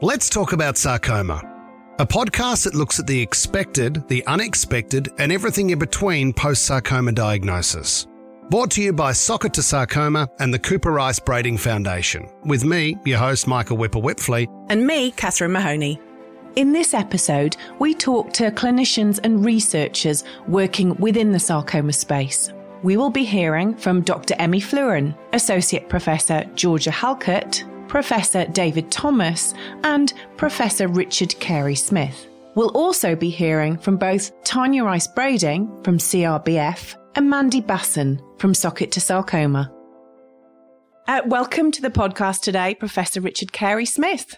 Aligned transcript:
Let's 0.00 0.30
talk 0.30 0.52
about 0.52 0.78
sarcoma, 0.78 1.42
a 1.98 2.06
podcast 2.06 2.62
that 2.62 2.76
looks 2.76 3.00
at 3.00 3.08
the 3.08 3.20
expected, 3.20 4.06
the 4.06 4.24
unexpected, 4.28 5.08
and 5.18 5.32
everything 5.32 5.70
in 5.70 5.80
between 5.80 6.32
post 6.32 6.66
sarcoma 6.66 7.10
diagnosis. 7.10 8.06
Brought 8.48 8.70
to 8.72 8.80
you 8.80 8.92
by 8.92 9.10
Sock 9.10 9.44
it 9.44 9.54
to 9.54 9.62
Sarcoma 9.62 10.28
and 10.38 10.54
the 10.54 10.58
Cooper 10.60 10.92
Rice 10.92 11.18
Brading 11.18 11.58
Foundation, 11.58 12.28
with 12.44 12.64
me, 12.64 12.96
your 13.04 13.18
host, 13.18 13.48
Michael 13.48 13.76
Wippa 13.76 14.00
Wipfli, 14.00 14.46
and 14.68 14.86
me, 14.86 15.10
Catherine 15.10 15.50
Mahoney. 15.50 16.00
In 16.54 16.70
this 16.70 16.94
episode, 16.94 17.56
we 17.80 17.92
talk 17.92 18.32
to 18.34 18.52
clinicians 18.52 19.18
and 19.24 19.44
researchers 19.44 20.22
working 20.46 20.94
within 20.98 21.32
the 21.32 21.40
sarcoma 21.40 21.92
space. 21.92 22.52
We 22.84 22.96
will 22.96 23.10
be 23.10 23.24
hearing 23.24 23.74
from 23.74 24.02
Dr. 24.02 24.36
Emmy 24.38 24.60
Fleuren, 24.60 25.16
Associate 25.32 25.88
Professor 25.88 26.44
Georgia 26.54 26.92
Halkett, 26.92 27.64
Professor 27.88 28.46
David 28.46 28.90
Thomas, 28.90 29.54
and 29.82 30.12
Professor 30.36 30.88
Richard 30.88 31.38
Carey 31.40 31.74
Smith. 31.74 32.26
We'll 32.54 32.76
also 32.76 33.14
be 33.14 33.30
hearing 33.30 33.76
from 33.78 33.96
both 33.96 34.32
Tanya 34.44 34.84
Rice 34.84 35.08
Brading 35.08 35.84
from 35.84 35.98
CRBF 35.98 36.94
and 37.14 37.28
Mandy 37.28 37.60
Basson 37.60 38.20
from 38.38 38.54
Sock 38.54 38.82
it 38.82 38.92
to 38.92 39.00
Sarcoma. 39.00 39.72
Uh, 41.06 41.22
welcome 41.26 41.70
to 41.72 41.80
the 41.80 41.90
podcast 41.90 42.42
today, 42.42 42.74
Professor 42.74 43.20
Richard 43.20 43.52
Carey 43.52 43.86
Smith. 43.86 44.36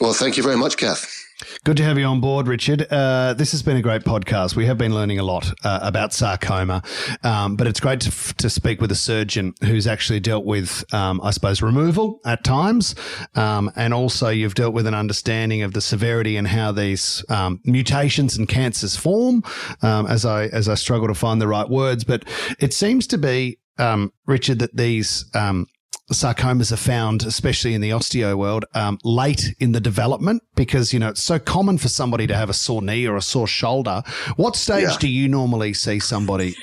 Well, 0.00 0.12
thank 0.12 0.36
you 0.36 0.42
very 0.42 0.56
much, 0.56 0.76
Kath. 0.76 1.23
Good 1.64 1.76
to 1.78 1.84
have 1.84 1.98
you 1.98 2.04
on 2.04 2.20
board, 2.20 2.48
Richard. 2.48 2.86
Uh, 2.90 3.34
this 3.34 3.52
has 3.52 3.62
been 3.62 3.76
a 3.76 3.82
great 3.82 4.02
podcast. 4.02 4.56
We 4.56 4.66
have 4.66 4.78
been 4.78 4.94
learning 4.94 5.18
a 5.18 5.22
lot 5.22 5.52
uh, 5.64 5.80
about 5.82 6.12
sarcoma, 6.12 6.82
um, 7.22 7.56
but 7.56 7.66
it's 7.66 7.80
great 7.80 8.00
to, 8.00 8.08
f- 8.08 8.34
to 8.38 8.50
speak 8.50 8.80
with 8.80 8.90
a 8.90 8.96
surgeon 8.96 9.54
who's 9.62 9.86
actually 9.86 10.20
dealt 10.20 10.44
with, 10.44 10.84
um, 10.94 11.20
I 11.22 11.30
suppose, 11.30 11.62
removal 11.62 12.20
at 12.24 12.44
times, 12.44 12.94
um, 13.34 13.70
and 13.76 13.92
also 13.92 14.28
you've 14.28 14.54
dealt 14.54 14.74
with 14.74 14.86
an 14.86 14.94
understanding 14.94 15.62
of 15.62 15.72
the 15.72 15.80
severity 15.80 16.36
and 16.36 16.46
how 16.48 16.72
these 16.72 17.24
um, 17.28 17.60
mutations 17.64 18.36
and 18.36 18.48
cancers 18.48 18.96
form. 18.96 19.42
Um, 19.82 20.06
as 20.06 20.24
I 20.24 20.46
as 20.46 20.68
I 20.68 20.74
struggle 20.74 21.08
to 21.08 21.14
find 21.14 21.40
the 21.40 21.48
right 21.48 21.68
words, 21.68 22.04
but 22.04 22.24
it 22.58 22.72
seems 22.72 23.06
to 23.08 23.18
be 23.18 23.58
um, 23.78 24.12
Richard, 24.26 24.60
that 24.60 24.76
these 24.76 25.24
um, 25.34 25.66
sarcomas 26.12 26.70
are 26.70 26.76
found, 26.76 27.24
especially 27.24 27.74
in 27.74 27.80
the 27.80 27.90
osteo 27.90 28.36
world, 28.36 28.64
um, 28.74 28.98
late 29.04 29.54
in 29.58 29.72
the 29.72 29.80
development 29.80 30.42
because, 30.54 30.92
you 30.92 30.98
know, 30.98 31.08
it's 31.08 31.22
so 31.22 31.38
common 31.38 31.78
for 31.78 31.88
somebody 31.88 32.26
to 32.26 32.34
have 32.34 32.50
a 32.50 32.54
sore 32.54 32.82
knee 32.82 33.06
or 33.06 33.16
a 33.16 33.22
sore 33.22 33.46
shoulder. 33.46 34.02
What 34.36 34.56
stage 34.56 34.84
yeah. 34.84 34.96
do 35.00 35.08
you 35.08 35.28
normally 35.28 35.72
see 35.72 35.98
somebody? 35.98 36.54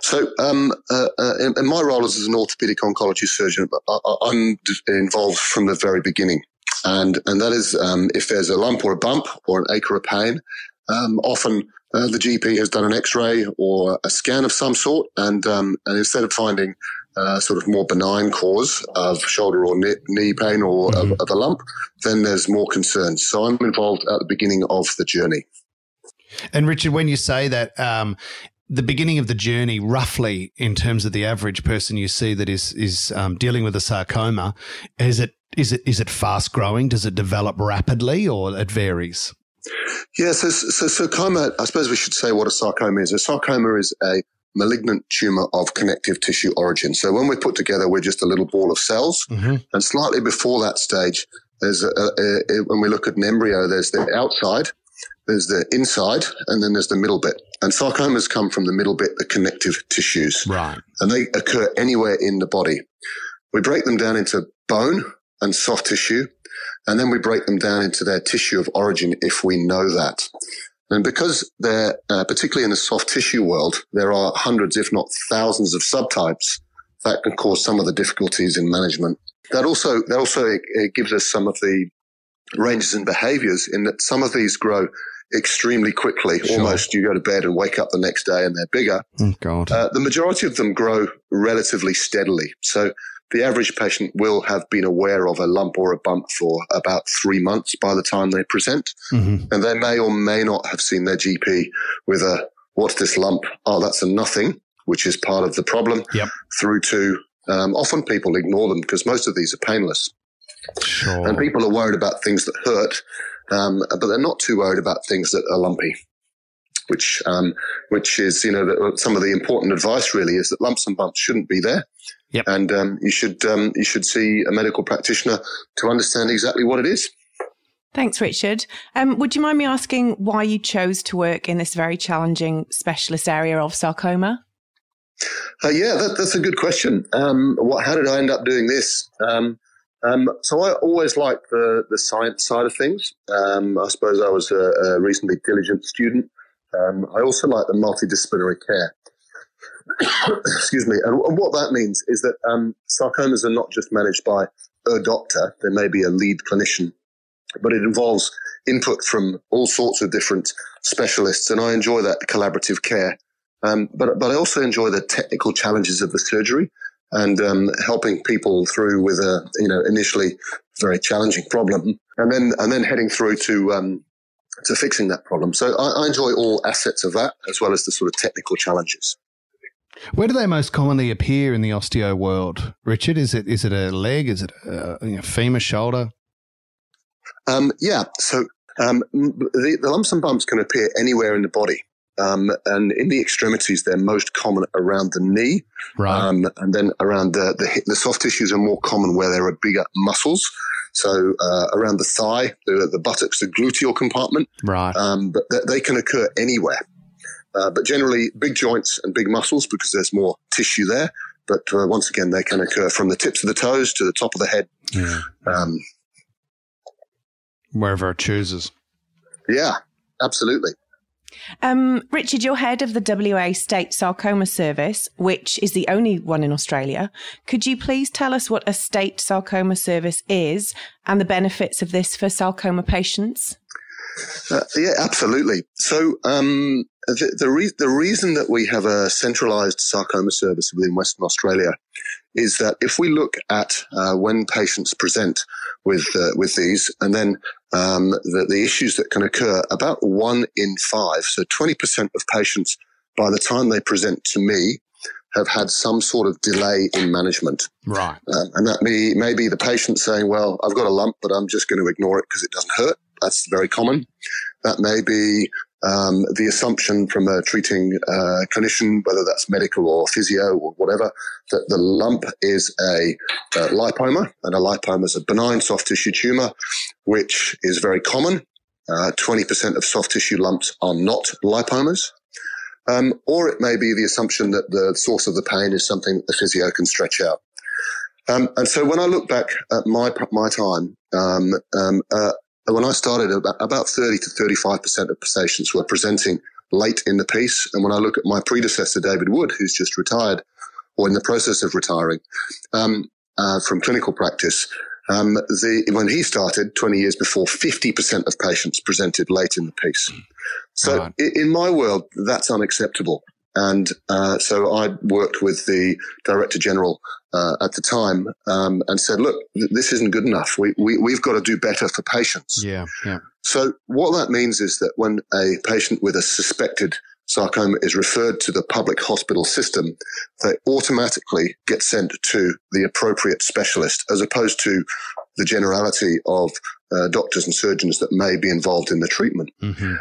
So, 0.00 0.28
um, 0.38 0.72
uh, 0.90 1.08
uh, 1.18 1.34
in, 1.40 1.54
in, 1.58 1.66
my 1.66 1.82
role 1.82 2.04
as 2.04 2.24
an 2.26 2.34
orthopedic 2.34 2.78
oncology 2.78 3.26
surgeon, 3.26 3.68
I, 3.88 3.98
am 4.30 4.56
involved 4.86 5.38
from 5.38 5.66
the 5.66 5.74
very 5.74 6.00
beginning. 6.00 6.42
And, 6.84 7.18
and 7.26 7.40
that 7.40 7.52
is 7.52 7.74
um, 7.74 8.08
if 8.14 8.28
there's 8.28 8.48
a 8.48 8.56
lump 8.56 8.84
or 8.84 8.92
a 8.92 8.96
bump 8.96 9.26
or 9.46 9.60
an 9.60 9.66
ache 9.74 9.90
or 9.90 9.96
a 9.96 10.00
pain, 10.00 10.40
um, 10.88 11.18
often 11.18 11.68
uh, 11.94 12.06
the 12.06 12.18
GP 12.18 12.58
has 12.58 12.68
done 12.68 12.84
an 12.84 12.92
X-ray 12.92 13.46
or 13.56 13.98
a 14.04 14.10
scan 14.10 14.44
of 14.44 14.52
some 14.52 14.74
sort, 14.74 15.06
and 15.16 15.46
um, 15.46 15.76
and 15.86 15.98
instead 15.98 16.22
of 16.24 16.32
finding 16.32 16.74
uh, 17.18 17.40
sort 17.40 17.62
of 17.62 17.68
more 17.68 17.84
benign 17.86 18.30
cause 18.30 18.84
of 18.94 19.20
shoulder 19.22 19.66
or 19.66 19.76
knee 19.76 20.32
pain 20.32 20.62
or 20.62 20.90
mm-hmm. 20.90 21.12
of, 21.12 21.20
of, 21.20 21.30
a 21.30 21.34
lump, 21.34 21.60
then 22.04 22.22
there's 22.22 22.48
more 22.48 22.66
concerns. 22.70 23.26
So 23.26 23.44
I'm 23.44 23.58
involved 23.60 24.02
at 24.02 24.18
the 24.20 24.26
beginning 24.28 24.62
of 24.70 24.86
the 24.98 25.04
journey. 25.04 25.44
And 26.52 26.68
Richard, 26.68 26.92
when 26.92 27.08
you 27.08 27.16
say 27.16 27.48
that, 27.48 27.78
um, 27.80 28.16
the 28.68 28.82
beginning 28.82 29.18
of 29.18 29.26
the 29.26 29.34
journey, 29.34 29.80
roughly 29.80 30.52
in 30.56 30.74
terms 30.74 31.04
of 31.04 31.12
the 31.12 31.24
average 31.24 31.64
person 31.64 31.96
you 31.96 32.08
see 32.08 32.34
that 32.34 32.48
is 32.48 32.72
is 32.74 33.12
um, 33.12 33.36
dealing 33.36 33.64
with 33.64 33.74
a 33.74 33.80
sarcoma, 33.80 34.54
is 34.98 35.20
it 35.20 35.34
is 35.56 35.72
it 35.72 35.80
is 35.86 36.00
it 36.00 36.10
fast 36.10 36.52
growing? 36.52 36.88
Does 36.88 37.06
it 37.06 37.14
develop 37.14 37.56
rapidly, 37.58 38.28
or 38.28 38.56
it 38.56 38.70
varies? 38.70 39.34
Yeah, 40.18 40.32
so, 40.32 40.50
so 40.50 40.86
sarcoma. 40.86 41.52
I 41.58 41.64
suppose 41.64 41.88
we 41.88 41.96
should 41.96 42.14
say 42.14 42.32
what 42.32 42.46
a 42.46 42.50
sarcoma 42.50 43.00
is. 43.00 43.12
A 43.12 43.18
sarcoma 43.18 43.74
is 43.76 43.94
a 44.02 44.22
malignant 44.54 45.04
tumor 45.10 45.46
of 45.52 45.74
connective 45.74 46.20
tissue 46.20 46.52
origin. 46.56 46.94
So 46.94 47.12
when 47.12 47.28
we're 47.28 47.36
put 47.36 47.54
together, 47.54 47.88
we're 47.88 48.00
just 48.00 48.22
a 48.22 48.26
little 48.26 48.46
ball 48.46 48.72
of 48.72 48.78
cells. 48.78 49.24
Mm-hmm. 49.30 49.56
And 49.72 49.84
slightly 49.84 50.20
before 50.20 50.60
that 50.62 50.78
stage, 50.78 51.26
there's 51.60 51.82
a, 51.82 51.88
a, 51.88 52.40
a, 52.50 52.64
when 52.66 52.80
we 52.80 52.88
look 52.88 53.06
at 53.06 53.16
an 53.16 53.24
embryo, 53.24 53.66
there's 53.66 53.90
the 53.90 54.08
outside, 54.14 54.70
there's 55.26 55.46
the 55.46 55.64
inside, 55.72 56.24
and 56.46 56.62
then 56.62 56.72
there's 56.72 56.88
the 56.88 56.96
middle 56.96 57.20
bit. 57.20 57.40
And 57.60 57.72
sarcomas 57.72 58.28
come 58.28 58.50
from 58.50 58.66
the 58.66 58.72
middle 58.72 58.94
bit, 58.94 59.10
the 59.18 59.24
connective 59.24 59.82
tissues. 59.90 60.46
Right. 60.48 60.78
And 61.00 61.10
they 61.10 61.22
occur 61.34 61.72
anywhere 61.76 62.16
in 62.20 62.38
the 62.38 62.46
body. 62.46 62.80
We 63.52 63.60
break 63.60 63.84
them 63.84 63.96
down 63.96 64.16
into 64.16 64.46
bone 64.68 65.04
and 65.40 65.54
soft 65.54 65.86
tissue, 65.86 66.26
and 66.86 66.98
then 66.98 67.10
we 67.10 67.18
break 67.18 67.46
them 67.46 67.58
down 67.58 67.82
into 67.82 68.04
their 68.04 68.20
tissue 68.20 68.60
of 68.60 68.68
origin 68.74 69.14
if 69.20 69.42
we 69.44 69.64
know 69.64 69.88
that. 69.94 70.28
And 70.90 71.04
because 71.04 71.50
they're, 71.58 71.98
uh, 72.08 72.24
particularly 72.24 72.64
in 72.64 72.70
the 72.70 72.76
soft 72.76 73.08
tissue 73.08 73.44
world, 73.44 73.84
there 73.92 74.12
are 74.12 74.32
hundreds, 74.34 74.76
if 74.76 74.92
not 74.92 75.08
thousands 75.28 75.74
of 75.74 75.82
subtypes 75.82 76.60
that 77.04 77.22
can 77.22 77.36
cause 77.36 77.62
some 77.62 77.78
of 77.78 77.86
the 77.86 77.92
difficulties 77.92 78.56
in 78.56 78.70
management. 78.70 79.18
That 79.50 79.64
also, 79.64 80.02
that 80.08 80.18
also 80.18 80.58
gives 80.94 81.12
us 81.12 81.30
some 81.30 81.46
of 81.46 81.54
the 81.60 81.88
ranges 82.56 82.94
in 82.94 83.04
behaviors 83.04 83.68
in 83.70 83.84
that 83.84 84.00
some 84.00 84.22
of 84.22 84.32
these 84.32 84.56
grow 84.56 84.88
extremely 85.36 85.92
quickly. 85.92 86.38
Sure. 86.38 86.60
Almost 86.60 86.94
you 86.94 87.02
go 87.02 87.12
to 87.12 87.20
bed 87.20 87.44
and 87.44 87.54
wake 87.54 87.78
up 87.78 87.90
the 87.90 87.98
next 87.98 88.24
day 88.24 88.44
and 88.44 88.56
they're 88.56 88.66
bigger. 88.72 89.02
Oh, 89.20 89.34
God. 89.40 89.70
Uh, 89.70 89.90
the 89.92 90.00
majority 90.00 90.46
of 90.46 90.56
them 90.56 90.72
grow 90.72 91.06
relatively 91.30 91.92
steadily. 91.92 92.54
So 92.62 92.92
the 93.30 93.42
average 93.42 93.76
patient 93.76 94.12
will 94.14 94.40
have 94.42 94.68
been 94.70 94.84
aware 94.84 95.28
of 95.28 95.38
a 95.38 95.46
lump 95.46 95.78
or 95.78 95.92
a 95.92 95.98
bump 95.98 96.30
for 96.30 96.58
about 96.72 97.08
three 97.08 97.40
months 97.40 97.74
by 97.76 97.94
the 97.94 98.02
time 98.02 98.30
they 98.30 98.44
present. 98.44 98.90
Mm-hmm. 99.12 99.52
And 99.52 99.62
they 99.62 99.74
may 99.74 99.98
or 99.98 100.10
may 100.10 100.44
not 100.44 100.66
have 100.66 100.80
seen 100.80 101.04
their 101.04 101.16
GP 101.16 101.66
with 102.06 102.22
a, 102.22 102.48
what's 102.74 102.94
this 102.94 103.18
lump? 103.18 103.42
Oh, 103.66 103.80
that's 103.80 104.02
a 104.02 104.08
nothing, 104.08 104.60
which 104.86 105.06
is 105.06 105.16
part 105.16 105.44
of 105.44 105.54
the 105.56 105.62
problem, 105.62 106.04
yep. 106.14 106.28
through 106.58 106.80
to 106.82 107.18
um, 107.48 107.74
often 107.74 108.02
people 108.02 108.36
ignore 108.36 108.68
them 108.68 108.80
because 108.80 109.06
most 109.06 109.26
of 109.26 109.34
these 109.34 109.52
are 109.52 109.66
painless. 109.66 110.08
Sure. 110.82 111.28
And 111.28 111.38
people 111.38 111.64
are 111.64 111.72
worried 111.72 111.94
about 111.94 112.22
things 112.22 112.44
that 112.46 112.56
hurt, 112.64 113.02
um, 113.50 113.82
but 113.90 114.06
they're 114.06 114.18
not 114.18 114.38
too 114.38 114.58
worried 114.58 114.78
about 114.78 115.06
things 115.06 115.30
that 115.30 115.44
are 115.50 115.58
lumpy 115.58 115.94
which 116.88 117.22
um, 117.26 117.52
which 117.90 118.18
is 118.18 118.42
you 118.44 118.50
know 118.50 118.64
the, 118.64 118.96
some 118.96 119.14
of 119.14 119.22
the 119.22 119.30
important 119.30 119.72
advice 119.72 120.14
really 120.14 120.36
is 120.36 120.48
that 120.48 120.60
lumps 120.60 120.86
and 120.86 120.96
bumps 120.96 121.20
shouldn't 121.20 121.48
be 121.48 121.60
there. 121.60 121.84
Yep. 122.30 122.44
And 122.46 122.72
um, 122.72 122.98
you 123.00 123.10
should 123.10 123.44
um, 123.44 123.72
you 123.74 123.84
should 123.84 124.04
see 124.04 124.44
a 124.46 124.52
medical 124.52 124.84
practitioner 124.84 125.38
to 125.76 125.88
understand 125.88 126.30
exactly 126.30 126.64
what 126.64 126.78
it 126.78 126.86
is. 126.86 127.08
Thanks, 127.94 128.20
Richard. 128.20 128.66
Um, 128.94 129.18
would 129.18 129.34
you 129.34 129.40
mind 129.40 129.56
me 129.56 129.64
asking 129.64 130.12
why 130.12 130.42
you 130.42 130.58
chose 130.58 131.02
to 131.04 131.16
work 131.16 131.48
in 131.48 131.56
this 131.56 131.74
very 131.74 131.96
challenging 131.96 132.66
specialist 132.70 133.28
area 133.28 133.58
of 133.58 133.74
sarcoma? 133.74 134.44
Uh, 135.64 135.70
yeah, 135.70 135.94
that, 135.94 136.14
that's 136.16 136.34
a 136.34 136.40
good 136.40 136.56
question. 136.56 137.06
Um, 137.12 137.56
what, 137.58 137.84
how 137.84 137.96
did 137.96 138.06
I 138.06 138.18
end 138.18 138.30
up 138.30 138.44
doing 138.44 138.66
this? 138.66 139.08
Um, 139.26 139.58
um, 140.06 140.28
so 140.42 140.62
I 140.62 140.74
always 140.74 141.16
liked 141.16 141.50
the, 141.50 141.84
the 141.90 141.98
science 141.98 142.46
side 142.46 142.66
of 142.66 142.76
things. 142.76 143.14
I 143.28 143.88
suppose 143.88 144.20
I 144.20 144.28
was 144.28 144.50
a, 144.52 144.70
a 144.84 145.00
reasonably 145.00 145.38
diligent 145.44 145.84
student. 145.84 146.30
I 146.74 147.20
also 147.20 147.48
like 147.48 147.66
the 147.66 147.72
multidisciplinary 147.72 148.56
care. 148.64 148.94
Excuse 150.00 150.86
me. 150.86 150.96
And, 151.04 151.20
and, 151.22 151.38
what 151.38 151.52
that 151.52 151.72
means 151.72 152.02
is 152.08 152.22
that 152.22 152.36
um, 152.48 152.74
sarcomas 152.88 153.44
are 153.44 153.50
not 153.50 153.70
just 153.70 153.92
managed 153.92 154.24
by 154.24 154.44
a 154.86 155.00
doctor. 155.00 155.56
There 155.62 155.70
may 155.70 155.88
be 155.88 156.02
a 156.02 156.10
lead 156.10 156.38
clinician, 156.50 156.92
but 157.62 157.72
it 157.72 157.82
involves 157.82 158.30
input 158.66 159.02
from 159.02 159.40
all 159.50 159.66
sorts 159.66 160.02
of 160.02 160.10
different 160.10 160.52
specialists. 160.82 161.50
And 161.50 161.60
I 161.60 161.72
enjoy 161.72 162.02
that 162.02 162.20
collaborative 162.28 162.82
care. 162.82 163.18
Um, 163.62 163.88
but, 163.94 164.18
but 164.18 164.30
I 164.30 164.34
also 164.34 164.62
enjoy 164.62 164.90
the 164.90 165.00
technical 165.00 165.52
challenges 165.52 166.00
of 166.00 166.12
the 166.12 166.18
surgery 166.18 166.70
and 167.10 167.40
um, 167.40 167.70
helping 167.84 168.22
people 168.22 168.66
through 168.66 169.02
with 169.02 169.18
a, 169.18 169.50
you 169.58 169.68
know, 169.68 169.82
initially 169.88 170.38
very 170.80 170.98
challenging 170.98 171.44
problem 171.50 171.98
and 172.18 172.30
then, 172.30 172.52
and 172.58 172.70
then 172.70 172.84
heading 172.84 173.08
through 173.08 173.36
to, 173.36 173.72
um, 173.72 174.04
to 174.64 174.76
fixing 174.76 175.08
that 175.08 175.24
problem. 175.24 175.54
So 175.54 175.74
I, 175.76 176.02
I 176.02 176.06
enjoy 176.06 176.32
all 176.34 176.60
assets 176.64 177.02
of 177.02 177.14
that 177.14 177.34
as 177.48 177.60
well 177.60 177.72
as 177.72 177.84
the 177.84 177.92
sort 177.92 178.08
of 178.08 178.20
technical 178.20 178.54
challenges. 178.56 179.16
Where 180.14 180.28
do 180.28 180.34
they 180.34 180.46
most 180.46 180.72
commonly 180.72 181.10
appear 181.10 181.54
in 181.54 181.60
the 181.60 181.70
osteo 181.70 182.16
world, 182.16 182.74
Richard? 182.84 183.18
Is 183.18 183.34
it 183.34 183.48
is 183.48 183.64
it 183.64 183.72
a 183.72 183.90
leg? 183.90 184.28
Is 184.28 184.42
it 184.42 184.52
a, 184.64 185.18
a 185.18 185.22
femur, 185.22 185.60
shoulder? 185.60 186.10
Um, 187.46 187.72
yeah. 187.80 188.04
So 188.18 188.46
um, 188.78 189.02
the, 189.12 189.78
the, 189.80 189.90
lumps 189.90 190.12
and 190.12 190.22
bumps 190.22 190.44
can 190.44 190.58
appear 190.58 190.90
anywhere 190.98 191.34
in 191.34 191.42
the 191.42 191.48
body. 191.48 191.82
Um, 192.18 192.50
and 192.66 192.92
in 192.92 193.08
the 193.08 193.20
extremities, 193.20 193.84
they're 193.84 193.96
most 193.96 194.32
common 194.32 194.64
around 194.74 195.12
the 195.12 195.20
knee, 195.20 195.62
right. 195.98 196.20
Um, 196.20 196.46
and 196.56 196.74
then 196.74 196.90
around 197.00 197.32
the, 197.32 197.54
the, 197.56 197.82
the 197.86 197.94
soft 197.94 198.22
tissues 198.22 198.52
are 198.52 198.58
more 198.58 198.80
common 198.80 199.14
where 199.14 199.30
there 199.30 199.46
are 199.46 199.56
bigger 199.62 199.84
muscles. 199.94 200.44
So 200.94 201.34
uh, 201.40 201.66
around 201.74 201.98
the 201.98 202.04
thigh, 202.04 202.54
the, 202.66 202.88
the 202.90 202.98
buttocks, 202.98 203.38
the 203.38 203.46
gluteal 203.46 203.94
compartment, 203.94 204.48
right? 204.64 204.96
Um, 204.96 205.30
but 205.30 205.44
th- 205.50 205.62
they 205.68 205.80
can 205.80 205.96
occur 205.96 206.28
anywhere. 206.36 206.80
Uh, 207.54 207.70
but 207.70 207.84
generally, 207.84 208.30
big 208.38 208.54
joints 208.54 209.00
and 209.02 209.14
big 209.14 209.28
muscles 209.28 209.66
because 209.66 209.90
there's 209.92 210.12
more 210.12 210.36
tissue 210.52 210.84
there. 210.84 211.10
But 211.46 211.62
uh, 211.72 211.86
once 211.86 212.10
again, 212.10 212.30
they 212.30 212.42
can 212.42 212.60
occur 212.60 212.90
from 212.90 213.08
the 213.08 213.16
tips 213.16 213.42
of 213.42 213.48
the 213.48 213.54
toes 213.54 213.92
to 213.94 214.04
the 214.04 214.12
top 214.12 214.34
of 214.34 214.40
the 214.40 214.46
head. 214.46 214.68
Yeah. 214.92 215.20
Um, 215.46 215.78
wherever 217.72 218.10
it 218.10 218.18
chooses. 218.18 218.70
Yeah, 219.48 219.76
absolutely. 220.22 220.72
Um, 221.62 222.02
Richard, 222.10 222.42
you're 222.42 222.56
head 222.56 222.82
of 222.82 222.94
the 222.94 223.32
WA 223.32 223.52
State 223.52 223.94
Sarcoma 223.94 224.46
Service, 224.46 225.08
which 225.16 225.58
is 225.62 225.72
the 225.72 225.86
only 225.88 226.18
one 226.18 226.42
in 226.42 226.52
Australia. 226.52 227.10
Could 227.46 227.66
you 227.66 227.76
please 227.76 228.10
tell 228.10 228.34
us 228.34 228.50
what 228.50 228.64
a 228.66 228.72
state 228.72 229.20
sarcoma 229.20 229.76
service 229.76 230.22
is 230.28 230.74
and 231.06 231.20
the 231.20 231.24
benefits 231.24 231.82
of 231.82 231.92
this 231.92 232.16
for 232.16 232.28
sarcoma 232.28 232.82
patients? 232.82 233.56
Uh, 234.50 234.60
yeah, 234.76 234.92
absolutely. 234.98 235.62
So 235.74 236.14
um, 236.24 236.84
the 237.06 237.34
the, 237.38 237.50
re- 237.50 237.72
the, 237.78 237.88
reason 237.88 238.34
that 238.34 238.50
we 238.50 238.66
have 238.66 238.84
a 238.84 239.10
centralised 239.10 239.80
sarcoma 239.80 240.30
service 240.30 240.72
within 240.74 240.94
Western 240.94 241.24
Australia 241.24 241.72
is 242.34 242.58
that 242.58 242.76
if 242.80 242.98
we 242.98 243.08
look 243.08 243.34
at 243.50 243.84
uh, 243.92 244.14
when 244.14 244.44
patients 244.46 244.94
present 244.94 245.40
with 245.84 246.06
uh, 246.14 246.30
with 246.36 246.54
these, 246.54 246.94
and 247.00 247.14
then 247.14 247.36
um, 247.72 248.10
the, 248.10 248.46
the 248.48 248.62
issues 248.64 248.96
that 248.96 249.10
can 249.10 249.22
occur, 249.22 249.62
about 249.70 249.98
one 250.00 250.46
in 250.56 250.76
five, 250.90 251.24
so 251.24 251.44
twenty 251.48 251.74
percent 251.74 252.10
of 252.14 252.22
patients, 252.32 252.76
by 253.16 253.30
the 253.30 253.38
time 253.38 253.68
they 253.68 253.80
present 253.80 254.22
to 254.24 254.40
me, 254.40 254.78
have 255.34 255.48
had 255.48 255.70
some 255.70 256.00
sort 256.00 256.26
of 256.26 256.40
delay 256.40 256.88
in 256.94 257.12
management. 257.12 257.68
Right. 257.86 258.18
Um, 258.34 258.50
and 258.54 258.66
that 258.66 258.78
may, 258.82 259.14
may 259.14 259.34
be 259.34 259.48
the 259.48 259.56
patient 259.56 259.98
saying, 259.98 260.28
well, 260.28 260.58
I've 260.64 260.74
got 260.74 260.86
a 260.86 260.90
lump, 260.90 261.16
but 261.22 261.30
I'm 261.32 261.48
just 261.48 261.68
going 261.68 261.82
to 261.82 261.88
ignore 261.88 262.18
it 262.18 262.26
because 262.28 262.42
it 262.42 262.50
doesn't 262.50 262.72
hurt. 262.76 262.96
That's 263.20 263.46
very 263.50 263.68
common. 263.68 264.06
That 264.64 264.80
may 264.80 265.00
be 265.02 265.48
um, 265.82 266.22
the 266.34 266.46
assumption 266.48 267.06
from 267.06 267.28
a 267.28 267.42
treating 267.42 267.98
uh, 268.08 268.46
clinician, 268.54 269.02
whether 269.04 269.24
that's 269.24 269.48
medical 269.48 269.88
or 269.88 270.06
physio 270.08 270.56
or 270.56 270.72
whatever, 270.72 271.12
that 271.50 271.64
the 271.68 271.78
lump 271.78 272.24
is 272.42 272.74
a, 272.80 273.16
a 273.58 273.68
lipoma, 273.68 274.32
and 274.42 274.54
a 274.54 274.58
lipoma 274.58 275.04
is 275.04 275.16
a 275.16 275.24
benign 275.26 275.60
soft 275.60 275.86
tissue 275.86 276.12
tumor, 276.12 276.50
which 277.04 277.56
is 277.62 277.78
very 277.78 278.00
common. 278.00 278.42
Uh, 278.88 279.12
20% 279.18 279.76
of 279.76 279.84
soft 279.84 280.10
tissue 280.10 280.38
lumps 280.38 280.74
are 280.80 280.94
not 280.94 281.30
lipomas. 281.44 282.10
Um, 282.88 283.20
or 283.26 283.48
it 283.48 283.60
may 283.60 283.76
be 283.76 283.92
the 283.92 284.04
assumption 284.04 284.50
that 284.52 284.70
the 284.70 284.94
source 284.96 285.26
of 285.26 285.34
the 285.34 285.42
pain 285.42 285.74
is 285.74 285.86
something 285.86 286.16
that 286.16 286.26
the 286.26 286.32
physio 286.32 286.70
can 286.70 286.86
stretch 286.86 287.20
out. 287.20 287.42
Um, 288.28 288.48
and 288.56 288.66
so 288.66 288.84
when 288.84 288.98
I 288.98 289.04
look 289.04 289.28
back 289.28 289.48
at 289.70 289.86
my 289.86 290.10
my 290.32 290.48
time, 290.48 290.96
um, 291.14 291.52
um 291.76 292.02
uh, 292.12 292.32
when 292.74 292.84
I 292.84 292.92
started, 292.92 293.30
about, 293.30 293.56
about 293.60 293.88
30 293.88 294.18
to 294.18 294.30
35% 294.30 295.10
of 295.10 295.18
patients 295.20 295.74
were 295.74 295.84
presenting 295.84 296.40
late 296.72 297.02
in 297.06 297.16
the 297.16 297.24
piece. 297.24 297.68
And 297.72 297.82
when 297.82 297.92
I 297.92 297.98
look 297.98 298.18
at 298.18 298.24
my 298.24 298.40
predecessor, 298.44 299.00
David 299.00 299.30
Wood, 299.30 299.52
who's 299.58 299.74
just 299.74 299.96
retired 299.96 300.42
or 300.96 301.08
in 301.08 301.14
the 301.14 301.20
process 301.20 301.62
of 301.62 301.74
retiring 301.74 302.18
um, 302.72 303.10
uh, 303.38 303.60
from 303.66 303.80
clinical 303.80 304.12
practice, 304.12 304.68
um, 305.08 305.34
the, 305.34 305.88
when 305.92 306.08
he 306.08 306.22
started 306.22 306.74
20 306.76 306.98
years 306.98 307.16
before, 307.16 307.46
50% 307.46 308.26
of 308.26 308.38
patients 308.38 308.80
presented 308.80 309.30
late 309.30 309.56
in 309.56 309.66
the 309.66 309.72
piece. 309.72 310.12
So 310.74 311.10
in 311.18 311.50
my 311.50 311.70
world, 311.70 312.04
that's 312.26 312.50
unacceptable. 312.50 313.22
And 313.58 313.90
uh, 314.08 314.38
so 314.38 314.72
I 314.72 314.90
worked 315.02 315.42
with 315.42 315.66
the 315.66 315.96
Director 316.24 316.60
General 316.60 317.00
uh, 317.32 317.56
at 317.60 317.72
the 317.72 317.82
time 317.82 318.28
um, 318.46 318.82
and 318.86 319.00
said, 319.00 319.20
look, 319.20 319.34
th- 319.54 319.70
this 319.72 319.92
isn't 319.92 320.12
good 320.12 320.26
enough. 320.26 320.56
We, 320.58 320.74
we, 320.78 320.96
we've 320.96 321.20
got 321.20 321.32
to 321.32 321.40
do 321.40 321.58
better 321.58 321.88
for 321.88 322.02
patients. 322.02 322.62
Yeah, 322.64 322.86
yeah. 323.04 323.18
So 323.42 323.72
what 323.86 324.12
that 324.16 324.30
means 324.30 324.60
is 324.60 324.78
that 324.78 324.92
when 324.94 325.18
a 325.34 325.54
patient 325.66 326.04
with 326.04 326.14
a 326.14 326.22
suspected 326.22 326.94
sarcoma 327.26 327.78
is 327.82 327.96
referred 327.96 328.38
to 328.40 328.52
the 328.52 328.62
public 328.70 329.02
hospital 329.02 329.44
system, 329.44 329.96
they 330.44 330.54
automatically 330.68 331.56
get 331.66 331.82
sent 331.82 332.12
to 332.30 332.54
the 332.70 332.84
appropriate 332.84 333.42
specialist 333.42 334.04
as 334.08 334.20
opposed 334.20 334.62
to 334.62 334.84
the 335.36 335.44
generality 335.44 336.18
of 336.26 336.52
uh, 336.92 337.08
doctors 337.08 337.44
and 337.44 337.54
surgeons 337.54 337.98
that 337.98 338.12
may 338.12 338.36
be 338.36 338.50
involved 338.50 338.92
in 338.92 339.00
the 339.00 339.08
treatment. 339.08 339.50
Mm-hmm. 339.60 339.94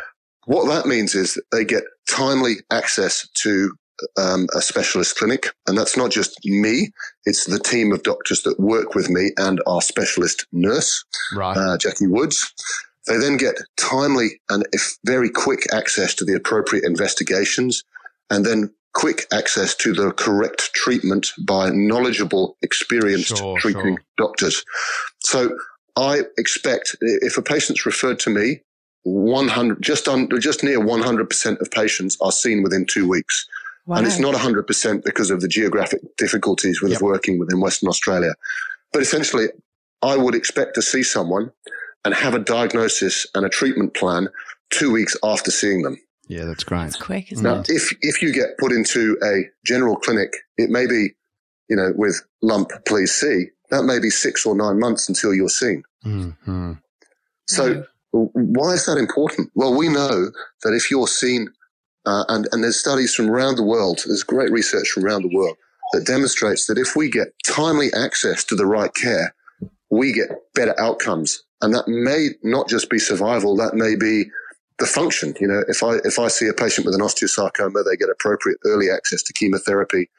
What 0.46 0.68
that 0.68 0.88
means 0.88 1.16
is 1.16 1.34
that 1.34 1.44
they 1.52 1.66
get 1.66 1.84
timely 2.10 2.56
access 2.72 3.28
to 3.44 3.74
um, 4.18 4.48
a 4.56 4.62
specialist 4.62 5.18
clinic. 5.18 5.48
And 5.68 5.78
that's 5.78 5.98
not 5.98 6.12
just 6.12 6.38
me. 6.46 6.92
It's 7.26 7.46
the 7.46 7.60
team 7.60 7.92
of 7.92 8.04
doctors 8.04 8.44
that 8.44 8.60
work 8.60 8.96
with 8.96 9.10
me 9.10 9.32
and 9.38 9.62
our 9.66 9.82
specialist 9.82 10.46
nurse, 10.52 11.04
right. 11.36 11.58
uh, 11.58 11.78
Jackie 11.78 12.08
Woods. 12.08 12.54
They 13.08 13.18
then 13.18 13.38
get 13.38 13.56
timely 13.78 14.42
and 14.50 14.66
very 15.06 15.30
quick 15.30 15.62
access 15.74 16.14
to 16.16 16.26
the 16.26 16.34
appropriate 16.34 16.84
investigations 16.84 17.84
and 18.30 18.46
then 18.46 18.74
quick 18.94 19.26
access 19.32 19.76
to 19.76 19.94
the 19.94 20.12
correct 20.12 20.74
treatment 20.74 21.32
by 21.46 21.70
knowledgeable, 21.70 22.58
experienced 22.62 23.38
sure, 23.38 23.58
treating 23.60 23.96
sure. 23.96 24.06
doctors. 24.18 24.64
So 25.20 25.58
I 25.96 26.24
expect 26.38 26.98
if 27.02 27.38
a 27.38 27.42
patient's 27.42 27.86
referred 27.86 28.20
to 28.22 28.30
me, 28.30 28.62
100, 29.04 29.82
just 29.82 30.08
under, 30.08 30.38
just 30.38 30.64
near 30.64 30.80
100% 30.80 31.60
of 31.60 31.72
patients 31.72 32.18
are 32.22 32.32
seen 32.32 32.64
within 32.64 32.86
two 32.86 33.08
weeks. 33.08 33.48
Wow. 33.86 33.98
And 33.98 34.08
it's 34.08 34.20
not 34.20 34.36
100% 34.36 35.04
because 35.04 35.32
of 35.32 35.40
the 35.42 35.48
geographic 35.48 36.02
difficulties 36.18 36.82
with 36.82 36.92
yep. 36.92 37.02
working 37.02 37.40
within 37.40 37.62
Western 37.62 37.88
Australia. 37.88 38.34
But 38.92 39.02
essentially, 39.02 39.48
I 40.02 40.18
would 40.18 40.36
expect 40.36 40.76
to 40.76 40.82
see 40.82 41.04
someone 41.04 41.52
and 42.04 42.14
have 42.14 42.34
a 42.34 42.40
diagnosis 42.40 43.26
and 43.34 43.46
a 43.46 43.50
treatment 43.50 43.94
plan 43.94 44.28
two 44.70 44.92
weeks 44.92 45.16
after 45.24 45.52
seeing 45.52 45.84
them. 45.84 45.98
Yeah, 46.28 46.44
that's 46.44 46.66
great. 46.66 46.88
It's 46.88 46.98
quick, 46.98 47.32
isn't 47.32 47.44
now, 47.44 47.62
it? 47.62 47.70
If, 47.70 47.96
if 48.02 48.22
you 48.22 48.34
get 48.34 48.58
put 48.58 48.74
into 48.74 49.18
a 49.24 49.50
general 49.66 49.96
clinic, 49.96 50.34
it 50.58 50.70
may 50.70 50.86
be, 50.86 51.12
you 51.70 51.76
know, 51.78 51.94
with 51.96 52.22
lump, 52.42 52.72
please 52.86 53.14
see, 53.14 53.46
that 53.70 53.84
may 53.84 54.00
be 54.00 54.10
six 54.10 54.46
or 54.46 54.56
nine 54.56 54.80
months 54.80 55.08
until 55.08 55.34
you're 55.34 55.50
seen. 55.50 55.84
Mm-hmm. 56.06 56.74
So 57.48 57.86
why 58.12 58.72
is 58.72 58.86
that 58.86 58.98
important? 58.98 59.52
Well, 59.56 59.76
we 59.76 59.90
know 59.90 60.32
that 60.64 60.74
if 60.74 60.90
you're 60.90 61.08
seen, 61.08 61.50
uh, 62.06 62.24
and, 62.30 62.48
and 62.52 62.64
there's 62.64 62.80
studies 62.80 63.14
from 63.14 63.30
around 63.30 63.56
the 63.56 63.64
world, 63.64 64.02
there's 64.06 64.24
great 64.24 64.52
research 64.52 64.90
from 64.90 65.06
around 65.06 65.24
the 65.24 65.36
world 65.36 65.58
that 65.94 66.06
demonstrates 66.06 66.68
that 66.68 66.78
if 66.78 66.96
we 66.96 67.10
get 67.10 67.28
timely 67.46 67.90
access 67.94 68.44
to 68.46 68.56
the 68.56 68.66
right 68.66 68.94
care, 68.94 69.34
we 69.90 70.14
get 70.14 70.30
better 70.54 70.80
outcomes. 70.80 71.44
And 71.62 71.74
that 71.74 71.88
may 71.88 72.30
not 72.44 72.70
just 72.70 72.90
be 72.90 73.00
survival, 73.00 73.56
that 73.58 73.74
may 73.74 73.96
be 73.96 74.26
the 74.80 74.86
function. 74.86 75.34
You 75.40 75.48
know, 75.48 75.64
if 75.68 75.84
I, 75.84 75.96
if 76.04 76.20
I 76.20 76.28
see 76.28 76.48
a 76.48 76.54
patient 76.54 76.86
with 76.86 76.96
an 76.96 77.02
osteosarcoma, 77.02 77.84
they 77.84 77.96
get 77.98 78.10
appropriate 78.10 78.60
early 78.66 78.92
access 78.92 79.24
to 79.24 79.34
chemotherapy, 79.34 80.10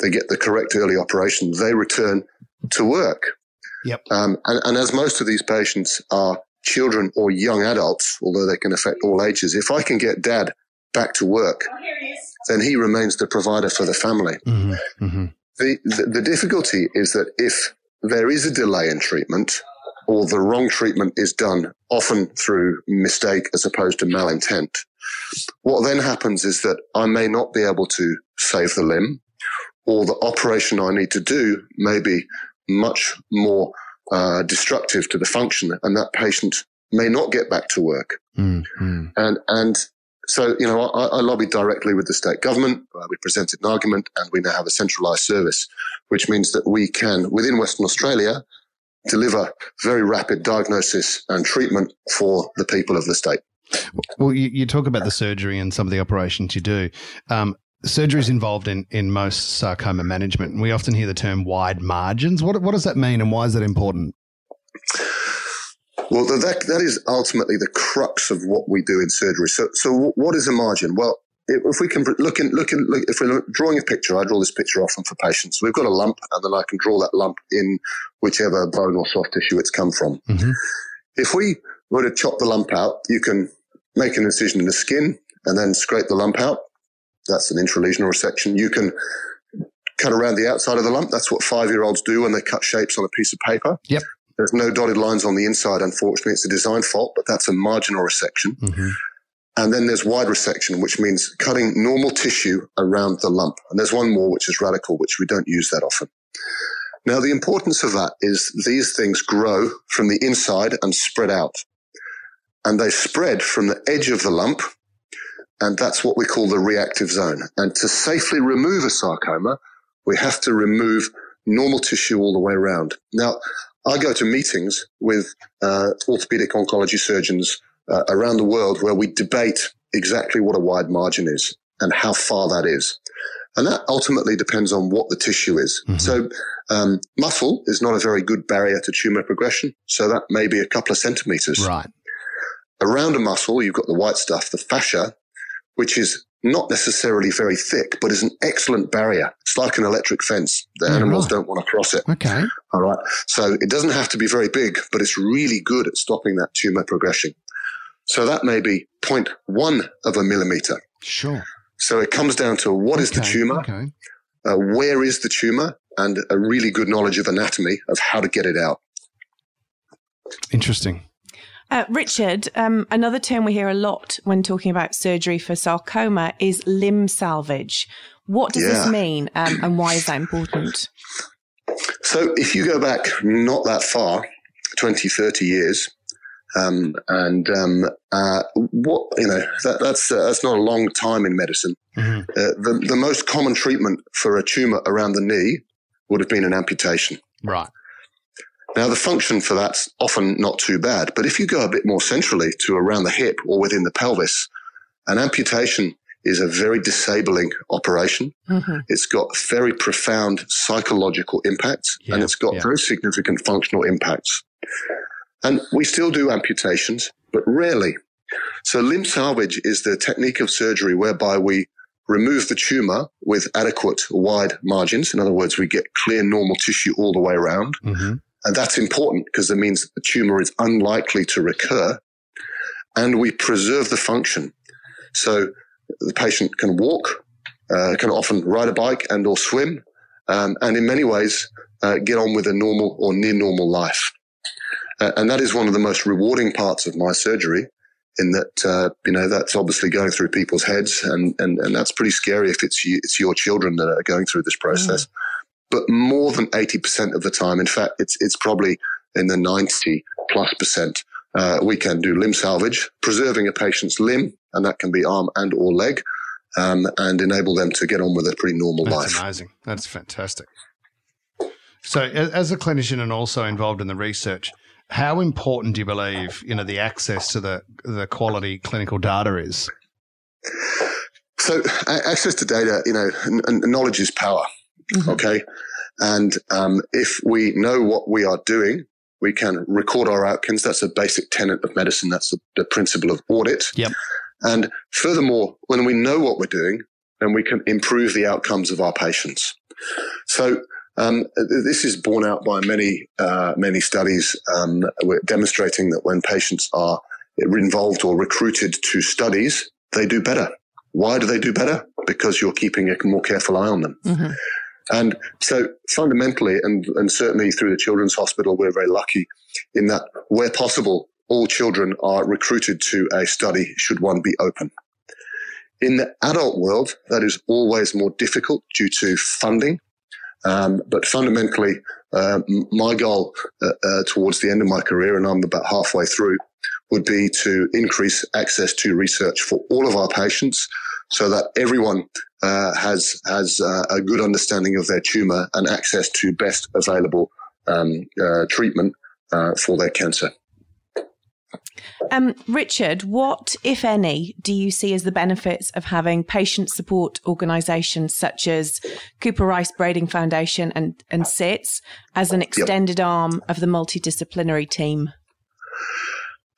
they 0.00 0.10
get 0.10 0.28
the 0.28 0.36
correct 0.36 0.74
early 0.76 0.96
operation, 0.96 1.52
they 1.58 1.74
return 1.74 2.24
to 2.70 2.84
work. 2.84 3.32
Yep. 3.84 4.02
Um, 4.10 4.38
and, 4.46 4.60
and 4.64 4.76
as 4.76 4.94
most 4.94 5.20
of 5.20 5.26
these 5.26 5.42
patients 5.42 6.00
are 6.10 6.40
children 6.64 7.12
or 7.16 7.30
young 7.30 7.62
adults, 7.62 8.18
although 8.22 8.46
they 8.46 8.56
can 8.56 8.72
affect 8.72 8.98
all 9.04 9.22
ages, 9.22 9.54
if 9.54 9.70
I 9.70 9.82
can 9.82 9.98
get 9.98 10.22
dad 10.22 10.52
back 10.92 11.14
to 11.14 11.26
work, 11.26 11.64
then 12.48 12.60
he 12.60 12.76
remains 12.76 13.16
the 13.16 13.26
provider 13.26 13.70
for 13.70 13.84
the 13.84 13.94
family. 13.94 14.36
Mm-hmm, 14.46 15.04
mm-hmm. 15.04 15.26
The, 15.58 15.78
the, 15.84 16.06
the 16.06 16.22
difficulty 16.22 16.88
is 16.94 17.12
that 17.12 17.32
if 17.38 17.74
there 18.02 18.30
is 18.30 18.44
a 18.44 18.50
delay 18.50 18.88
in 18.88 19.00
treatment 19.00 19.62
or 20.06 20.26
the 20.26 20.40
wrong 20.40 20.68
treatment 20.68 21.14
is 21.16 21.32
done, 21.32 21.72
often 21.90 22.26
through 22.26 22.82
mistake 22.88 23.48
as 23.54 23.64
opposed 23.64 23.98
to 24.00 24.06
malintent, 24.06 24.76
what 25.62 25.82
then 25.82 25.98
happens 25.98 26.44
is 26.44 26.62
that 26.62 26.80
I 26.94 27.06
may 27.06 27.28
not 27.28 27.52
be 27.52 27.62
able 27.62 27.86
to 27.86 28.16
save 28.38 28.74
the 28.74 28.82
limb 28.82 29.20
or 29.86 30.04
the 30.04 30.18
operation 30.22 30.80
I 30.80 30.90
need 30.92 31.10
to 31.12 31.20
do 31.20 31.62
may 31.76 32.00
be 32.00 32.24
much 32.68 33.14
more 33.30 33.72
uh, 34.12 34.42
destructive 34.42 35.08
to 35.10 35.18
the 35.18 35.24
function, 35.24 35.78
and 35.82 35.96
that 35.96 36.12
patient 36.12 36.64
may 36.92 37.08
not 37.08 37.32
get 37.32 37.50
back 37.50 37.68
to 37.68 37.80
work. 37.80 38.20
Mm-hmm. 38.38 39.06
And 39.16 39.38
and 39.48 39.76
so 40.26 40.56
you 40.58 40.66
know, 40.66 40.82
I, 40.90 41.06
I, 41.06 41.20
lobbied 41.20 41.50
directly 41.50 41.94
with 41.94 42.06
the 42.06 42.14
state 42.14 42.40
government. 42.40 42.86
Uh, 42.94 43.06
we 43.08 43.16
presented 43.20 43.60
an 43.62 43.70
argument, 43.70 44.08
and 44.16 44.30
we 44.32 44.40
now 44.40 44.52
have 44.52 44.66
a 44.66 44.70
centralised 44.70 45.24
service, 45.24 45.68
which 46.08 46.28
means 46.28 46.52
that 46.52 46.66
we 46.66 46.88
can, 46.88 47.30
within 47.30 47.58
Western 47.58 47.84
Australia, 47.84 48.44
deliver 49.08 49.52
very 49.82 50.02
rapid 50.02 50.42
diagnosis 50.42 51.24
and 51.28 51.44
treatment 51.44 51.92
for 52.16 52.50
the 52.56 52.64
people 52.64 52.96
of 52.96 53.04
the 53.04 53.14
state. 53.14 53.40
Well, 54.18 54.32
you, 54.32 54.50
you, 54.50 54.66
talk 54.66 54.86
about 54.86 55.04
the 55.04 55.10
surgery 55.10 55.58
and 55.58 55.72
some 55.72 55.86
of 55.86 55.90
the 55.90 55.98
operations 55.98 56.54
you 56.54 56.60
do. 56.60 56.90
Um, 57.28 57.56
surgery 57.84 58.20
is 58.20 58.28
involved 58.28 58.68
in, 58.68 58.86
in 58.90 59.10
most 59.10 59.56
sarcoma 59.56 60.04
management. 60.04 60.52
And 60.52 60.60
we 60.60 60.72
often 60.72 60.94
hear 60.94 61.06
the 61.06 61.14
term 61.14 61.44
wide 61.44 61.80
margins. 61.80 62.42
What, 62.42 62.60
what 62.62 62.72
does 62.72 62.84
that 62.84 62.96
mean 62.96 63.20
and 63.20 63.30
why 63.30 63.44
is 63.44 63.54
that 63.54 63.62
important? 63.62 64.14
Well, 66.10 66.26
that, 66.26 66.64
that 66.68 66.80
is 66.80 67.02
ultimately 67.08 67.56
the 67.56 67.68
crux 67.68 68.30
of 68.30 68.42
what 68.44 68.68
we 68.68 68.82
do 68.82 69.00
in 69.00 69.08
surgery. 69.08 69.48
So, 69.48 69.68
so 69.72 70.12
what 70.16 70.34
is 70.34 70.46
a 70.46 70.52
margin? 70.52 70.94
Well, 70.94 71.18
if 71.48 71.80
we 71.80 71.88
can 71.88 72.04
look 72.18 72.40
in, 72.40 72.50
look 72.50 72.72
in, 72.72 72.86
look, 72.88 73.04
if 73.08 73.20
we're 73.20 73.42
drawing 73.52 73.78
a 73.78 73.82
picture, 73.82 74.18
I 74.18 74.24
draw 74.24 74.38
this 74.38 74.50
picture 74.50 74.82
often 74.82 75.04
for 75.04 75.14
patients. 75.16 75.62
We've 75.62 75.74
got 75.74 75.84
a 75.84 75.90
lump, 75.90 76.18
and 76.32 76.42
then 76.42 76.54
I 76.54 76.62
can 76.68 76.78
draw 76.80 76.98
that 77.00 77.12
lump 77.12 77.36
in 77.50 77.78
whichever 78.20 78.66
bone 78.66 78.96
or 78.96 79.06
soft 79.06 79.34
tissue 79.34 79.58
it's 79.58 79.70
come 79.70 79.92
from. 79.92 80.20
Mm-hmm. 80.28 80.50
If 81.16 81.34
we 81.34 81.56
were 81.90 82.02
to 82.02 82.14
chop 82.14 82.38
the 82.38 82.46
lump 82.46 82.72
out, 82.72 83.00
you 83.08 83.20
can 83.20 83.50
make 83.94 84.16
an 84.16 84.24
incision 84.24 84.60
in 84.60 84.66
the 84.66 84.72
skin 84.72 85.18
and 85.44 85.58
then 85.58 85.74
scrape 85.74 86.08
the 86.08 86.14
lump 86.14 86.40
out. 86.40 86.58
That's 87.28 87.50
an 87.50 87.64
intralesional 87.64 88.10
resection. 88.10 88.58
You 88.58 88.70
can 88.70 88.92
cut 89.98 90.12
around 90.12 90.34
the 90.36 90.48
outside 90.48 90.78
of 90.78 90.84
the 90.84 90.90
lump. 90.90 91.10
That's 91.10 91.30
what 91.30 91.42
five 91.42 91.68
year 91.68 91.82
olds 91.82 92.02
do 92.02 92.22
when 92.22 92.32
they 92.32 92.40
cut 92.40 92.64
shapes 92.64 92.98
on 92.98 93.04
a 93.04 93.08
piece 93.08 93.32
of 93.32 93.38
paper. 93.46 93.78
Yep. 93.88 94.02
There's 94.36 94.52
no 94.52 94.70
dotted 94.70 94.96
lines 94.96 95.24
on 95.24 95.36
the 95.36 95.46
inside, 95.46 95.80
unfortunately. 95.80 96.32
It's 96.32 96.44
a 96.44 96.48
design 96.48 96.82
fault, 96.82 97.12
but 97.14 97.24
that's 97.26 97.48
a 97.48 97.52
marginal 97.52 98.04
resection. 98.04 98.58
Mm-hmm. 98.58 98.88
And 99.56 99.72
then 99.72 99.86
there's 99.86 100.04
wide 100.04 100.26
resection, 100.26 100.82
which 100.82 100.98
means 100.98 101.28
cutting 101.38 101.72
normal 101.76 102.10
tissue 102.10 102.66
around 102.76 103.20
the 103.20 103.30
lump. 103.30 103.54
And 103.70 103.78
there's 103.78 103.92
one 103.92 104.12
more, 104.12 104.30
which 104.32 104.48
is 104.48 104.60
radical, 104.60 104.98
which 104.98 105.18
we 105.20 105.26
don't 105.26 105.46
use 105.46 105.70
that 105.70 105.84
often. 105.84 106.08
Now, 107.06 107.20
the 107.20 107.30
importance 107.30 107.84
of 107.84 107.92
that 107.92 108.14
is 108.20 108.50
these 108.66 108.96
things 108.96 109.22
grow 109.22 109.70
from 109.88 110.08
the 110.08 110.18
inside 110.20 110.74
and 110.82 110.94
spread 110.94 111.30
out. 111.30 111.54
And 112.64 112.80
they 112.80 112.90
spread 112.90 113.42
from 113.42 113.68
the 113.68 113.80
edge 113.86 114.08
of 114.08 114.22
the 114.22 114.30
lump. 114.30 114.62
And 115.60 115.78
that's 115.78 116.04
what 116.04 116.16
we 116.16 116.24
call 116.24 116.48
the 116.48 116.58
reactive 116.58 117.10
zone. 117.10 117.42
And 117.56 117.74
to 117.76 117.88
safely 117.88 118.40
remove 118.40 118.84
a 118.84 118.90
sarcoma, 118.90 119.58
we 120.06 120.16
have 120.16 120.40
to 120.42 120.52
remove 120.52 121.10
normal 121.46 121.78
tissue 121.78 122.20
all 122.20 122.32
the 122.32 122.40
way 122.40 122.54
around. 122.54 122.94
Now, 123.12 123.38
I 123.86 123.98
go 123.98 124.12
to 124.12 124.24
meetings 124.24 124.86
with 125.00 125.34
uh, 125.62 125.90
orthopedic 126.08 126.52
oncology 126.52 126.98
surgeons 126.98 127.60
uh, 127.90 128.02
around 128.08 128.38
the 128.38 128.44
world 128.44 128.82
where 128.82 128.94
we 128.94 129.08
debate 129.08 129.72
exactly 129.92 130.40
what 130.40 130.56
a 130.56 130.60
wide 130.60 130.88
margin 130.88 131.28
is 131.28 131.56
and 131.80 131.92
how 131.92 132.12
far 132.12 132.48
that 132.48 132.66
is. 132.66 132.98
And 133.56 133.66
that 133.66 133.82
ultimately 133.88 134.34
depends 134.36 134.72
on 134.72 134.90
what 134.90 135.08
the 135.10 135.16
tissue 135.16 135.58
is. 135.58 135.84
Mm-hmm. 135.86 135.98
So, 135.98 136.28
um, 136.70 137.00
muscle 137.18 137.62
is 137.66 137.80
not 137.80 137.94
a 137.94 138.00
very 138.00 138.22
good 138.22 138.46
barrier 138.46 138.80
to 138.80 138.92
tumor 138.92 139.22
progression. 139.22 139.74
So 139.86 140.08
that 140.08 140.22
may 140.30 140.48
be 140.48 140.58
a 140.58 140.66
couple 140.66 140.92
of 140.92 140.98
centimeters. 140.98 141.64
Right. 141.64 141.88
Around 142.80 143.14
a 143.16 143.20
muscle, 143.20 143.62
you've 143.62 143.74
got 143.74 143.86
the 143.86 143.94
white 143.94 144.16
stuff, 144.16 144.50
the 144.50 144.58
fascia, 144.58 145.14
which 145.76 145.98
is 145.98 146.24
not 146.44 146.68
necessarily 146.68 147.30
very 147.30 147.56
thick, 147.56 147.98
but 148.00 148.12
is 148.12 148.22
an 148.22 148.30
excellent 148.42 148.92
barrier. 148.92 149.32
It's 149.40 149.56
like 149.56 149.78
an 149.78 149.84
electric 149.84 150.22
fence. 150.22 150.66
The 150.78 150.90
animals 150.90 151.24
right. 151.24 151.30
don't 151.30 151.48
want 151.48 151.64
to 151.64 151.70
cross 151.70 151.94
it. 151.94 152.04
Okay. 152.08 152.42
All 152.74 152.80
right. 152.80 152.98
So 153.26 153.54
it 153.54 153.70
doesn't 153.70 153.90
have 153.90 154.10
to 154.10 154.18
be 154.18 154.26
very 154.26 154.50
big, 154.50 154.78
but 154.92 155.00
it's 155.00 155.16
really 155.16 155.60
good 155.60 155.86
at 155.86 155.96
stopping 155.96 156.36
that 156.36 156.52
tumor 156.52 156.84
progression. 156.84 157.34
So 158.04 158.26
that 158.26 158.44
may 158.44 158.60
be 158.60 158.86
0.1 159.02 159.88
of 160.04 160.16
a 160.16 160.22
millimeter. 160.22 160.82
Sure. 161.02 161.44
So 161.78 162.00
it 162.00 162.10
comes 162.10 162.36
down 162.36 162.58
to 162.58 162.72
what 162.72 162.94
okay. 162.94 163.02
is 163.02 163.10
the 163.12 163.20
tumor? 163.22 163.60
Okay. 163.60 163.86
Uh, 164.44 164.56
where 164.56 165.02
is 165.02 165.20
the 165.20 165.30
tumor? 165.30 165.78
And 165.96 166.18
a 166.28 166.38
really 166.38 166.70
good 166.70 166.88
knowledge 166.88 167.18
of 167.18 167.26
anatomy 167.26 167.78
of 167.88 167.98
how 167.98 168.20
to 168.20 168.28
get 168.28 168.44
it 168.44 168.56
out. 168.58 168.80
Interesting. 170.52 171.04
Uh, 171.70 171.84
Richard, 171.88 172.48
um, 172.54 172.86
another 172.90 173.18
term 173.18 173.44
we 173.44 173.52
hear 173.52 173.68
a 173.68 173.74
lot 173.74 174.18
when 174.24 174.42
talking 174.42 174.70
about 174.70 174.94
surgery 174.94 175.38
for 175.38 175.56
sarcoma 175.56 176.34
is 176.38 176.64
limb 176.66 177.08
salvage. 177.08 177.88
What 178.26 178.52
does 178.52 178.62
yeah. 178.64 178.70
this 178.70 178.88
mean 178.88 179.30
um, 179.34 179.58
and 179.62 179.78
why 179.78 179.94
is 179.94 180.06
that 180.06 180.16
important? 180.16 180.88
So, 182.02 182.32
if 182.36 182.54
you 182.54 182.64
go 182.66 182.78
back 182.78 183.06
not 183.22 183.64
that 183.64 183.82
far, 183.82 184.26
20, 184.76 185.08
30 185.08 185.44
years, 185.44 185.90
um, 186.56 186.94
and 187.08 187.48
um, 187.50 187.84
uh, 188.12 188.42
what 188.54 189.08
you 189.18 189.26
know 189.26 189.44
that, 189.64 189.80
that's 189.80 190.10
uh, 190.12 190.26
that's 190.26 190.44
not 190.44 190.56
a 190.56 190.60
long 190.60 190.88
time 190.90 191.26
in 191.26 191.34
medicine. 191.34 191.74
Mm-hmm. 191.96 192.20
Uh, 192.30 192.62
the 192.62 192.84
the 192.86 192.96
most 192.96 193.26
common 193.26 193.54
treatment 193.54 194.00
for 194.12 194.38
a 194.38 194.44
tumor 194.44 194.80
around 194.86 195.12
the 195.12 195.20
knee 195.20 195.60
would 196.08 196.20
have 196.20 196.28
been 196.28 196.44
an 196.44 196.54
amputation. 196.54 197.18
Right. 197.42 197.68
Now, 198.76 198.88
the 198.88 198.96
function 198.96 199.40
for 199.40 199.54
that's 199.54 199.88
often 200.00 200.36
not 200.38 200.58
too 200.58 200.78
bad, 200.78 201.12
but 201.14 201.26
if 201.26 201.38
you 201.38 201.46
go 201.46 201.64
a 201.64 201.70
bit 201.70 201.86
more 201.86 202.00
centrally 202.00 202.50
to 202.66 202.76
around 202.76 203.04
the 203.04 203.10
hip 203.10 203.36
or 203.46 203.60
within 203.60 203.84
the 203.84 203.92
pelvis, 203.92 204.48
an 205.06 205.18
amputation 205.18 205.94
is 206.24 206.40
a 206.40 206.48
very 206.48 206.80
disabling 206.80 207.50
operation. 207.70 208.32
Mm-hmm. 208.48 208.78
It's 208.88 209.06
got 209.06 209.36
very 209.50 209.72
profound 209.74 210.44
psychological 210.48 211.40
impacts 211.44 211.98
yeah, 212.02 212.14
and 212.14 212.22
it's 212.22 212.34
got 212.34 212.54
yeah. 212.54 212.62
very 212.62 212.78
significant 212.78 213.44
functional 213.44 213.82
impacts. 213.82 214.42
And 215.42 215.60
we 215.72 215.84
still 215.84 216.10
do 216.10 216.30
amputations, 216.30 217.10
but 217.32 217.42
rarely. 217.46 217.94
So 218.64 218.80
limb 218.80 219.04
salvage 219.04 219.60
is 219.64 219.82
the 219.82 219.96
technique 219.96 220.40
of 220.40 220.50
surgery 220.50 220.94
whereby 220.94 221.36
we 221.36 221.66
remove 222.08 222.48
the 222.48 222.54
tumor 222.54 223.08
with 223.22 223.48
adequate 223.54 224.02
wide 224.10 224.54
margins. 224.62 225.12
In 225.14 225.20
other 225.20 225.32
words, 225.32 225.58
we 225.58 225.66
get 225.66 225.92
clear 225.94 226.22
normal 226.22 226.56
tissue 226.56 226.94
all 226.96 227.12
the 227.12 227.20
way 227.20 227.34
around. 227.34 227.74
Mm-hmm. 227.84 228.14
And 228.44 228.54
that's 228.54 228.76
important 228.76 229.26
because 229.26 229.50
it 229.50 229.56
means 229.56 229.90
the 229.94 230.02
tumor 230.04 230.40
is 230.40 230.52
unlikely 230.58 231.24
to 231.26 231.42
recur 231.42 231.98
and 232.96 233.18
we 233.18 233.30
preserve 233.30 233.90
the 233.90 233.96
function. 233.96 234.52
So 235.14 235.52
the 236.00 236.12
patient 236.14 236.58
can 236.58 236.76
walk, 236.76 237.24
uh, 237.70 237.96
can 237.98 238.10
often 238.10 238.44
ride 238.44 238.68
a 238.68 238.72
bike 238.72 239.06
and 239.10 239.26
or 239.26 239.36
swim, 239.36 239.82
um, 240.28 240.56
and 240.60 240.76
in 240.76 240.86
many 240.86 241.04
ways 241.04 241.50
uh, 241.82 241.98
get 241.98 242.18
on 242.18 242.34
with 242.34 242.46
a 242.46 242.52
normal 242.52 242.96
or 242.98 243.14
near 243.14 243.34
normal 243.34 243.70
life. 243.70 244.12
Uh, 245.00 245.12
and 245.16 245.28
that 245.28 245.40
is 245.40 245.54
one 245.54 245.66
of 245.66 245.72
the 245.72 245.78
most 245.78 246.06
rewarding 246.06 246.52
parts 246.52 246.86
of 246.86 246.96
my 246.96 247.12
surgery 247.12 247.66
in 248.18 248.30
that, 248.30 248.64
uh, 248.64 248.90
you 249.04 249.12
know, 249.12 249.28
that's 249.28 249.56
obviously 249.56 249.90
going 249.90 250.10
through 250.10 250.28
people's 250.28 250.62
heads 250.62 251.02
and, 251.02 251.34
and, 251.40 251.58
and 251.58 251.74
that's 251.74 251.90
pretty 251.90 252.12
scary 252.12 252.48
if 252.48 252.62
it's, 252.62 252.84
you, 252.84 253.00
it's 253.02 253.18
your 253.18 253.34
children 253.34 253.74
that 253.74 253.88
are 253.88 254.02
going 254.04 254.24
through 254.26 254.42
this 254.42 254.56
process. 254.56 255.06
Mm 255.06 255.10
but 255.70 255.88
more 255.88 256.32
than 256.32 256.46
80% 256.48 257.14
of 257.14 257.22
the 257.22 257.30
time, 257.30 257.60
in 257.60 257.66
fact, 257.66 257.94
it's, 257.98 258.16
it's 258.20 258.36
probably 258.36 258.78
in 259.14 259.28
the 259.28 259.36
90 259.36 260.04
plus 260.30 260.54
percent, 260.54 261.04
uh, 261.34 261.58
we 261.62 261.76
can 261.76 262.00
do 262.00 262.18
limb 262.18 262.32
salvage, 262.32 262.90
preserving 263.02 263.48
a 263.48 263.52
patient's 263.52 263.98
limb, 263.98 264.32
and 264.52 264.64
that 264.64 264.78
can 264.78 264.90
be 264.90 265.04
arm 265.04 265.28
and 265.36 265.52
or 265.54 265.72
leg, 265.72 266.02
um, 266.56 266.86
and 266.98 267.20
enable 267.20 267.54
them 267.54 267.70
to 267.72 267.86
get 267.86 268.00
on 268.00 268.14
with 268.14 268.26
a 268.26 268.36
pretty 268.38 268.56
normal 268.56 268.84
That's 268.84 268.96
life. 268.96 269.06
That's 269.06 269.20
amazing. 269.20 269.48
That's 269.64 269.86
fantastic. 269.86 270.46
So, 271.82 272.02
as 272.02 272.50
a 272.50 272.56
clinician 272.56 273.00
and 273.00 273.12
also 273.12 273.44
involved 273.44 273.80
in 273.80 273.88
the 273.88 273.96
research, 273.96 274.50
how 274.90 275.20
important 275.20 275.74
do 275.74 275.80
you 275.80 275.84
believe 275.84 276.42
you 276.46 276.54
know 276.54 276.64
the 276.64 276.78
access 276.78 277.28
to 277.32 277.40
the 277.40 277.62
the 277.84 278.06
quality 278.06 278.58
clinical 278.58 278.98
data 278.98 279.36
is? 279.36 279.68
So, 281.38 281.62
access 281.86 282.34
to 282.36 282.44
data, 282.46 282.82
you 282.86 282.92
know, 282.92 283.10
knowledge 283.66 284.00
is 284.00 284.10
power. 284.10 284.44
Mm-hmm. 284.92 285.10
Okay. 285.10 285.42
And 286.00 286.34
um, 286.50 286.82
if 286.92 287.20
we 287.24 287.52
know 287.54 287.82
what 287.82 288.08
we 288.08 288.24
are 288.24 288.40
doing, 288.46 288.84
we 289.20 289.32
can 289.32 289.64
record 289.68 290.08
our 290.08 290.26
outcomes. 290.26 290.62
That's 290.62 290.82
a 290.82 290.88
basic 290.88 291.30
tenet 291.30 291.64
of 291.64 291.74
medicine. 291.74 292.10
That's 292.10 292.30
the, 292.30 292.38
the 292.56 292.64
principle 292.64 293.10
of 293.10 293.22
audit. 293.28 293.64
Yep. 293.76 293.92
And 294.42 294.70
furthermore, 294.90 295.56
when 295.68 295.84
we 295.84 295.94
know 295.94 296.18
what 296.18 296.38
we're 296.38 296.46
doing, 296.46 296.82
then 297.20 297.32
we 297.32 297.42
can 297.42 297.62
improve 297.66 298.12
the 298.12 298.26
outcomes 298.26 298.70
of 298.70 298.80
our 298.80 298.92
patients. 298.92 299.54
So 300.26 300.62
um, 300.96 301.24
this 301.64 301.84
is 301.84 301.96
borne 301.96 302.24
out 302.24 302.44
by 302.44 302.60
many 302.60 303.08
uh, 303.18 303.54
many 303.56 303.80
studies 303.80 304.36
um, 304.54 304.82
demonstrating 305.24 305.90
that 305.90 306.04
when 306.04 306.20
patients 306.20 306.68
are 306.72 307.00
involved 307.38 308.04
or 308.04 308.16
recruited 308.16 308.76
to 308.82 309.00
studies, 309.00 309.70
they 309.92 310.06
do 310.06 310.22
better. 310.22 310.50
Why 310.92 311.18
do 311.18 311.26
they 311.26 311.40
do 311.40 311.52
better? 311.52 311.86
Because 312.06 312.40
you're 312.40 312.52
keeping 312.52 312.88
a 312.88 312.96
more 313.04 313.22
careful 313.22 313.56
eye 313.56 313.68
on 313.68 313.80
them. 313.80 313.98
Mm-hmm. 314.04 314.32
And 314.92 315.16
so 315.40 315.68
fundamentally, 315.88 316.58
and, 316.62 316.86
and 316.96 317.10
certainly 317.10 317.50
through 317.50 317.70
the 317.70 317.76
Children's 317.76 318.14
Hospital, 318.14 318.56
we're 318.56 318.72
very 318.72 318.88
lucky 318.88 319.26
in 319.74 319.86
that 319.86 320.04
where 320.28 320.50
possible, 320.50 321.08
all 321.28 321.46
children 321.46 321.94
are 322.02 322.26
recruited 322.26 322.80
to 322.82 323.08
a 323.12 323.26
study 323.26 323.72
should 323.76 324.00
one 324.00 324.20
be 324.20 324.34
open. 324.40 324.70
In 325.80 325.96
the 325.96 326.14
adult 326.22 326.58
world, 326.58 326.96
that 327.08 327.22
is 327.22 327.40
always 327.48 327.94
more 327.94 328.10
difficult 328.18 328.62
due 328.74 328.88
to 329.00 329.16
funding. 329.16 329.80
Um, 330.44 330.82
but 330.86 331.06
fundamentally, 331.06 331.80
uh, 332.12 332.40
my 332.70 332.94
goal 332.94 333.34
uh, 333.62 333.70
uh, 333.82 334.02
towards 334.06 334.40
the 334.40 334.50
end 334.50 334.60
of 334.60 334.68
my 334.68 334.82
career, 334.82 335.16
and 335.16 335.26
I'm 335.26 335.42
about 335.42 335.66
halfway 335.66 336.04
through, 336.04 336.36
would 336.90 337.04
be 337.04 337.28
to 337.42 337.68
increase 337.72 338.24
access 338.36 338.74
to 338.74 338.94
research 338.94 339.40
for 339.40 339.60
all 339.70 339.88
of 339.88 339.96
our 339.96 340.08
patients 340.08 340.68
so 341.10 341.28
that 341.30 341.48
everyone 341.56 342.04
uh, 342.44 342.74
has 342.74 343.20
has 343.26 343.60
uh, 343.60 343.84
a 343.90 344.00
good 344.00 344.20
understanding 344.20 344.76
of 344.76 344.86
their 344.86 345.00
tumor 345.00 345.48
and 345.54 345.68
access 345.68 346.10
to 346.10 346.32
best 346.32 346.68
available 346.74 347.30
um, 347.66 348.06
uh, 348.22 348.44
treatment 348.50 348.94
uh, 349.32 349.54
for 349.54 349.76
their 349.78 349.90
cancer. 349.90 350.30
Um, 352.10 352.34
Richard, 352.46 353.04
what, 353.04 353.56
if 353.64 353.84
any, 353.84 354.34
do 354.40 354.52
you 354.52 354.70
see 354.70 354.92
as 354.92 355.04
the 355.04 355.12
benefits 355.12 355.70
of 355.70 355.86
having 355.86 356.22
patient 356.22 356.68
support 356.68 357.20
organisations 357.26 358.14
such 358.14 358.46
as 358.46 358.80
Cooper 359.20 359.46
Rice 359.46 359.72
Brading 359.72 360.08
Foundation 360.08 360.72
and, 360.72 361.02
and 361.10 361.26
SITS 361.26 361.80
as 362.14 362.32
an 362.32 362.42
extended 362.42 362.98
yep. 362.98 363.06
arm 363.06 363.42
of 363.48 363.60
the 363.60 363.66
multidisciplinary 363.66 364.68
team? 364.68 365.10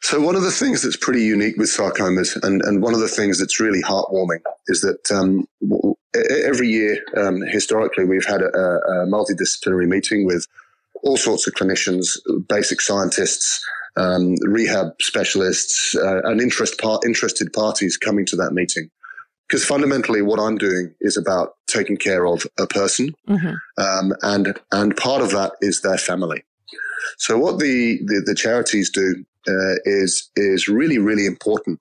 So 0.06 0.20
one 0.20 0.36
of 0.36 0.42
the 0.42 0.52
things 0.52 0.82
that's 0.82 0.96
pretty 0.96 1.24
unique 1.24 1.56
with 1.56 1.68
sarcomas, 1.68 2.40
and, 2.44 2.62
and 2.62 2.80
one 2.80 2.94
of 2.94 3.00
the 3.00 3.08
things 3.08 3.40
that's 3.40 3.58
really 3.58 3.82
heartwarming, 3.82 4.38
is 4.68 4.80
that 4.82 5.10
um, 5.10 5.48
every 6.44 6.68
year, 6.68 7.02
um, 7.16 7.40
historically, 7.40 8.04
we've 8.04 8.24
had 8.24 8.40
a, 8.40 8.46
a, 8.46 9.06
multidisciplinary 9.08 9.88
meeting 9.88 10.24
with 10.24 10.46
all 11.02 11.16
sorts 11.16 11.48
of 11.48 11.54
clinicians, 11.54 12.06
basic 12.48 12.80
scientists, 12.82 13.60
um, 13.96 14.36
rehab 14.42 14.92
specialists, 15.00 15.96
uh, 15.96 16.20
and 16.22 16.40
interest 16.40 16.78
par- 16.78 17.00
interested 17.04 17.52
parties 17.52 17.96
coming 17.96 18.24
to 18.26 18.36
that 18.36 18.52
meeting. 18.52 18.88
Because 19.48 19.64
fundamentally, 19.64 20.22
what 20.22 20.38
I'm 20.38 20.56
doing 20.56 20.94
is 21.00 21.16
about 21.16 21.56
taking 21.66 21.96
care 21.96 22.28
of 22.28 22.46
a 22.60 22.68
person, 22.68 23.12
mm-hmm. 23.28 23.54
Um, 23.76 24.12
and 24.22 24.56
and 24.70 24.96
part 24.96 25.20
of 25.20 25.32
that 25.32 25.54
is 25.60 25.80
their 25.80 25.98
family. 25.98 26.44
So 27.18 27.38
what 27.38 27.58
the, 27.58 27.98
the, 28.04 28.22
the 28.24 28.34
charities 28.34 28.90
do 28.90 29.24
uh, 29.48 29.76
is 29.84 30.30
is 30.36 30.68
really 30.68 30.98
really 30.98 31.26
important 31.26 31.80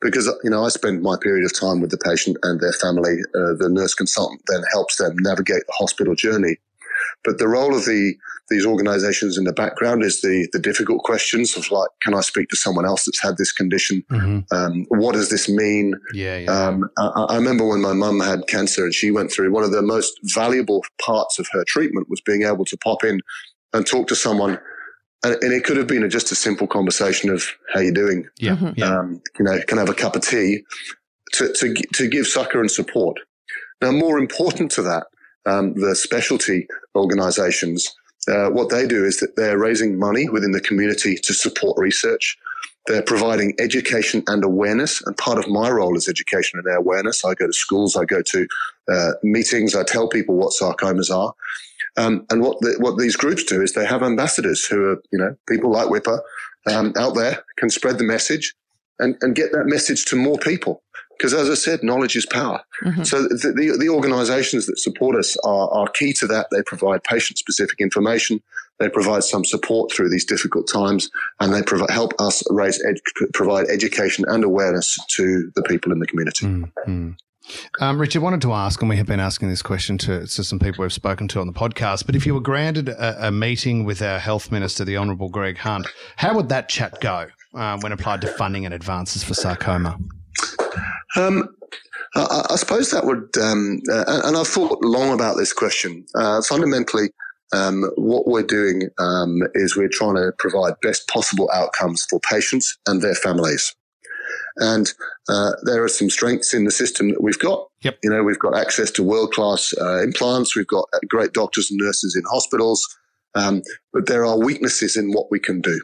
because 0.00 0.26
you 0.44 0.50
know 0.50 0.64
I 0.64 0.68
spend 0.68 1.02
my 1.02 1.16
period 1.20 1.44
of 1.44 1.58
time 1.58 1.80
with 1.80 1.90
the 1.90 1.98
patient 1.98 2.36
and 2.42 2.60
their 2.60 2.72
family. 2.72 3.18
Uh, 3.34 3.54
the 3.58 3.68
nurse 3.70 3.94
consultant 3.94 4.42
then 4.48 4.62
helps 4.72 4.96
them 4.96 5.16
navigate 5.18 5.66
the 5.66 5.74
hospital 5.78 6.14
journey. 6.14 6.56
But 7.24 7.38
the 7.38 7.48
role 7.48 7.74
of 7.74 7.84
the 7.84 8.14
these 8.48 8.64
organisations 8.64 9.36
in 9.36 9.44
the 9.44 9.52
background 9.52 10.04
is 10.04 10.20
the 10.20 10.48
the 10.52 10.58
difficult 10.58 11.02
questions 11.02 11.56
of 11.56 11.70
like, 11.70 11.88
can 12.02 12.14
I 12.14 12.20
speak 12.20 12.48
to 12.50 12.56
someone 12.56 12.86
else 12.86 13.04
that's 13.04 13.22
had 13.22 13.36
this 13.36 13.52
condition? 13.52 14.04
Mm-hmm. 14.10 14.56
Um, 14.56 14.86
what 14.88 15.14
does 15.14 15.30
this 15.30 15.48
mean? 15.48 15.94
Yeah, 16.12 16.38
yeah. 16.38 16.50
Um, 16.50 16.88
I, 16.96 17.06
I, 17.06 17.36
remember 17.36 17.66
when 17.66 17.80
my 17.80 17.92
mum 17.92 18.20
had 18.20 18.46
cancer 18.46 18.84
and 18.84 18.94
she 18.94 19.10
went 19.10 19.32
through 19.32 19.50
one 19.50 19.64
of 19.64 19.72
the 19.72 19.82
most 19.82 20.18
valuable 20.22 20.84
parts 21.04 21.38
of 21.38 21.48
her 21.52 21.64
treatment 21.66 22.08
was 22.08 22.20
being 22.20 22.44
able 22.44 22.64
to 22.66 22.76
pop 22.78 23.02
in 23.02 23.20
and 23.72 23.86
talk 23.86 24.06
to 24.08 24.16
someone. 24.16 24.58
And, 25.24 25.34
and 25.42 25.52
it 25.52 25.64
could 25.64 25.76
have 25.76 25.86
been 25.86 26.04
a, 26.04 26.08
just 26.08 26.30
a 26.32 26.34
simple 26.34 26.66
conversation 26.66 27.30
of 27.30 27.44
how 27.72 27.80
you 27.80 27.92
doing. 27.92 28.26
Yeah, 28.38 28.56
mm-hmm. 28.56 28.72
yeah. 28.76 28.98
Um, 28.98 29.22
you 29.38 29.44
know, 29.44 29.58
can 29.66 29.78
I 29.78 29.82
have 29.82 29.90
a 29.90 29.94
cup 29.94 30.16
of 30.16 30.22
tea 30.22 30.64
to, 31.34 31.52
to, 31.52 31.74
to 31.94 32.08
give 32.08 32.26
succor 32.26 32.60
and 32.60 32.70
support. 32.70 33.18
Now, 33.80 33.92
more 33.92 34.18
important 34.18 34.70
to 34.72 34.82
that, 34.82 35.06
um, 35.44 35.74
the 35.74 35.94
specialty 35.94 36.66
organizations, 36.94 37.94
uh, 38.28 38.48
what 38.50 38.70
they 38.70 38.86
do 38.86 39.04
is 39.04 39.20
that 39.20 39.36
they're 39.36 39.58
raising 39.58 39.98
money 39.98 40.28
within 40.28 40.52
the 40.52 40.60
community 40.60 41.16
to 41.16 41.34
support 41.34 41.78
research. 41.78 42.36
They're 42.86 43.02
providing 43.02 43.54
education 43.58 44.22
and 44.26 44.44
awareness. 44.44 45.02
And 45.04 45.16
part 45.16 45.38
of 45.38 45.48
my 45.48 45.70
role 45.70 45.96
is 45.96 46.08
education 46.08 46.60
and 46.64 46.76
awareness. 46.76 47.24
I 47.24 47.34
go 47.34 47.46
to 47.46 47.52
schools, 47.52 47.96
I 47.96 48.04
go 48.04 48.22
to 48.22 48.46
uh, 48.90 49.10
meetings, 49.22 49.74
I 49.74 49.84
tell 49.84 50.08
people 50.08 50.36
what 50.36 50.52
sarcomas 50.60 51.14
are. 51.14 51.34
Um, 51.96 52.26
and 52.30 52.42
what 52.42 52.60
the, 52.60 52.76
what 52.78 52.98
these 52.98 53.16
groups 53.16 53.44
do 53.44 53.62
is 53.62 53.72
they 53.72 53.86
have 53.86 54.02
ambassadors 54.02 54.64
who 54.66 54.84
are, 54.84 55.02
you 55.10 55.18
know, 55.18 55.36
people 55.48 55.70
like 55.70 55.88
Wippa 55.88 56.20
um, 56.70 56.92
out 56.96 57.14
there 57.14 57.42
can 57.58 57.70
spread 57.70 57.98
the 57.98 58.04
message 58.04 58.54
and, 58.98 59.16
and 59.20 59.34
get 59.34 59.52
that 59.52 59.66
message 59.66 60.04
to 60.06 60.16
more 60.16 60.38
people. 60.38 60.82
Because 61.16 61.32
as 61.32 61.48
I 61.48 61.54
said, 61.54 61.82
knowledge 61.82 62.14
is 62.14 62.26
power. 62.26 62.62
Mm-hmm. 62.84 63.04
So 63.04 63.22
the, 63.22 63.54
the, 63.56 63.76
the, 63.78 63.88
organizations 63.88 64.66
that 64.66 64.78
support 64.78 65.16
us 65.16 65.34
are, 65.44 65.70
are 65.70 65.88
key 65.88 66.12
to 66.14 66.26
that. 66.26 66.48
They 66.50 66.62
provide 66.62 67.04
patient 67.04 67.38
specific 67.38 67.80
information. 67.80 68.42
They 68.78 68.90
provide 68.90 69.24
some 69.24 69.44
support 69.44 69.90
through 69.90 70.10
these 70.10 70.26
difficult 70.26 70.68
times 70.70 71.08
and 71.40 71.54
they 71.54 71.62
provide, 71.62 71.88
help 71.88 72.12
us 72.18 72.42
raise, 72.50 72.82
ed, 72.84 72.96
provide 73.32 73.68
education 73.68 74.26
and 74.28 74.44
awareness 74.44 74.98
to 75.16 75.50
the 75.54 75.62
people 75.62 75.90
in 75.92 76.00
the 76.00 76.06
community. 76.06 76.46
Mm-hmm. 76.46 77.12
Um, 77.80 78.00
Richard, 78.00 78.22
wanted 78.22 78.40
to 78.42 78.52
ask, 78.52 78.80
and 78.80 78.88
we 78.88 78.96
have 78.96 79.06
been 79.06 79.20
asking 79.20 79.48
this 79.48 79.62
question 79.62 79.98
to, 79.98 80.26
to 80.26 80.44
some 80.44 80.58
people 80.58 80.82
we've 80.82 80.92
spoken 80.92 81.28
to 81.28 81.40
on 81.40 81.46
the 81.46 81.52
podcast, 81.52 82.06
but 82.06 82.16
if 82.16 82.26
you 82.26 82.34
were 82.34 82.40
granted 82.40 82.88
a, 82.88 83.28
a 83.28 83.30
meeting 83.30 83.84
with 83.84 84.02
our 84.02 84.18
health 84.18 84.50
minister, 84.50 84.84
the 84.84 84.96
Honourable 84.96 85.28
Greg 85.28 85.58
Hunt, 85.58 85.86
how 86.16 86.34
would 86.34 86.48
that 86.48 86.68
chat 86.68 87.00
go 87.00 87.26
uh, 87.54 87.78
when 87.80 87.92
applied 87.92 88.20
to 88.22 88.28
funding 88.28 88.64
and 88.64 88.74
advances 88.74 89.22
for 89.22 89.34
sarcoma? 89.34 89.98
Um, 91.16 91.48
I, 92.14 92.46
I, 92.50 92.56
suppose 92.56 92.90
that 92.90 93.04
would, 93.04 93.36
um, 93.40 93.80
uh, 93.90 94.22
and 94.24 94.36
I've 94.36 94.48
thought 94.48 94.82
long 94.82 95.12
about 95.12 95.36
this 95.36 95.52
question. 95.52 96.04
Uh, 96.14 96.42
fundamentally, 96.42 97.10
um, 97.52 97.84
what 97.96 98.26
we're 98.26 98.42
doing 98.42 98.90
um, 98.98 99.42
is 99.54 99.76
we're 99.76 99.88
trying 99.88 100.16
to 100.16 100.32
provide 100.38 100.74
best 100.82 101.08
possible 101.08 101.50
outcomes 101.52 102.04
for 102.08 102.20
patients 102.20 102.76
and 102.86 103.02
their 103.02 103.14
families. 103.14 103.74
And 104.56 104.92
uh, 105.28 105.52
there 105.62 105.82
are 105.82 105.88
some 105.88 106.08
strengths 106.08 106.54
in 106.54 106.64
the 106.64 106.70
system 106.70 107.08
that 107.10 107.22
we've 107.22 107.38
got. 107.38 107.68
Yep. 107.82 107.98
You 108.02 108.10
know, 108.10 108.22
we've 108.22 108.38
got 108.38 108.56
access 108.56 108.90
to 108.92 109.02
world 109.02 109.32
class 109.32 109.74
uh, 109.80 110.02
implants. 110.02 110.54
We've 110.54 110.66
got 110.66 110.88
great 111.08 111.32
doctors 111.32 111.70
and 111.70 111.80
nurses 111.82 112.16
in 112.16 112.22
hospitals. 112.30 112.86
Um, 113.34 113.62
but 113.92 114.06
there 114.06 114.24
are 114.24 114.38
weaknesses 114.38 114.96
in 114.96 115.12
what 115.12 115.30
we 115.30 115.38
can 115.40 115.60
do. 115.60 115.80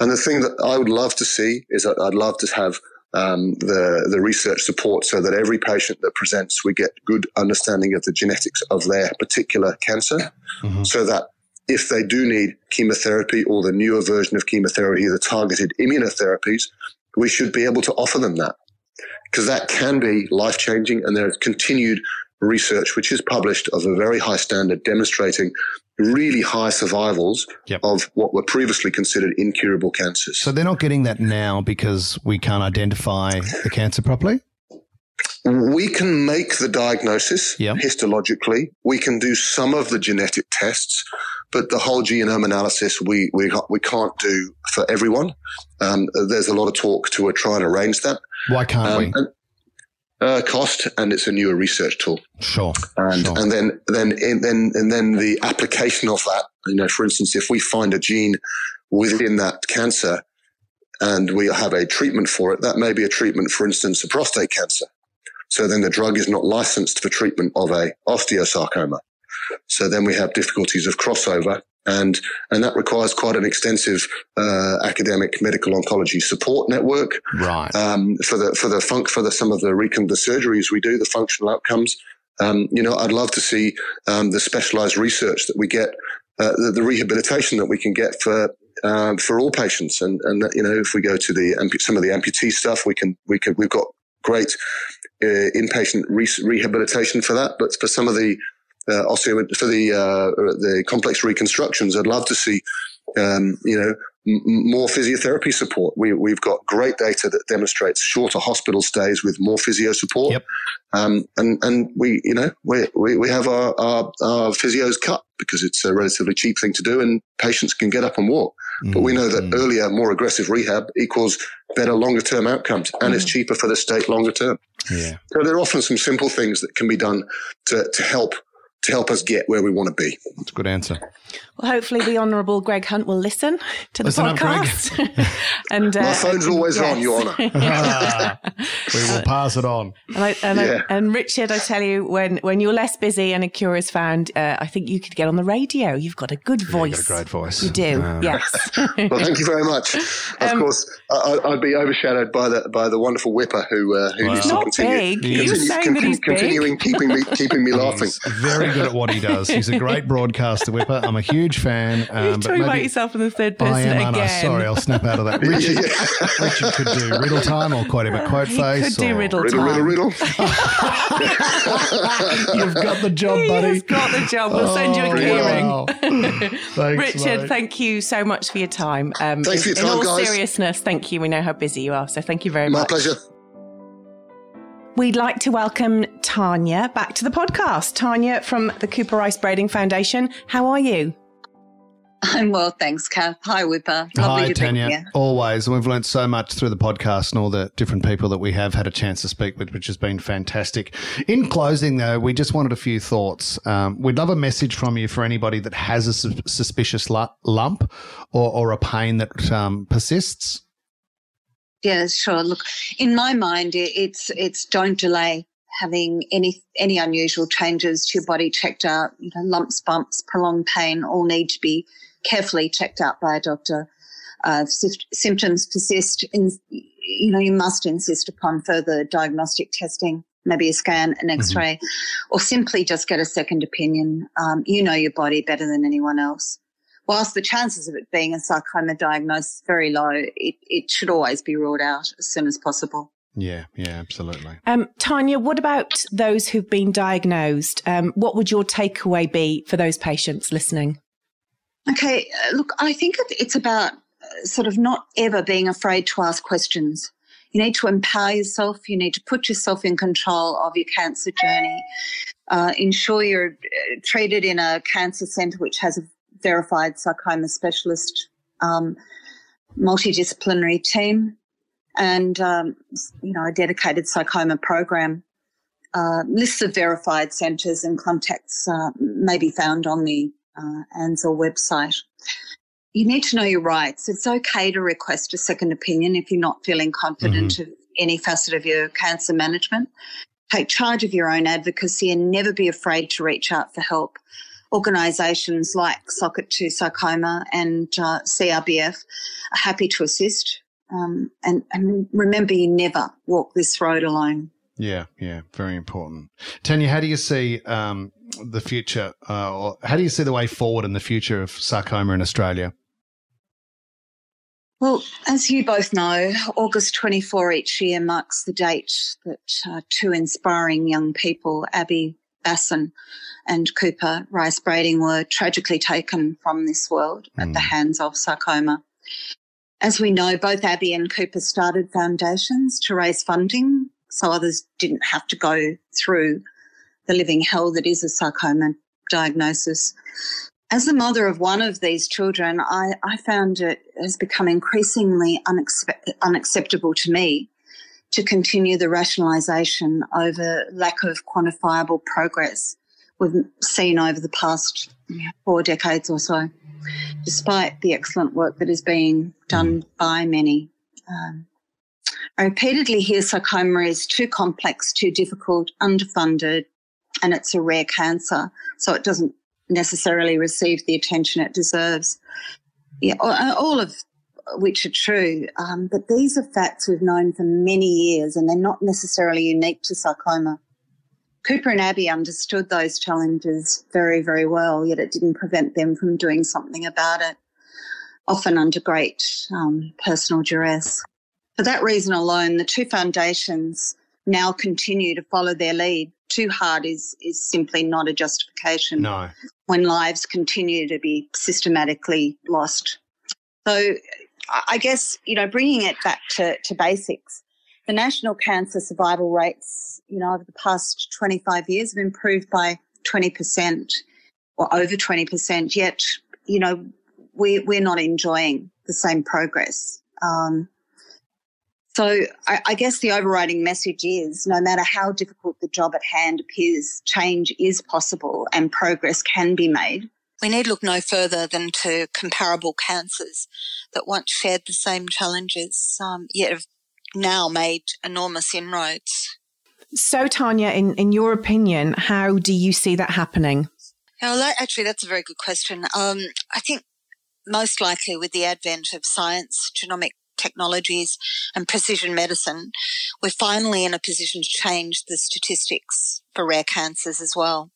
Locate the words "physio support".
109.58-110.32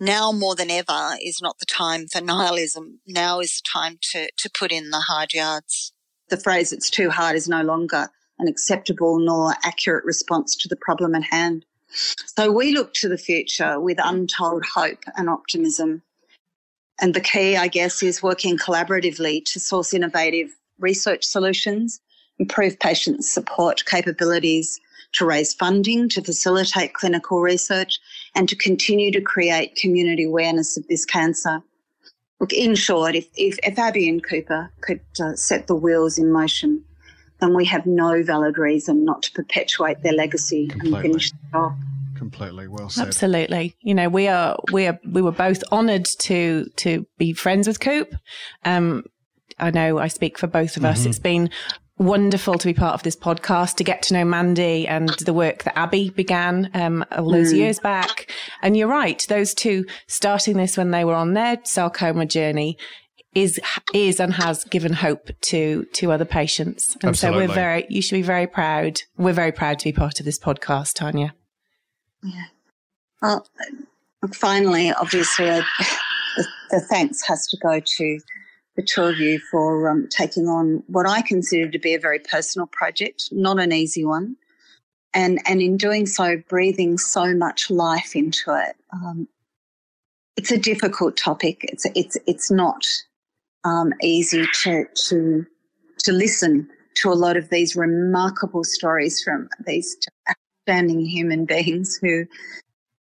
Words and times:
now 0.00 0.32
more 0.32 0.54
than 0.54 0.70
ever 0.70 1.16
is 1.22 1.40
not 1.40 1.58
the 1.58 1.66
time 1.66 2.06
for 2.08 2.20
nihilism. 2.20 3.00
Now 3.06 3.40
is 3.40 3.54
the 3.54 3.62
time 3.72 3.98
to, 4.12 4.28
to 4.36 4.50
put 4.50 4.72
in 4.72 4.90
the 4.90 5.04
hard 5.08 5.32
yards. 5.32 5.92
The 6.28 6.36
phrase 6.36 6.72
it's 6.72 6.90
too 6.90 7.10
hard 7.10 7.36
is 7.36 7.48
no 7.48 7.62
longer 7.62 8.08
an 8.38 8.48
acceptable 8.48 9.18
nor 9.18 9.54
accurate 9.64 10.04
response 10.04 10.56
to 10.56 10.68
the 10.68 10.76
problem 10.76 11.14
at 11.14 11.24
hand. 11.24 11.64
So 12.36 12.50
we 12.50 12.72
look 12.72 12.92
to 12.94 13.08
the 13.08 13.18
future 13.18 13.78
with 13.80 13.98
untold 14.02 14.64
hope 14.74 15.04
and 15.16 15.28
optimism. 15.28 16.02
And 17.00 17.14
the 17.14 17.20
key, 17.20 17.56
I 17.56 17.68
guess, 17.68 18.02
is 18.02 18.22
working 18.22 18.56
collaboratively 18.56 19.44
to 19.46 19.60
source 19.60 19.94
innovative 19.94 20.50
research 20.78 21.24
solutions, 21.24 22.00
improve 22.38 22.78
patient 22.78 23.24
support 23.24 23.84
capabilities, 23.86 24.80
to 25.14 25.24
raise 25.24 25.54
funding 25.54 26.08
to 26.08 26.22
facilitate 26.22 26.94
clinical 26.94 27.40
research, 27.40 27.98
and 28.34 28.48
to 28.48 28.56
continue 28.56 29.10
to 29.12 29.20
create 29.20 29.76
community 29.76 30.24
awareness 30.24 30.76
of 30.76 30.86
this 30.88 31.04
cancer. 31.04 31.62
Look, 32.40 32.52
in 32.52 32.74
short, 32.74 33.14
if, 33.14 33.28
if, 33.36 33.58
if 33.62 33.78
Abby 33.78 34.08
and 34.08 34.22
Cooper 34.22 34.72
could 34.80 35.00
uh, 35.20 35.34
set 35.34 35.66
the 35.66 35.76
wheels 35.76 36.18
in 36.18 36.32
motion, 36.32 36.84
then 37.40 37.54
we 37.54 37.64
have 37.64 37.86
no 37.86 38.22
valid 38.22 38.58
reason 38.58 39.04
not 39.04 39.22
to 39.22 39.32
perpetuate 39.32 40.02
their 40.02 40.12
legacy 40.12 40.68
Completely. 40.68 40.98
and 40.98 41.02
finish 41.02 41.30
the 41.30 41.38
job 41.52 41.72
completely 42.16 42.68
well 42.68 42.88
said 42.88 43.08
absolutely 43.08 43.74
you 43.80 43.92
know 43.92 44.08
we 44.08 44.28
are 44.28 44.56
we 44.70 44.86
are 44.86 44.98
we 45.04 45.20
were 45.20 45.32
both 45.32 45.64
honored 45.72 46.04
to 46.04 46.64
to 46.76 47.04
be 47.18 47.32
friends 47.32 47.66
with 47.66 47.80
coop 47.80 48.14
um 48.64 49.02
I 49.58 49.70
know 49.70 49.98
I 49.98 50.08
speak 50.08 50.38
for 50.38 50.46
both 50.46 50.76
of 50.76 50.84
us. 50.84 51.00
Mm-hmm. 51.00 51.10
It's 51.10 51.18
been 51.18 51.50
wonderful 51.96 52.58
to 52.58 52.66
be 52.66 52.74
part 52.74 52.94
of 52.94 53.02
this 53.04 53.16
podcast 53.16 53.76
to 53.76 53.84
get 53.84 54.02
to 54.02 54.14
know 54.14 54.24
Mandy 54.24 54.86
and 54.86 55.10
the 55.10 55.32
work 55.32 55.62
that 55.62 55.78
Abby 55.78 56.10
began 56.10 56.70
um, 56.74 57.04
all 57.12 57.30
those 57.30 57.52
mm. 57.52 57.58
years 57.58 57.78
back. 57.78 58.30
And 58.62 58.76
you're 58.76 58.88
right, 58.88 59.24
those 59.28 59.54
two 59.54 59.84
starting 60.08 60.56
this 60.56 60.76
when 60.76 60.90
they 60.90 61.04
were 61.04 61.14
on 61.14 61.34
their 61.34 61.58
sarcoma 61.64 62.26
journey 62.26 62.76
is 63.34 63.60
is 63.92 64.20
and 64.20 64.32
has 64.34 64.64
given 64.64 64.92
hope 64.92 65.30
to 65.42 65.84
to 65.92 66.12
other 66.12 66.24
patients. 66.24 66.94
And 66.96 67.10
Absolutely. 67.10 67.46
so 67.46 67.48
we're 67.48 67.54
very 67.54 67.86
you 67.88 68.02
should 68.02 68.16
be 68.16 68.22
very 68.22 68.46
proud. 68.46 69.02
We're 69.16 69.32
very 69.32 69.52
proud 69.52 69.78
to 69.80 69.84
be 69.84 69.92
part 69.92 70.20
of 70.20 70.26
this 70.26 70.38
podcast, 70.38 70.94
Tanya. 70.94 71.34
Yeah. 72.22 72.44
Well, 73.20 73.46
finally, 74.32 74.92
obviously, 74.92 75.46
the, 75.46 75.64
the 76.70 76.80
thanks 76.80 77.26
has 77.26 77.46
to 77.48 77.56
go 77.62 77.80
to 77.80 78.18
the 78.76 78.82
two 78.82 79.02
of 79.02 79.18
you 79.18 79.38
for 79.50 79.88
um, 79.88 80.08
taking 80.10 80.46
on 80.48 80.82
what 80.88 81.08
I 81.08 81.22
consider 81.22 81.70
to 81.70 81.78
be 81.78 81.94
a 81.94 81.98
very 81.98 82.18
personal 82.18 82.66
project, 82.66 83.28
not 83.30 83.58
an 83.58 83.72
easy 83.72 84.04
one, 84.04 84.36
and 85.12 85.40
and 85.46 85.60
in 85.60 85.76
doing 85.76 86.06
so, 86.06 86.36
breathing 86.48 86.98
so 86.98 87.34
much 87.34 87.70
life 87.70 88.14
into 88.14 88.54
it. 88.54 88.76
Um, 88.92 89.28
it's 90.36 90.50
a 90.50 90.58
difficult 90.58 91.16
topic. 91.16 91.60
It's 91.64 91.86
it's 91.94 92.16
it's 92.26 92.50
not 92.50 92.84
um, 93.64 93.92
easy 94.02 94.46
to 94.62 94.86
to 94.94 95.46
to 95.98 96.12
listen 96.12 96.68
to 96.96 97.10
a 97.10 97.14
lot 97.14 97.36
of 97.36 97.48
these 97.50 97.74
remarkable 97.74 98.64
stories 98.64 99.22
from 99.22 99.48
these 99.66 99.96
outstanding 100.28 101.04
human 101.04 101.44
beings 101.54 101.98
who 102.00 102.24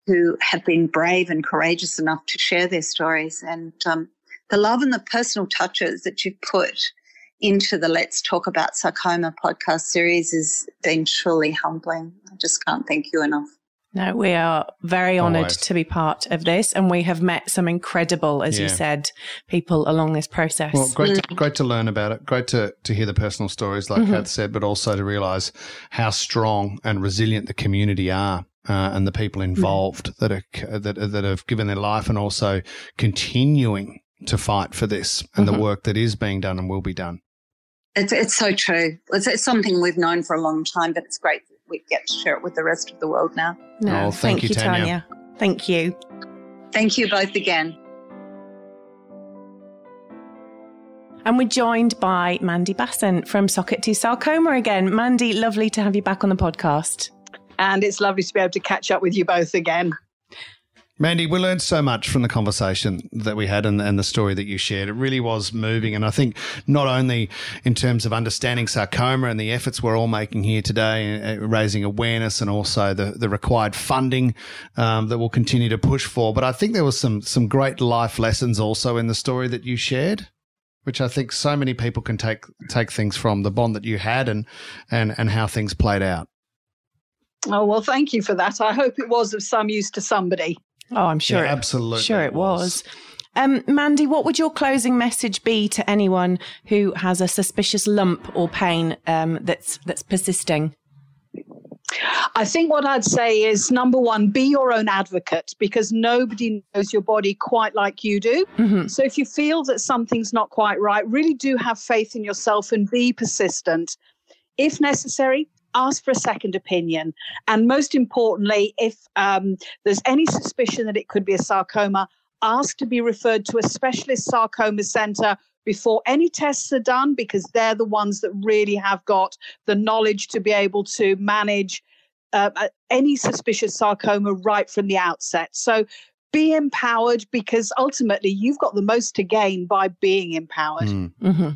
who 0.07 0.37
have 0.41 0.65
been 0.65 0.87
brave 0.87 1.29
and 1.29 1.45
courageous 1.45 1.99
enough 1.99 2.25
to 2.25 2.39
share 2.39 2.67
their 2.67 2.81
stories 2.81 3.43
and 3.47 3.73
um, 3.85 4.09
the 4.49 4.57
love 4.57 4.81
and 4.81 4.91
the 4.91 5.03
personal 5.11 5.47
touches 5.47 6.01
that 6.01 6.25
you've 6.25 6.41
put 6.41 6.79
into 7.41 7.77
the 7.77 7.87
Let's 7.87 8.21
Talk 8.21 8.47
About 8.47 8.75
Sarcoma 8.75 9.33
podcast 9.43 9.81
series 9.81 10.31
has 10.31 10.67
been 10.83 11.05
truly 11.05 11.51
humbling. 11.51 12.11
I 12.31 12.35
just 12.35 12.65
can't 12.65 12.85
thank 12.87 13.07
you 13.13 13.23
enough. 13.23 13.58
No, 13.91 14.15
we 14.15 14.33
are 14.33 14.67
very 14.83 15.19
honoured 15.19 15.37
Always. 15.37 15.57
to 15.57 15.73
be 15.73 15.83
part 15.83 16.27
of 16.27 16.45
this, 16.45 16.73
and 16.73 16.91
we 16.91 17.01
have 17.03 17.23
met 17.23 17.49
some 17.49 17.67
incredible, 17.67 18.43
as 18.43 18.57
yeah. 18.57 18.63
you 18.63 18.69
said, 18.69 19.09
people 19.47 19.89
along 19.89 20.13
this 20.13 20.27
process. 20.27 20.73
Well, 20.75 20.91
great, 20.93 21.15
to, 21.15 21.35
great 21.35 21.55
to 21.55 21.63
learn 21.63 21.87
about 21.87 22.11
it. 22.11 22.23
Great 22.23 22.47
to, 22.49 22.73
to 22.83 22.93
hear 22.93 23.07
the 23.07 23.15
personal 23.15 23.49
stories, 23.49 23.89
like 23.89 24.03
mm-hmm. 24.03 24.13
Kath 24.13 24.27
said, 24.27 24.53
but 24.53 24.63
also 24.63 24.95
to 24.95 25.03
realise 25.03 25.51
how 25.89 26.11
strong 26.11 26.77
and 26.83 27.01
resilient 27.01 27.47
the 27.47 27.53
community 27.53 28.11
are. 28.11 28.45
Uh, 28.67 28.91
and 28.93 29.07
the 29.07 29.11
people 29.11 29.41
involved 29.41 30.11
that 30.19 30.31
are 30.31 30.43
that 30.77 30.95
that 30.95 31.23
have 31.23 31.47
given 31.47 31.65
their 31.65 31.77
life 31.77 32.09
and 32.09 32.17
also 32.17 32.61
continuing 32.97 34.01
to 34.27 34.37
fight 34.37 34.75
for 34.75 34.85
this 34.85 35.21
and 35.35 35.47
mm-hmm. 35.47 35.55
the 35.55 35.63
work 35.63 35.83
that 35.85 35.97
is 35.97 36.15
being 36.15 36.41
done 36.41 36.59
and 36.59 36.69
will 36.69 36.81
be 36.81 36.93
done. 36.93 37.21
It's, 37.95 38.11
it's 38.13 38.35
so 38.35 38.51
true. 38.53 38.97
It's, 39.11 39.27
it's, 39.27 39.43
something 39.43 39.81
we've 39.81 39.97
known 39.97 40.23
for 40.23 40.35
a 40.35 40.41
long 40.41 40.63
time, 40.63 40.93
but 40.93 41.03
it's 41.03 41.17
great 41.17 41.41
that 41.47 41.48
we 41.69 41.83
get 41.89 42.07
to 42.07 42.13
share 42.13 42.35
it 42.35 42.43
with 42.43 42.55
the 42.55 42.63
rest 42.63 42.91
of 42.91 42.99
the 42.99 43.07
world 43.07 43.35
now. 43.35 43.57
No, 43.81 44.07
oh, 44.07 44.11
thank, 44.11 44.41
thank 44.41 44.43
you, 44.43 44.55
Tanya. 44.55 44.79
Tanya. 44.79 45.05
Thank 45.37 45.69
you. 45.69 45.97
Thank 46.71 46.97
you 46.97 47.09
both 47.09 47.35
again. 47.35 47.77
And 51.25 51.37
we're 51.37 51.47
joined 51.47 51.99
by 51.99 52.39
Mandy 52.41 52.73
Basson 52.73 53.27
from 53.27 53.47
Sock 53.47 53.71
it 53.73 53.83
to 53.83 53.93
Sarcoma 53.93 54.51
again. 54.51 54.93
Mandy, 54.93 55.33
lovely 55.33 55.69
to 55.71 55.81
have 55.81 55.95
you 55.95 56.01
back 56.01 56.23
on 56.23 56.29
the 56.29 56.35
podcast. 56.35 57.11
And 57.59 57.83
it's 57.83 57.99
lovely 57.99 58.23
to 58.23 58.33
be 58.33 58.39
able 58.39 58.51
to 58.51 58.59
catch 58.59 58.89
up 58.89 59.01
with 59.01 59.15
you 59.15 59.25
both 59.25 59.53
again. 59.53 59.91
Mandy, 61.01 61.27
we 61.27 61.39
learned 61.39 61.61
so 61.61 61.81
much 61.81 62.09
from 62.09 62.23
the 62.23 62.27
conversation 62.27 63.09
that 63.13 63.37
we 63.37 63.47
had 63.47 63.65
and, 63.65 63.81
and, 63.81 63.97
the 63.97 64.03
story 64.03 64.33
that 64.33 64.43
you 64.43 64.57
shared. 64.57 64.89
It 64.89 64.93
really 64.93 65.21
was 65.21 65.53
moving. 65.53 65.95
And 65.95 66.05
I 66.05 66.09
think 66.09 66.35
not 66.67 66.87
only 66.87 67.29
in 67.63 67.73
terms 67.73 68.05
of 68.05 68.11
understanding 68.11 68.67
sarcoma 68.67 69.27
and 69.27 69.39
the 69.39 69.49
efforts 69.49 69.81
we're 69.81 69.97
all 69.97 70.09
making 70.09 70.43
here 70.43 70.61
today, 70.61 71.37
uh, 71.37 71.39
raising 71.39 71.85
awareness 71.85 72.41
and 72.41 72.49
also 72.49 72.93
the, 72.93 73.13
the 73.15 73.29
required 73.29 73.77
funding 73.77 74.35
um, 74.75 75.07
that 75.07 75.17
we'll 75.19 75.29
continue 75.29 75.69
to 75.69 75.77
push 75.77 76.05
for, 76.05 76.33
but 76.33 76.43
I 76.43 76.51
think 76.51 76.73
there 76.73 76.83
was 76.83 76.99
some, 76.99 77.21
some 77.21 77.47
great 77.47 77.79
life 77.79 78.19
lessons 78.19 78.59
also 78.59 78.97
in 78.97 79.07
the 79.07 79.15
story 79.15 79.47
that 79.47 79.63
you 79.63 79.77
shared. 79.77 80.27
Which 80.83 81.01
I 81.01 81.07
think 81.07 81.31
so 81.33 81.55
many 81.55 81.73
people 81.73 82.01
can 82.01 82.17
take 82.17 82.45
take 82.69 82.89
things 82.89 83.15
from 83.15 83.43
the 83.43 83.51
bond 83.51 83.75
that 83.75 83.83
you 83.83 83.99
had 83.99 84.27
and 84.29 84.45
and 84.89 85.13
and 85.17 85.29
how 85.29 85.45
things 85.45 85.73
played 85.73 86.01
out. 86.01 86.29
Oh 87.47 87.65
well, 87.65 87.81
thank 87.81 88.11
you 88.13 88.23
for 88.23 88.33
that. 88.35 88.59
I 88.59 88.73
hope 88.73 88.97
it 88.97 89.09
was 89.09 89.33
of 89.33 89.43
some 89.43 89.69
use 89.69 89.91
to 89.91 90.01
somebody. 90.01 90.57
Oh, 90.91 91.05
I'm 91.05 91.19
sure. 91.19 91.43
Yeah, 91.43 91.51
absolutely. 91.51 92.01
Sure, 92.01 92.23
it 92.23 92.33
was. 92.33 92.83
was. 92.83 92.83
Um, 93.35 93.63
Mandy, 93.67 94.07
what 94.07 94.25
would 94.25 94.39
your 94.39 94.51
closing 94.51 94.97
message 94.97 95.43
be 95.43 95.69
to 95.69 95.87
anyone 95.89 96.39
who 96.65 96.93
has 96.95 97.21
a 97.21 97.27
suspicious 97.27 97.87
lump 97.87 98.35
or 98.35 98.49
pain 98.49 98.97
um, 99.07 99.39
that's 99.41 99.79
that's 99.85 100.03
persisting? 100.03 100.75
I 102.35 102.45
think 102.45 102.71
what 102.71 102.85
I'd 102.85 103.03
say 103.03 103.43
is 103.43 103.71
number 103.71 103.97
one, 103.97 104.29
be 104.29 104.43
your 104.43 104.71
own 104.71 104.87
advocate 104.87 105.55
because 105.59 105.91
nobody 105.91 106.63
knows 106.73 106.93
your 106.93 107.01
body 107.01 107.33
quite 107.33 107.75
like 107.75 108.03
you 108.03 108.19
do. 108.19 108.45
Mm-hmm. 108.57 108.87
So 108.87 109.03
if 109.03 109.17
you 109.17 109.25
feel 109.25 109.63
that 109.63 109.79
something's 109.79 110.31
not 110.31 110.49
quite 110.49 110.79
right, 110.79 111.07
really 111.07 111.33
do 111.33 111.57
have 111.57 111.79
faith 111.79 112.15
in 112.15 112.23
yourself 112.23 112.71
and 112.71 112.89
be 112.89 113.11
persistent. 113.11 113.97
If 114.57 114.79
necessary, 114.79 115.47
ask 115.75 116.03
for 116.03 116.11
a 116.11 116.15
second 116.15 116.55
opinion. 116.55 117.13
And 117.47 117.67
most 117.67 117.95
importantly, 117.95 118.73
if 118.77 119.07
um, 119.15 119.57
there's 119.85 120.01
any 120.05 120.25
suspicion 120.25 120.85
that 120.85 120.97
it 120.97 121.07
could 121.07 121.25
be 121.25 121.33
a 121.33 121.37
sarcoma, 121.37 122.07
ask 122.41 122.77
to 122.77 122.85
be 122.85 123.01
referred 123.01 123.45
to 123.45 123.57
a 123.57 123.63
specialist 123.63 124.25
sarcoma 124.25 124.83
center 124.83 125.37
before 125.65 126.01
any 126.05 126.29
tests 126.29 126.71
are 126.71 126.79
done 126.79 127.13
because 127.13 127.43
they're 127.53 127.75
the 127.75 127.85
ones 127.85 128.21
that 128.21 128.31
really 128.43 128.75
have 128.75 129.03
got 129.05 129.37
the 129.65 129.75
knowledge 129.75 130.27
to 130.29 130.39
be 130.39 130.51
able 130.51 130.83
to 130.83 131.15
manage 131.17 131.83
uh, 132.33 132.49
any 132.89 133.15
suspicious 133.15 133.75
sarcoma 133.75 134.33
right 134.33 134.69
from 134.69 134.87
the 134.87 134.97
outset. 134.97 135.49
So 135.51 135.85
be 136.31 136.53
empowered 136.53 137.25
because 137.31 137.71
ultimately 137.77 138.29
you've 138.29 138.59
got 138.59 138.75
the 138.75 138.81
most 138.81 139.15
to 139.15 139.23
gain 139.23 139.65
by 139.65 139.87
being 139.87 140.33
empowered. 140.33 140.87
Mm. 140.87 141.11
Mm-hmm. 141.21 141.49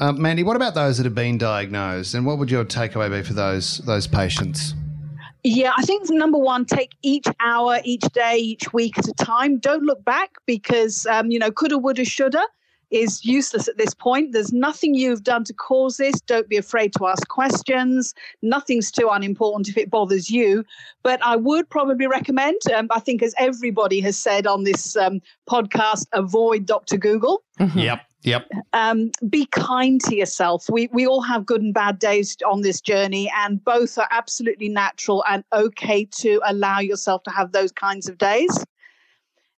Uh, 0.00 0.12
Mandy, 0.12 0.42
what 0.42 0.56
about 0.56 0.74
those 0.74 0.96
that 0.96 1.04
have 1.04 1.14
been 1.14 1.36
diagnosed, 1.36 2.14
and 2.14 2.24
what 2.24 2.38
would 2.38 2.50
your 2.50 2.64
takeaway 2.64 3.10
be 3.10 3.22
for 3.22 3.34
those 3.34 3.78
those 3.78 4.06
patients? 4.06 4.74
Yeah, 5.44 5.72
I 5.76 5.82
think 5.82 6.08
number 6.08 6.38
one, 6.38 6.64
take 6.64 6.92
each 7.02 7.26
hour, 7.40 7.80
each 7.84 8.04
day, 8.12 8.36
each 8.36 8.72
week 8.72 8.98
at 8.98 9.08
a 9.08 9.12
time. 9.12 9.58
Don't 9.58 9.84
look 9.84 10.02
back 10.04 10.30
because 10.46 11.06
um, 11.06 11.30
you 11.30 11.38
know 11.38 11.50
coulda, 11.50 11.76
woulda, 11.76 12.06
shoulda 12.06 12.42
is 12.90 13.24
useless 13.24 13.68
at 13.68 13.76
this 13.76 13.94
point. 13.94 14.32
There's 14.32 14.52
nothing 14.52 14.94
you've 14.94 15.22
done 15.22 15.44
to 15.44 15.52
cause 15.52 15.98
this. 15.98 16.20
Don't 16.22 16.48
be 16.48 16.56
afraid 16.56 16.92
to 16.94 17.06
ask 17.06 17.28
questions. 17.28 18.14
Nothing's 18.42 18.90
too 18.90 19.08
unimportant 19.10 19.68
if 19.68 19.76
it 19.76 19.90
bothers 19.90 20.30
you. 20.30 20.64
But 21.02 21.24
I 21.24 21.36
would 21.36 21.68
probably 21.68 22.06
recommend, 22.06 22.60
um, 22.74 22.88
I 22.90 23.00
think, 23.00 23.22
as 23.22 23.34
everybody 23.38 24.00
has 24.00 24.18
said 24.18 24.46
on 24.46 24.64
this 24.64 24.96
um, 24.96 25.20
podcast, 25.48 26.06
avoid 26.12 26.66
Dr. 26.66 26.96
Google. 26.96 27.42
Mm-hmm. 27.60 27.78
Yep. 27.78 28.09
Yep. 28.22 28.48
Um, 28.74 29.10
be 29.28 29.46
kind 29.46 30.00
to 30.02 30.14
yourself. 30.14 30.68
We 30.68 30.88
we 30.92 31.06
all 31.06 31.22
have 31.22 31.46
good 31.46 31.62
and 31.62 31.72
bad 31.72 31.98
days 31.98 32.36
on 32.46 32.60
this 32.60 32.80
journey, 32.80 33.32
and 33.34 33.64
both 33.64 33.96
are 33.96 34.08
absolutely 34.10 34.68
natural 34.68 35.24
and 35.28 35.42
okay 35.52 36.04
to 36.18 36.40
allow 36.44 36.80
yourself 36.80 37.22
to 37.24 37.30
have 37.30 37.52
those 37.52 37.72
kinds 37.72 38.08
of 38.08 38.18
days. 38.18 38.64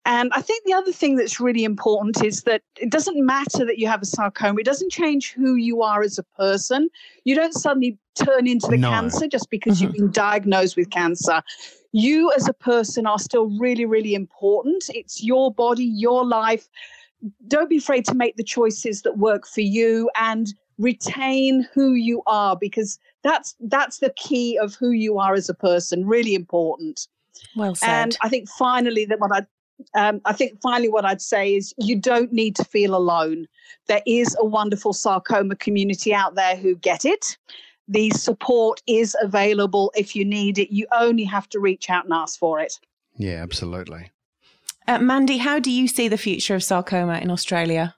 And 0.06 0.30
I 0.34 0.40
think 0.40 0.64
the 0.64 0.72
other 0.72 0.92
thing 0.92 1.16
that's 1.16 1.40
really 1.40 1.64
important 1.64 2.24
is 2.24 2.42
that 2.42 2.62
it 2.78 2.90
doesn't 2.90 3.24
matter 3.24 3.66
that 3.66 3.78
you 3.78 3.86
have 3.86 4.00
a 4.00 4.06
sarcoma. 4.06 4.60
It 4.60 4.64
doesn't 4.64 4.90
change 4.90 5.32
who 5.32 5.56
you 5.56 5.82
are 5.82 6.02
as 6.02 6.18
a 6.18 6.22
person. 6.22 6.88
You 7.24 7.34
don't 7.34 7.52
suddenly 7.52 7.98
turn 8.14 8.46
into 8.46 8.66
the 8.68 8.78
no. 8.78 8.88
cancer 8.88 9.28
just 9.28 9.50
because 9.50 9.76
mm-hmm. 9.76 9.84
you've 9.84 9.92
been 9.92 10.10
diagnosed 10.12 10.76
with 10.76 10.90
cancer. 10.90 11.42
you 11.92 12.32
as 12.32 12.48
a 12.48 12.54
person 12.54 13.06
are 13.06 13.18
still 13.18 13.50
really, 13.58 13.84
really 13.84 14.14
important. 14.14 14.84
It's 14.94 15.22
your 15.22 15.52
body, 15.52 15.84
your 15.84 16.24
life. 16.24 16.68
Don't 17.48 17.68
be 17.68 17.76
afraid 17.76 18.04
to 18.06 18.14
make 18.14 18.36
the 18.36 18.44
choices 18.44 19.02
that 19.02 19.18
work 19.18 19.46
for 19.46 19.60
you 19.60 20.10
and 20.16 20.54
retain 20.78 21.68
who 21.74 21.92
you 21.92 22.22
are 22.26 22.56
because 22.56 22.98
that's 23.22 23.54
that's 23.60 23.98
the 23.98 24.12
key 24.16 24.58
of 24.58 24.74
who 24.74 24.90
you 24.90 25.18
are 25.18 25.34
as 25.34 25.48
a 25.48 25.54
person. 25.54 26.06
Really 26.06 26.34
important. 26.34 27.06
Well 27.54 27.74
said. 27.74 27.88
And 27.88 28.18
I 28.22 28.28
think 28.28 28.48
finally 28.48 29.04
that 29.04 29.20
what 29.20 29.32
I 29.32 29.46
um, 29.94 30.20
I 30.24 30.32
think 30.32 30.60
finally 30.60 30.88
what 30.88 31.04
I'd 31.04 31.22
say 31.22 31.54
is 31.54 31.74
you 31.78 31.96
don't 31.96 32.32
need 32.32 32.56
to 32.56 32.64
feel 32.64 32.94
alone. 32.94 33.46
There 33.86 34.02
is 34.06 34.36
a 34.38 34.44
wonderful 34.44 34.92
sarcoma 34.92 35.56
community 35.56 36.14
out 36.14 36.34
there 36.34 36.56
who 36.56 36.74
get 36.76 37.04
it. 37.04 37.38
The 37.88 38.10
support 38.10 38.82
is 38.86 39.16
available 39.20 39.92
if 39.96 40.14
you 40.14 40.24
need 40.24 40.58
it. 40.58 40.72
You 40.72 40.86
only 40.92 41.24
have 41.24 41.48
to 41.50 41.60
reach 41.60 41.90
out 41.90 42.04
and 42.04 42.12
ask 42.12 42.38
for 42.38 42.60
it. 42.60 42.78
Yeah, 43.16 43.42
absolutely. 43.42 44.10
Uh, 44.90 44.98
Mandy, 44.98 45.36
how 45.36 45.60
do 45.60 45.70
you 45.70 45.86
see 45.86 46.08
the 46.08 46.18
future 46.18 46.56
of 46.56 46.64
sarcoma 46.64 47.20
in 47.20 47.30
Australia? 47.30 47.94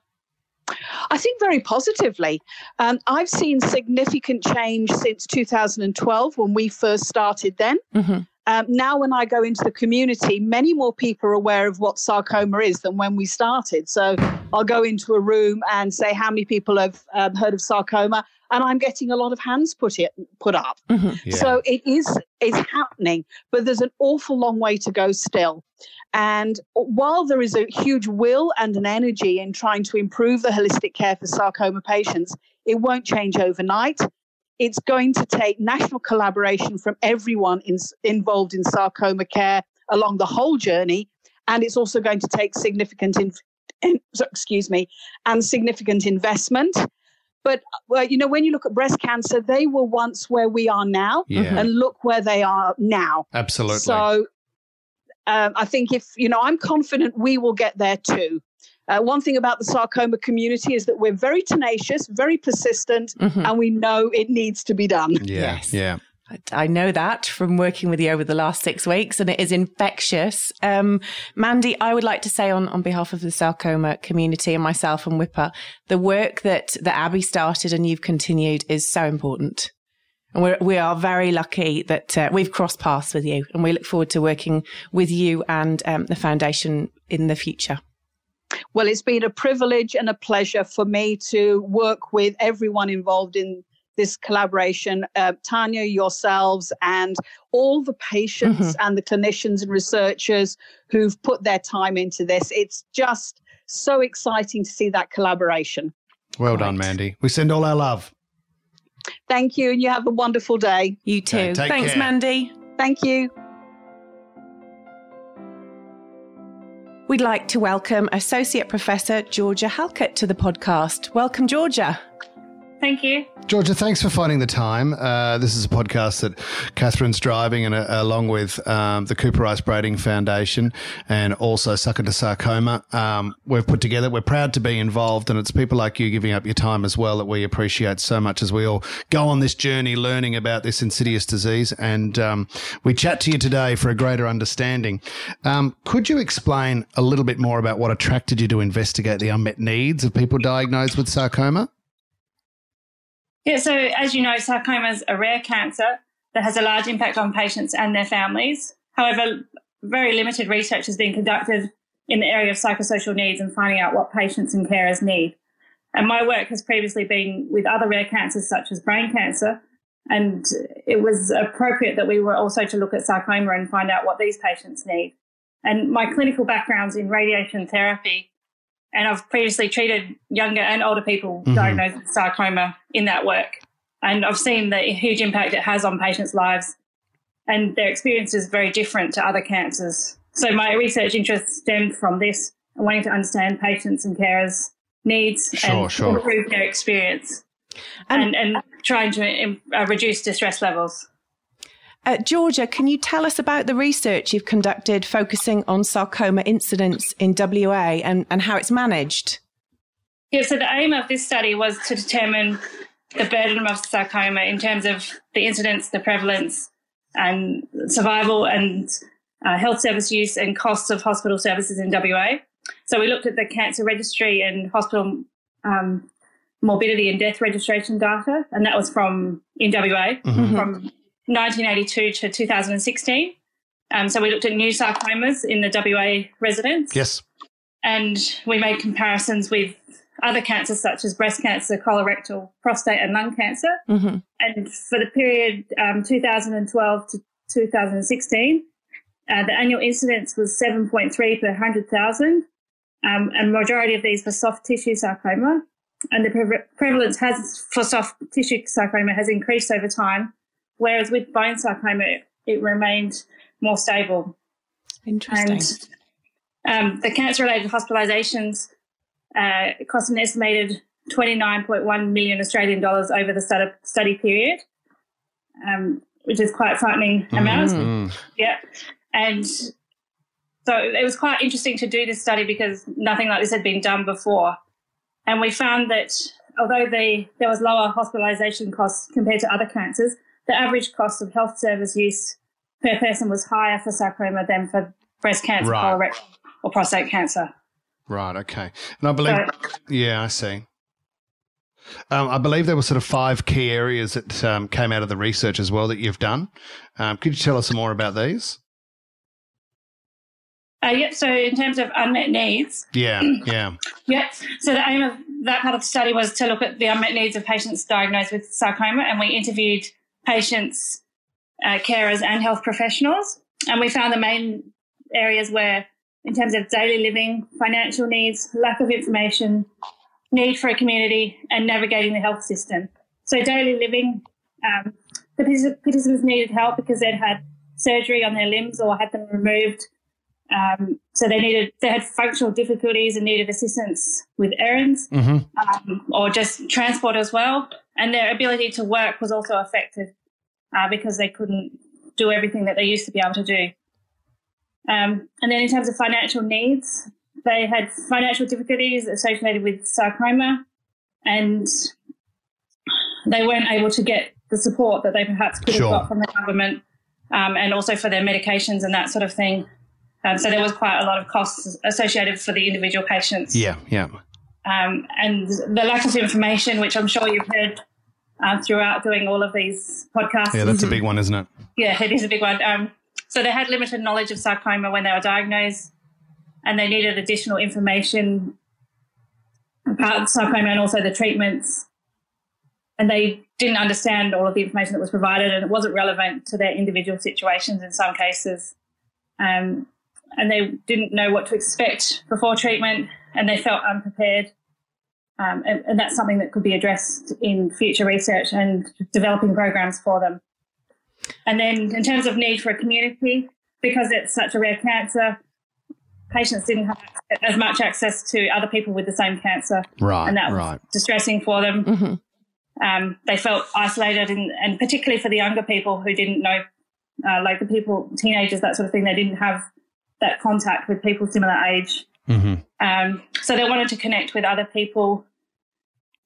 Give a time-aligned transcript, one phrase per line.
[1.10, 2.38] I think very positively.
[2.78, 7.78] Um, I've seen significant change since 2012 when we first started then.
[7.94, 8.18] Mm-hmm.
[8.46, 11.98] Um, now, when I go into the community, many more people are aware of what
[11.98, 13.88] sarcoma is than when we started.
[13.88, 14.18] So
[14.52, 18.24] I'll go into a room and say, How many people have um, heard of sarcoma?
[18.50, 20.78] And I'm getting a lot of hands put it put up.
[20.90, 21.14] Mm-hmm.
[21.24, 21.36] Yeah.
[21.36, 25.64] So it is it's happening, but there's an awful long way to go still.
[26.12, 30.50] And while there is a huge will and an energy in trying to improve the
[30.50, 33.98] holistic care for sarcoma patients, it won't change overnight
[34.62, 40.24] it's going to take national collaboration from everyone in, involved in sarcoma care along the
[40.24, 41.08] whole journey.
[41.48, 43.32] And it's also going to take significant, in,
[43.82, 44.88] in, excuse me,
[45.26, 46.76] and significant investment.
[47.42, 50.68] But well, you know, when you look at breast cancer, they were once where we
[50.68, 51.58] are now, yeah.
[51.58, 53.26] and look where they are now.
[53.34, 53.78] Absolutely.
[53.78, 54.26] So,
[55.26, 58.40] um, I think if you know, I'm confident we will get there too.
[58.88, 63.46] Uh, one thing about the sarcoma community is that we're very tenacious, very persistent, mm-hmm.
[63.46, 65.12] and we know it needs to be done.
[65.12, 65.72] Yeah, yes.
[65.72, 65.98] Yeah.
[66.50, 69.52] I know that from working with you over the last six weeks, and it is
[69.52, 70.50] infectious.
[70.62, 71.00] Um,
[71.34, 75.06] Mandy, I would like to say on, on behalf of the sarcoma community and myself
[75.06, 75.52] and Wippa,
[75.88, 79.70] the work that, that Abby started and you've continued is so important.
[80.34, 83.72] And we're, we are very lucky that uh, we've crossed paths with you, and we
[83.72, 87.78] look forward to working with you and um, the foundation in the future.
[88.74, 93.36] Well, it's been a privilege and a pleasure for me to work with everyone involved
[93.36, 93.64] in
[93.96, 97.16] this collaboration uh, Tanya, yourselves, and
[97.52, 98.86] all the patients mm-hmm.
[98.86, 100.56] and the clinicians and researchers
[100.88, 102.50] who've put their time into this.
[102.52, 105.92] It's just so exciting to see that collaboration.
[106.38, 107.16] Well done, Mandy.
[107.20, 108.12] We send all our love.
[109.28, 110.96] Thank you, and you have a wonderful day.
[111.04, 111.38] You too.
[111.38, 111.98] Okay, Thanks, care.
[111.98, 112.52] Mandy.
[112.78, 113.30] Thank you.
[117.12, 121.12] We'd like to welcome Associate Professor Georgia Halkett to the podcast.
[121.12, 122.00] Welcome, Georgia.
[122.82, 123.26] Thank you.
[123.46, 124.92] Georgia, thanks for finding the time.
[124.94, 126.36] Uh, this is a podcast that
[126.74, 130.72] Catherine's driving, and uh, along with um, the Cooper Rice Brading Foundation
[131.08, 134.10] and also Sock it to Sarcoma, um, we've put together.
[134.10, 136.98] We're proud to be involved, and it's people like you giving up your time as
[136.98, 140.64] well that we appreciate so much as we all go on this journey learning about
[140.64, 141.70] this insidious disease.
[141.74, 142.48] And um,
[142.82, 145.00] we chat to you today for a greater understanding.
[145.44, 149.28] Um, could you explain a little bit more about what attracted you to investigate the
[149.28, 151.68] unmet needs of people diagnosed with sarcoma?
[153.44, 155.98] Yeah, so as you know, sarcoma is a rare cancer
[156.34, 158.74] that has a large impact on patients and their families.
[158.92, 159.48] However,
[159.82, 161.70] very limited research has been conducted
[162.08, 165.36] in the area of psychosocial needs and finding out what patients and carers need.
[165.94, 169.60] And my work has previously been with other rare cancers such as brain cancer.
[170.08, 170.44] And
[170.86, 174.18] it was appropriate that we were also to look at sarcoma and find out what
[174.18, 175.14] these patients need.
[175.64, 178.31] And my clinical background's in radiation therapy
[178.92, 181.54] and I've previously treated younger and older people mm-hmm.
[181.54, 183.58] diagnosed with sarcoma in that work.
[184.02, 186.74] And I've seen the huge impact it has on patients' lives.
[187.46, 190.18] And their experience is very different to other cancers.
[190.34, 194.70] So my research interest stemmed from this and wanting to understand patients and carers'
[195.04, 196.16] needs sure, and sure.
[196.16, 197.44] improve their experience
[198.08, 201.08] and, and, and trying to uh, reduce distress levels.
[202.04, 207.12] Uh, Georgia, can you tell us about the research you've conducted focusing on sarcoma incidence
[207.18, 209.38] in WA and, and how it's managed?
[210.32, 212.58] Yeah, so the aim of this study was to determine
[213.16, 216.70] the burden of sarcoma in terms of the incidence, the prevalence,
[217.14, 218.88] and survival and
[219.44, 222.38] uh, health service use and costs of hospital services in WA.
[222.86, 225.22] So we looked at the cancer registry and hospital
[225.64, 226.10] um,
[226.62, 230.56] morbidity and death registration data, and that was from in WA mm-hmm.
[230.56, 230.90] from
[231.26, 233.34] 1982 to 2016.
[233.92, 236.96] Um, so we looked at new sarcomas in the WA residents.
[236.96, 237.22] Yes.
[237.84, 239.74] And we made comparisons with
[240.22, 243.68] other cancers such as breast cancer, colorectal, prostate, and lung cancer.
[243.88, 244.18] Mm-hmm.
[244.40, 247.20] And for the period um, 2012 to
[247.50, 248.64] 2016,
[249.28, 252.44] uh, the annual incidence was 7.3 per 100,000.
[253.04, 255.62] Um, and majority of these were soft tissue sarcoma.
[256.10, 260.32] And the pre- prevalence has for soft tissue sarcoma has increased over time
[260.82, 263.22] whereas with bone sarcoma, it, it remained
[263.60, 264.36] more stable.
[265.06, 265.60] Interesting.
[266.64, 268.68] And um, the cancer related hospitalizations
[269.36, 274.58] uh, cost an estimated 29.1 million Australian dollars over the study, study period,
[275.68, 277.36] um, which is quite a frightening mm-hmm.
[277.36, 277.70] amount.
[277.70, 278.18] Mm.
[278.36, 278.56] Yeah.
[279.14, 283.62] And so it was quite interesting to do this study because nothing like this had
[283.62, 284.56] been done before.
[285.28, 286.12] And we found that
[286.58, 290.16] although the, there was lower hospitalisation costs compared to other cancers,
[290.46, 292.36] the average cost of health service use
[292.82, 295.98] per person was higher for sarcoma than for breast cancer, right.
[295.98, 296.20] colorectal,
[296.64, 297.48] or prostate cancer.
[298.08, 298.36] Right.
[298.36, 298.72] Okay.
[299.00, 300.66] And I believe, so, yeah, I see.
[302.10, 305.08] Um, I believe there were sort of five key areas that um, came out of
[305.08, 306.48] the research as well that you've done.
[306.98, 308.58] Um, could you tell us some more about these?
[310.84, 312.86] Uh, yeah, so in terms of unmet needs.
[312.92, 313.74] Yeah, yeah.
[314.06, 314.30] yeah,
[314.60, 317.14] so the aim of that part of the study was to look at the unmet
[317.14, 319.86] needs of patients diagnosed with sarcoma, and we interviewed
[320.26, 321.02] patients,
[321.64, 323.40] uh, carers, and health professionals.
[323.68, 324.72] And we found the main
[325.14, 325.86] areas where,
[326.24, 329.64] in terms of daily living, financial needs, lack of information,
[330.30, 332.88] need for a community, and navigating the health system.
[333.24, 334.22] So, daily living,
[334.64, 334.92] um,
[335.36, 337.44] the participants needed help because they'd had
[337.76, 339.86] surgery on their limbs or had them removed
[340.52, 345.38] um, so they needed they had functional difficulties and needed assistance with errands mm-hmm.
[345.90, 347.68] um, or just transport as well.
[347.96, 350.14] And their ability to work was also affected
[350.76, 351.78] uh, because they couldn't
[352.16, 353.68] do everything that they used to be able to do.
[354.88, 357.08] Um, and then in terms of financial needs,
[357.44, 360.64] they had financial difficulties associated with sarcoma,
[361.24, 361.66] and
[363.26, 365.90] they weren't able to get the support that they perhaps could sure.
[365.90, 366.82] have got from the government,
[367.30, 369.66] um, and also for their medications and that sort of thing.
[370.24, 373.56] Um, so there was quite a lot of costs associated for the individual patients.
[373.56, 374.08] Yeah, yeah.
[374.64, 377.80] Um, and the lack of information, which I'm sure you've heard
[378.42, 380.54] um, throughout doing all of these podcasts.
[380.54, 381.46] Yeah, that's a big one, isn't it?
[381.76, 382.62] Yeah, it is a big one.
[382.62, 382.90] Um,
[383.28, 385.92] so they had limited knowledge of sarcoma when they were diagnosed,
[386.64, 388.58] and they needed additional information
[389.86, 391.86] about sarcoma and also the treatments.
[392.98, 396.46] And they didn't understand all of the information that was provided, and it wasn't relevant
[396.46, 398.74] to their individual situations in some cases.
[399.40, 399.86] Um,
[400.36, 404.52] and they didn't know what to expect before treatment and they felt unprepared.
[405.38, 409.98] Um, and, and, that's something that could be addressed in future research and developing programs
[409.98, 410.40] for them.
[411.46, 413.48] And then, in terms of need for a community,
[413.80, 415.38] because it's such a rare cancer,
[416.30, 416.98] patients didn't have
[417.42, 419.82] as much access to other people with the same cancer.
[420.00, 420.28] Right.
[420.28, 420.80] And that was right.
[420.92, 421.84] distressing for them.
[421.84, 422.84] Mm-hmm.
[422.84, 426.62] Um, they felt isolated, and, and, particularly for the younger people who didn't know,
[427.28, 429.62] uh, like the people, teenagers, that sort of thing, they didn't have
[430.20, 432.06] that contact with people similar age.
[432.28, 432.86] Mm-hmm.
[432.86, 435.24] Um, so they wanted to connect with other people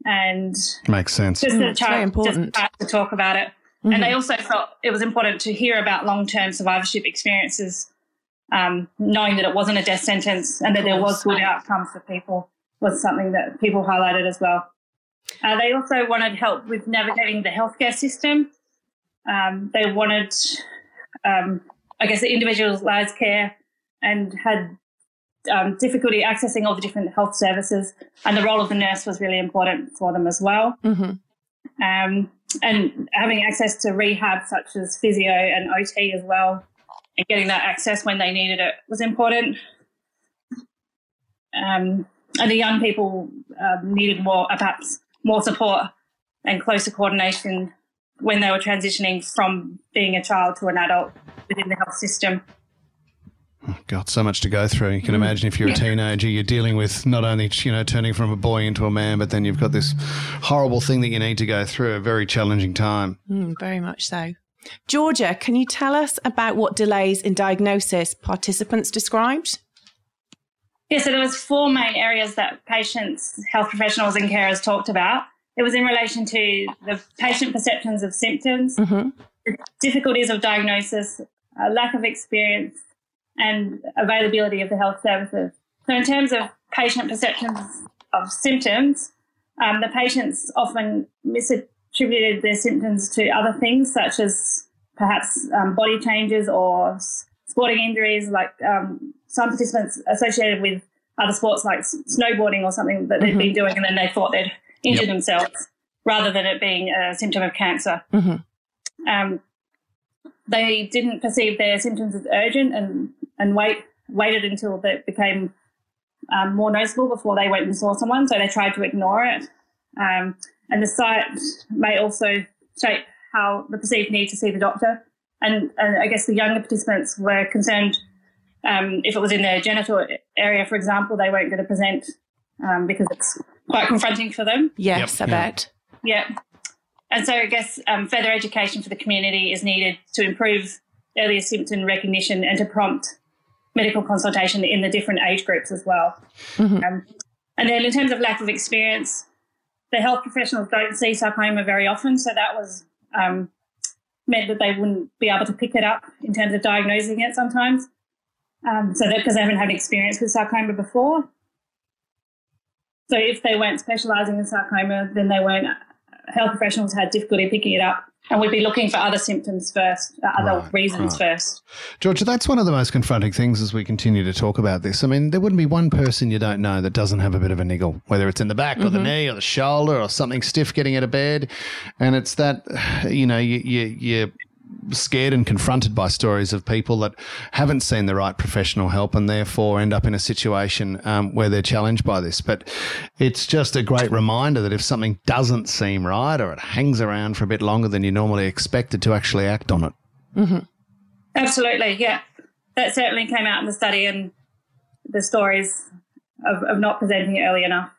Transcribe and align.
and 0.05 0.55
makes 0.89 1.15
sense. 1.15 1.41
Just 1.41 1.57
mm, 1.57 1.79
very 1.79 2.03
important 2.03 2.55
just 2.55 2.73
to 2.81 2.87
talk 2.87 3.13
about 3.13 3.37
it. 3.37 3.49
Mm-hmm. 3.49 3.93
And 3.93 4.03
they 4.03 4.13
also 4.13 4.37
felt 4.37 4.71
it 4.83 4.91
was 4.91 5.03
important 5.03 5.41
to 5.43 5.53
hear 5.53 5.79
about 5.79 6.07
long 6.07 6.27
term 6.27 6.53
survivorship 6.53 7.05
experiences, 7.05 7.93
um, 8.53 8.89
knowing 8.99 9.37
that 9.37 9.45
it 9.45 9.55
wasn't 9.55 9.79
a 9.79 9.83
death 9.83 10.03
sentence 10.03 10.61
and 10.61 10.77
that 10.77 10.85
there 10.85 11.01
was 11.01 11.23
good 11.23 11.41
outcomes 11.41 11.89
for 11.93 12.01
people 12.01 12.49
was 12.81 13.01
something 13.01 13.33
that 13.33 13.59
people 13.61 13.85
highlighted 13.85 14.29
as 14.29 14.39
well. 14.41 14.71
Uh, 15.43 15.59
they 15.59 15.73
also 15.73 16.07
wanted 16.09 16.37
help 16.37 16.67
with 16.69 16.87
navigating 16.87 17.43
the 17.43 17.49
healthcare 17.49 17.93
system. 17.93 18.51
Um, 19.29 19.71
they 19.73 19.91
wanted, 19.91 20.33
um, 21.25 21.63
I 21.99 22.07
guess, 22.07 22.21
the 22.21 22.33
individualized 22.33 23.17
care 23.17 23.57
and 24.03 24.33
had 24.45 24.77
um, 25.49 25.77
difficulty 25.79 26.23
accessing 26.23 26.67
all 26.67 26.75
the 26.75 26.81
different 26.81 27.15
health 27.15 27.37
services, 27.37 27.95
and 28.25 28.37
the 28.37 28.43
role 28.43 28.61
of 28.61 28.69
the 28.69 28.75
nurse 28.75 29.07
was 29.07 29.21
really 29.21 29.39
important 29.39 29.93
for 29.93 30.13
them 30.13 30.27
as 30.27 30.41
well. 30.41 30.77
Mm-hmm. 30.85 31.13
Um, 31.83 32.31
and 32.63 33.09
having 33.13 33.45
access 33.45 33.77
to 33.83 33.91
rehab 33.91 34.47
such 34.47 34.77
as 34.77 34.97
physio 34.99 35.31
and 35.31 35.71
OT 35.71 36.13
as 36.13 36.23
well, 36.25 36.65
and 37.17 37.27
getting 37.29 37.49
that 37.49 37.63
access 37.63 38.05
when 38.05 38.19
they 38.19 38.33
needed 38.33 38.61
it 38.61 38.75
was 38.89 39.01
important. 39.01 39.57
Um, 41.55 42.07
and 42.39 42.51
the 42.51 42.57
young 42.57 42.81
people 42.81 43.31
um, 43.61 43.95
needed 43.95 44.23
more, 44.23 44.47
perhaps 44.57 45.01
more 45.25 45.43
support 45.43 45.87
and 46.45 46.63
closer 46.63 46.91
coordination 46.91 47.73
when 48.21 48.41
they 48.41 48.51
were 48.51 48.59
transitioning 48.59 49.25
from 49.35 49.79
being 49.93 50.17
a 50.17 50.23
child 50.23 50.57
to 50.57 50.67
an 50.67 50.79
adult 50.79 51.13
within 51.49 51.69
the 51.69 51.77
health 51.77 51.95
system. 51.95 52.43
God, 53.89 54.09
so 54.09 54.23
much 54.23 54.41
to 54.43 54.49
go 54.49 54.69
through. 54.69 54.91
You 54.91 55.03
can 55.03 55.13
mm. 55.13 55.17
imagine 55.17 55.49
if 55.49 55.59
you're 55.59 55.71
a 55.71 55.75
teenager, 55.75 56.29
you're 56.29 56.43
dealing 56.43 56.77
with 56.77 57.05
not 57.07 57.25
only 57.25 57.51
you 57.63 57.73
know 57.73 57.83
turning 57.83 58.15
from 58.15 58.31
a 58.31 58.37
boy 58.37 58.63
into 58.63 58.87
a 58.87 58.91
man, 58.91 59.19
but 59.19 59.31
then 59.31 59.45
you've 59.45 59.61
got 59.61 59.73
this 59.73 59.95
horrible 60.43 60.81
thing 60.81 61.01
that 61.01 61.09
you 61.09 61.19
need 61.19 61.39
to 61.39 61.47
go 61.47 61.65
through. 61.65 61.95
A 61.95 62.01
very 62.01 62.27
challenging 62.27 62.75
time. 62.75 63.19
Mm, 63.29 63.55
very 63.59 63.81
much 63.81 64.07
so. 64.07 64.35
Georgia, 64.89 65.35
can 65.35 65.55
you 65.55 65.67
tell 65.67 65.95
us 65.95 66.19
about 66.25 66.57
what 66.57 66.77
delays 66.77 67.23
in 67.23 67.35
diagnosis 67.35 68.15
participants 68.15 68.91
described? 68.91 69.59
Yeah, 70.91 70.99
so 70.99 71.11
there 71.11 71.21
was 71.21 71.37
four 71.37 71.69
main 71.71 71.97
areas 71.97 72.37
that 72.37 72.65
patients, 72.67 73.43
health 73.51 73.71
professionals, 73.71 74.15
and 74.15 74.29
carers 74.31 74.63
talked 74.63 74.89
about. 74.89 75.25
It 75.57 75.63
was 75.63 75.75
in 75.75 75.85
relation 75.85 76.25
to 76.27 76.67
the 76.85 77.03
patient 77.19 77.53
perceptions 77.53 78.03
of 78.03 78.15
symptoms, 78.15 78.77
mm-hmm. 78.77 79.09
difficulties 79.81 80.31
of 80.31 80.41
diagnosis, 80.41 81.21
lack 81.71 81.95
of 81.95 82.05
experience, 82.05 82.77
and 83.39 83.83
availability 83.97 84.61
of 84.61 84.69
the 84.69 84.77
health 84.77 85.01
services. 85.03 85.53
So, 85.87 85.95
in 85.95 86.05
terms 86.05 86.33
of 86.33 86.49
patient 86.73 87.09
perceptions 87.09 87.59
of 88.13 88.31
symptoms, 88.31 89.13
um, 89.63 89.81
the 89.81 89.89
patients 89.89 90.51
often 90.57 91.07
misattributed 91.27 92.43
their 92.43 92.55
symptoms 92.55 93.09
to 93.11 93.29
other 93.31 93.57
things, 93.59 93.93
such 93.93 94.21
as 94.21 94.67
perhaps 94.97 95.49
um, 95.55 95.75
body 95.75 95.99
changes 96.01 96.49
or 96.49 96.99
sporting 97.47 97.79
injuries, 97.79 98.29
like 98.29 98.53
um, 98.67 99.15
some 99.27 99.49
participants 99.49 100.01
associated 100.09 100.61
with 100.61 100.83
other 101.19 101.33
sports 101.33 101.65
like 101.65 101.81
snowboarding 101.81 102.63
or 102.63 102.73
something 102.73 103.09
that 103.09 103.21
they 103.21 103.29
had 103.29 103.33
mm-hmm. 103.33 103.39
been 103.39 103.53
doing, 103.53 103.77
and 103.77 103.85
then 103.85 103.95
they 103.95 104.11
thought 104.13 104.33
they'd 104.33 104.53
injured 104.83 105.07
yep. 105.07 105.15
themselves 105.15 105.69
rather 106.05 106.33
than 106.33 106.47
it 106.47 106.61
being 106.61 106.91
a 106.91 107.15
symptom 107.15 107.43
of 107.43 107.53
cancer. 107.55 108.03
Mm-hmm. 108.13 109.09
Um, 109.09 109.41
they 110.49 110.87
didn't 110.87 111.21
perceive 111.21 111.59
their 111.59 111.79
symptoms 111.79 112.15
as 112.15 112.27
urgent 112.33 112.75
and 112.75 113.11
and 113.39 113.55
wait 113.55 113.79
waited 114.09 114.45
until 114.45 114.81
it 114.85 115.05
became 115.05 115.53
um, 116.33 116.55
more 116.55 116.71
noticeable 116.71 117.09
before 117.09 117.35
they 117.37 117.49
went 117.49 117.65
and 117.65 117.77
saw 117.77 117.93
someone. 117.95 118.29
So 118.29 118.39
they 118.39 118.49
tried 118.49 118.75
to 118.75 118.83
ignore 118.83 119.25
it. 119.25 119.49
Um, 120.01 120.37
and 120.71 120.83
the 120.83 120.87
site 120.87 121.25
may 121.71 121.99
also 121.99 122.45
shape 122.81 123.05
how 123.33 123.67
the 123.71 123.79
perceived 123.79 124.11
need 124.11 124.29
to 124.29 124.37
see 124.37 124.51
the 124.51 124.59
doctor 124.59 125.07
and, 125.41 125.71
and 125.79 126.03
I 126.03 126.07
guess 126.07 126.27
the 126.27 126.35
younger 126.35 126.61
participants 126.61 127.19
were 127.19 127.45
concerned 127.47 127.99
um, 128.65 129.01
if 129.05 129.15
it 129.15 129.21
was 129.21 129.33
in 129.33 129.43
their 129.43 129.61
genital 129.61 130.07
area, 130.37 130.67
for 130.67 130.75
example, 130.75 131.17
they 131.17 131.31
weren't 131.31 131.51
going 131.51 131.63
to 131.63 131.67
present 131.67 132.07
um, 132.65 132.87
because 132.87 133.07
it's 133.11 133.39
quite 133.69 133.87
confronting 133.87 134.33
for 134.33 134.45
them. 134.45 134.73
Yes, 134.77 135.21
yep. 135.21 135.29
I 135.29 135.31
bet. 135.31 135.71
Yeah. 136.05 136.25
And 137.11 137.25
so 137.25 137.35
I 137.35 137.47
guess 137.47 137.79
um, 137.87 138.09
further 138.09 138.33
education 138.33 138.83
for 138.83 138.89
the 138.89 138.97
community 138.97 139.53
is 139.53 139.63
needed 139.63 139.99
to 140.15 140.25
improve 140.25 140.81
earlier 141.17 141.41
symptom 141.41 141.85
recognition 141.85 142.43
and 142.43 142.59
to 142.59 142.65
prompt 142.65 143.07
medical 143.77 144.03
consultation 144.03 144.65
in 144.65 144.81
the 144.81 144.89
different 144.89 145.21
age 145.29 145.45
groups 145.45 145.71
as 145.71 145.85
well. 145.87 146.17
Mm-hmm. 146.57 146.83
Um, 146.83 147.07
and 147.59 147.69
then 147.69 147.85
in 147.85 147.93
terms 147.93 148.11
of 148.11 148.19
lack 148.19 148.41
of 148.41 148.49
experience, 148.49 149.27
the 149.93 149.99
health 149.99 150.23
professionals 150.23 150.69
don't 150.69 150.97
see 150.97 151.15
sarcoma 151.15 151.63
very 151.63 151.87
often, 151.87 152.19
so 152.19 152.31
that 152.35 152.55
was 152.55 152.85
um, 153.17 153.51
meant 154.27 154.49
that 154.49 154.59
they 154.59 154.73
wouldn't 154.73 155.11
be 155.21 155.29
able 155.29 155.47
to 155.47 155.53
pick 155.53 155.75
it 155.75 155.85
up 155.85 156.05
in 156.25 156.33
terms 156.33 156.55
of 156.55 156.63
diagnosing 156.63 157.21
it 157.21 157.35
sometimes. 157.35 157.87
Um, 158.69 158.95
so 158.95 159.07
that 159.07 159.19
because 159.19 159.35
they 159.35 159.43
haven't 159.43 159.59
had 159.59 159.71
experience 159.71 160.21
with 160.21 160.31
sarcoma 160.31 160.73
before. 160.73 161.29
So 163.09 163.17
if 163.17 163.43
they 163.43 163.57
weren't 163.57 163.79
specialising 163.79 164.39
in 164.39 164.47
sarcoma, 164.47 165.11
then 165.15 165.29
they 165.29 165.39
weren't 165.39 165.69
health 166.29 166.51
professionals 166.51 166.93
had 166.93 167.11
difficulty 167.11 167.49
picking 167.49 167.73
it 167.73 167.81
up 167.81 168.05
and 168.31 168.41
we'd 168.41 168.51
be 168.51 168.61
looking 168.61 168.91
for 168.91 168.97
other 168.97 169.19
symptoms 169.19 169.71
first, 169.71 170.19
uh, 170.23 170.41
other 170.41 170.59
right, 170.61 170.73
reasons 170.73 171.21
right. 171.21 171.35
first. 171.35 171.63
Georgia, 172.01 172.25
that's 172.25 172.49
one 172.49 172.59
of 172.59 172.67
the 172.67 172.73
most 172.73 172.91
confronting 172.91 173.33
things 173.33 173.61
as 173.61 173.73
we 173.73 173.85
continue 173.85 174.25
to 174.25 174.33
talk 174.33 174.59
about 174.59 174.83
this. 174.83 175.05
I 175.05 175.07
mean, 175.07 175.31
there 175.31 175.41
wouldn't 175.41 175.59
be 175.59 175.67
one 175.67 175.91
person 175.91 176.31
you 176.31 176.39
don't 176.39 176.61
know 176.61 176.81
that 176.81 176.93
doesn't 176.93 177.21
have 177.21 177.35
a 177.35 177.39
bit 177.39 177.51
of 177.51 177.61
a 177.61 177.65
niggle, 177.65 178.01
whether 178.07 178.29
it's 178.29 178.41
in 178.41 178.49
the 178.49 178.55
back 178.55 178.79
mm-hmm. 178.79 178.87
or 178.87 178.91
the 178.91 178.99
mm-hmm. 178.99 179.07
knee 179.07 179.29
or 179.29 179.35
the 179.35 179.41
shoulder 179.41 180.01
or 180.01 180.09
something 180.09 180.43
stiff 180.43 180.75
getting 180.75 180.97
out 180.97 181.05
of 181.05 181.11
bed. 181.11 181.51
And 182.01 182.17
it's 182.17 182.35
that, 182.35 182.65
you 183.09 183.27
know, 183.27 183.39
you, 183.39 183.59
you, 183.59 183.83
you 183.87 184.33
scared 184.91 185.33
and 185.33 185.47
confronted 185.47 185.95
by 185.95 186.09
stories 186.09 186.53
of 186.53 186.65
people 186.65 186.99
that 186.99 187.15
haven't 187.53 187.81
seen 187.81 188.07
the 188.07 188.15
right 188.15 188.37
professional 188.37 188.89
help 188.89 189.15
and 189.15 189.29
therefore 189.29 189.81
end 189.81 189.93
up 189.93 190.07
in 190.07 190.15
a 190.15 190.19
situation 190.19 191.01
um, 191.05 191.35
where 191.35 191.49
they're 191.49 191.63
challenged 191.63 192.05
by 192.05 192.21
this. 192.21 192.41
But 192.41 192.69
it's 193.19 193.47
just 193.47 193.77
a 193.77 193.83
great 193.83 194.11
reminder 194.11 194.61
that 194.63 194.73
if 194.73 194.83
something 194.83 195.19
doesn't 195.27 195.69
seem 195.69 196.07
right 196.07 196.41
or 196.41 196.53
it 196.53 196.59
hangs 196.59 197.01
around 197.01 197.37
for 197.37 197.45
a 197.45 197.49
bit 197.49 197.63
longer 197.63 197.89
than 197.89 198.05
you 198.05 198.13
normally 198.13 198.47
expected, 198.47 199.03
to 199.03 199.15
actually 199.15 199.47
act 199.47 199.73
on 199.73 199.85
it. 199.85 199.93
Mm-hmm. 200.37 200.59
Absolutely, 201.35 201.95
yeah. 201.95 202.21
That 202.77 202.95
certainly 202.95 203.27
came 203.27 203.47
out 203.47 203.61
in 203.61 203.67
the 203.67 203.73
study 203.73 204.07
and 204.07 204.31
the 205.05 205.23
stories 205.23 205.91
of, 206.47 206.63
of 206.65 206.79
not 206.79 206.99
presenting 206.99 207.37
it 207.37 207.43
early 207.43 207.65
enough. 207.65 207.91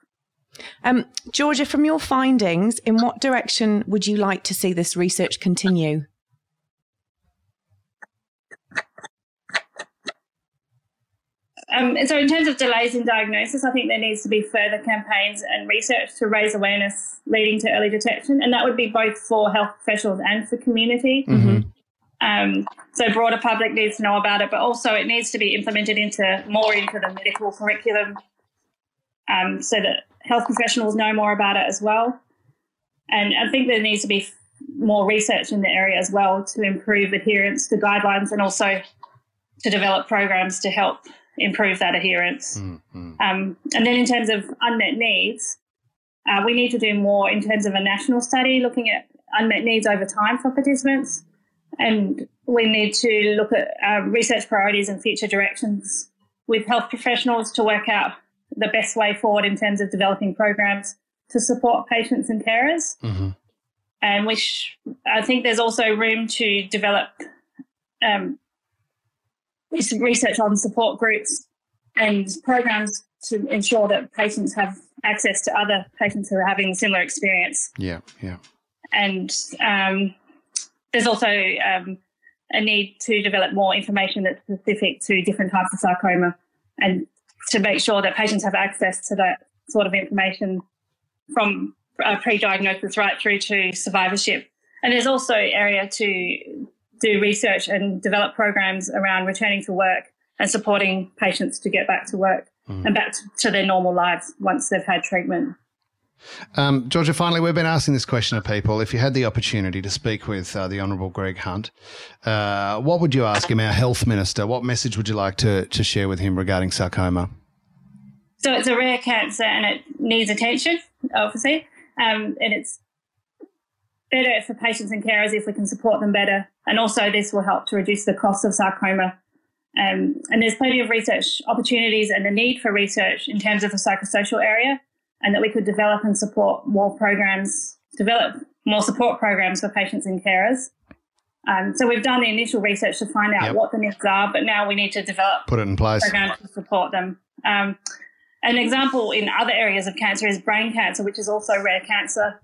Um, 0.83 1.05
Georgia, 1.31 1.65
from 1.65 1.85
your 1.85 1.99
findings, 1.99 2.79
in 2.79 2.97
what 2.97 3.21
direction 3.21 3.83
would 3.87 4.07
you 4.07 4.17
like 4.17 4.43
to 4.43 4.53
see 4.53 4.73
this 4.73 4.95
research 4.97 5.39
continue? 5.39 6.05
Um, 11.69 11.97
so, 12.05 12.17
in 12.17 12.27
terms 12.27 12.47
of 12.47 12.57
delays 12.57 12.95
in 12.95 13.05
diagnosis, 13.05 13.63
I 13.63 13.71
think 13.71 13.89
there 13.89 13.97
needs 13.97 14.23
to 14.23 14.29
be 14.29 14.41
further 14.41 14.79
campaigns 14.79 15.43
and 15.43 15.67
research 15.67 16.15
to 16.17 16.27
raise 16.27 16.55
awareness 16.55 17.19
leading 17.25 17.59
to 17.61 17.71
early 17.71 17.89
detection, 17.89 18.41
and 18.41 18.53
that 18.53 18.63
would 18.63 18.77
be 18.77 18.87
both 18.87 19.17
for 19.17 19.51
health 19.51 19.71
professionals 19.75 20.21
and 20.25 20.47
for 20.47 20.55
community. 20.57 21.25
Mm-hmm. 21.27 21.67
Um, 22.25 22.67
so, 22.93 23.11
broader 23.11 23.37
public 23.37 23.73
needs 23.73 23.97
to 23.97 24.03
know 24.03 24.17
about 24.17 24.41
it, 24.41 24.49
but 24.49 24.61
also 24.61 24.93
it 24.93 25.07
needs 25.07 25.29
to 25.31 25.37
be 25.37 25.55
implemented 25.55 25.97
into 25.97 26.43
more 26.47 26.73
into 26.73 26.99
the 26.99 27.13
medical 27.13 27.51
curriculum, 27.51 28.17
um, 29.27 29.61
so 29.61 29.81
that 29.81 30.05
health 30.21 30.45
professionals 30.45 30.95
know 30.95 31.11
more 31.11 31.33
about 31.33 31.57
it 31.57 31.65
as 31.67 31.81
well. 31.81 32.17
And 33.09 33.33
I 33.37 33.51
think 33.51 33.67
there 33.67 33.81
needs 33.81 34.01
to 34.03 34.07
be 34.07 34.25
more 34.77 35.05
research 35.05 35.51
in 35.51 35.61
the 35.61 35.69
area 35.69 35.97
as 35.97 36.11
well 36.11 36.43
to 36.43 36.61
improve 36.61 37.13
adherence 37.13 37.67
to 37.67 37.77
guidelines 37.77 38.31
and 38.31 38.41
also 38.41 38.81
to 39.63 39.69
develop 39.69 40.07
programs 40.07 40.59
to 40.61 40.69
help 40.69 40.99
improve 41.37 41.79
that 41.79 41.95
adherence. 41.95 42.59
Mm-hmm. 42.59 43.13
Um, 43.19 43.57
and 43.73 43.85
then 43.85 43.95
in 43.95 44.05
terms 44.05 44.29
of 44.29 44.45
unmet 44.61 44.95
needs, 44.95 45.57
uh, 46.27 46.41
we 46.45 46.53
need 46.53 46.71
to 46.71 46.79
do 46.79 46.93
more 46.93 47.29
in 47.29 47.41
terms 47.41 47.65
of 47.65 47.73
a 47.73 47.79
national 47.79 48.21
study 48.21 48.59
looking 48.59 48.89
at 48.89 49.07
unmet 49.33 49.63
needs 49.63 49.87
over 49.87 50.05
time 50.05 50.37
for 50.37 50.51
participants. 50.51 51.23
And 51.79 52.27
we 52.45 52.65
need 52.65 52.93
to 52.95 53.35
look 53.37 53.51
at 53.53 53.75
uh, 53.85 54.01
research 54.03 54.47
priorities 54.47 54.89
and 54.89 55.01
future 55.01 55.27
directions 55.27 56.09
with 56.47 56.65
health 56.65 56.89
professionals 56.89 57.51
to 57.53 57.63
work 57.63 57.87
out 57.89 58.13
the 58.55 58.69
best 58.69 58.95
way 58.95 59.13
forward 59.13 59.45
in 59.45 59.55
terms 59.55 59.81
of 59.81 59.91
developing 59.91 60.33
programs 60.33 60.95
to 61.29 61.39
support 61.39 61.87
patients 61.87 62.29
and 62.29 62.43
carers. 62.43 62.97
Mm-hmm. 63.03 63.29
And 64.01 64.25
which 64.25 64.77
I 65.05 65.21
think 65.21 65.43
there's 65.43 65.59
also 65.59 65.89
room 65.89 66.27
to 66.27 66.63
develop 66.67 67.09
um, 68.01 68.39
research 69.71 70.39
on 70.39 70.55
support 70.55 70.99
groups 70.99 71.47
and 71.95 72.27
programs 72.43 73.03
to 73.23 73.45
ensure 73.47 73.87
that 73.87 74.13
patients 74.13 74.53
have 74.53 74.77
access 75.03 75.41
to 75.43 75.57
other 75.57 75.85
patients 75.99 76.29
who 76.29 76.37
are 76.37 76.45
having 76.45 76.73
similar 76.73 77.01
experience. 77.01 77.71
Yeah, 77.77 78.01
yeah. 78.21 78.37
And 78.91 79.35
um, 79.59 80.13
there's 80.93 81.07
also 81.07 81.27
um, 81.27 81.97
a 82.51 82.61
need 82.61 82.97
to 83.01 83.21
develop 83.21 83.53
more 83.53 83.75
information 83.75 84.23
that's 84.23 84.41
specific 84.41 85.01
to 85.01 85.21
different 85.21 85.51
types 85.51 85.69
of 85.73 85.79
sarcoma 85.79 86.35
and 86.79 87.07
to 87.49 87.59
make 87.59 87.79
sure 87.79 88.01
that 88.01 88.15
patients 88.15 88.43
have 88.43 88.55
access 88.55 89.07
to 89.07 89.15
that 89.15 89.47
sort 89.69 89.87
of 89.87 89.93
information 89.93 90.61
from 91.33 91.75
uh, 92.03 92.17
pre-diagnosis 92.21 92.97
right 92.97 93.19
through 93.19 93.39
to 93.39 93.73
survivorship. 93.73 94.49
And 94.83 94.93
there's 94.93 95.07
also 95.07 95.33
area 95.33 95.87
to 95.87 96.67
do 96.99 97.19
research 97.19 97.67
and 97.67 98.01
develop 98.01 98.35
programs 98.35 98.89
around 98.89 99.25
returning 99.25 99.63
to 99.65 99.73
work 99.73 100.05
and 100.39 100.49
supporting 100.49 101.11
patients 101.17 101.59
to 101.59 101.69
get 101.69 101.87
back 101.87 102.05
to 102.07 102.17
work 102.17 102.49
mm. 102.69 102.85
and 102.85 102.93
back 102.93 103.13
to 103.39 103.51
their 103.51 103.65
normal 103.65 103.93
lives 103.93 104.33
once 104.39 104.69
they've 104.69 104.85
had 104.85 105.03
treatment. 105.03 105.55
Um, 106.55 106.89
Georgia, 106.89 107.13
finally, 107.13 107.39
we've 107.39 107.53
been 107.55 107.65
asking 107.65 107.93
this 107.93 108.05
question 108.05 108.37
of 108.37 108.43
people. 108.43 108.81
If 108.81 108.91
you 108.91 108.99
had 108.99 109.13
the 109.13 109.25
opportunity 109.25 109.81
to 109.81 109.89
speak 109.89 110.27
with 110.27 110.55
uh, 110.55 110.67
the 110.67 110.79
Honourable 110.79 111.09
Greg 111.09 111.37
Hunt, 111.37 111.71
uh, 112.25 112.79
what 112.81 112.99
would 113.01 113.13
you 113.13 113.25
ask 113.25 113.49
him, 113.49 113.59
our 113.59 113.71
health 113.71 114.07
minister? 114.07 114.47
What 114.47 114.63
message 114.63 114.97
would 114.97 115.07
you 115.07 115.15
like 115.15 115.35
to, 115.37 115.65
to 115.67 115.83
share 115.83 116.07
with 116.07 116.19
him 116.19 116.37
regarding 116.37 116.71
sarcoma? 116.71 117.29
So 118.37 118.53
it's 118.53 118.67
a 118.67 118.75
rare 118.75 118.97
cancer 118.97 119.43
and 119.43 119.65
it 119.65 119.81
needs 119.99 120.29
attention, 120.29 120.79
obviously. 121.15 121.67
Um, 121.99 122.35
and 122.39 122.53
it's 122.53 122.79
better 124.11 124.41
for 124.45 124.53
patients 124.53 124.91
and 124.91 125.03
carers 125.03 125.33
if 125.33 125.45
we 125.45 125.53
can 125.53 125.65
support 125.65 125.99
them 125.99 126.11
better. 126.11 126.47
And 126.65 126.79
also, 126.79 127.11
this 127.11 127.33
will 127.33 127.41
help 127.41 127.65
to 127.67 127.75
reduce 127.75 128.05
the 128.05 128.13
cost 128.13 128.45
of 128.45 128.53
sarcoma. 128.53 129.17
Um, 129.77 130.15
and 130.29 130.41
there's 130.41 130.55
plenty 130.55 130.79
of 130.79 130.89
research 130.89 131.41
opportunities 131.47 132.09
and 132.09 132.25
a 132.25 132.31
need 132.31 132.59
for 132.61 132.71
research 132.71 133.27
in 133.27 133.39
terms 133.39 133.63
of 133.63 133.71
the 133.71 133.77
psychosocial 133.77 134.43
area, 134.43 134.81
and 135.21 135.35
that 135.35 135.41
we 135.41 135.49
could 135.49 135.65
develop 135.65 136.03
and 136.03 136.17
support 136.17 136.67
more 136.67 136.95
programs, 136.97 137.77
develop 137.97 138.35
more 138.65 138.81
support 138.81 139.19
programs 139.19 139.61
for 139.61 139.69
patients 139.69 140.05
and 140.05 140.23
carers. 140.23 140.69
Um, 141.47 141.73
so 141.75 141.87
we've 141.87 142.03
done 142.03 142.21
the 142.21 142.29
initial 142.29 142.59
research 142.59 142.99
to 142.99 143.05
find 143.05 143.33
out 143.33 143.43
yep. 143.43 143.55
what 143.55 143.71
the 143.71 143.77
needs 143.77 143.95
are, 144.05 144.31
but 144.33 144.43
now 144.43 144.67
we 144.67 144.75
need 144.75 144.91
to 144.91 145.01
develop 145.01 145.47
put 145.47 145.59
it 145.59 145.67
in 145.67 145.77
place 145.77 146.01
programs 146.09 146.39
to 146.39 146.47
support 146.49 146.91
them. 146.91 147.19
Um, 147.45 147.77
an 148.43 148.57
example 148.57 149.11
in 149.11 149.29
other 149.29 149.51
areas 149.51 149.87
of 149.87 149.95
cancer 149.95 150.27
is 150.27 150.39
brain 150.39 150.73
cancer, 150.73 151.03
which 151.03 151.17
is 151.17 151.29
also 151.29 151.61
rare 151.61 151.79
cancer. 151.81 152.41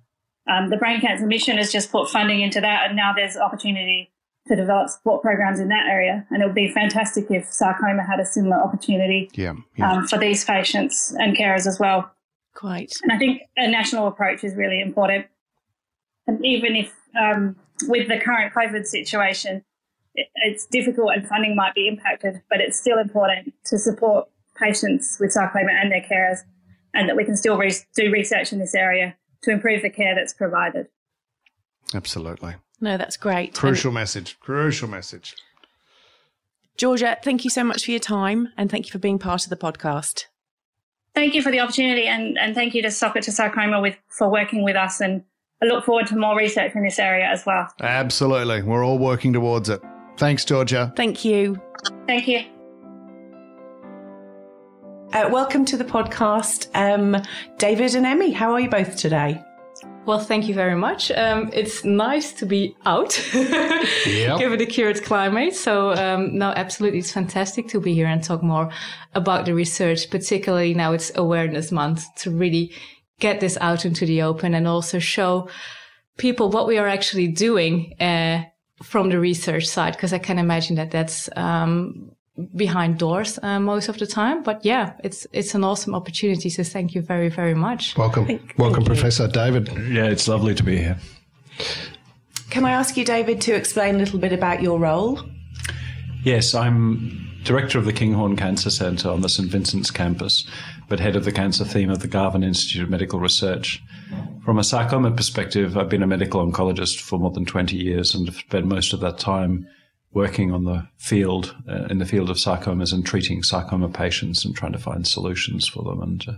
Um, 0.47 0.69
the 0.69 0.77
Brain 0.77 0.99
Cancer 0.99 1.25
Mission 1.25 1.57
has 1.57 1.71
just 1.71 1.91
put 1.91 2.09
funding 2.09 2.41
into 2.41 2.59
that, 2.61 2.87
and 2.87 2.95
now 2.95 3.13
there's 3.15 3.37
opportunity 3.37 4.11
to 4.47 4.55
develop 4.55 4.89
support 4.89 5.21
programs 5.21 5.59
in 5.59 5.69
that 5.69 5.87
area. 5.89 6.25
And 6.29 6.41
it 6.41 6.45
would 6.45 6.55
be 6.55 6.67
fantastic 6.67 7.31
if 7.31 7.45
sarcoma 7.45 8.03
had 8.05 8.19
a 8.19 8.25
similar 8.25 8.57
opportunity 8.57 9.29
yeah, 9.33 9.53
yeah. 9.77 9.91
Um, 9.91 10.07
for 10.07 10.17
these 10.17 10.43
patients 10.43 11.15
and 11.17 11.35
carers 11.35 11.65
as 11.65 11.79
well. 11.79 12.11
Quite. 12.53 12.93
And 13.03 13.11
I 13.11 13.17
think 13.17 13.43
a 13.55 13.69
national 13.69 14.07
approach 14.07 14.43
is 14.43 14.55
really 14.55 14.81
important. 14.81 15.27
And 16.27 16.45
even 16.45 16.75
if 16.75 16.93
um, 17.19 17.55
with 17.83 18.09
the 18.09 18.19
current 18.19 18.53
COVID 18.53 18.85
situation, 18.85 19.63
it, 20.13 20.27
it's 20.35 20.65
difficult 20.65 21.13
and 21.15 21.27
funding 21.27 21.55
might 21.55 21.73
be 21.73 21.87
impacted, 21.87 22.41
but 22.49 22.59
it's 22.59 22.77
still 22.77 22.97
important 22.97 23.53
to 23.65 23.79
support 23.79 24.27
patients 24.55 25.17
with 25.19 25.31
sarcoma 25.31 25.71
and 25.71 25.91
their 25.91 26.01
carers, 26.01 26.39
and 26.93 27.09
that 27.09 27.15
we 27.15 27.23
can 27.25 27.35
still 27.35 27.57
re- 27.57 27.73
do 27.95 28.11
research 28.11 28.53
in 28.53 28.59
this 28.59 28.75
area 28.75 29.15
to 29.43 29.51
improve 29.51 29.81
the 29.81 29.89
care 29.89 30.15
that's 30.15 30.33
provided. 30.33 30.87
Absolutely. 31.93 32.55
No, 32.81 32.97
that's 32.97 33.17
great. 33.17 33.53
Crucial 33.53 33.89
and 33.89 33.95
message. 33.95 34.39
Crucial 34.39 34.89
message. 34.89 35.35
Georgia, 36.75 37.17
thank 37.23 37.43
you 37.43 37.49
so 37.49 37.63
much 37.63 37.85
for 37.85 37.91
your 37.91 37.99
time 37.99 38.49
and 38.57 38.69
thank 38.69 38.87
you 38.87 38.91
for 38.91 38.99
being 38.99 39.19
part 39.19 39.43
of 39.43 39.49
the 39.49 39.55
podcast. 39.55 40.25
Thank 41.13 41.35
you 41.35 41.43
for 41.43 41.51
the 41.51 41.59
opportunity 41.59 42.07
and, 42.07 42.37
and 42.39 42.55
thank 42.55 42.73
you 42.73 42.81
to 42.81 42.89
Sock 42.89 43.15
it 43.15 43.23
to 43.23 43.31
Sarcoma 43.31 43.79
with, 43.79 43.95
for 44.09 44.29
working 44.31 44.63
with 44.63 44.75
us. 44.75 44.99
And 44.99 45.23
I 45.61 45.67
look 45.67 45.85
forward 45.85 46.07
to 46.07 46.17
more 46.17 46.35
research 46.35 46.73
in 46.73 46.83
this 46.83 46.97
area 46.97 47.25
as 47.25 47.45
well. 47.45 47.67
Absolutely. 47.79 48.63
We're 48.63 48.83
all 48.83 48.97
working 48.97 49.31
towards 49.33 49.69
it. 49.69 49.81
Thanks, 50.17 50.43
Georgia. 50.43 50.91
Thank 50.95 51.23
you. 51.23 51.61
Thank 52.07 52.27
you. 52.27 52.52
Uh, 55.13 55.29
welcome 55.29 55.63
to 55.63 55.77
the 55.77 55.85
podcast, 55.85 56.69
um, 56.73 57.15
David 57.59 57.93
and 57.93 58.03
Emmy. 58.03 58.31
How 58.31 58.51
are 58.51 58.59
you 58.59 58.67
both 58.67 58.97
today? 58.97 59.39
Well, 60.07 60.17
thank 60.17 60.47
you 60.47 60.55
very 60.55 60.73
much. 60.73 61.11
Um, 61.11 61.51
it's 61.53 61.83
nice 61.83 62.33
to 62.33 62.47
be 62.47 62.75
out, 62.87 63.15
yep. 63.35 64.39
given 64.39 64.57
the 64.57 64.65
current 64.65 65.03
climate. 65.03 65.53
So, 65.53 65.91
um, 65.91 66.35
no, 66.35 66.49
absolutely, 66.55 66.97
it's 66.97 67.11
fantastic 67.11 67.67
to 67.67 67.79
be 67.79 67.93
here 67.93 68.07
and 68.07 68.23
talk 68.23 68.41
more 68.41 68.71
about 69.13 69.45
the 69.45 69.53
research. 69.53 70.09
Particularly 70.09 70.73
now, 70.73 70.93
it's 70.93 71.11
Awareness 71.13 71.71
Month 71.71 72.05
to 72.23 72.31
really 72.31 72.73
get 73.19 73.39
this 73.39 73.55
out 73.61 73.85
into 73.85 74.07
the 74.07 74.23
open 74.23 74.55
and 74.55 74.67
also 74.67 74.97
show 74.97 75.47
people 76.17 76.49
what 76.49 76.65
we 76.65 76.79
are 76.79 76.87
actually 76.87 77.27
doing 77.27 77.93
uh, 78.01 78.41
from 78.81 79.09
the 79.09 79.19
research 79.19 79.67
side. 79.67 79.93
Because 79.93 80.11
I 80.11 80.17
can 80.17 80.39
imagine 80.39 80.75
that 80.77 80.89
that's 80.89 81.29
um, 81.35 82.12
behind 82.55 82.97
doors 82.97 83.39
uh, 83.43 83.59
most 83.59 83.89
of 83.89 83.97
the 83.99 84.07
time. 84.07 84.43
But 84.43 84.65
yeah, 84.65 84.93
it's 85.03 85.27
it's 85.31 85.55
an 85.55 85.63
awesome 85.63 85.95
opportunity. 85.95 86.49
So 86.49 86.63
thank 86.63 86.95
you 86.95 87.01
very 87.01 87.29
very 87.29 87.53
much. 87.53 87.97
Welcome, 87.97 88.25
thank, 88.25 88.55
welcome, 88.57 88.83
thank 88.83 88.87
Professor 88.87 89.27
David. 89.27 89.69
Yeah, 89.89 90.05
it's 90.05 90.27
lovely 90.27 90.55
to 90.55 90.63
be 90.63 90.77
here. 90.77 90.97
Can 92.49 92.65
I 92.65 92.71
ask 92.71 92.97
you, 92.97 93.05
David, 93.05 93.41
to 93.41 93.55
explain 93.55 93.95
a 93.95 93.97
little 93.97 94.19
bit 94.19 94.31
about 94.31 94.61
your 94.61 94.79
role? 94.79 95.19
Yes, 96.23 96.53
I'm 96.53 97.29
director 97.43 97.77
of 97.77 97.85
the 97.85 97.93
Kinghorn 97.93 98.37
Cancer 98.37 98.69
Centre 98.69 99.09
on 99.09 99.21
the 99.21 99.29
St 99.29 99.49
Vincent's 99.49 99.91
campus, 99.91 100.47
but 100.87 100.99
head 100.99 101.15
of 101.15 101.25
the 101.25 101.31
cancer 101.31 101.65
theme 101.65 101.89
of 101.89 101.99
the 101.99 102.07
Garvan 102.07 102.43
Institute 102.43 102.83
of 102.83 102.89
Medical 102.89 103.19
Research. 103.19 103.83
From 104.45 104.57
a 104.57 104.63
sarcoma 104.63 105.11
perspective, 105.11 105.77
I've 105.77 105.89
been 105.89 106.03
a 106.03 106.07
medical 106.07 106.45
oncologist 106.45 106.99
for 107.01 107.19
more 107.19 107.31
than 107.31 107.45
20 107.45 107.75
years 107.75 108.15
and 108.15 108.27
have 108.27 108.37
spent 108.37 108.65
most 108.65 108.93
of 108.93 108.99
that 109.01 109.17
time 109.17 109.67
working 110.13 110.51
on 110.51 110.65
the 110.65 110.87
field, 110.97 111.55
uh, 111.67 111.85
in 111.85 111.97
the 111.97 112.05
field 112.05 112.29
of 112.29 112.37
sarcomas 112.37 112.93
and 112.93 113.05
treating 113.05 113.43
sarcoma 113.43 113.89
patients 113.89 114.45
and 114.45 114.55
trying 114.55 114.73
to 114.73 114.79
find 114.79 115.07
solutions 115.07 115.67
for 115.67 115.83
them. 115.83 116.01
And 116.01 116.25
uh, 116.27 116.33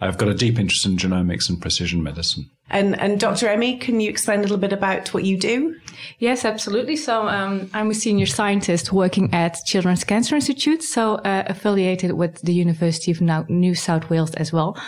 I've 0.00 0.18
got 0.18 0.28
a 0.28 0.34
deep 0.34 0.58
interest 0.58 0.86
in 0.86 0.96
genomics 0.96 1.48
and 1.48 1.60
precision 1.60 2.02
medicine. 2.02 2.50
And, 2.70 2.98
and 2.98 3.20
Dr. 3.20 3.48
Emmy, 3.48 3.76
can 3.76 4.00
you 4.00 4.08
explain 4.08 4.38
a 4.38 4.42
little 4.42 4.56
bit 4.56 4.72
about 4.72 5.12
what 5.12 5.24
you 5.24 5.38
do? 5.38 5.76
Yes, 6.18 6.44
absolutely. 6.44 6.96
So 6.96 7.28
um, 7.28 7.70
I'm 7.74 7.90
a 7.90 7.94
senior 7.94 8.26
scientist 8.26 8.92
working 8.92 9.32
at 9.34 9.58
Children's 9.66 10.02
Cancer 10.02 10.34
Institute, 10.34 10.82
so 10.82 11.16
uh, 11.16 11.44
affiliated 11.46 12.12
with 12.12 12.40
the 12.40 12.54
University 12.54 13.12
of 13.12 13.20
New 13.50 13.74
South 13.74 14.08
Wales 14.08 14.34
as 14.34 14.52
well. 14.52 14.78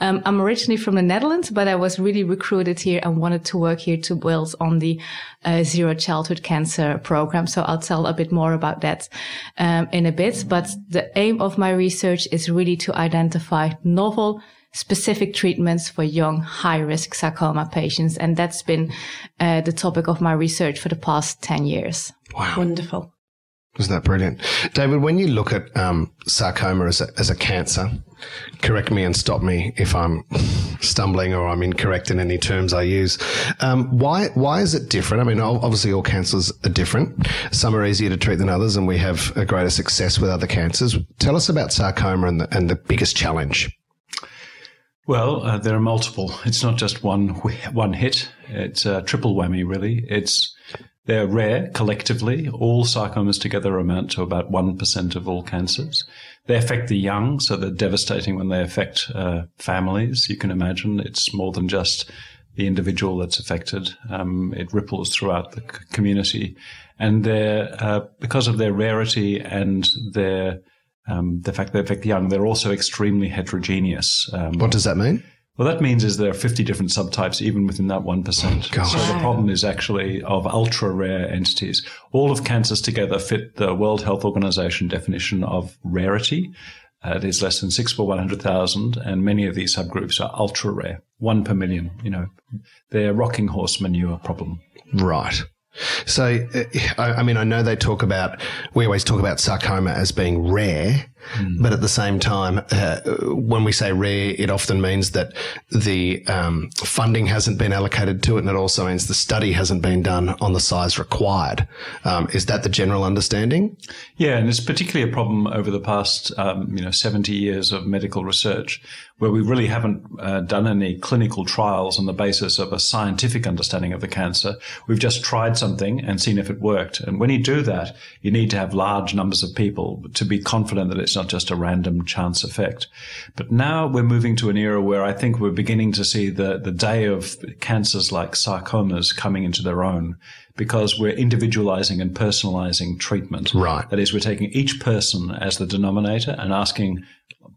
Um, 0.00 0.22
I'm 0.26 0.40
originally 0.40 0.76
from 0.76 0.96
the 0.96 1.02
Netherlands, 1.02 1.50
but 1.50 1.68
I 1.68 1.76
was 1.76 1.98
really 2.00 2.24
recruited 2.24 2.80
here 2.80 3.00
and 3.04 3.18
wanted 3.18 3.44
to 3.46 3.58
work 3.58 3.78
here 3.80 3.96
to 3.98 4.16
Wales 4.16 4.54
on 4.60 4.80
the 4.80 5.00
uh, 5.44 5.62
Zero 5.62 5.94
Childhood 5.94 6.42
Cancer 6.42 6.98
program. 6.98 7.46
So 7.46 7.62
I'll 7.62 7.78
tell 7.78 8.06
a 8.06 8.12
bit 8.12 8.32
more 8.32 8.54
about 8.54 8.80
that 8.80 9.08
um, 9.56 9.88
in 9.92 10.04
a 10.04 10.12
bit. 10.12 10.44
But 10.48 10.68
the 10.88 11.16
aim 11.16 11.40
of 11.40 11.58
my 11.58 11.70
research 11.70 12.26
is 12.32 12.50
really 12.50 12.76
to 12.78 12.94
identify 12.94 13.70
novel 13.84 14.42
specific 14.72 15.34
treatments 15.34 15.88
for 15.88 16.02
young 16.02 16.40
high 16.40 16.78
risk 16.78 17.14
sarcoma 17.14 17.68
patients. 17.70 18.16
And 18.16 18.36
that's 18.36 18.62
been 18.62 18.92
uh, 19.38 19.62
the 19.62 19.72
topic 19.72 20.08
of 20.08 20.20
my 20.20 20.32
research 20.32 20.78
for 20.78 20.88
the 20.88 20.96
past 20.96 21.42
10 21.42 21.66
years. 21.66 22.12
Wow. 22.34 22.54
Wonderful. 22.56 23.12
Isn't 23.78 23.94
that 23.94 24.02
brilliant? 24.02 24.40
David, 24.74 25.00
when 25.00 25.18
you 25.18 25.28
look 25.28 25.52
at 25.52 25.74
um, 25.76 26.12
sarcoma 26.26 26.86
as 26.86 27.00
a, 27.00 27.06
as 27.18 27.30
a 27.30 27.36
cancer, 27.36 27.88
correct 28.62 28.90
me 28.90 29.04
and 29.04 29.16
stop 29.16 29.42
me 29.42 29.72
if 29.76 29.94
I'm 29.94 30.24
stumbling 30.80 31.34
or 31.34 31.46
I'm 31.46 31.62
incorrect 31.62 32.10
in 32.10 32.18
any 32.18 32.36
terms 32.36 32.72
I 32.72 32.82
use. 32.82 33.16
Um, 33.60 33.96
why, 33.96 34.28
why 34.34 34.60
is 34.60 34.74
it 34.74 34.90
different? 34.90 35.20
I 35.20 35.24
mean, 35.24 35.40
obviously 35.40 35.92
all 35.92 36.02
cancers 36.02 36.52
are 36.64 36.68
different. 36.68 37.28
Some 37.52 37.76
are 37.76 37.86
easier 37.86 38.10
to 38.10 38.16
treat 38.16 38.36
than 38.36 38.48
others 38.48 38.76
and 38.76 38.88
we 38.88 38.98
have 38.98 39.34
a 39.36 39.46
greater 39.46 39.70
success 39.70 40.18
with 40.18 40.30
other 40.30 40.48
cancers. 40.48 40.98
Tell 41.20 41.36
us 41.36 41.48
about 41.48 41.72
sarcoma 41.72 42.26
and 42.26 42.40
the, 42.40 42.56
and 42.56 42.68
the 42.68 42.76
biggest 42.76 43.16
challenge. 43.16 43.70
Well, 45.10 45.42
uh, 45.42 45.58
there 45.58 45.74
are 45.74 45.80
multiple. 45.80 46.32
It's 46.44 46.62
not 46.62 46.76
just 46.76 47.02
one 47.02 47.30
one 47.72 47.92
hit. 47.92 48.30
It's 48.48 48.86
a 48.86 49.02
triple 49.02 49.34
whammy, 49.34 49.68
really. 49.68 50.04
It's 50.08 50.54
they're 51.06 51.26
rare 51.26 51.68
collectively. 51.74 52.48
All 52.48 52.84
sarcomas 52.84 53.40
together 53.40 53.76
amount 53.76 54.12
to 54.12 54.22
about 54.22 54.52
one 54.52 54.78
percent 54.78 55.16
of 55.16 55.26
all 55.26 55.42
cancers. 55.42 56.04
They 56.46 56.54
affect 56.54 56.86
the 56.86 56.96
young, 56.96 57.40
so 57.40 57.56
they're 57.56 57.72
devastating 57.72 58.36
when 58.36 58.50
they 58.50 58.60
affect 58.62 59.10
uh, 59.12 59.46
families. 59.58 60.28
You 60.30 60.36
can 60.36 60.52
imagine 60.52 61.00
it's 61.00 61.34
more 61.34 61.50
than 61.50 61.66
just 61.66 62.08
the 62.54 62.68
individual 62.68 63.16
that's 63.16 63.40
affected. 63.40 63.90
Um, 64.10 64.54
it 64.56 64.72
ripples 64.72 65.12
throughout 65.12 65.50
the 65.56 65.62
community, 65.92 66.56
and 67.00 67.24
they're 67.24 67.74
uh, 67.80 68.06
because 68.20 68.46
of 68.46 68.58
their 68.58 68.72
rarity 68.72 69.40
and 69.40 69.88
their 70.12 70.60
um, 71.10 71.40
the 71.42 71.52
fact 71.52 71.72
that 71.72 71.78
they 71.78 71.84
affect 71.84 72.02
the 72.02 72.08
young, 72.08 72.28
they're 72.28 72.46
also 72.46 72.72
extremely 72.72 73.28
heterogeneous. 73.28 74.30
Um, 74.32 74.58
what 74.58 74.70
does 74.70 74.84
that 74.84 74.96
mean? 74.96 75.22
Well, 75.56 75.68
that 75.68 75.82
means 75.82 76.04
is 76.04 76.16
there 76.16 76.30
are 76.30 76.34
50 76.34 76.64
different 76.64 76.90
subtypes 76.90 77.42
even 77.42 77.66
within 77.66 77.88
that 77.88 78.00
1%. 78.00 78.78
Oh, 78.78 78.84
so 78.84 79.12
the 79.12 79.20
problem 79.20 79.50
is 79.50 79.62
actually 79.62 80.22
of 80.22 80.46
ultra 80.46 80.90
rare 80.90 81.28
entities. 81.28 81.86
All 82.12 82.30
of 82.30 82.44
cancers 82.44 82.80
together 82.80 83.18
fit 83.18 83.56
the 83.56 83.74
World 83.74 84.02
Health 84.02 84.24
Organization 84.24 84.88
definition 84.88 85.44
of 85.44 85.76
rarity. 85.84 86.50
Uh, 87.04 87.16
it 87.16 87.24
is 87.24 87.42
less 87.42 87.60
than 87.60 87.70
six 87.70 87.92
per 87.92 88.04
100,000, 88.04 88.96
and 88.98 89.24
many 89.24 89.46
of 89.46 89.54
these 89.54 89.76
subgroups 89.76 90.20
are 90.20 90.30
ultra 90.34 90.70
rare, 90.70 91.02
one 91.18 91.44
per 91.44 91.54
million. 91.54 91.90
You 92.02 92.10
know, 92.10 92.26
they're 92.90 93.12
rocking 93.12 93.48
horse 93.48 93.80
manure 93.80 94.18
problem. 94.18 94.60
Right. 94.94 95.42
So, 96.06 96.46
uh, 96.54 97.14
I 97.16 97.22
mean, 97.22 97.36
I 97.36 97.44
know 97.44 97.62
they 97.62 97.76
talk 97.76 98.02
about, 98.02 98.40
we 98.74 98.84
always 98.84 99.04
talk 99.04 99.20
about 99.20 99.38
sarcoma 99.38 99.92
as 99.92 100.12
being 100.12 100.50
rare, 100.50 101.06
Mm. 101.36 101.62
But 101.62 101.72
at 101.72 101.80
the 101.80 101.88
same 101.88 102.18
time, 102.18 102.62
uh, 102.70 103.00
when 103.32 103.64
we 103.64 103.72
say 103.72 103.92
rare, 103.92 104.34
it 104.36 104.50
often 104.50 104.80
means 104.80 105.12
that 105.12 105.34
the 105.70 106.26
um, 106.26 106.70
funding 106.76 107.26
hasn't 107.26 107.58
been 107.58 107.72
allocated 107.72 108.22
to 108.24 108.36
it, 108.36 108.40
and 108.40 108.48
it 108.48 108.56
also 108.56 108.86
means 108.86 109.06
the 109.06 109.14
study 109.14 109.52
hasn't 109.52 109.82
been 109.82 110.02
done 110.02 110.30
on 110.40 110.52
the 110.52 110.60
size 110.60 110.98
required. 110.98 111.66
Um, 112.04 112.28
is 112.32 112.46
that 112.46 112.62
the 112.62 112.68
general 112.68 113.04
understanding? 113.04 113.76
Yeah, 114.16 114.38
and 114.38 114.48
it's 114.48 114.60
particularly 114.60 115.10
a 115.10 115.12
problem 115.12 115.46
over 115.46 115.70
the 115.70 115.80
past, 115.80 116.32
um, 116.38 116.76
you 116.76 116.84
know, 116.84 116.90
seventy 116.90 117.34
years 117.34 117.72
of 117.72 117.86
medical 117.86 118.24
research, 118.24 118.82
where 119.18 119.30
we 119.30 119.40
really 119.40 119.66
haven't 119.66 120.02
uh, 120.18 120.40
done 120.40 120.66
any 120.66 120.98
clinical 120.98 121.44
trials 121.44 121.98
on 121.98 122.06
the 122.06 122.12
basis 122.12 122.58
of 122.58 122.72
a 122.72 122.78
scientific 122.78 123.46
understanding 123.46 123.92
of 123.92 124.00
the 124.00 124.08
cancer. 124.08 124.56
We've 124.86 124.98
just 124.98 125.22
tried 125.22 125.56
something 125.56 126.00
and 126.00 126.20
seen 126.20 126.38
if 126.38 126.50
it 126.50 126.60
worked. 126.60 127.00
And 127.00 127.20
when 127.20 127.30
you 127.30 127.42
do 127.42 127.62
that, 127.62 127.96
you 128.22 128.30
need 128.30 128.50
to 128.50 128.56
have 128.56 128.74
large 128.74 129.14
numbers 129.14 129.42
of 129.42 129.54
people 129.54 130.02
to 130.14 130.24
be 130.24 130.38
confident 130.38 130.90
that 130.90 130.98
it's 130.98 131.09
it's 131.10 131.16
not 131.16 131.26
just 131.26 131.50
a 131.50 131.56
random 131.56 132.04
chance 132.04 132.44
effect. 132.44 132.86
But 133.34 133.50
now 133.50 133.88
we're 133.88 134.04
moving 134.04 134.36
to 134.36 134.48
an 134.48 134.56
era 134.56 134.80
where 134.80 135.02
I 135.02 135.12
think 135.12 135.40
we're 135.40 135.50
beginning 135.50 135.90
to 135.94 136.04
see 136.04 136.30
the, 136.30 136.56
the 136.58 136.70
day 136.70 137.06
of 137.06 137.34
cancers 137.58 138.12
like 138.12 138.32
sarcomas 138.32 139.14
coming 139.14 139.42
into 139.42 139.60
their 139.60 139.82
own 139.82 140.16
because 140.56 141.00
we're 141.00 141.10
individualizing 141.10 142.00
and 142.00 142.14
personalizing 142.14 143.00
treatment. 143.00 143.52
Right. 143.54 143.90
That 143.90 143.98
is, 143.98 144.12
we're 144.12 144.20
taking 144.20 144.52
each 144.52 144.78
person 144.78 145.32
as 145.32 145.58
the 145.58 145.66
denominator 145.66 146.36
and 146.38 146.52
asking, 146.52 147.04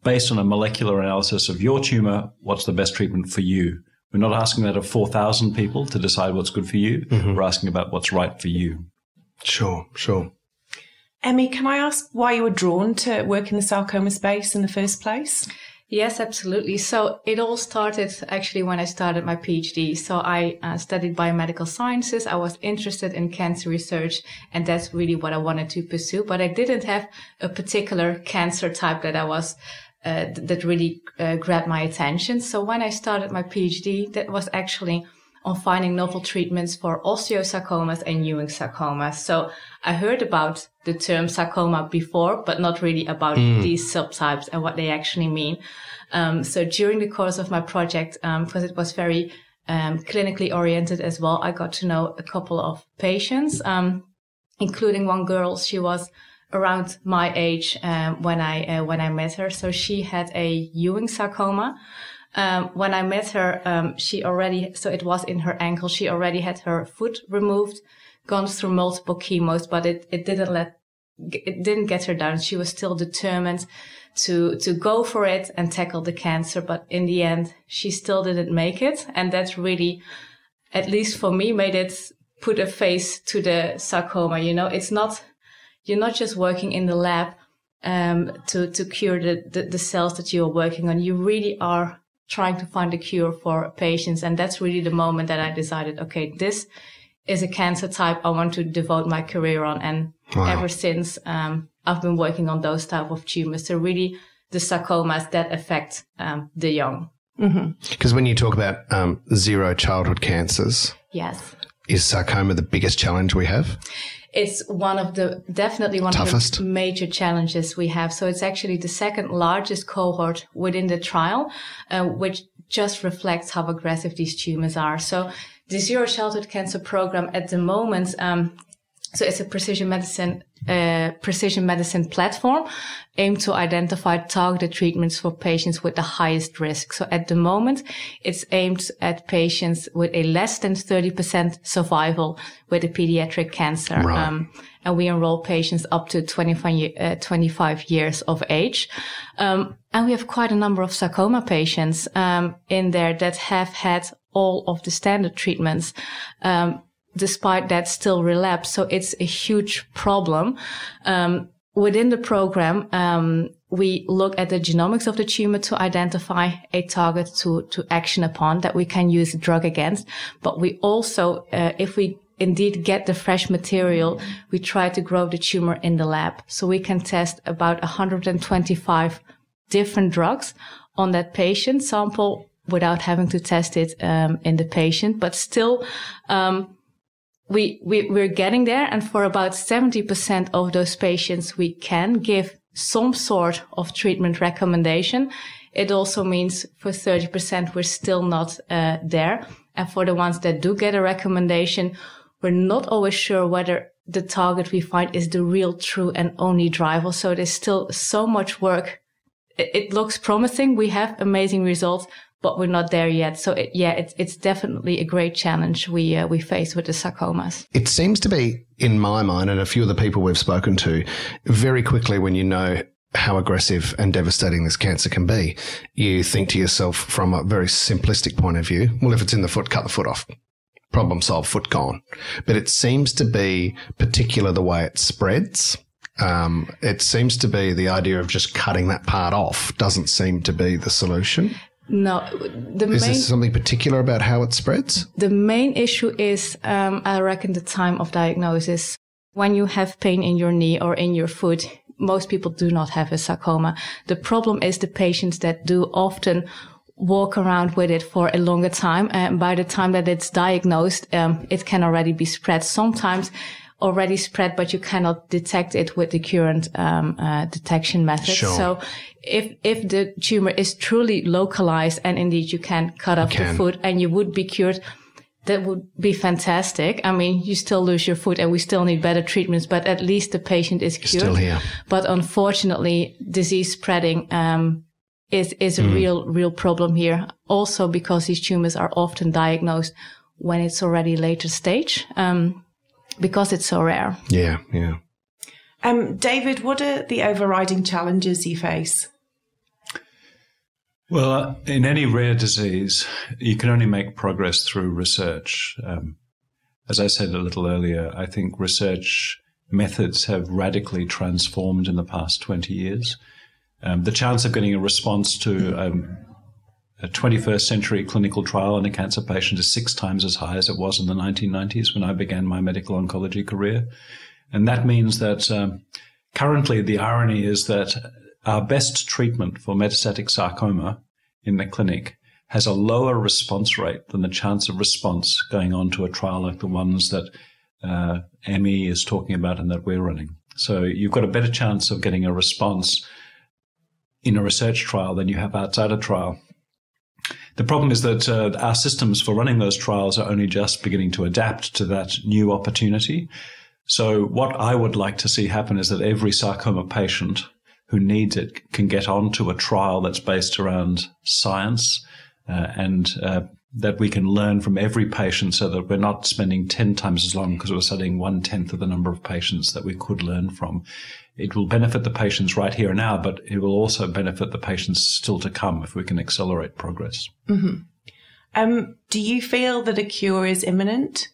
based 0.04 0.32
on 0.32 0.40
a 0.40 0.44
molecular 0.44 1.00
analysis 1.00 1.48
of 1.48 1.62
your 1.62 1.80
tumor, 1.80 2.32
what's 2.40 2.66
the 2.66 2.74
best 2.74 2.96
treatment 2.96 3.30
for 3.30 3.42
you? 3.42 3.84
We're 4.12 4.20
not 4.20 4.34
asking 4.34 4.64
that 4.64 4.78
of 4.78 4.88
4,000 4.88 5.56
people 5.56 5.86
to 5.86 6.00
decide 6.00 6.34
what's 6.34 6.50
good 6.50 6.68
for 6.68 6.78
you. 6.78 7.02
Mm-hmm. 7.02 7.36
We're 7.36 7.44
asking 7.44 7.70
about 7.70 7.94
what's 7.94 8.12
right 8.12 8.42
for 8.42 8.48
you. 8.48 8.86
Sure, 9.44 9.86
sure. 9.94 10.32
Emmy, 11.24 11.48
can 11.48 11.66
I 11.66 11.78
ask 11.78 12.10
why 12.12 12.34
you 12.34 12.44
were 12.44 12.50
drawn 12.50 12.96
to 12.96 13.24
work 13.24 13.50
in 13.50 13.56
the 13.56 13.62
sarcoma 13.62 14.12
space 14.12 14.56
in 14.56 14.62
the 14.62 14.68
first 14.68 15.02
place? 15.02 15.48
Yes, 15.88 16.20
absolutely. 16.20 16.78
So 16.78 17.22
it 17.26 17.40
all 17.40 17.56
started 17.56 18.12
actually 18.28 18.64
when 18.64 18.80
I 18.80 18.86
started 18.86 19.24
my 19.24 19.38
PhD. 19.38 19.98
So 19.98 20.18
I 20.18 20.58
uh, 20.62 20.78
studied 20.78 21.16
biomedical 21.16 21.68
sciences. 21.68 22.28
I 22.28 22.36
was 22.36 22.58
interested 22.62 23.14
in 23.14 23.30
cancer 23.30 23.70
research 23.70 24.22
and 24.52 24.66
that's 24.66 24.94
really 24.94 25.16
what 25.16 25.32
I 25.32 25.38
wanted 25.38 25.70
to 25.70 25.84
pursue. 25.84 26.26
But 26.26 26.42
I 26.42 26.48
didn't 26.48 26.84
have 26.84 27.08
a 27.40 27.48
particular 27.48 28.20
cancer 28.20 28.74
type 28.74 29.04
that 29.04 29.16
I 29.16 29.24
was 29.24 29.56
uh, 30.04 30.26
that 30.36 30.66
really 30.66 31.02
uh, 31.20 31.38
grabbed 31.38 31.68
my 31.68 31.82
attention. 31.82 32.42
So 32.42 32.62
when 32.62 32.82
I 32.82 32.90
started 32.90 33.32
my 33.32 33.44
PhD, 33.44 34.12
that 34.14 34.30
was 34.30 34.50
actually 34.52 35.06
on 35.46 35.56
finding 35.56 35.96
novel 35.96 36.22
treatments 36.22 36.76
for 36.76 37.02
osteosarcomas 37.04 38.02
and 38.06 38.26
Ewing 38.26 38.48
sarcomas. 38.48 39.16
So 39.16 39.52
I 39.84 39.94
heard 39.94 40.22
about 40.22 40.68
the 40.86 40.94
term 40.94 41.28
sarcoma 41.28 41.88
before, 41.92 42.44
but 42.46 42.62
not 42.62 42.82
really 42.82 43.06
about 43.06 43.38
mm. 43.38 43.62
these 43.62 43.94
subtypes 43.94 44.48
and 44.52 44.62
what 44.62 44.76
they 44.76 44.90
actually 44.90 45.28
mean. 45.28 45.58
Um, 46.12 46.44
so 46.44 46.64
during 46.64 47.00
the 47.00 47.10
course 47.10 47.40
of 47.40 47.52
my 47.52 47.60
project, 47.60 48.18
um, 48.24 48.46
because 48.46 48.64
it 48.64 48.78
was 48.78 48.94
very 48.94 49.34
um, 49.68 50.00
clinically 50.00 50.54
oriented 50.54 51.02
as 51.02 51.20
well, 51.20 51.40
I 51.42 51.52
got 51.52 51.74
to 51.74 51.88
know 51.88 52.16
a 52.18 52.24
couple 52.24 52.60
of 52.60 52.86
patients, 52.98 53.62
um, 53.66 54.04
including 54.60 55.06
one 55.06 55.26
girl. 55.26 55.58
She 55.58 55.80
was 55.80 56.10
around 56.54 56.98
my 57.04 57.34
age 57.36 57.78
um, 57.82 58.22
when 58.22 58.40
I 58.40 58.66
uh, 58.66 58.84
when 58.84 59.02
I 59.02 59.10
met 59.10 59.34
her. 59.34 59.50
So 59.50 59.72
she 59.72 60.04
had 60.04 60.32
a 60.36 60.70
Ewing 60.74 61.08
sarcoma. 61.08 61.80
Um, 62.36 62.70
when 62.74 62.94
I 62.94 63.04
met 63.04 63.30
her, 63.30 63.62
um, 63.64 63.98
she 63.98 64.24
already, 64.24 64.74
so 64.74 64.90
it 64.90 65.04
was 65.04 65.24
in 65.26 65.40
her 65.40 65.56
ankle. 65.60 65.88
She 65.88 66.10
already 66.10 66.42
had 66.42 66.60
her 66.60 66.86
foot 66.86 67.20
removed, 67.30 67.80
gone 68.26 68.48
through 68.48 68.72
multiple 68.72 69.20
chemos, 69.20 69.68
but 69.68 69.86
it, 69.86 70.08
it 70.12 70.26
didn't 70.26 70.52
let 70.52 70.80
it 71.20 71.64
didn't 71.64 71.86
get 71.86 72.06
her 72.06 72.16
down. 72.16 72.40
She 72.40 72.58
was 72.58 72.70
still 72.70 72.96
determined 72.96 73.66
to 74.16 74.58
to 74.58 74.74
go 74.74 75.04
for 75.04 75.26
it 75.26 75.52
and 75.56 75.72
tackle 75.72 76.02
the 76.02 76.14
cancer. 76.14 76.62
But 76.62 76.86
in 76.90 77.06
the 77.06 77.24
end, 77.24 77.54
she 77.68 77.92
still 77.92 78.24
didn't 78.24 78.54
make 78.54 78.82
it, 78.82 79.06
and 79.14 79.32
that 79.32 79.58
really, 79.58 80.02
at 80.74 80.90
least 80.90 81.18
for 81.18 81.32
me, 81.32 81.52
made 81.52 81.76
it 81.76 82.12
put 82.42 82.60
a 82.60 82.66
face 82.66 83.20
to 83.20 83.42
the 83.42 83.76
sarcoma. 83.78 84.40
You 84.40 84.54
know, 84.54 84.68
it's 84.68 84.92
not 84.92 85.24
you're 85.86 86.00
not 86.00 86.16
just 86.16 86.36
working 86.36 86.72
in 86.72 86.86
the 86.86 86.96
lab 86.96 87.34
um, 87.84 88.32
to 88.48 88.70
to 88.72 88.86
cure 88.86 89.20
the, 89.22 89.44
the 89.50 89.64
the 89.64 89.80
cells 89.80 90.16
that 90.18 90.34
you 90.34 90.44
are 90.46 90.54
working 90.54 90.90
on. 90.90 91.00
You 91.00 91.16
really 91.16 91.58
are 91.60 92.00
trying 92.34 92.58
to 92.58 92.66
find 92.66 92.94
a 92.94 92.98
cure 92.98 93.32
for 93.32 93.72
patients, 93.78 94.24
and 94.24 94.38
that's 94.38 94.60
really 94.60 94.82
the 94.82 94.98
moment 95.04 95.28
that 95.28 95.40
I 95.40 95.52
decided, 95.52 96.00
okay, 96.00 96.34
this 96.38 96.68
is 97.26 97.44
a 97.44 97.48
cancer 97.48 97.88
type 97.88 98.20
I 98.26 98.30
want 98.30 98.54
to 98.56 98.64
devote 98.64 99.08
my 99.08 99.22
career 99.22 99.64
on. 99.64 99.82
And 99.82 100.14
wow. 100.36 100.46
ever 100.46 100.68
since, 100.68 101.20
um, 101.26 101.70
I've 101.86 102.02
been 102.02 102.18
working 102.18 102.50
on 102.50 102.62
those 102.62 102.86
type 102.86 103.12
of 103.12 103.26
tumors. 103.26 103.68
So 103.68 103.78
really 103.78 104.18
the 104.52 104.60
sarcomas 104.60 105.30
that 105.32 105.52
affect 105.52 106.06
um, 106.20 106.50
the 106.56 106.72
young. 106.72 107.10
Because 107.38 107.54
mm-hmm. 107.56 108.16
when 108.16 108.26
you 108.26 108.36
talk 108.36 108.54
about 108.54 108.92
um, 108.92 109.22
zero 109.34 109.74
childhood 109.74 110.22
cancers, 110.22 110.94
yes, 111.12 111.56
is 111.88 112.04
sarcoma 112.06 112.54
the 112.54 112.62
biggest 112.62 112.98
challenge 113.00 113.36
we 113.36 113.46
have? 113.46 113.78
It's 114.34 114.68
one 114.68 114.98
of 114.98 115.14
the 115.14 115.44
definitely 115.52 116.02
one 116.02 116.14
Toughest. 116.14 116.58
of 116.60 116.66
the 116.66 116.72
major 116.72 117.06
challenges 117.06 117.78
we 117.78 117.88
have. 117.90 118.12
So 118.12 118.28
it's 118.28 118.42
actually 118.42 118.78
the 118.78 118.88
second 118.88 119.30
largest 119.30 119.86
cohort 119.88 120.48
within 120.54 120.88
the 120.88 121.00
trial, 121.00 121.52
uh, 121.92 122.06
which 122.06 122.42
just 122.68 123.04
reflects 123.04 123.52
how 123.52 123.68
aggressive 123.68 124.16
these 124.16 124.36
tumors 124.36 124.76
are. 124.76 124.98
So 124.98 125.32
the 125.68 125.80
Zero 125.80 126.06
Childhood 126.06 126.50
Cancer 126.50 126.80
Program 126.80 127.30
at 127.34 127.50
the 127.50 127.60
moment, 127.60 128.16
um, 128.18 128.58
so 129.16 129.26
it's 129.26 129.40
a 129.40 129.46
precision 129.46 129.90
medicine 129.90 130.44
uh, 130.68 131.12
precision 131.22 131.66
medicine 131.66 132.06
platform 132.06 132.68
aimed 133.18 133.40
to 133.42 133.54
identify 133.54 134.18
targeted 134.18 134.72
treatments 134.72 135.20
for 135.20 135.30
patients 135.30 135.84
with 135.84 135.96
the 135.96 136.02
highest 136.02 136.60
risk. 136.60 136.94
So 136.94 137.06
at 137.12 137.28
the 137.28 137.36
moment, 137.36 137.84
it's 138.22 138.46
aimed 138.52 138.90
at 139.02 139.28
patients 139.28 139.90
with 139.94 140.12
a 140.14 140.24
less 140.24 140.60
than 140.60 140.74
30% 140.74 141.66
survival 141.66 142.40
with 142.70 142.84
a 142.86 142.88
pediatric 142.88 143.52
cancer. 143.52 143.96
Right. 143.96 144.18
Um, 144.18 144.50
and 144.86 144.98
we 144.98 145.08
enroll 145.08 145.42
patients 145.42 145.86
up 145.92 146.10
to 146.10 146.22
25, 146.22 146.92
uh, 147.00 147.16
25 147.16 147.90
years 147.90 148.22
of 148.24 148.42
age. 148.50 148.90
Um, 149.38 149.76
and 149.92 150.06
we 150.06 150.12
have 150.14 150.28
quite 150.28 150.52
a 150.52 150.56
number 150.56 150.82
of 150.82 150.94
sarcoma 150.94 151.42
patients 151.42 152.08
um, 152.16 152.56
in 152.70 152.92
there 152.92 153.14
that 153.14 153.36
have 153.36 153.70
had 153.70 154.08
all 154.34 154.64
of 154.68 154.82
the 154.84 154.92
standard 154.92 155.36
treatments. 155.36 155.94
Um, 156.42 156.82
despite 157.16 157.70
that 157.70 157.88
still 157.88 158.24
relapse. 158.24 158.70
So 158.70 158.84
it's 158.84 159.16
a 159.20 159.26
huge 159.26 159.92
problem. 159.94 160.58
Um, 161.06 161.50
within 161.76 162.10
the 162.10 162.18
program, 162.18 162.88
um, 162.92 163.50
we 163.70 164.06
look 164.08 164.38
at 164.38 164.50
the 164.50 164.60
genomics 164.60 165.08
of 165.08 165.18
the 165.18 165.26
tumor 165.26 165.60
to 165.60 165.82
identify 165.82 166.52
a 166.74 166.84
target 166.84 167.32
to, 167.38 167.64
to 167.72 167.86
action 167.90 168.24
upon 168.24 168.62
that 168.62 168.76
we 168.76 168.86
can 168.86 169.10
use 169.10 169.34
a 169.34 169.38
drug 169.38 169.66
against. 169.66 170.08
But 170.42 170.60
we 170.60 170.78
also, 170.82 171.48
uh, 171.52 171.74
if 171.80 171.98
we 171.98 172.18
indeed 172.40 172.84
get 172.84 173.06
the 173.06 173.14
fresh 173.14 173.50
material, 173.50 174.22
we 174.52 174.60
try 174.60 174.90
to 174.90 175.02
grow 175.02 175.28
the 175.28 175.38
tumor 175.38 175.80
in 175.82 175.98
the 175.98 176.06
lab. 176.06 176.44
So 176.48 176.68
we 176.68 176.80
can 176.80 177.00
test 177.00 177.42
about 177.46 177.82
125 177.82 179.20
different 179.70 180.14
drugs 180.14 180.54
on 180.96 181.12
that 181.12 181.34
patient 181.34 181.84
sample 181.84 182.50
without 182.68 183.02
having 183.02 183.28
to 183.30 183.40
test 183.40 183.76
it 183.76 183.94
um, 184.02 184.40
in 184.44 184.56
the 184.58 184.66
patient, 184.66 185.20
but 185.20 185.36
still, 185.36 185.86
um, 186.30 186.78
we, 187.54 187.80
we, 187.84 188.10
we're 188.10 188.28
getting 188.28 188.66
there. 188.66 188.88
And 188.90 189.08
for 189.08 189.24
about 189.24 189.52
70% 189.52 190.50
of 190.54 190.72
those 190.74 190.96
patients, 190.96 191.58
we 191.58 191.74
can 191.74 192.14
give 192.14 192.58
some 192.74 193.14
sort 193.14 193.62
of 193.74 193.94
treatment 193.94 194.42
recommendation. 194.42 195.32
It 195.72 195.92
also 195.92 196.24
means 196.24 196.66
for 196.78 196.92
30%, 196.92 197.76
we're 197.76 197.84
still 197.84 198.24
not 198.24 198.60
uh, 198.70 198.98
there. 199.04 199.48
And 199.76 199.90
for 199.90 200.06
the 200.06 200.16
ones 200.16 200.40
that 200.42 200.62
do 200.62 200.76
get 200.76 200.96
a 200.96 201.02
recommendation, 201.02 201.98
we're 202.42 202.52
not 202.52 202.88
always 202.88 203.14
sure 203.14 203.48
whether 203.48 203.92
the 204.06 204.22
target 204.22 204.72
we 204.72 204.82
find 204.82 205.16
is 205.16 205.30
the 205.30 205.44
real, 205.44 205.74
true 205.74 206.12
and 206.12 206.36
only 206.38 206.70
driver. 206.70 207.12
So 207.12 207.34
there's 207.34 207.52
still 207.52 207.90
so 207.92 208.28
much 208.28 208.62
work. 208.62 209.02
It, 209.58 209.72
it 209.74 209.94
looks 209.94 210.18
promising. 210.18 210.76
We 210.76 210.90
have 210.90 211.20
amazing 211.20 211.64
results, 211.64 212.08
but 212.44 212.60
we're 212.60 212.68
not 212.68 212.92
there 212.92 213.08
yet. 213.08 213.40
So 213.40 213.54
it, 213.54 213.72
yeah, 213.74 213.94
it's 213.94 214.14
it's 214.18 214.36
definitely 214.36 215.00
a 215.00 215.06
great 215.06 215.34
challenge 215.34 215.90
we 215.90 216.16
uh, 216.16 216.28
we 216.28 216.40
face 216.40 216.76
with 216.76 216.86
the 216.86 216.92
sarcomas. 216.92 217.66
It 217.74 217.88
seems 217.88 218.20
to 218.20 218.30
be, 218.30 218.66
in 218.78 219.00
my 219.00 219.24
mind, 219.24 219.50
and 219.50 219.60
a 219.60 219.66
few 219.66 219.82
of 219.82 219.88
the 219.88 219.96
people 219.96 220.22
we've 220.22 220.38
spoken 220.38 220.76
to, 220.78 221.04
very 221.46 221.82
quickly 221.82 222.20
when 222.20 222.36
you 222.36 222.44
know 222.44 222.84
how 223.16 223.38
aggressive 223.38 223.96
and 223.98 224.14
devastating 224.14 224.64
this 224.64 224.78
cancer 224.78 225.10
can 225.10 225.26
be, 225.26 225.56
you 225.94 226.24
think 226.24 226.50
to 226.50 226.60
yourself 226.60 226.98
from 226.98 227.34
a 227.34 227.44
very 227.44 227.68
simplistic 227.68 228.36
point 228.38 228.58
of 228.58 228.68
view, 228.68 228.90
well, 229.02 229.14
if 229.14 229.22
it's 229.22 229.34
in 229.34 229.42
the 229.42 229.48
foot, 229.48 229.70
cut 229.70 229.84
the 229.84 229.90
foot 229.90 230.08
off. 230.08 230.26
Problem 230.92 231.22
solved, 231.22 231.48
foot 231.48 231.70
gone. 231.70 232.02
But 232.46 232.56
it 232.56 232.70
seems 232.70 233.14
to 233.14 233.26
be 233.26 233.76
particular 233.98 234.52
the 234.52 234.64
way 234.64 234.84
it 234.84 234.98
spreads. 234.98 235.78
Um, 236.20 236.70
it 236.82 237.02
seems 237.02 237.38
to 237.38 237.48
be 237.48 237.74
the 237.74 237.90
idea 237.90 238.20
of 238.20 238.28
just 238.28 238.54
cutting 238.54 238.88
that 238.88 239.06
part 239.06 239.34
off 239.34 239.76
doesn't 239.78 240.08
seem 240.08 240.42
to 240.44 240.54
be 240.54 240.76
the 240.76 240.90
solution. 240.90 241.56
No, 241.94 242.28
the 242.32 242.90
is 242.90 243.02
main, 243.04 243.12
there 243.12 243.14
something 243.14 243.52
particular 243.52 244.00
about 244.00 244.24
how 244.24 244.42
it 244.42 244.52
spreads? 244.52 245.06
The 245.16 245.30
main 245.30 245.74
issue 245.74 246.12
is, 246.18 246.58
um, 246.64 247.04
I 247.06 247.20
reckon, 247.22 247.54
the 247.54 247.62
time 247.62 248.02
of 248.02 248.12
diagnosis. 248.12 248.98
When 249.34 249.54
you 249.54 249.68
have 249.68 250.00
pain 250.00 250.24
in 250.24 250.36
your 250.36 250.52
knee 250.52 250.80
or 250.80 250.96
in 250.96 251.14
your 251.14 251.28
foot, 251.28 251.70
most 252.00 252.30
people 252.30 252.50
do 252.50 252.72
not 252.72 252.90
have 252.90 253.12
a 253.12 253.20
sarcoma. 253.20 253.76
The 254.08 254.16
problem 254.16 254.64
is 254.64 254.80
the 254.80 254.88
patients 254.88 255.38
that 255.40 255.68
do 255.68 255.84
often 255.94 256.50
walk 256.96 257.38
around 257.38 257.76
with 257.76 257.92
it 257.92 258.02
for 258.02 258.32
a 258.34 258.40
longer 258.40 258.70
time. 258.70 259.10
And 259.12 259.40
by 259.40 259.54
the 259.54 259.64
time 259.64 259.92
that 259.92 260.08
it's 260.08 260.32
diagnosed, 260.32 261.14
um, 261.14 261.46
it 261.52 261.64
can 261.68 261.84
already 261.84 262.12
be 262.12 262.26
spread. 262.26 262.64
Sometimes 262.64 263.30
already 263.84 264.18
spread, 264.18 264.56
but 264.56 264.74
you 264.74 264.80
cannot 264.80 265.30
detect 265.30 265.76
it 265.76 265.96
with 265.96 266.12
the 266.12 266.20
current 266.20 266.70
um, 266.76 267.16
uh, 267.20 267.46
detection 267.46 268.06
method. 268.06 268.34
Sure. 268.34 268.58
So 268.58 268.80
if 269.22 269.56
if 269.64 269.88
the 269.90 270.14
tumor 270.22 270.52
is 270.52 270.74
truly 270.74 271.22
localized 271.24 272.00
and 272.04 272.18
indeed 272.18 272.52
you 272.52 272.60
can 272.60 272.94
cut 272.98 273.20
off 273.20 273.36
the 273.36 273.54
foot 273.54 273.78
and 273.84 274.02
you 274.02 274.10
would 274.10 274.32
be 274.34 274.46
cured, 274.46 274.80
that 275.46 275.64
would 275.64 275.86
be 276.00 276.14
fantastic. 276.14 277.02
I 277.04 277.12
mean, 277.12 277.44
you 277.44 277.56
still 277.56 277.84
lose 277.84 278.08
your 278.08 278.16
foot 278.16 278.40
and 278.40 278.52
we 278.52 278.60
still 278.60 278.86
need 278.86 279.02
better 279.02 279.22
treatments, 279.22 279.68
but 279.68 279.86
at 279.86 280.02
least 280.02 280.32
the 280.32 280.40
patient 280.40 280.82
is 280.82 280.98
cured. 280.98 281.24
Still 281.24 281.36
here. 281.36 281.60
But 281.90 282.10
unfortunately, 282.10 283.18
disease 283.30 283.74
spreading 283.74 284.28
um, 284.32 284.86
is 285.30 285.54
is 285.60 285.80
a 285.80 285.84
mm. 285.84 285.94
real 285.94 286.26
real 286.26 286.52
problem 286.52 286.96
here. 286.96 287.28
Also 287.48 287.88
because 287.88 288.26
these 288.26 288.42
tumors 288.48 288.76
are 288.76 288.92
often 288.96 289.32
diagnosed 289.32 289.94
when 290.38 290.62
it's 290.62 290.84
already 290.84 291.16
later 291.16 291.48
stage, 291.48 292.06
um, 292.16 292.63
because 293.20 293.54
it's 293.54 293.66
so 293.66 293.82
rare. 293.82 294.18
Yeah, 294.30 294.58
yeah. 294.72 294.98
Um, 295.84 296.18
David, 296.18 296.62
what 296.62 296.82
are 296.82 297.04
the 297.04 297.24
overriding 297.24 297.84
challenges 297.84 298.46
you 298.46 298.58
face? 298.58 299.10
Well, 301.10 301.32
uh, 301.32 301.56
in 301.66 301.86
any 301.86 302.06
rare 302.06 302.34
disease, 302.34 303.06
you 303.38 303.58
can 303.58 303.70
only 303.70 303.86
make 303.86 304.16
progress 304.16 304.64
through 304.64 304.90
research. 304.90 305.78
Um, 305.86 306.16
as 306.90 307.00
I 307.00 307.08
said 307.08 307.30
a 307.30 307.40
little 307.40 307.68
earlier, 307.68 308.12
I 308.16 308.26
think 308.26 308.60
research 308.60 309.40
methods 309.70 310.26
have 310.26 310.48
radically 310.50 311.06
transformed 311.06 311.88
in 311.88 311.98
the 311.98 312.04
past 312.04 312.42
20 312.42 312.74
years. 312.74 313.18
Um, 313.82 314.04
the 314.04 314.12
chance 314.12 314.46
of 314.46 314.54
getting 314.54 314.74
a 314.74 314.80
response 314.80 315.38
to 315.40 315.78
um, 315.78 316.18
a 317.04 317.08
21st 317.10 317.62
century 317.62 318.06
clinical 318.06 318.44
trial 318.44 318.78
in 318.78 318.86
a 318.86 318.90
cancer 318.90 319.22
patient 319.22 319.60
is 319.60 319.72
six 319.72 319.94
times 319.94 320.24
as 320.24 320.36
high 320.36 320.56
as 320.56 320.70
it 320.70 320.80
was 320.80 321.02
in 321.02 321.06
the 321.06 321.14
1990s 321.14 321.94
when 321.94 322.04
I 322.04 322.14
began 322.14 322.48
my 322.48 322.62
medical 322.62 322.96
oncology 322.96 323.46
career. 323.46 323.86
And 324.54 324.68
that 324.70 324.86
means 324.86 325.20
that 325.20 325.52
um, 325.52 325.84
currently 326.34 326.82
the 326.82 327.00
irony 327.00 327.46
is 327.46 327.68
that 327.68 328.14
our 328.46 328.62
best 328.62 329.08
treatment 329.08 329.58
for 329.60 329.76
metastatic 329.76 330.30
sarcoma 330.30 331.02
in 331.44 331.58
the 331.58 331.66
clinic 331.66 332.16
has 332.48 332.66
a 332.66 332.72
lower 332.74 333.20
response 333.20 333.78
rate 333.78 334.08
than 334.10 334.22
the 334.22 334.30
chance 334.30 334.70
of 334.70 334.80
response 334.80 335.42
going 335.52 335.74
on 335.74 335.90
to 335.92 336.06
a 336.06 336.10
trial 336.10 336.42
like 336.44 336.60
the 336.60 336.68
ones 336.68 337.10
that 337.10 337.30
uh, 337.84 338.20
Emmy 338.46 338.88
is 338.88 339.04
talking 339.04 339.36
about 339.36 339.60
and 339.60 339.70
that 339.72 339.86
we're 339.86 340.02
running. 340.02 340.30
So 340.56 340.84
you've 340.84 341.12
got 341.12 341.26
a 341.26 341.28
better 341.28 341.52
chance 341.52 341.92
of 341.92 342.02
getting 342.02 342.26
a 342.26 342.32
response 342.32 343.06
in 344.22 344.38
a 344.38 344.44
research 344.44 344.84
trial 344.84 345.16
than 345.16 345.28
you 345.28 345.36
have 345.36 345.54
outside 345.54 345.92
a 345.92 345.98
trial. 345.98 346.40
The 347.56 347.64
problem 347.64 347.92
is 347.92 348.02
that 348.02 348.28
uh, 348.28 348.58
our 348.60 348.76
systems 348.76 349.22
for 349.22 349.36
running 349.36 349.60
those 349.60 349.78
trials 349.78 350.18
are 350.18 350.30
only 350.30 350.48
just 350.48 350.84
beginning 350.84 351.12
to 351.12 351.26
adapt 351.26 351.76
to 351.76 351.86
that 351.86 352.18
new 352.26 352.52
opportunity. 352.52 353.30
So 353.86 354.24
what 354.24 354.56
I 354.56 354.76
would 354.76 354.96
like 354.96 355.18
to 355.20 355.30
see 355.30 355.48
happen 355.48 355.78
is 355.78 355.90
that 355.90 356.02
every 356.02 356.32
sarcoma 356.32 356.86
patient 356.86 357.46
who 357.88 358.00
needs 358.00 358.38
it 358.38 358.72
can 358.72 358.88
get 358.88 359.08
onto 359.08 359.50
a 359.50 359.56
trial 359.56 360.02
that's 360.02 360.20
based 360.20 360.60
around 360.60 361.08
science 361.24 362.04
uh, 362.50 362.68
and 362.76 363.12
uh, 363.22 363.42
that 363.76 364.00
we 364.00 364.10
can 364.10 364.26
learn 364.26 364.62
from 364.62 364.78
every 364.78 365.06
patient 365.06 365.54
so 365.54 365.70
that 365.70 365.90
we're 365.90 365.98
not 365.98 366.26
spending 366.26 366.68
10 366.68 366.96
times 366.96 367.26
as 367.26 367.36
long 367.36 367.56
because 367.56 367.72
we're 367.72 367.82
studying 367.82 368.20
one 368.20 368.42
tenth 368.42 368.72
of 368.74 368.80
the 368.80 368.88
number 368.88 369.12
of 369.12 369.24
patients 369.24 369.74
that 369.74 369.86
we 369.86 369.96
could 369.96 370.22
learn 370.22 370.50
from. 370.50 370.84
It 371.36 371.56
will 371.56 371.66
benefit 371.66 372.04
the 372.04 372.10
patients 372.10 372.56
right 372.56 372.74
here 372.74 372.90
and 372.90 372.98
now, 372.98 373.18
but 373.18 373.42
it 373.46 373.58
will 373.58 373.74
also 373.74 374.08
benefit 374.08 374.52
the 374.52 374.58
patients 374.58 375.04
still 375.04 375.40
to 375.40 375.50
come 375.50 375.84
if 375.84 375.96
we 375.96 376.04
can 376.04 376.20
accelerate 376.20 376.78
progress. 376.78 377.30
Mm-hmm. 377.50 377.82
Um, 378.56 378.96
do 379.10 379.20
you 379.20 379.42
feel 379.42 379.82
that 379.84 379.98
a 379.98 380.04
cure 380.04 380.46
is 380.46 380.64
imminent? 380.64 381.30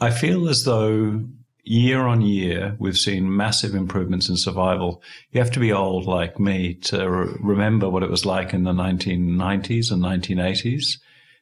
I 0.00 0.10
feel 0.10 0.48
as 0.48 0.64
though 0.64 1.24
year 1.64 2.00
on 2.00 2.20
year, 2.20 2.76
we've 2.78 2.96
seen 2.96 3.34
massive 3.34 3.74
improvements 3.74 4.28
in 4.28 4.36
survival. 4.36 5.02
You 5.32 5.40
have 5.40 5.50
to 5.52 5.60
be 5.60 5.72
old 5.72 6.06
like 6.06 6.38
me 6.38 6.74
to 6.74 7.10
re- 7.10 7.34
remember 7.40 7.88
what 7.88 8.02
it 8.02 8.10
was 8.10 8.24
like 8.24 8.54
in 8.54 8.64
the 8.64 8.72
1990s 8.72 9.90
and 9.90 10.02
1980s. 10.02 10.98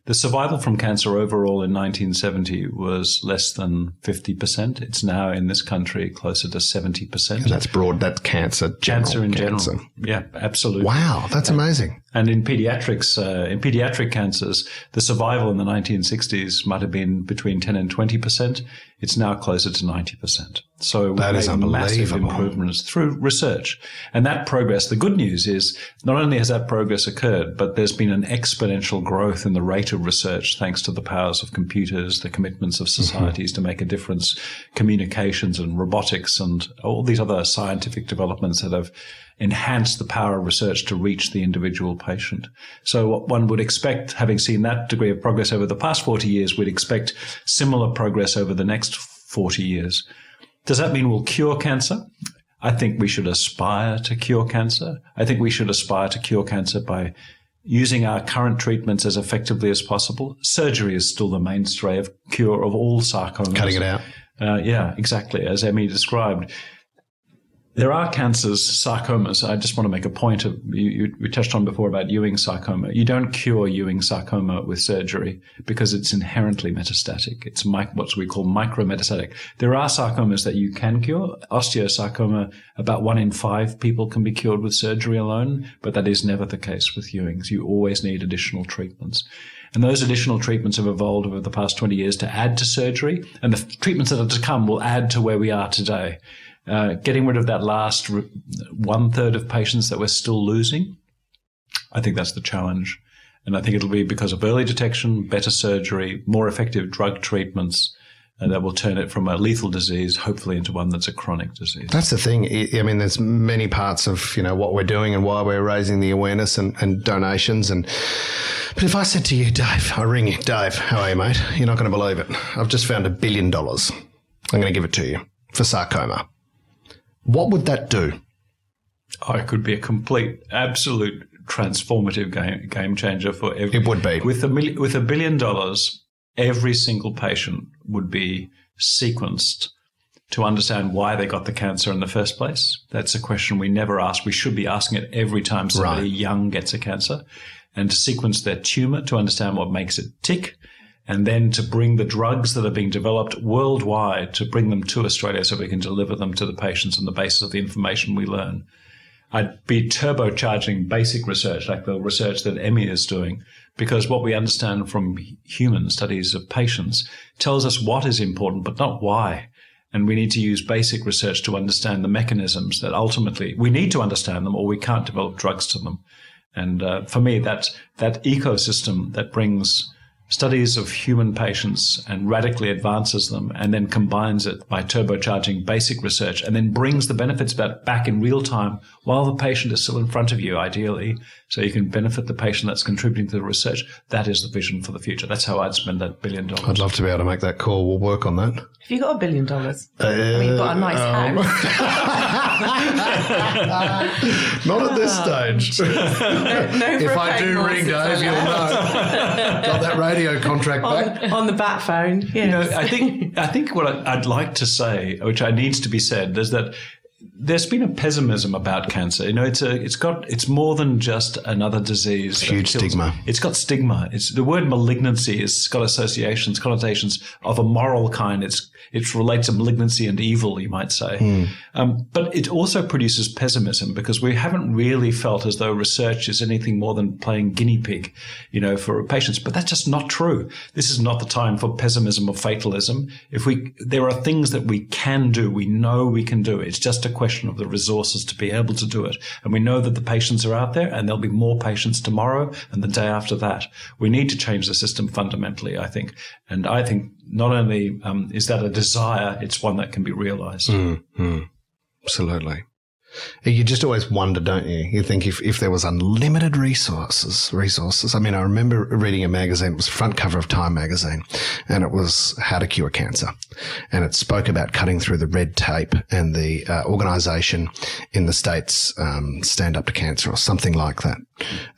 The 0.06 0.14
survival 0.14 0.58
from 0.58 0.76
cancer 0.76 1.18
overall 1.18 1.64
in 1.64 1.74
1970 1.74 2.68
was 2.68 3.20
less 3.24 3.52
than 3.52 3.92
50%. 4.02 4.80
It's 4.80 5.02
now 5.02 5.32
in 5.32 5.48
this 5.48 5.62
country 5.62 6.10
closer 6.10 6.48
to 6.48 6.58
70%. 6.58 7.30
And 7.30 7.44
that's 7.46 7.66
broad, 7.66 7.98
that's 7.98 8.20
cancer. 8.20 8.70
Cancer 8.70 9.24
in 9.24 9.34
cancer. 9.34 9.72
general. 9.72 9.88
Yeah, 9.96 10.22
absolutely. 10.34 10.84
Wow, 10.84 11.26
that's 11.32 11.48
and, 11.48 11.60
amazing. 11.60 12.02
And 12.14 12.30
in 12.30 12.44
pediatrics, 12.44 13.18
uh, 13.18 13.48
in 13.48 13.60
pediatric 13.60 14.12
cancers, 14.12 14.68
the 14.92 15.00
survival 15.00 15.50
in 15.50 15.56
the 15.56 15.64
1960s 15.64 16.64
might 16.66 16.82
have 16.82 16.92
been 16.92 17.22
between 17.22 17.60
10 17.60 17.74
and 17.74 17.94
20%. 17.94 18.62
It's 19.00 19.16
now 19.16 19.34
closer 19.34 19.72
to 19.72 19.84
90%. 19.84 20.62
So 20.78 21.14
that 21.14 21.32
we've 21.32 21.40
is 21.40 21.48
made 21.48 21.60
massive 21.60 22.12
improvements 22.12 22.82
through 22.82 23.18
research. 23.18 23.80
And 24.12 24.26
that 24.26 24.46
progress, 24.46 24.88
the 24.88 24.96
good 24.96 25.16
news 25.16 25.46
is 25.46 25.76
not 26.04 26.16
only 26.16 26.36
has 26.36 26.48
that 26.48 26.68
progress 26.68 27.06
occurred, 27.06 27.56
but 27.56 27.76
there's 27.76 27.92
been 27.92 28.10
an 28.10 28.24
exponential 28.24 29.02
growth 29.02 29.46
in 29.46 29.54
the 29.54 29.62
rate 29.62 29.92
of 29.92 30.04
research 30.04 30.58
thanks 30.58 30.82
to 30.82 30.92
the 30.92 31.00
powers 31.00 31.42
of 31.42 31.52
computers, 31.52 32.20
the 32.20 32.28
commitments 32.28 32.78
of 32.78 32.90
societies 32.90 33.52
mm-hmm. 33.52 33.62
to 33.62 33.68
make 33.68 33.80
a 33.80 33.86
difference, 33.86 34.38
communications 34.74 35.58
and 35.58 35.78
robotics 35.78 36.38
and 36.38 36.68
all 36.84 37.02
these 37.02 37.20
other 37.20 37.42
scientific 37.44 38.06
developments 38.06 38.60
that 38.60 38.72
have 38.72 38.92
enhanced 39.38 39.98
the 39.98 40.04
power 40.04 40.38
of 40.38 40.46
research 40.46 40.84
to 40.86 40.96
reach 40.96 41.32
the 41.32 41.42
individual 41.42 41.96
patient. 41.96 42.48
So 42.84 43.08
what 43.08 43.28
one 43.28 43.46
would 43.48 43.60
expect, 43.60 44.12
having 44.12 44.38
seen 44.38 44.62
that 44.62 44.88
degree 44.88 45.10
of 45.10 45.20
progress 45.20 45.52
over 45.52 45.66
the 45.66 45.74
past 45.74 46.04
40 46.04 46.28
years, 46.28 46.58
we'd 46.58 46.68
expect 46.68 47.14
similar 47.46 47.90
progress 47.92 48.36
over 48.36 48.52
the 48.52 48.64
next 48.64 48.96
40 48.96 49.62
years. 49.62 50.06
Does 50.66 50.78
that 50.78 50.92
mean 50.92 51.08
we'll 51.08 51.22
cure 51.22 51.56
cancer? 51.56 52.04
I 52.60 52.72
think 52.72 53.00
we 53.00 53.08
should 53.08 53.26
aspire 53.26 53.98
to 54.00 54.16
cure 54.16 54.46
cancer. 54.46 54.98
I 55.16 55.24
think 55.24 55.40
we 55.40 55.50
should 55.50 55.70
aspire 55.70 56.08
to 56.08 56.18
cure 56.18 56.44
cancer 56.44 56.80
by 56.80 57.14
using 57.62 58.04
our 58.04 58.22
current 58.24 58.58
treatments 58.58 59.04
as 59.04 59.16
effectively 59.16 59.70
as 59.70 59.82
possible. 59.82 60.36
Surgery 60.42 60.94
is 60.94 61.08
still 61.08 61.30
the 61.30 61.38
mainstay 61.38 61.98
of 61.98 62.10
cure 62.30 62.64
of 62.64 62.74
all 62.74 63.00
sarcomas. 63.00 63.54
Cutting 63.54 63.76
it 63.76 63.82
out. 63.82 64.00
Uh, 64.40 64.56
yeah, 64.56 64.94
exactly. 64.98 65.46
As 65.46 65.64
Emmy 65.64 65.86
described, 65.86 66.52
there 67.76 67.92
are 67.92 68.10
cancers, 68.10 68.66
sarcomas. 68.66 69.46
I 69.46 69.56
just 69.56 69.76
want 69.76 69.84
to 69.84 69.90
make 69.90 70.06
a 70.06 70.10
point 70.10 70.46
of 70.46 70.58
you, 70.64 70.90
you, 70.90 71.16
we 71.20 71.28
touched 71.28 71.54
on 71.54 71.66
before 71.66 71.88
about 71.88 72.08
Ewing 72.08 72.38
sarcoma. 72.38 72.90
You 72.92 73.04
don't 73.04 73.32
cure 73.32 73.68
Ewing 73.68 74.00
sarcoma 74.00 74.62
with 74.62 74.80
surgery 74.80 75.42
because 75.66 75.92
it's 75.92 76.14
inherently 76.14 76.72
metastatic. 76.72 77.44
It's 77.44 77.66
what 77.66 78.16
we 78.16 78.26
call 78.26 78.46
micrometastatic. 78.46 79.34
There 79.58 79.74
are 79.74 79.88
sarcomas 79.88 80.44
that 80.44 80.54
you 80.54 80.72
can 80.72 81.02
cure. 81.02 81.36
Osteosarcoma, 81.50 82.50
about 82.78 83.02
one 83.02 83.18
in 83.18 83.30
five 83.30 83.78
people 83.78 84.06
can 84.06 84.24
be 84.24 84.32
cured 84.32 84.62
with 84.62 84.72
surgery 84.72 85.18
alone, 85.18 85.70
but 85.82 85.92
that 85.92 86.08
is 86.08 86.24
never 86.24 86.46
the 86.46 86.56
case 86.56 86.96
with 86.96 87.12
Ewing's. 87.12 87.50
You 87.50 87.66
always 87.66 88.02
need 88.02 88.22
additional 88.22 88.64
treatments. 88.64 89.24
And 89.74 89.84
those 89.84 90.00
additional 90.00 90.38
treatments 90.38 90.78
have 90.78 90.86
evolved 90.86 91.26
over 91.26 91.40
the 91.40 91.50
past 91.50 91.76
20 91.76 91.94
years 91.94 92.16
to 92.18 92.28
add 92.34 92.56
to 92.56 92.64
surgery, 92.64 93.22
and 93.42 93.52
the 93.52 93.76
treatments 93.76 94.10
that 94.10 94.22
are 94.22 94.26
to 94.26 94.40
come 94.40 94.66
will 94.66 94.82
add 94.82 95.10
to 95.10 95.20
where 95.20 95.38
we 95.38 95.50
are 95.50 95.68
today. 95.68 96.18
Uh, 96.66 96.94
getting 96.94 97.26
rid 97.26 97.36
of 97.36 97.46
that 97.46 97.62
last 97.62 98.08
re- 98.08 98.28
one 98.76 99.10
third 99.12 99.36
of 99.36 99.48
patients 99.48 99.88
that 99.88 99.98
we're 99.98 100.08
still 100.08 100.44
losing, 100.44 100.96
I 101.92 102.00
think 102.00 102.16
that's 102.16 102.32
the 102.32 102.40
challenge. 102.40 103.00
And 103.44 103.56
I 103.56 103.60
think 103.60 103.76
it'll 103.76 103.88
be 103.88 104.02
because 104.02 104.32
of 104.32 104.42
early 104.42 104.64
detection, 104.64 105.28
better 105.28 105.50
surgery, 105.50 106.24
more 106.26 106.48
effective 106.48 106.90
drug 106.90 107.22
treatments, 107.22 107.94
and 108.40 108.52
that 108.52 108.62
will 108.62 108.72
turn 108.72 108.98
it 108.98 109.10
from 109.10 109.28
a 109.28 109.36
lethal 109.36 109.70
disease, 109.70 110.16
hopefully, 110.16 110.56
into 110.56 110.72
one 110.72 110.90
that's 110.90 111.08
a 111.08 111.12
chronic 111.12 111.54
disease. 111.54 111.88
That's 111.90 112.10
the 112.10 112.18
thing. 112.18 112.44
I 112.76 112.82
mean, 112.82 112.98
there's 112.98 113.18
many 113.18 113.68
parts 113.68 114.06
of 114.06 114.36
you 114.36 114.42
know 114.42 114.54
what 114.54 114.74
we're 114.74 114.84
doing 114.84 115.14
and 115.14 115.24
why 115.24 115.40
we're 115.42 115.62
raising 115.62 116.00
the 116.00 116.10
awareness 116.10 116.58
and, 116.58 116.76
and 116.82 117.02
donations. 117.02 117.70
And 117.70 117.86
but 118.74 118.82
if 118.82 118.94
I 118.94 119.04
said 119.04 119.24
to 119.26 119.36
you, 119.36 119.50
Dave, 119.50 119.92
I 119.96 120.02
ring 120.02 120.26
you, 120.26 120.36
Dave, 120.38 120.74
how 120.74 121.00
are 121.00 121.10
you, 121.10 121.16
mate? 121.16 121.40
You're 121.54 121.66
not 121.66 121.78
going 121.78 121.90
to 121.90 121.96
believe 121.96 122.18
it. 122.18 122.26
I've 122.58 122.68
just 122.68 122.86
found 122.86 123.06
a 123.06 123.10
billion 123.10 123.50
dollars. 123.50 123.90
I'm 124.52 124.60
going 124.60 124.72
to 124.72 124.72
give 124.72 124.84
it 124.84 124.92
to 124.94 125.06
you 125.06 125.20
for 125.54 125.64
sarcoma. 125.64 126.28
What 127.26 127.50
would 127.50 127.66
that 127.66 127.90
do? 127.90 128.20
Oh, 129.28 129.34
it 129.34 129.46
could 129.46 129.62
be 129.62 129.74
a 129.74 129.78
complete, 129.78 130.42
absolute 130.50 131.28
transformative 131.46 132.32
game, 132.32 132.68
game 132.68 132.96
changer 132.96 133.32
for 133.32 133.54
every. 133.54 133.80
It 133.80 133.86
would 133.86 134.02
be. 134.02 134.20
With 134.20 134.42
a, 134.44 134.48
million, 134.48 134.80
with 134.80 134.94
a 134.94 135.00
billion 135.00 135.36
dollars, 135.36 136.04
every 136.36 136.74
single 136.74 137.12
patient 137.12 137.64
would 137.86 138.10
be 138.10 138.50
sequenced 138.80 139.68
to 140.30 140.44
understand 140.44 140.92
why 140.92 141.16
they 141.16 141.26
got 141.26 141.44
the 141.44 141.52
cancer 141.52 141.92
in 141.92 142.00
the 142.00 142.06
first 142.06 142.36
place. 142.36 142.84
That's 142.90 143.14
a 143.14 143.20
question 143.20 143.58
we 143.58 143.68
never 143.68 144.00
ask. 144.00 144.24
We 144.24 144.32
should 144.32 144.56
be 144.56 144.66
asking 144.66 144.98
it 144.98 145.10
every 145.12 145.42
time 145.42 145.70
somebody 145.70 146.02
right. 146.02 146.10
young 146.10 146.50
gets 146.50 146.74
a 146.74 146.78
cancer 146.78 147.22
and 147.74 147.90
to 147.90 147.96
sequence 147.96 148.42
their 148.42 148.56
tumor 148.56 149.02
to 149.02 149.18
understand 149.18 149.56
what 149.56 149.70
makes 149.70 149.98
it 149.98 150.06
tick 150.22 150.56
and 151.08 151.26
then 151.26 151.50
to 151.52 151.62
bring 151.62 151.96
the 151.96 152.04
drugs 152.04 152.54
that 152.54 152.66
are 152.66 152.70
being 152.70 152.90
developed 152.90 153.40
worldwide 153.42 154.34
to 154.34 154.44
bring 154.44 154.70
them 154.70 154.82
to 154.82 155.04
Australia 155.04 155.44
so 155.44 155.56
we 155.56 155.68
can 155.68 155.78
deliver 155.78 156.16
them 156.16 156.34
to 156.34 156.46
the 156.46 156.52
patients 156.52 156.98
on 156.98 157.04
the 157.04 157.12
basis 157.12 157.42
of 157.42 157.52
the 157.52 157.58
information 157.58 158.14
we 158.14 158.26
learn. 158.26 158.66
I'd 159.32 159.64
be 159.66 159.88
turbocharging 159.88 160.88
basic 160.88 161.26
research 161.26 161.68
like 161.68 161.84
the 161.84 162.00
research 162.00 162.44
that 162.44 162.58
Emmy 162.58 162.88
is 162.88 163.06
doing 163.06 163.42
because 163.76 164.08
what 164.08 164.22
we 164.22 164.34
understand 164.34 164.90
from 164.90 165.16
human 165.44 165.90
studies 165.90 166.34
of 166.34 166.48
patients 166.48 167.08
tells 167.38 167.66
us 167.66 167.82
what 167.82 168.06
is 168.06 168.20
important, 168.20 168.64
but 168.64 168.78
not 168.78 169.02
why. 169.02 169.48
And 169.92 170.06
we 170.06 170.14
need 170.14 170.30
to 170.32 170.40
use 170.40 170.62
basic 170.64 171.04
research 171.04 171.42
to 171.44 171.56
understand 171.56 172.04
the 172.04 172.08
mechanisms 172.08 172.80
that 172.80 172.94
ultimately 172.94 173.54
we 173.58 173.70
need 173.70 173.90
to 173.92 174.02
understand 174.02 174.46
them 174.46 174.54
or 174.54 174.66
we 174.66 174.78
can't 174.78 175.06
develop 175.06 175.36
drugs 175.36 175.66
to 175.68 175.78
them. 175.78 176.00
And 176.54 176.82
uh, 176.82 177.04
for 177.04 177.20
me, 177.20 177.38
that, 177.40 177.68
that 177.98 178.22
ecosystem 178.24 179.12
that 179.12 179.32
brings 179.32 179.92
studies 180.28 180.76
of 180.76 180.90
human 180.90 181.34
patients 181.34 182.04
and 182.08 182.28
radically 182.28 182.70
advances 182.70 183.28
them 183.28 183.52
and 183.54 183.72
then 183.72 183.86
combines 183.86 184.46
it 184.46 184.68
by 184.68 184.82
turbocharging 184.82 185.64
basic 185.64 186.02
research 186.02 186.42
and 186.42 186.56
then 186.56 186.72
brings 186.72 187.06
the 187.06 187.14
benefits 187.14 187.54
back 187.54 188.08
in 188.08 188.20
real 188.20 188.42
time 188.42 188.80
while 189.04 189.24
the 189.24 189.36
patient 189.36 189.72
is 189.72 189.82
still 189.82 189.98
in 189.98 190.08
front 190.08 190.32
of 190.32 190.40
you, 190.40 190.58
ideally, 190.58 191.16
so 191.48 191.60
you 191.60 191.70
can 191.70 191.88
benefit 191.88 192.26
the 192.26 192.34
patient 192.34 192.68
that's 192.68 192.82
contributing 192.82 193.28
to 193.28 193.36
the 193.36 193.42
research. 193.42 193.84
That 194.08 194.26
is 194.26 194.42
the 194.42 194.48
vision 194.48 194.82
for 194.82 194.90
the 194.92 194.98
future. 194.98 195.28
That's 195.28 195.44
how 195.44 195.60
I'd 195.60 195.74
spend 195.74 196.00
that 196.00 196.20
billion 196.20 196.48
dollars. 196.48 196.68
I'd 196.68 196.78
love 196.80 196.92
to 196.94 197.02
be 197.02 197.08
able 197.08 197.18
to 197.18 197.24
make 197.24 197.40
that 197.40 197.58
call. 197.58 197.86
We'll 197.88 197.98
work 197.98 198.26
on 198.26 198.34
that. 198.36 198.54
Have 198.54 198.90
you 198.90 199.00
got 199.00 199.16
a 199.16 199.18
billion 199.18 199.46
dollars? 199.46 199.88
Uh, 200.00 200.08
I 200.08 200.14
mean, 200.14 200.48
you've 200.48 200.58
got 200.58 200.76
a 200.76 200.80
nice 200.80 201.00
um, 201.00 201.36
house. 201.36 201.76
Not 204.66 204.90
at 204.90 204.96
this 204.96 205.16
stage. 205.16 205.80
no, 205.80 206.78
no 206.78 206.98
if 206.98 207.16
I 207.16 207.38
do 207.38 207.64
ring 207.64 207.86
Dave, 207.86 208.22
you'll 208.22 208.32
know. 208.32 209.62
got 209.64 209.80
that 209.82 209.96
radio 209.98 210.40
contract 210.40 210.84
on, 210.84 211.04
back 211.04 211.32
on 211.32 211.46
the 211.46 211.52
bat 211.52 211.82
phone. 211.82 212.22
Yes. 212.22 212.34
You 212.34 212.46
know, 212.46 212.60
I 212.60 212.88
think 212.88 213.38
I 213.38 213.46
think 213.46 213.74
what 213.74 213.86
I'd 213.86 214.26
like 214.26 214.54
to 214.56 214.66
say, 214.66 215.18
which 215.18 215.42
I 215.42 215.50
needs 215.50 215.80
to 215.80 215.88
be 215.88 215.98
said, 215.98 216.36
is 216.38 216.50
that 216.50 216.74
there's 217.38 217.66
been 217.66 217.82
a 217.82 217.88
pessimism 217.88 218.54
about 218.54 218.88
cancer. 218.88 219.26
You 219.26 219.32
know, 219.32 219.44
it's 219.44 219.60
a, 219.60 219.70
it's 219.70 219.96
got, 219.96 220.28
it's 220.30 220.48
more 220.48 220.74
than 220.74 221.00
just 221.00 221.36
another 221.44 221.80
disease. 221.80 222.40
Huge 222.40 222.70
stigma. 222.70 223.14
It's 223.26 223.40
got 223.40 223.56
stigma. 223.56 224.08
It's 224.12 224.30
the 224.30 224.44
word 224.44 224.68
malignancy 224.68 225.40
has 225.40 225.68
got 225.68 225.82
associations, 225.82 226.58
connotations 226.58 227.22
of 227.42 227.58
a 227.58 227.62
moral 227.62 228.08
kind. 228.08 228.42
It's, 228.42 228.70
it 228.92 229.14
relates 229.14 229.46
to 229.46 229.52
malignancy 229.52 230.06
and 230.06 230.18
evil, 230.18 230.60
you 230.60 230.70
might 230.70 230.92
say. 230.92 231.18
Mm. 231.18 231.48
Um, 231.74 232.06
but 232.12 232.34
it 232.34 232.48
also 232.48 232.86
produces 232.86 233.28
pessimism 233.28 233.92
because 233.92 234.22
we 234.22 234.34
haven't 234.34 234.74
really 234.74 235.10
felt 235.10 235.44
as 235.44 235.58
though 235.58 235.72
research 235.72 236.28
is 236.28 236.40
anything 236.40 236.78
more 236.78 236.94
than 236.94 237.18
playing 237.18 237.52
guinea 237.52 237.78
pig, 237.78 238.14
you 238.50 238.60
know, 238.60 238.76
for 238.76 239.02
patients. 239.04 239.38
But 239.38 239.52
that's 239.52 239.68
just 239.68 239.86
not 239.86 240.08
true. 240.08 240.48
This 240.72 240.88
is 240.90 241.00
not 241.00 241.18
the 241.18 241.26
time 241.26 241.58
for 241.58 241.76
pessimism 241.76 242.28
or 242.30 242.34
fatalism. 242.34 243.08
If 243.30 243.44
we, 243.44 243.74
there 243.78 244.04
are 244.04 244.14
things 244.22 244.52
that 244.52 244.64
we 244.64 244.86
can 244.86 245.32
do. 245.32 245.50
We 245.50 245.66
know 245.66 246.06
we 246.06 246.24
can 246.24 246.42
do. 246.42 246.60
It's 246.60 246.78
just 246.78 247.04
a 247.04 247.10
question 247.10 247.25
of 247.48 247.56
the 247.56 247.66
resources 247.66 248.24
to 248.24 248.34
be 248.36 248.50
able 248.50 248.74
to 248.74 248.86
do 248.86 249.04
it. 249.04 249.16
And 249.44 249.52
we 249.52 249.60
know 249.60 249.80
that 249.80 249.94
the 249.94 250.00
patients 250.00 250.44
are 250.44 250.54
out 250.54 250.74
there 250.74 250.92
and 250.92 251.08
there'll 251.08 251.20
be 251.20 251.28
more 251.28 251.58
patients 251.58 252.00
tomorrow 252.00 252.52
and 252.72 252.82
the 252.82 252.88
day 252.88 253.06
after 253.06 253.36
that. 253.36 253.66
We 253.98 254.08
need 254.08 254.28
to 254.30 254.38
change 254.38 254.66
the 254.66 254.74
system 254.74 255.08
fundamentally, 255.08 255.78
I 255.78 255.86
think. 255.86 256.14
And 256.48 256.66
I 256.66 256.82
think 256.82 257.12
not 257.28 257.52
only 257.52 258.00
um, 258.02 258.30
is 258.32 258.46
that 258.46 258.64
a 258.64 258.68
desire, 258.68 259.38
it's 259.40 259.62
one 259.62 259.76
that 259.76 259.92
can 259.92 260.02
be 260.02 260.12
realized. 260.12 260.70
Mm, 260.70 261.02
mm, 261.18 261.48
absolutely. 262.02 262.64
You 263.44 263.64
just 263.64 263.84
always 263.84 264.10
wonder, 264.10 264.40
don't 264.40 264.66
you? 264.66 264.78
You 264.78 265.02
think 265.02 265.26
if, 265.26 265.40
if 265.42 265.60
there 265.60 265.70
was 265.70 265.84
unlimited 265.84 266.56
resources, 266.56 267.52
resources. 267.52 268.14
I 268.14 268.18
mean, 268.18 268.34
I 268.34 268.40
remember 268.40 268.84
reading 268.84 269.24
a 269.24 269.28
magazine, 269.28 269.72
it 269.72 269.76
was 269.76 269.88
front 269.88 270.16
cover 270.16 270.38
of 270.38 270.48
Time 270.48 270.74
magazine, 270.74 271.22
and 271.68 271.84
it 271.84 271.90
was 271.90 272.36
How 272.40 272.58
to 272.58 272.66
Cure 272.66 272.90
Cancer. 272.90 273.28
And 273.92 274.04
it 274.04 274.14
spoke 274.14 274.48
about 274.48 274.72
cutting 274.72 275.00
through 275.00 275.18
the 275.18 275.26
red 275.26 275.56
tape 275.56 275.94
and 276.10 276.34
the 276.34 276.66
uh, 276.66 276.84
organization 276.84 277.68
in 278.12 278.26
the 278.26 278.32
States, 278.32 278.92
um, 278.98 279.42
Stand 279.42 279.76
Up 279.76 279.86
to 279.86 279.92
Cancer 279.92 280.30
or 280.30 280.36
something 280.36 280.72
like 280.72 281.02
that. 281.02 281.18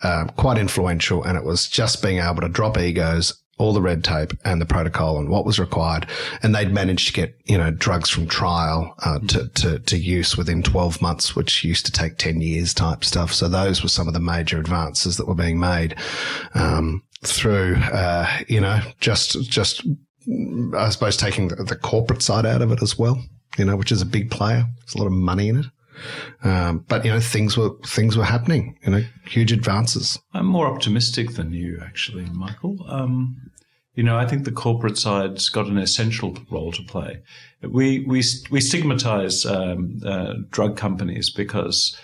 Uh, 0.03 0.25
quite 0.37 0.59
influential. 0.59 1.23
And 1.23 1.37
it 1.37 1.45
was 1.45 1.69
just 1.69 2.03
being 2.03 2.19
able 2.19 2.41
to 2.41 2.49
drop 2.49 2.79
egos 2.79 3.43
all 3.59 3.73
the 3.73 3.83
red 3.83 4.05
tape 4.05 4.33
and 4.45 4.61
the 4.61 4.67
protocol 4.67 5.19
and 5.19 5.29
what 5.29 5.45
was 5.45 5.59
required. 5.59 6.07
And 6.43 6.55
they'd 6.55 6.73
managed 6.73 7.09
to 7.09 7.13
get, 7.13 7.37
you 7.45 7.59
know, 7.59 7.71
drugs 7.71 8.09
from 8.09 8.27
trial 8.27 8.95
uh, 9.05 9.19
to, 9.29 9.49
to, 9.49 9.79
to 9.81 9.99
use 9.99 10.37
within 10.37 10.63
12 10.63 11.03
months, 11.03 11.37
which 11.37 11.65
used 11.65 11.85
to 11.87 11.93
take 11.93 12.19
10 12.19 12.41
years 12.41 12.73
type 12.73 13.05
stuff. 13.05 13.35
So 13.35 13.49
those 13.49 13.83
were 13.83 13.89
some 13.89 14.09
of 14.09 14.15
the 14.15 14.21
major 14.21 14.59
advances 14.59 15.17
that 15.17 15.27
were 15.27 15.35
being 15.35 15.59
made 15.59 15.97
um, 16.55 17.03
through, 17.25 17.77
uh, 17.77 18.29
you 18.49 18.61
know, 18.61 18.81
just, 19.01 19.51
just, 19.51 19.83
I 20.75 20.89
suppose, 20.91 21.17
taking 21.17 21.49
the, 21.49 21.57
the 21.57 21.77
corporate 21.77 22.23
side 22.23 22.47
out 22.47 22.63
of 22.63 22.71
it 22.73 22.83
as 22.83 22.99
well, 22.99 23.23
you 23.59 23.65
know, 23.65 23.77
which 23.77 23.93
is 23.93 24.03
a 24.03 24.07
big 24.07 24.31
player. 24.31 24.65
There's 24.79 24.95
a 24.95 24.99
lot 24.99 25.07
of 25.07 25.13
money 25.13 25.49
in 25.49 25.59
it. 25.59 25.67
Um, 26.43 26.85
but 26.89 27.05
you 27.05 27.11
know, 27.11 27.21
things 27.21 27.57
were 27.57 27.71
things 27.87 28.17
were 28.17 28.25
happening. 28.25 28.79
You 28.83 28.91
know, 28.91 29.05
huge 29.27 29.53
advances. 29.53 30.19
I'm 30.35 30.47
more 30.47 30.67
optimistic 30.67 31.35
than 31.35 31.53
you, 31.53 31.81
actually, 31.83 32.27
Michael. 32.27 32.85
Um, 32.89 33.51
you 33.95 34.05
know, 34.05 34.17
I 34.17 34.27
think 34.27 34.45
the 34.45 34.53
corporate 34.53 34.97
side's 34.97 35.49
got 35.49 35.67
an 35.67 35.77
essential 35.77 36.37
role 36.51 36.71
to 36.73 36.83
play. 36.83 37.21
We 37.63 38.01
we 38.01 38.23
we 38.51 38.61
stigmatize 38.61 39.45
um, 39.45 40.01
uh, 40.05 40.35
drug 40.51 40.77
companies 40.77 41.31
because 41.31 41.97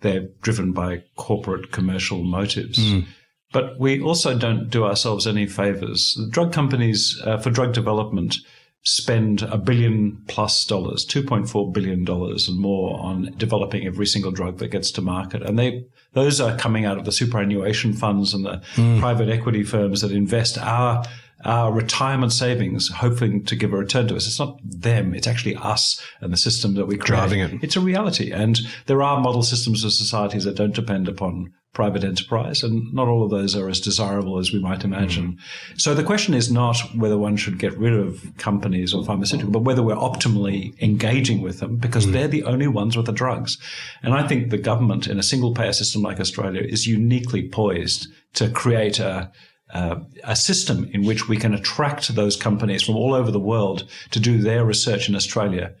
they're 0.00 0.28
driven 0.42 0.72
by 0.72 1.02
corporate 1.16 1.72
commercial 1.72 2.22
motives. 2.22 2.78
Mm. 2.78 3.06
But 3.52 3.80
we 3.80 4.00
also 4.00 4.38
don't 4.38 4.70
do 4.70 4.84
ourselves 4.84 5.26
any 5.26 5.46
favors. 5.46 6.16
Drug 6.30 6.52
companies 6.52 7.20
uh, 7.24 7.38
for 7.38 7.50
drug 7.50 7.72
development 7.72 8.36
spend 8.82 9.42
a 9.42 9.58
billion 9.58 10.22
plus 10.26 10.64
dollars, 10.64 11.06
$2.4 11.06 11.72
billion 11.72 12.08
and 12.08 12.58
more 12.58 12.98
on 13.00 13.34
developing 13.36 13.86
every 13.86 14.06
single 14.06 14.30
drug 14.30 14.58
that 14.58 14.68
gets 14.68 14.90
to 14.92 15.02
market. 15.02 15.42
And 15.42 15.58
they, 15.58 15.84
those 16.14 16.40
are 16.40 16.56
coming 16.56 16.86
out 16.86 16.96
of 16.96 17.04
the 17.04 17.12
superannuation 17.12 17.92
funds 17.92 18.32
and 18.32 18.44
the 18.44 18.62
mm. 18.74 18.98
private 18.98 19.28
equity 19.28 19.64
firms 19.64 20.00
that 20.00 20.12
invest 20.12 20.58
our 20.58 21.04
our 21.42 21.72
retirement 21.72 22.32
savings, 22.34 22.90
hoping 22.90 23.42
to 23.46 23.56
give 23.56 23.72
a 23.72 23.76
return 23.76 24.06
to 24.08 24.14
us. 24.14 24.26
It's 24.26 24.38
not 24.38 24.60
them; 24.62 25.14
it's 25.14 25.26
actually 25.26 25.56
us 25.56 25.98
and 26.20 26.34
the 26.34 26.36
system 26.36 26.74
that 26.74 26.84
we 26.84 26.96
create. 26.96 27.06
Driving 27.06 27.40
it. 27.40 27.64
It's 27.64 27.76
a 27.76 27.80
reality, 27.80 28.30
and 28.30 28.60
there 28.86 29.02
are 29.02 29.18
model 29.18 29.42
systems 29.42 29.82
of 29.82 29.92
societies 29.92 30.44
that 30.44 30.56
don't 30.56 30.74
depend 30.74 31.08
upon 31.08 31.54
private 31.72 32.02
enterprise, 32.02 32.62
and 32.62 32.92
not 32.92 33.06
all 33.06 33.22
of 33.22 33.30
those 33.30 33.54
are 33.54 33.68
as 33.68 33.80
desirable 33.80 34.38
as 34.38 34.52
we 34.52 34.60
might 34.60 34.84
imagine. 34.84 35.32
Mm. 35.32 35.80
So 35.80 35.94
the 35.94 36.02
question 36.02 36.34
is 36.34 36.50
not 36.50 36.76
whether 36.96 37.16
one 37.16 37.36
should 37.36 37.58
get 37.58 37.78
rid 37.78 37.92
of 37.92 38.24
companies 38.38 38.92
or 38.92 39.04
pharmaceuticals, 39.04 39.52
but 39.52 39.62
whether 39.62 39.82
we're 39.82 39.94
optimally 39.94 40.80
engaging 40.82 41.42
with 41.42 41.60
them 41.60 41.76
because 41.76 42.06
mm. 42.06 42.12
they're 42.12 42.28
the 42.28 42.44
only 42.44 42.66
ones 42.66 42.96
with 42.96 43.06
the 43.06 43.12
drugs. 43.12 43.56
And 44.02 44.14
I 44.14 44.26
think 44.26 44.50
the 44.50 44.58
government 44.58 45.06
in 45.06 45.18
a 45.18 45.22
single 45.22 45.54
payer 45.54 45.72
system 45.72 46.02
like 46.02 46.18
Australia 46.18 46.62
is 46.62 46.86
uniquely 46.86 47.48
poised 47.48 48.08
to 48.34 48.50
create 48.50 48.98
a 48.98 49.30
uh, 49.72 50.00
a 50.24 50.34
system 50.34 50.90
in 50.92 51.04
which 51.04 51.28
we 51.28 51.36
can 51.36 51.54
attract 51.54 52.12
those 52.16 52.36
companies 52.36 52.82
from 52.82 52.96
all 52.96 53.14
over 53.14 53.30
the 53.30 53.38
world 53.38 53.88
to 54.10 54.18
do 54.18 54.38
their 54.38 54.64
research 54.64 55.08
in 55.08 55.14
Australia, 55.14 55.72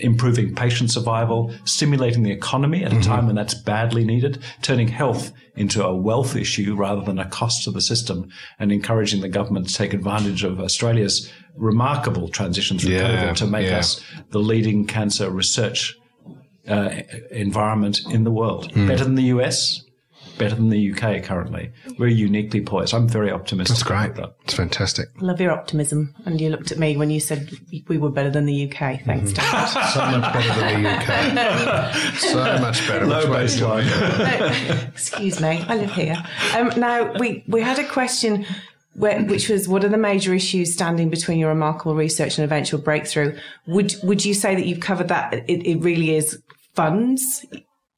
improving 0.00 0.54
patient 0.54 0.90
survival, 0.90 1.52
stimulating 1.64 2.22
the 2.22 2.30
economy 2.30 2.84
at 2.84 2.92
a 2.92 2.96
mm-hmm. 2.96 3.10
time 3.10 3.26
when 3.26 3.34
that's 3.34 3.54
badly 3.54 4.04
needed, 4.04 4.38
turning 4.62 4.88
health 4.88 5.32
into 5.56 5.84
a 5.84 5.94
wealth 5.94 6.36
issue 6.36 6.74
rather 6.74 7.02
than 7.02 7.18
a 7.18 7.28
cost 7.28 7.64
to 7.64 7.70
the 7.70 7.80
system, 7.80 8.28
and 8.58 8.72
encouraging 8.72 9.20
the 9.20 9.28
government 9.28 9.68
to 9.68 9.74
take 9.74 9.92
advantage 9.92 10.44
of 10.44 10.60
Australia's 10.60 11.30
remarkable 11.56 12.28
transition 12.28 12.78
through 12.78 12.92
yeah, 12.92 13.32
COVID 13.32 13.36
to 13.36 13.46
make 13.46 13.68
yeah. 13.68 13.78
us 13.78 14.02
the 14.30 14.38
leading 14.38 14.86
cancer 14.86 15.30
research 15.30 15.94
uh, 16.68 16.90
environment 17.30 18.00
in 18.10 18.24
the 18.24 18.30
world. 18.30 18.72
Mm. 18.72 18.86
Better 18.86 19.04
than 19.04 19.16
the 19.16 19.24
US, 19.24 19.84
better 20.38 20.54
than 20.54 20.68
the 20.68 20.92
UK 20.92 21.22
currently. 21.22 21.72
We're 21.98 22.08
uniquely 22.08 22.60
poised. 22.60 22.94
I'm 22.94 23.08
very 23.08 23.30
optimistic. 23.30 23.76
That's 23.76 23.82
great. 23.82 24.14
That. 24.16 24.34
It's 24.44 24.54
fantastic. 24.54 25.08
Love 25.20 25.40
your 25.40 25.52
optimism. 25.52 26.14
And 26.24 26.40
you 26.40 26.50
looked 26.50 26.72
at 26.72 26.78
me 26.78 26.96
when 26.96 27.10
you 27.10 27.20
said 27.20 27.50
we 27.88 27.98
were 27.98 28.10
better 28.10 28.30
than 28.30 28.46
the 28.46 28.64
UK. 28.64 29.02
Thanks, 29.04 29.32
mm-hmm. 29.32 29.88
so 29.92 30.18
much 30.18 30.32
better 30.32 30.60
than 30.60 30.82
the 30.82 30.90
UK. 30.90 32.14
so 32.16 32.58
much 32.60 32.86
better. 32.88 33.06
Low 33.06 33.26
baseline. 33.26 34.88
excuse 34.88 35.40
me. 35.40 35.64
I 35.68 35.76
live 35.76 35.92
here. 35.92 36.22
Um, 36.56 36.72
now 36.78 37.12
we 37.18 37.44
we 37.48 37.62
had 37.62 37.78
a 37.78 37.88
question. 37.88 38.46
Where, 38.94 39.22
which 39.22 39.48
was 39.48 39.68
what 39.68 39.84
are 39.84 39.88
the 39.88 39.96
major 39.96 40.34
issues 40.34 40.74
standing 40.74 41.08
between 41.08 41.38
your 41.38 41.48
remarkable 41.48 41.94
research 41.94 42.36
and 42.36 42.44
eventual 42.44 42.78
breakthrough? 42.78 43.38
Would 43.66 43.94
would 44.02 44.22
you 44.22 44.34
say 44.34 44.54
that 44.54 44.66
you've 44.66 44.80
covered 44.80 45.08
that? 45.08 45.32
It, 45.32 45.66
it 45.66 45.76
really 45.76 46.14
is 46.14 46.42
funds 46.74 47.46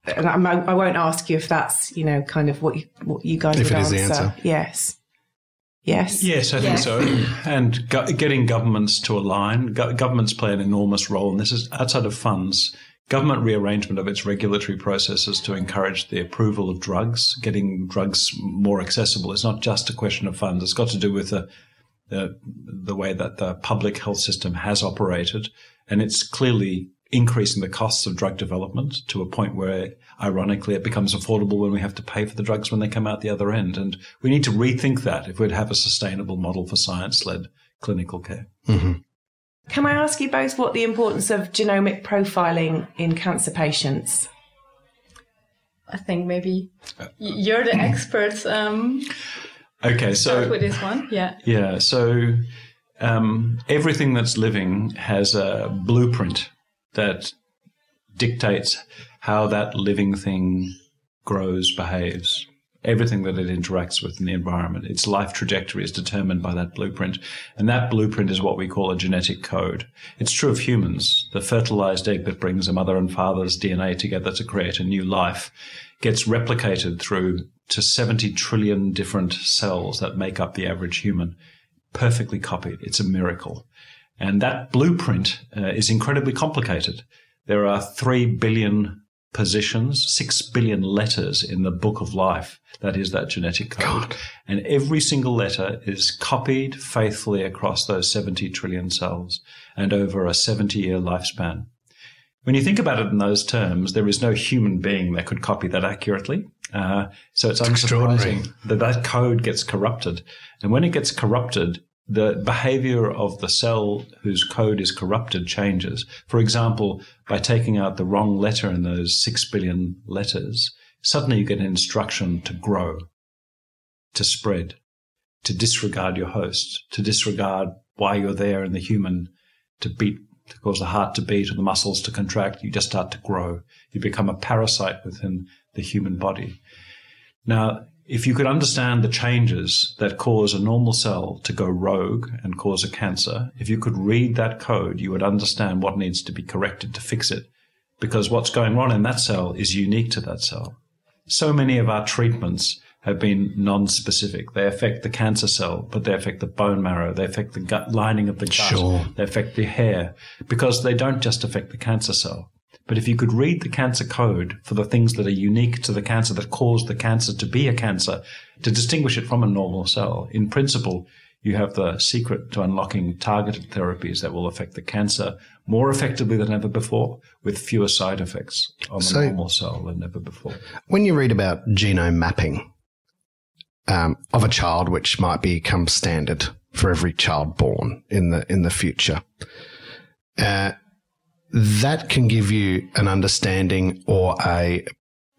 and 0.07 0.29
I, 0.29 0.35
I, 0.35 0.75
won't 0.75 0.97
ask 0.97 1.31
you 1.31 1.37
if 1.37 1.49
that's 1.49 1.97
you 1.97 2.05
know 2.05 2.23
kind 2.23 2.51
of 2.51 2.63
what 2.63 2.77
you, 2.77 2.87
what 3.05 3.25
you 3.25 3.39
guys 3.39 3.59
if 3.59 3.71
would 3.71 3.79
answer. 3.79 3.97
answer. 3.97 4.35
Yes. 4.43 4.97
Yes. 5.85 6.25
Yes, 6.25 6.55
I 6.55 6.61
yes. 6.61 6.85
think 6.85 7.27
so. 7.27 7.27
And 7.45 7.87
go- 7.91 8.07
getting 8.07 8.47
governments 8.47 9.01
to 9.03 9.19
align. 9.19 9.75
Go- 9.75 9.93
governments 9.93 10.33
play 10.33 10.53
an 10.53 10.61
enormous 10.61 11.11
role, 11.11 11.31
and 11.31 11.39
this 11.39 11.53
is 11.53 11.69
outside 11.73 12.07
of 12.07 12.15
funds. 12.15 12.75
Government 13.11 13.43
rearrangement 13.43 13.99
of 13.99 14.09
its 14.09 14.25
regulatory 14.25 14.79
processes 14.79 15.39
to 15.43 15.53
encourage 15.53 16.09
the 16.09 16.21
approval 16.21 16.71
of 16.71 16.81
drugs, 16.81 17.35
getting 17.43 17.87
drugs 17.87 18.31
more 18.41 18.81
accessible. 18.81 19.31
It's 19.31 19.45
not 19.45 19.61
just 19.61 19.91
a 19.91 19.95
question 19.95 20.27
of 20.27 20.39
funds. 20.39 20.65
It's 20.65 20.73
got 20.73 20.89
to 20.89 20.99
do 20.99 21.13
with 21.13 21.31
the 21.31 21.49
the, 22.09 22.39
the 22.45 22.95
way 22.95 23.13
that 23.13 23.39
the 23.39 23.55
public 23.57 23.99
health 23.99 24.19
system 24.19 24.55
has 24.55 24.83
operated, 24.83 25.49
and 25.89 26.01
it's 26.01 26.23
clearly 26.23 26.91
increasing 27.15 27.62
the 27.62 27.69
costs 27.69 28.07
of 28.07 28.17
drug 28.17 28.37
development 28.37 29.07
to 29.09 29.23
a 29.23 29.27
point 29.27 29.55
where, 29.55 29.95
ironically, 30.21 30.75
it 30.75 30.83
becomes 30.83 31.15
affordable 31.15 31.61
when 31.61 31.71
we 31.71 31.81
have 31.81 31.95
to 31.95 32.03
pay 32.03 32.27
for 32.27 32.35
the 32.35 32.43
drugs 32.43 32.71
when 32.71 32.81
they 32.81 32.89
come 32.89 33.07
out 33.07 33.21
the 33.21 33.31
other 33.31 33.53
end. 33.53 33.77
And 33.77 33.97
we 34.21 34.31
need 34.31 34.45
to 34.45 34.51
rethink 34.51 35.03
that 35.03 35.29
if 35.29 35.39
we'd 35.39 35.53
have 35.53 35.71
a 35.71 35.77
sustainable 35.77 36.37
model 36.37 36.67
for 36.67 36.77
science 36.77 37.25
led 37.25 37.47
clinical 37.81 38.19
care. 38.19 38.49
Mm-hmm. 38.67 38.93
Can 39.69 39.87
I 39.87 39.93
ask 39.93 40.21
you 40.21 40.31
both 40.31 40.59
what 40.59 40.75
the 40.75 40.83
importance 40.83 41.31
of 41.31 41.53
genomic 41.53 42.03
profiling 42.03 42.87
in 42.97 43.15
cancer 43.15 43.51
patients? 43.51 44.29
I 45.89 45.97
think 45.97 46.27
maybe 46.27 46.71
you're 47.19 47.65
the 47.65 47.75
experts. 47.75 48.45
Um, 48.45 49.03
okay, 49.83 50.15
so 50.15 50.49
with 50.51 50.61
this 50.61 50.81
one, 50.83 51.09
yeah, 51.11 51.39
yeah. 51.45 51.79
So 51.79 52.35
um, 53.01 53.59
everything 53.69 54.15
that's 54.15 54.37
living 54.37 54.91
has 54.91 55.35
a 55.35 55.71
blueprint 55.85 56.51
that 56.95 57.33
dictates 58.17 58.85
how 59.21 59.47
that 59.49 59.75
living 59.75 60.15
thing 60.15 60.75
grows, 61.25 61.75
behaves. 61.75 62.47
Everything 62.85 63.23
that 63.23 63.39
it 63.39 63.47
interacts 63.47 64.03
with 64.03 64.21
in 64.21 64.27
the 64.27 64.35
environment, 64.35 64.85
its 64.85 65.07
life 65.07 65.33
trajectory 65.33 65.83
is 65.83 65.91
determined 65.91 66.43
by 66.43 66.53
that 66.55 66.75
blueprint. 66.75 67.19
And 67.57 67.67
that 67.67 67.91
blueprint 67.91 68.31
is 68.31 68.43
what 68.43 68.59
we 68.59 68.69
call 68.69 68.91
a 68.91 68.97
genetic 68.97 69.43
code. 69.43 69.87
It's 70.19 70.33
true 70.33 70.51
of 70.51 70.61
humans. 70.61 71.31
The 71.33 71.41
fertilized 71.41 72.07
egg 72.07 72.27
that 72.27 72.41
brings 72.41 72.69
a 72.69 72.75
mother 72.75 72.99
and 72.99 73.11
father's 73.11 73.59
DNA 73.59 73.99
together 73.99 74.33
to 74.33 74.45
create 74.45 74.81
a 74.81 74.85
new 74.85 75.03
life 75.03 75.51
gets 76.03 76.25
replicated 76.25 77.01
through 77.01 77.49
to 77.71 77.81
70 77.81 78.33
trillion 78.35 78.93
different 78.93 79.33
cells 79.33 80.01
that 80.01 80.19
make 80.19 80.39
up 80.39 80.53
the 80.53 80.67
average 80.67 80.99
human. 80.99 81.37
Perfectly 81.95 82.39
copied. 82.39 82.83
It's 82.83 83.01
a 83.01 83.05
miracle. 83.05 83.67
And 84.19 84.41
that 84.41 84.71
blueprint 84.71 85.41
uh, 85.57 85.67
is 85.69 85.91
incredibly 85.91 86.33
complicated. 86.33 87.03
There 87.47 87.67
are 87.67 87.83
3 87.83 88.27
billion 88.37 89.03
positions, 89.33 90.09
6 90.15 90.43
billion 90.51 90.81
letters 90.81 91.43
in 91.43 91.62
the 91.62 91.71
book 91.71 92.01
of 92.01 92.15
life. 92.15 92.61
That 92.81 92.97
is 92.97 93.11
that 93.11 93.29
genetic 93.29 93.71
code. 93.71 94.11
God. 94.11 94.17
And 94.47 94.61
every 94.61 95.01
single 95.01 95.35
letter 95.35 95.81
is 95.85 96.11
copied 96.11 96.81
faithfully 96.81 97.43
across 97.43 97.87
those 97.87 98.11
70 98.11 98.49
trillion 98.51 98.89
cells 98.91 99.41
and 99.77 99.93
over 99.93 100.25
a 100.25 100.33
70 100.33 100.79
year 100.79 100.99
lifespan. 100.99 101.67
When 102.45 102.55
you 102.55 102.62
think 102.62 102.79
about 102.79 103.01
it 103.01 103.07
in 103.07 103.19
those 103.19 103.45
terms, 103.45 103.95
there 103.95 104.07
is 104.07 104.23
no 104.23 104.33
human 104.33 104.79
being 104.79 105.12
that 105.15 105.27
could 105.27 105.43
copy 105.43 105.67
that 105.69 105.85
accurately. 105.85 106.47
Uh, 106.73 107.07
so 107.33 107.51
it's, 107.51 107.61
it's 107.61 107.69
unsurprising 107.69 108.53
that 108.67 108.79
that 108.81 109.03
code 109.03 109.43
gets 109.43 109.62
corrupted. 109.62 110.23
And 110.62 110.71
when 110.71 110.85
it 110.85 110.91
gets 110.91 111.11
corrupted, 111.11 111.83
the 112.07 112.43
behavior 112.45 113.11
of 113.11 113.39
the 113.39 113.49
cell 113.49 114.05
whose 114.23 114.45
code 114.45 114.81
is 114.81 114.93
corrupted 114.93 115.47
changes. 115.47 116.05
For 116.27 116.39
example, 116.39 117.03
by 117.29 117.39
taking 117.39 117.79
out 117.79 117.97
the 117.97 118.05
wrong 118.05 118.37
letter 118.37 118.71
in 118.71 118.83
those 118.83 119.23
six 119.23 119.49
billion 119.51 120.03
letters, 120.07 120.75
suddenly 121.03 121.39
you 121.39 121.45
get 121.45 121.61
an 121.61 121.67
instruction 121.67 122.43
to 122.43 122.53
grow, 122.53 122.99
to 124.15 124.25
spread, 124.25 124.75
to 125.45 125.57
disregard 125.57 126.17
your 126.17 126.29
host, 126.29 126.85
to 126.91 127.03
disregard 127.03 127.69
why 127.97 128.17
you're 128.17 128.35
there 128.35 128.65
in 128.65 128.73
the 128.73 128.81
human, 128.81 129.29
to 129.81 129.89
beat 129.89 130.19
to 130.49 130.59
cause 130.61 130.79
the 130.79 130.87
heart 130.87 131.15
to 131.15 131.23
beat 131.23 131.51
or 131.51 131.55
the 131.55 131.63
muscles 131.63 132.03
to 132.03 132.11
contract. 132.11 132.63
You 132.63 132.71
just 132.71 132.89
start 132.89 133.11
to 133.13 133.19
grow. 133.19 133.63
You 133.93 134.01
become 134.01 134.29
a 134.29 134.35
parasite 134.35 134.97
within 135.05 135.47
the 135.75 135.83
human 135.83 136.19
body. 136.19 136.61
Now, 137.47 137.87
if 138.07 138.27
you 138.27 138.35
could 138.35 138.47
understand 138.47 139.03
the 139.03 139.09
changes 139.09 139.95
that 139.99 140.19
cause 140.19 140.53
a 140.53 140.59
normal 140.59 140.93
cell 140.93 141.41
to 141.45 141.53
go 141.53 141.67
rogue 141.67 142.29
and 142.43 142.59
cause 142.59 142.85
a 142.85 142.91
cancer, 142.91 143.51
if 143.59 143.69
you 143.69 143.79
could 143.79 143.97
read 143.97 144.37
that 144.37 144.61
code, 144.61 145.01
you 145.01 145.11
would 145.11 145.23
understand 145.23 145.83
what 145.83 145.97
needs 145.97 146.23
to 146.23 146.33
be 146.33 146.43
corrected 146.43 146.95
to 146.95 147.01
fix 147.01 147.31
it. 147.31 147.45
Because 148.01 148.29
what's 148.29 148.51
going 148.51 148.77
on 148.77 148.93
in 148.93 149.03
that 149.05 149.21
cell 149.21 149.53
is 149.53 149.75
unique 149.75 150.11
to 150.13 150.21
that 150.23 150.41
cell. 150.41 150.77
So 151.27 151.53
many 151.53 151.79
of 151.79 151.89
our 151.89 152.05
treatments 152.05 152.81
have 153.01 153.19
been 153.19 153.53
non-specific. 153.57 154.53
They 154.53 154.67
affect 154.67 155.03
the 155.03 155.11
cancer 155.11 155.47
cell, 155.47 155.83
but 155.91 156.05
they 156.05 156.13
affect 156.13 156.41
the 156.41 156.47
bone 156.47 156.83
marrow. 156.83 157.15
They 157.15 157.25
affect 157.25 157.53
the 157.53 157.61
gut 157.61 157.93
lining 157.93 158.29
of 158.29 158.39
the 158.39 158.47
gut. 158.47 158.55
Sure. 158.55 159.07
They 159.17 159.23
affect 159.23 159.57
the 159.57 159.65
hair 159.65 160.15
because 160.49 160.83
they 160.83 160.95
don't 160.95 161.21
just 161.21 161.45
affect 161.45 161.71
the 161.71 161.77
cancer 161.79 162.15
cell. 162.15 162.51
But 162.87 162.99
if 162.99 163.09
you 163.09 163.16
could 163.16 163.32
read 163.32 163.62
the 163.62 163.68
cancer 163.70 164.05
code 164.05 164.59
for 164.62 164.74
the 164.74 164.85
things 164.85 165.14
that 165.14 165.26
are 165.26 165.30
unique 165.30 165.82
to 165.82 165.93
the 165.93 166.03
cancer 166.03 166.35
that 166.35 166.51
cause 166.51 166.85
the 166.85 166.95
cancer 166.95 167.35
to 167.35 167.47
be 167.47 167.66
a 167.66 167.74
cancer, 167.74 168.22
to 168.62 168.70
distinguish 168.70 169.16
it 169.16 169.26
from 169.26 169.43
a 169.43 169.47
normal 169.47 169.87
cell, 169.87 170.28
in 170.32 170.51
principle, 170.51 171.07
you 171.41 171.57
have 171.57 171.74
the 171.74 171.99
secret 171.99 172.51
to 172.53 172.62
unlocking 172.62 173.16
targeted 173.18 173.70
therapies 173.70 174.20
that 174.22 174.32
will 174.32 174.47
affect 174.47 174.74
the 174.74 174.82
cancer 174.82 175.37
more 175.66 175.91
effectively 175.91 176.37
than 176.37 176.53
ever 176.53 176.68
before 176.68 177.20
with 177.43 177.59
fewer 177.59 177.89
side 177.89 178.20
effects 178.20 178.72
on 178.91 178.99
the 178.99 179.05
So- 179.05 179.20
normal 179.24 179.49
cell 179.49 179.82
than 179.85 180.03
ever 180.03 180.20
before. 180.20 180.55
When 180.89 181.05
you 181.05 181.14
read 181.14 181.32
about 181.32 181.66
genome 181.68 182.16
mapping 182.16 182.70
um, 183.89 184.16
of 184.32 184.45
a 184.45 184.49
child, 184.49 184.89
which 184.89 185.20
might 185.20 185.43
become 185.43 185.87
standard 185.87 186.47
for 186.72 186.91
every 186.91 187.12
child 187.12 187.57
born 187.57 188.03
in 188.11 188.30
the 188.30 188.51
in 188.51 188.62
the 188.62 188.70
future, 188.70 189.22
uh, 190.39 190.72
that 191.55 192.09
can 192.09 192.27
give 192.29 192.51
you 192.51 192.89
an 192.97 193.07
understanding 193.09 194.03
or 194.07 194.35
a 194.45 194.85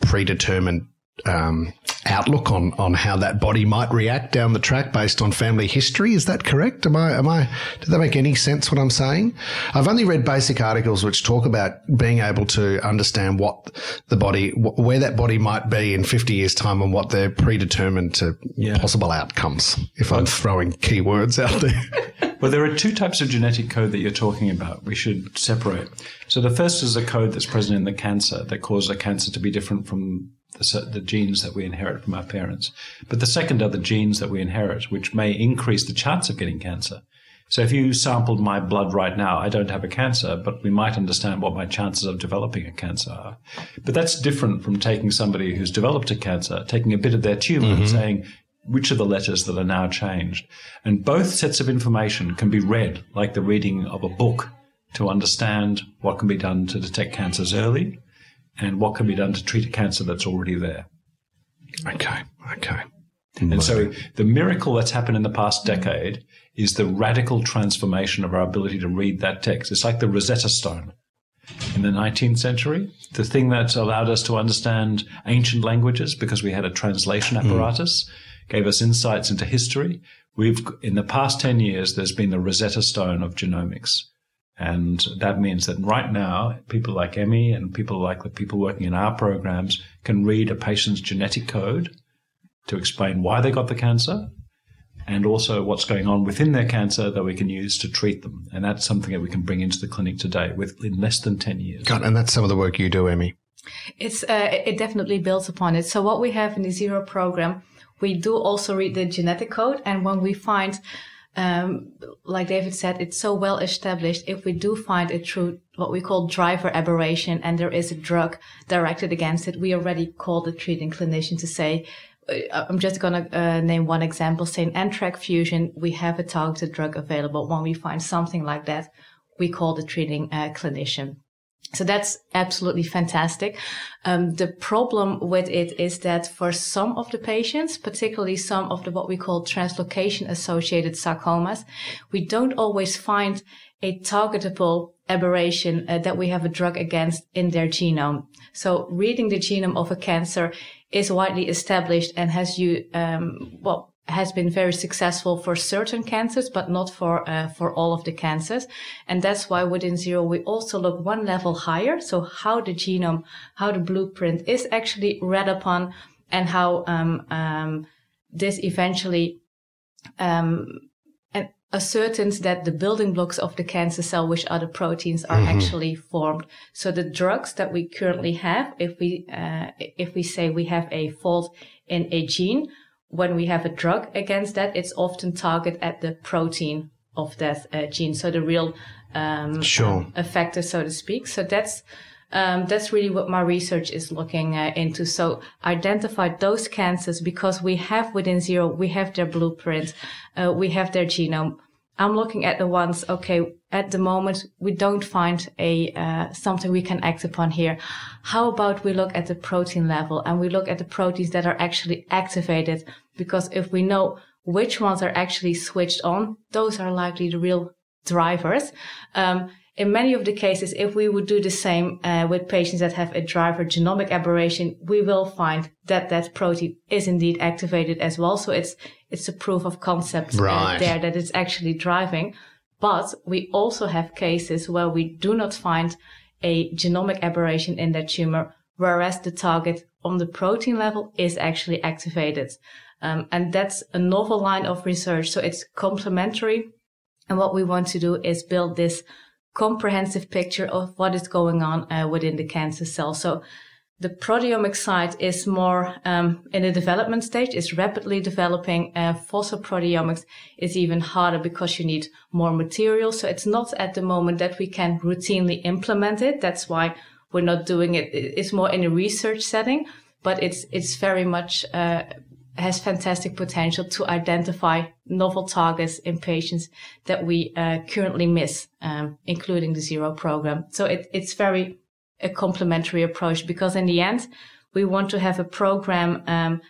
predetermined 0.01 0.87
um, 1.25 1.71
outlook 2.07 2.51
on 2.51 2.73
on 2.73 2.93
how 2.93 3.15
that 3.15 3.39
body 3.39 3.63
might 3.63 3.89
react 3.91 4.33
down 4.33 4.51
the 4.51 4.59
track 4.59 4.91
based 4.91 5.21
on 5.21 5.31
family 5.31 5.65
history. 5.65 6.13
Is 6.13 6.25
that 6.25 6.43
correct? 6.43 6.85
Am 6.85 6.95
I 6.95 7.13
am 7.13 7.27
I? 7.27 7.49
Does 7.79 7.87
that 7.89 7.99
make 7.99 8.15
any 8.17 8.35
sense? 8.35 8.69
What 8.69 8.79
I'm 8.79 8.89
saying? 8.89 9.33
I've 9.73 9.87
only 9.87 10.03
read 10.03 10.25
basic 10.25 10.59
articles 10.59 11.05
which 11.05 11.23
talk 11.23 11.45
about 11.45 11.73
being 11.95 12.19
able 12.19 12.45
to 12.47 12.85
understand 12.85 13.39
what 13.39 13.71
the 14.09 14.17
body, 14.17 14.51
wh- 14.51 14.77
where 14.77 14.99
that 14.99 15.15
body 15.15 15.37
might 15.37 15.69
be 15.69 15.93
in 15.93 16.03
50 16.03 16.33
years' 16.33 16.53
time, 16.53 16.81
and 16.81 16.91
what 16.91 17.09
they're 17.09 17.29
predetermined 17.29 18.13
to 18.15 18.37
Yeah. 18.57 18.77
possible 18.77 19.11
outcomes. 19.11 19.77
If 19.95 20.11
I'm 20.11 20.25
throwing 20.25 20.73
keywords 20.73 21.41
out 21.41 21.61
there. 21.61 22.34
Well, 22.45 22.51
there 22.51 22.63
are 22.63 22.75
two 22.75 22.93
types 22.93 23.21
of 23.21 23.29
genetic 23.29 23.71
code 23.71 23.91
that 23.91 23.97
you're 23.97 24.11
talking 24.11 24.51
about. 24.51 24.83
We 24.83 24.93
should 24.93 25.35
separate. 25.35 25.89
So 26.27 26.41
the 26.41 26.51
first 26.51 26.83
is 26.83 26.95
a 26.95 27.03
code 27.03 27.31
that's 27.31 27.47
present 27.47 27.75
in 27.75 27.85
the 27.85 27.91
cancer 27.91 28.43
that 28.43 28.61
causes 28.61 28.91
a 28.91 28.95
cancer 28.95 29.31
to 29.31 29.39
be 29.39 29.49
different 29.49 29.87
from 29.87 30.29
the, 30.59 30.87
the 30.93 31.01
genes 31.01 31.41
that 31.41 31.55
we 31.55 31.65
inherit 31.65 32.03
from 32.03 32.13
our 32.13 32.21
parents. 32.21 32.71
But 33.09 33.19
the 33.19 33.25
second 33.25 33.63
are 33.63 33.69
the 33.69 33.79
genes 33.79 34.19
that 34.19 34.29
we 34.29 34.41
inherit, 34.41 34.91
which 34.91 35.15
may 35.15 35.31
increase 35.31 35.87
the 35.87 35.93
chance 35.93 36.29
of 36.29 36.37
getting 36.37 36.59
cancer. 36.59 37.01
So 37.49 37.63
if 37.63 37.71
you 37.71 37.93
sampled 37.93 38.39
my 38.39 38.59
blood 38.59 38.93
right 38.93 39.17
now, 39.17 39.39
I 39.39 39.49
don't 39.49 39.71
have 39.71 39.83
a 39.83 39.87
cancer, 39.87 40.35
but 40.35 40.61
we 40.61 40.69
might 40.69 40.97
understand 40.97 41.41
what 41.41 41.55
my 41.55 41.65
chances 41.65 42.03
of 42.03 42.19
developing 42.19 42.67
a 42.67 42.71
cancer 42.71 43.09
are. 43.09 43.37
But 43.83 43.95
that's 43.95 44.21
different 44.21 44.63
from 44.63 44.79
taking 44.79 45.09
somebody 45.09 45.55
who's 45.55 45.71
developed 45.71 46.11
a 46.11 46.15
cancer, 46.15 46.63
taking 46.67 46.93
a 46.93 46.99
bit 46.99 47.15
of 47.15 47.23
their 47.23 47.37
tumor 47.37 47.69
and 47.69 47.77
mm-hmm. 47.77 47.87
saying, 47.87 48.25
which 48.67 48.91
are 48.91 48.95
the 48.95 49.05
letters 49.05 49.45
that 49.45 49.57
are 49.57 49.63
now 49.63 49.87
changed? 49.87 50.47
And 50.83 51.03
both 51.03 51.27
sets 51.27 51.59
of 51.59 51.69
information 51.69 52.35
can 52.35 52.49
be 52.49 52.59
read 52.59 53.03
like 53.13 53.33
the 53.33 53.41
reading 53.41 53.85
of 53.85 54.03
a 54.03 54.09
book 54.09 54.49
to 54.93 55.09
understand 55.09 55.81
what 56.01 56.19
can 56.19 56.27
be 56.27 56.37
done 56.37 56.67
to 56.67 56.79
detect 56.79 57.13
cancers 57.13 57.53
early 57.53 57.99
and 58.57 58.79
what 58.79 58.95
can 58.95 59.07
be 59.07 59.15
done 59.15 59.33
to 59.33 59.43
treat 59.43 59.65
a 59.65 59.71
cancer 59.71 60.03
that's 60.03 60.25
already 60.25 60.55
there. 60.55 60.85
okay. 61.87 62.23
Okay. 62.57 62.81
And 63.41 63.61
so 63.61 63.91
the 64.15 64.23
miracle 64.23 64.73
that's 64.73 64.91
happened 64.91 65.17
in 65.17 65.23
the 65.23 65.29
past 65.29 65.65
decade 65.65 66.23
is 66.55 66.75
the 66.75 66.85
radical 66.85 67.43
transformation 67.43 68.23
of 68.23 68.33
our 68.33 68.41
ability 68.41 68.79
to 68.79 68.87
read 68.87 69.19
that 69.19 69.43
text. 69.43 69.71
It's 69.71 69.83
like 69.83 69.99
the 69.99 70.07
Rosetta 70.07 70.47
Stone 70.47 70.93
in 71.75 71.81
the 71.81 71.89
19th 71.89 72.39
century, 72.39 72.91
the 73.13 73.23
thing 73.23 73.49
that 73.49 73.75
allowed 73.75 74.09
us 74.09 74.23
to 74.23 74.37
understand 74.37 75.03
ancient 75.25 75.63
languages 75.63 76.15
because 76.15 76.43
we 76.43 76.51
had 76.51 76.65
a 76.65 76.69
translation 76.69 77.37
apparatus, 77.37 78.09
gave 78.49 78.67
us 78.67 78.81
insights 78.81 79.29
into 79.29 79.45
history. 79.45 80.01
We've, 80.35 80.65
in 80.81 80.95
the 80.95 81.03
past 81.03 81.39
10 81.39 81.59
years, 81.59 81.95
there's 81.95 82.11
been 82.11 82.29
the 82.29 82.39
Rosetta 82.39 82.81
Stone 82.81 83.23
of 83.23 83.35
genomics. 83.35 84.03
And 84.57 85.05
that 85.19 85.39
means 85.39 85.65
that 85.65 85.79
right 85.79 86.11
now, 86.11 86.59
people 86.69 86.93
like 86.93 87.17
Emmy 87.17 87.51
and 87.51 87.73
people 87.73 87.99
like 87.99 88.23
the 88.23 88.29
people 88.29 88.59
working 88.59 88.87
in 88.87 88.93
our 88.93 89.13
programs 89.13 89.81
can 90.03 90.25
read 90.25 90.49
a 90.49 90.55
patient's 90.55 91.01
genetic 91.01 91.47
code 91.47 91.89
to 92.67 92.77
explain 92.77 93.21
why 93.21 93.41
they 93.41 93.51
got 93.51 93.67
the 93.67 93.75
cancer 93.75 94.29
and 95.07 95.25
also 95.25 95.61
what's 95.63 95.85
going 95.85 96.07
on 96.07 96.23
within 96.23 96.51
their 96.51 96.67
cancer 96.67 97.11
that 97.11 97.23
we 97.23 97.35
can 97.35 97.49
use 97.49 97.77
to 97.79 97.89
treat 97.89 98.23
them. 98.23 98.47
And 98.51 98.63
that's 98.63 98.85
something 98.85 99.11
that 99.11 99.19
we 99.19 99.29
can 99.29 99.41
bring 99.41 99.61
into 99.61 99.79
the 99.79 99.87
clinic 99.87 100.17
today 100.17 100.51
with 100.55 100.83
in 100.83 100.99
less 100.99 101.19
than 101.19 101.37
10 101.37 101.59
years. 101.59 101.83
God, 101.83 102.01
and 102.01 102.15
that's 102.15 102.33
some 102.33 102.43
of 102.43 102.49
the 102.49 102.55
work 102.55 102.79
you 102.79 102.89
do, 102.89 103.07
Emmy. 103.07 103.35
It's 103.97 104.23
uh, 104.23 104.61
it 104.65 104.77
definitely 104.77 105.19
builds 105.19 105.49
upon 105.49 105.75
it. 105.75 105.83
So 105.83 106.01
what 106.01 106.21
we 106.21 106.31
have 106.31 106.55
in 106.55 106.63
the 106.63 106.69
zero 106.69 107.03
program, 107.03 107.63
we 108.01 108.13
do 108.13 108.35
also 108.35 108.75
read 108.75 108.95
the 108.95 109.05
genetic 109.05 109.51
code, 109.51 109.81
and 109.85 110.03
when 110.03 110.21
we 110.21 110.33
find, 110.33 110.79
um, 111.35 111.93
like 112.23 112.47
David 112.47 112.75
said, 112.75 112.99
it's 112.99 113.17
so 113.17 113.33
well 113.33 113.57
established. 113.57 114.23
If 114.27 114.45
we 114.45 114.51
do 114.51 114.75
find 114.75 115.11
a 115.11 115.19
true 115.19 115.59
what 115.75 115.91
we 115.91 116.01
call 116.01 116.27
driver 116.27 116.71
aberration, 116.73 117.41
and 117.43 117.57
there 117.57 117.71
is 117.71 117.91
a 117.91 117.95
drug 117.95 118.37
directed 118.67 119.11
against 119.11 119.47
it, 119.47 119.59
we 119.59 119.73
already 119.73 120.07
call 120.07 120.41
the 120.41 120.51
treating 120.51 120.91
clinician 120.91 121.37
to 121.39 121.47
say. 121.47 121.85
uh, 122.29 122.65
I'm 122.69 122.79
just 122.79 122.99
going 122.99 123.13
to 123.13 123.39
uh, 123.39 123.61
name 123.61 123.85
one 123.85 124.01
example. 124.01 124.45
Say 124.45 124.63
in 124.63 124.71
NTRK 124.71 125.17
fusion, 125.17 125.71
we 125.75 125.91
have 125.91 126.19
a 126.19 126.23
targeted 126.23 126.71
drug 126.71 126.95
available. 126.95 127.47
When 127.47 127.63
we 127.63 127.73
find 127.73 128.01
something 128.01 128.43
like 128.43 128.65
that, 128.65 128.89
we 129.39 129.49
call 129.49 129.75
the 129.75 129.83
treating 129.83 130.29
uh, 130.31 130.49
clinician. 130.53 131.17
So 131.75 131.83
that's 131.83 132.17
absolutely 132.33 132.83
fantastic. 132.83 133.57
Um, 134.05 134.35
the 134.35 134.47
problem 134.47 135.19
with 135.19 135.49
it 135.49 135.79
is 135.79 135.99
that 135.99 136.27
for 136.27 136.51
some 136.51 136.97
of 136.97 137.11
the 137.11 137.17
patients, 137.17 137.77
particularly 137.77 138.37
some 138.37 138.71
of 138.71 138.83
the 138.83 138.91
what 138.91 139.09
we 139.09 139.17
call 139.17 139.45
translocation 139.45 140.29
associated 140.29 140.93
sarcomas, 140.93 141.65
we 142.11 142.25
don't 142.25 142.53
always 142.53 142.95
find 142.95 143.43
a 143.81 143.99
targetable 143.99 144.93
aberration 145.09 145.85
uh, 145.87 145.99
that 145.99 146.17
we 146.17 146.29
have 146.29 146.45
a 146.45 146.49
drug 146.49 146.77
against 146.77 147.23
in 147.33 147.49
their 147.49 147.67
genome. 147.67 148.25
So 148.53 148.87
reading 148.89 149.29
the 149.29 149.37
genome 149.37 149.77
of 149.77 149.91
a 149.91 149.95
cancer 149.95 150.53
is 150.91 151.11
widely 151.11 151.47
established 151.47 152.13
and 152.15 152.31
has 152.31 152.57
you, 152.57 152.85
um, 152.93 153.57
well, 153.61 153.94
has 154.07 154.31
been 154.31 154.49
very 154.49 154.73
successful 154.73 155.37
for 155.37 155.55
certain 155.55 156.03
cancers, 156.03 156.49
but 156.49 156.69
not 156.69 156.89
for 156.89 157.27
uh, 157.27 157.47
for 157.47 157.73
all 157.73 157.93
of 157.93 158.03
the 158.03 158.11
cancers. 158.11 158.67
And 159.07 159.21
that's 159.21 159.49
why 159.49 159.63
within 159.63 159.97
zero 159.97 160.23
we 160.23 160.39
also 160.41 160.79
look 160.79 161.03
one 161.03 161.25
level 161.25 161.55
higher. 161.55 161.99
So 161.99 162.21
how 162.21 162.61
the 162.61 162.73
genome, 162.73 163.23
how 163.55 163.71
the 163.71 163.79
blueprint 163.79 164.47
is 164.47 164.67
actually 164.71 165.19
read 165.21 165.49
upon, 165.49 165.93
and 166.31 166.49
how 166.49 166.83
um, 166.85 167.25
um, 167.31 167.87
this 168.31 168.59
eventually 168.63 169.39
um, 170.19 170.67
and 171.33 171.49
ascertains 171.73 172.41
that 172.41 172.63
the 172.63 172.71
building 172.71 173.11
blocks 173.11 173.39
of 173.39 173.55
the 173.55 173.63
cancer 173.63 174.03
cell, 174.03 174.27
which 174.27 174.45
are 174.51 174.59
the 174.59 174.67
proteins, 174.67 175.25
are 175.25 175.39
actually 175.39 175.95
formed. 175.95 176.45
So 176.73 176.91
the 176.91 177.09
drugs 177.09 177.53
that 177.53 177.73
we 177.73 177.87
currently 177.87 178.33
have, 178.33 178.73
if 178.77 178.99
we 178.99 179.25
uh, 179.33 179.71
if 179.79 180.13
we 180.13 180.21
say 180.21 180.51
we 180.51 180.65
have 180.65 180.87
a 180.91 181.09
fault 181.09 181.55
in 181.87 182.07
a 182.11 182.27
gene, 182.27 182.67
when 183.15 183.35
we 183.35 183.45
have 183.45 183.65
a 183.65 183.69
drug 183.69 184.07
against 184.15 184.55
that, 184.55 184.75
it's 184.75 184.93
often 184.97 185.33
targeted 185.33 185.81
at 185.81 186.01
the 186.01 186.13
protein 186.23 186.89
of 187.15 187.37
that 187.37 187.65
uh, 187.73 187.85
gene. 187.85 188.13
So 188.13 188.31
the 188.31 188.41
real 188.41 188.73
um, 189.13 189.61
Sure. 189.61 189.99
um, 190.01 190.13
effector, 190.17 190.63
so 190.63 190.83
to 190.83 190.91
speak. 190.91 191.27
So 191.27 191.43
that's 191.43 191.83
um, 192.31 192.65
that's 192.65 192.91
really 192.91 193.09
what 193.09 193.29
my 193.29 193.41
research 193.41 193.91
is 193.91 194.11
looking 194.11 194.57
uh, 194.57 194.73
into. 194.75 195.05
So 195.05 195.41
identify 195.63 196.29
those 196.29 196.67
cancers 196.67 197.21
because 197.21 197.61
we 197.61 197.77
have 197.77 198.13
within 198.13 198.39
zero, 198.41 198.67
we 198.67 198.89
have 198.89 199.13
their 199.13 199.25
blueprint, 199.25 199.93
uh, 200.35 200.51
we 200.53 200.69
have 200.71 200.91
their 200.91 201.05
genome. 201.05 201.57
I'm 201.97 202.15
looking 202.15 202.43
at 202.43 202.57
the 202.57 202.67
ones, 202.67 203.05
okay, 203.07 203.53
at 203.75 203.91
the 203.91 203.97
moment, 203.97 204.45
we 204.59 204.71
don't 204.71 205.03
find 205.03 205.49
a, 205.59 205.91
uh, 205.93 206.31
something 206.31 206.71
we 206.71 206.81
can 206.81 207.03
act 207.03 207.23
upon 207.23 207.51
here. 207.51 207.77
How 208.23 208.49
about 208.49 208.83
we 208.85 208.93
look 208.93 209.11
at 209.13 209.27
the 209.27 209.35
protein 209.35 209.87
level 209.87 210.23
and 210.25 210.39
we 210.39 210.49
look 210.49 210.67
at 210.69 210.77
the 210.77 210.85
proteins 210.97 211.31
that 211.31 211.45
are 211.45 211.57
actually 211.59 212.05
activated? 212.09 212.85
Because 213.17 213.49
if 213.51 213.71
we 213.71 213.81
know 213.81 214.17
which 214.43 214.79
ones 214.79 215.01
are 215.01 215.13
actually 215.15 215.55
switched 215.55 216.01
on, 216.03 216.37
those 216.51 216.79
are 216.79 216.91
likely 216.91 217.29
the 217.29 217.39
real 217.39 217.71
drivers. 218.05 218.71
Um, 219.13 219.49
in 219.75 219.91
many 219.91 220.13
of 220.13 220.23
the 220.23 220.31
cases, 220.31 220.73
if 220.77 220.95
we 220.95 221.09
would 221.09 221.27
do 221.27 221.41
the 221.41 221.49
same 221.49 221.99
uh, 222.03 222.27
with 222.29 222.47
patients 222.47 222.79
that 222.79 222.93
have 222.93 223.13
a 223.13 223.19
driver 223.19 223.65
genomic 223.65 224.09
aberration, 224.09 224.77
we 224.81 225.01
will 225.01 225.25
find 225.25 225.69
that 225.85 226.07
that 226.09 226.33
protein 226.33 226.77
is 226.89 227.07
indeed 227.07 227.37
activated 227.41 227.97
as 227.97 228.17
well. 228.17 228.37
So 228.37 228.53
it's 228.53 228.75
it's 229.09 229.27
a 229.27 229.33
proof 229.33 229.65
of 229.65 229.81
concept 229.81 230.39
uh, 230.39 230.77
there 230.79 230.99
that 230.99 231.15
it's 231.17 231.31
actually 231.33 231.73
driving. 231.73 232.35
But 232.85 233.15
we 233.25 233.49
also 233.51 233.87
have 233.87 234.13
cases 234.13 234.69
where 234.69 234.87
we 234.87 235.05
do 235.05 235.33
not 235.33 235.55
find 235.55 235.97
a 236.43 236.71
genomic 236.75 237.19
aberration 237.23 237.79
in 237.79 237.93
that 237.93 238.09
tumor, 238.09 238.53
whereas 238.77 239.19
the 239.19 239.31
target 239.31 239.89
on 240.03 240.19
the 240.19 240.27
protein 240.27 240.77
level 240.77 241.11
is 241.17 241.35
actually 241.35 241.81
activated. 241.81 242.51
Um, 243.01 243.27
and 243.31 243.51
that's 243.51 243.83
a 243.93 243.97
novel 243.97 244.39
line 244.39 244.67
of 244.67 244.85
research. 244.85 245.31
So 245.31 245.41
it's 245.41 245.65
complementary. 245.75 246.69
And 247.27 247.39
what 247.39 247.55
we 247.55 247.63
want 247.63 247.87
to 247.87 247.97
do 247.97 248.21
is 248.21 248.43
build 248.43 248.75
this 248.75 249.01
comprehensive 249.55 250.29
picture 250.29 250.67
of 250.67 250.93
what 250.99 251.15
is 251.15 251.27
going 251.27 251.63
on 251.63 251.91
uh, 251.91 252.07
within 252.07 252.35
the 252.35 252.47
cancer 252.47 252.85
cell. 252.85 253.15
So 253.15 253.41
the 253.99 254.09
proteomic 254.09 254.75
side 254.75 255.15
is 255.19 255.47
more 255.47 255.95
um, 256.03 256.43
in 256.51 256.65
a 256.65 256.71
development 256.71 257.23
stage. 257.23 257.49
It's 257.53 257.73
rapidly 257.73 258.19
developing. 258.19 258.91
Uh, 258.95 259.13
phosphoproteomics 259.13 260.25
is 260.57 260.75
even 260.75 260.99
harder 260.99 261.39
because 261.39 261.79
you 261.79 261.85
need 261.85 262.07
more 262.31 262.51
material. 262.51 263.13
So 263.13 263.27
it's 263.27 263.45
not 263.45 263.73
at 263.75 263.93
the 263.93 264.01
moment 264.01 264.39
that 264.39 264.59
we 264.59 264.67
can 264.67 264.99
routinely 264.99 265.61
implement 265.63 266.21
it. 266.21 266.41
That's 266.41 266.67
why 266.67 266.95
we're 267.31 267.41
not 267.41 267.65
doing 267.65 267.95
it. 267.95 268.09
It's 268.13 268.51
more 268.51 268.69
in 268.69 268.83
a 268.83 268.89
research 268.89 269.41
setting, 269.41 269.85
but 270.23 270.43
it's 270.43 270.65
it's 270.71 270.95
very 270.97 271.23
much 271.23 271.65
uh, 271.73 272.03
has 272.57 272.79
fantastic 272.79 273.35
potential 273.35 273.85
to 273.85 274.07
identify 274.07 274.83
novel 275.05 275.47
targets 275.47 275.99
in 275.99 276.17
patients 276.17 276.69
that 277.05 277.25
we 277.25 277.53
uh, 277.55 277.79
currently 277.87 278.25
miss, 278.25 278.67
um, 278.81 279.17
including 279.25 279.73
the 279.73 279.81
zero 279.81 280.13
program. 280.13 280.65
So 280.69 280.85
it, 280.85 281.07
it's 281.13 281.33
very 281.33 281.79
a 282.25 282.29
complementary 282.29 283.03
approach 283.03 283.47
because 283.47 283.75
in 283.75 283.85
the 283.85 284.01
end, 284.01 284.27
we 284.73 284.83
want 284.83 285.09
to 285.11 285.19
have 285.19 285.39
a 285.39 285.43
program 285.43 286.23
um, 286.27 286.61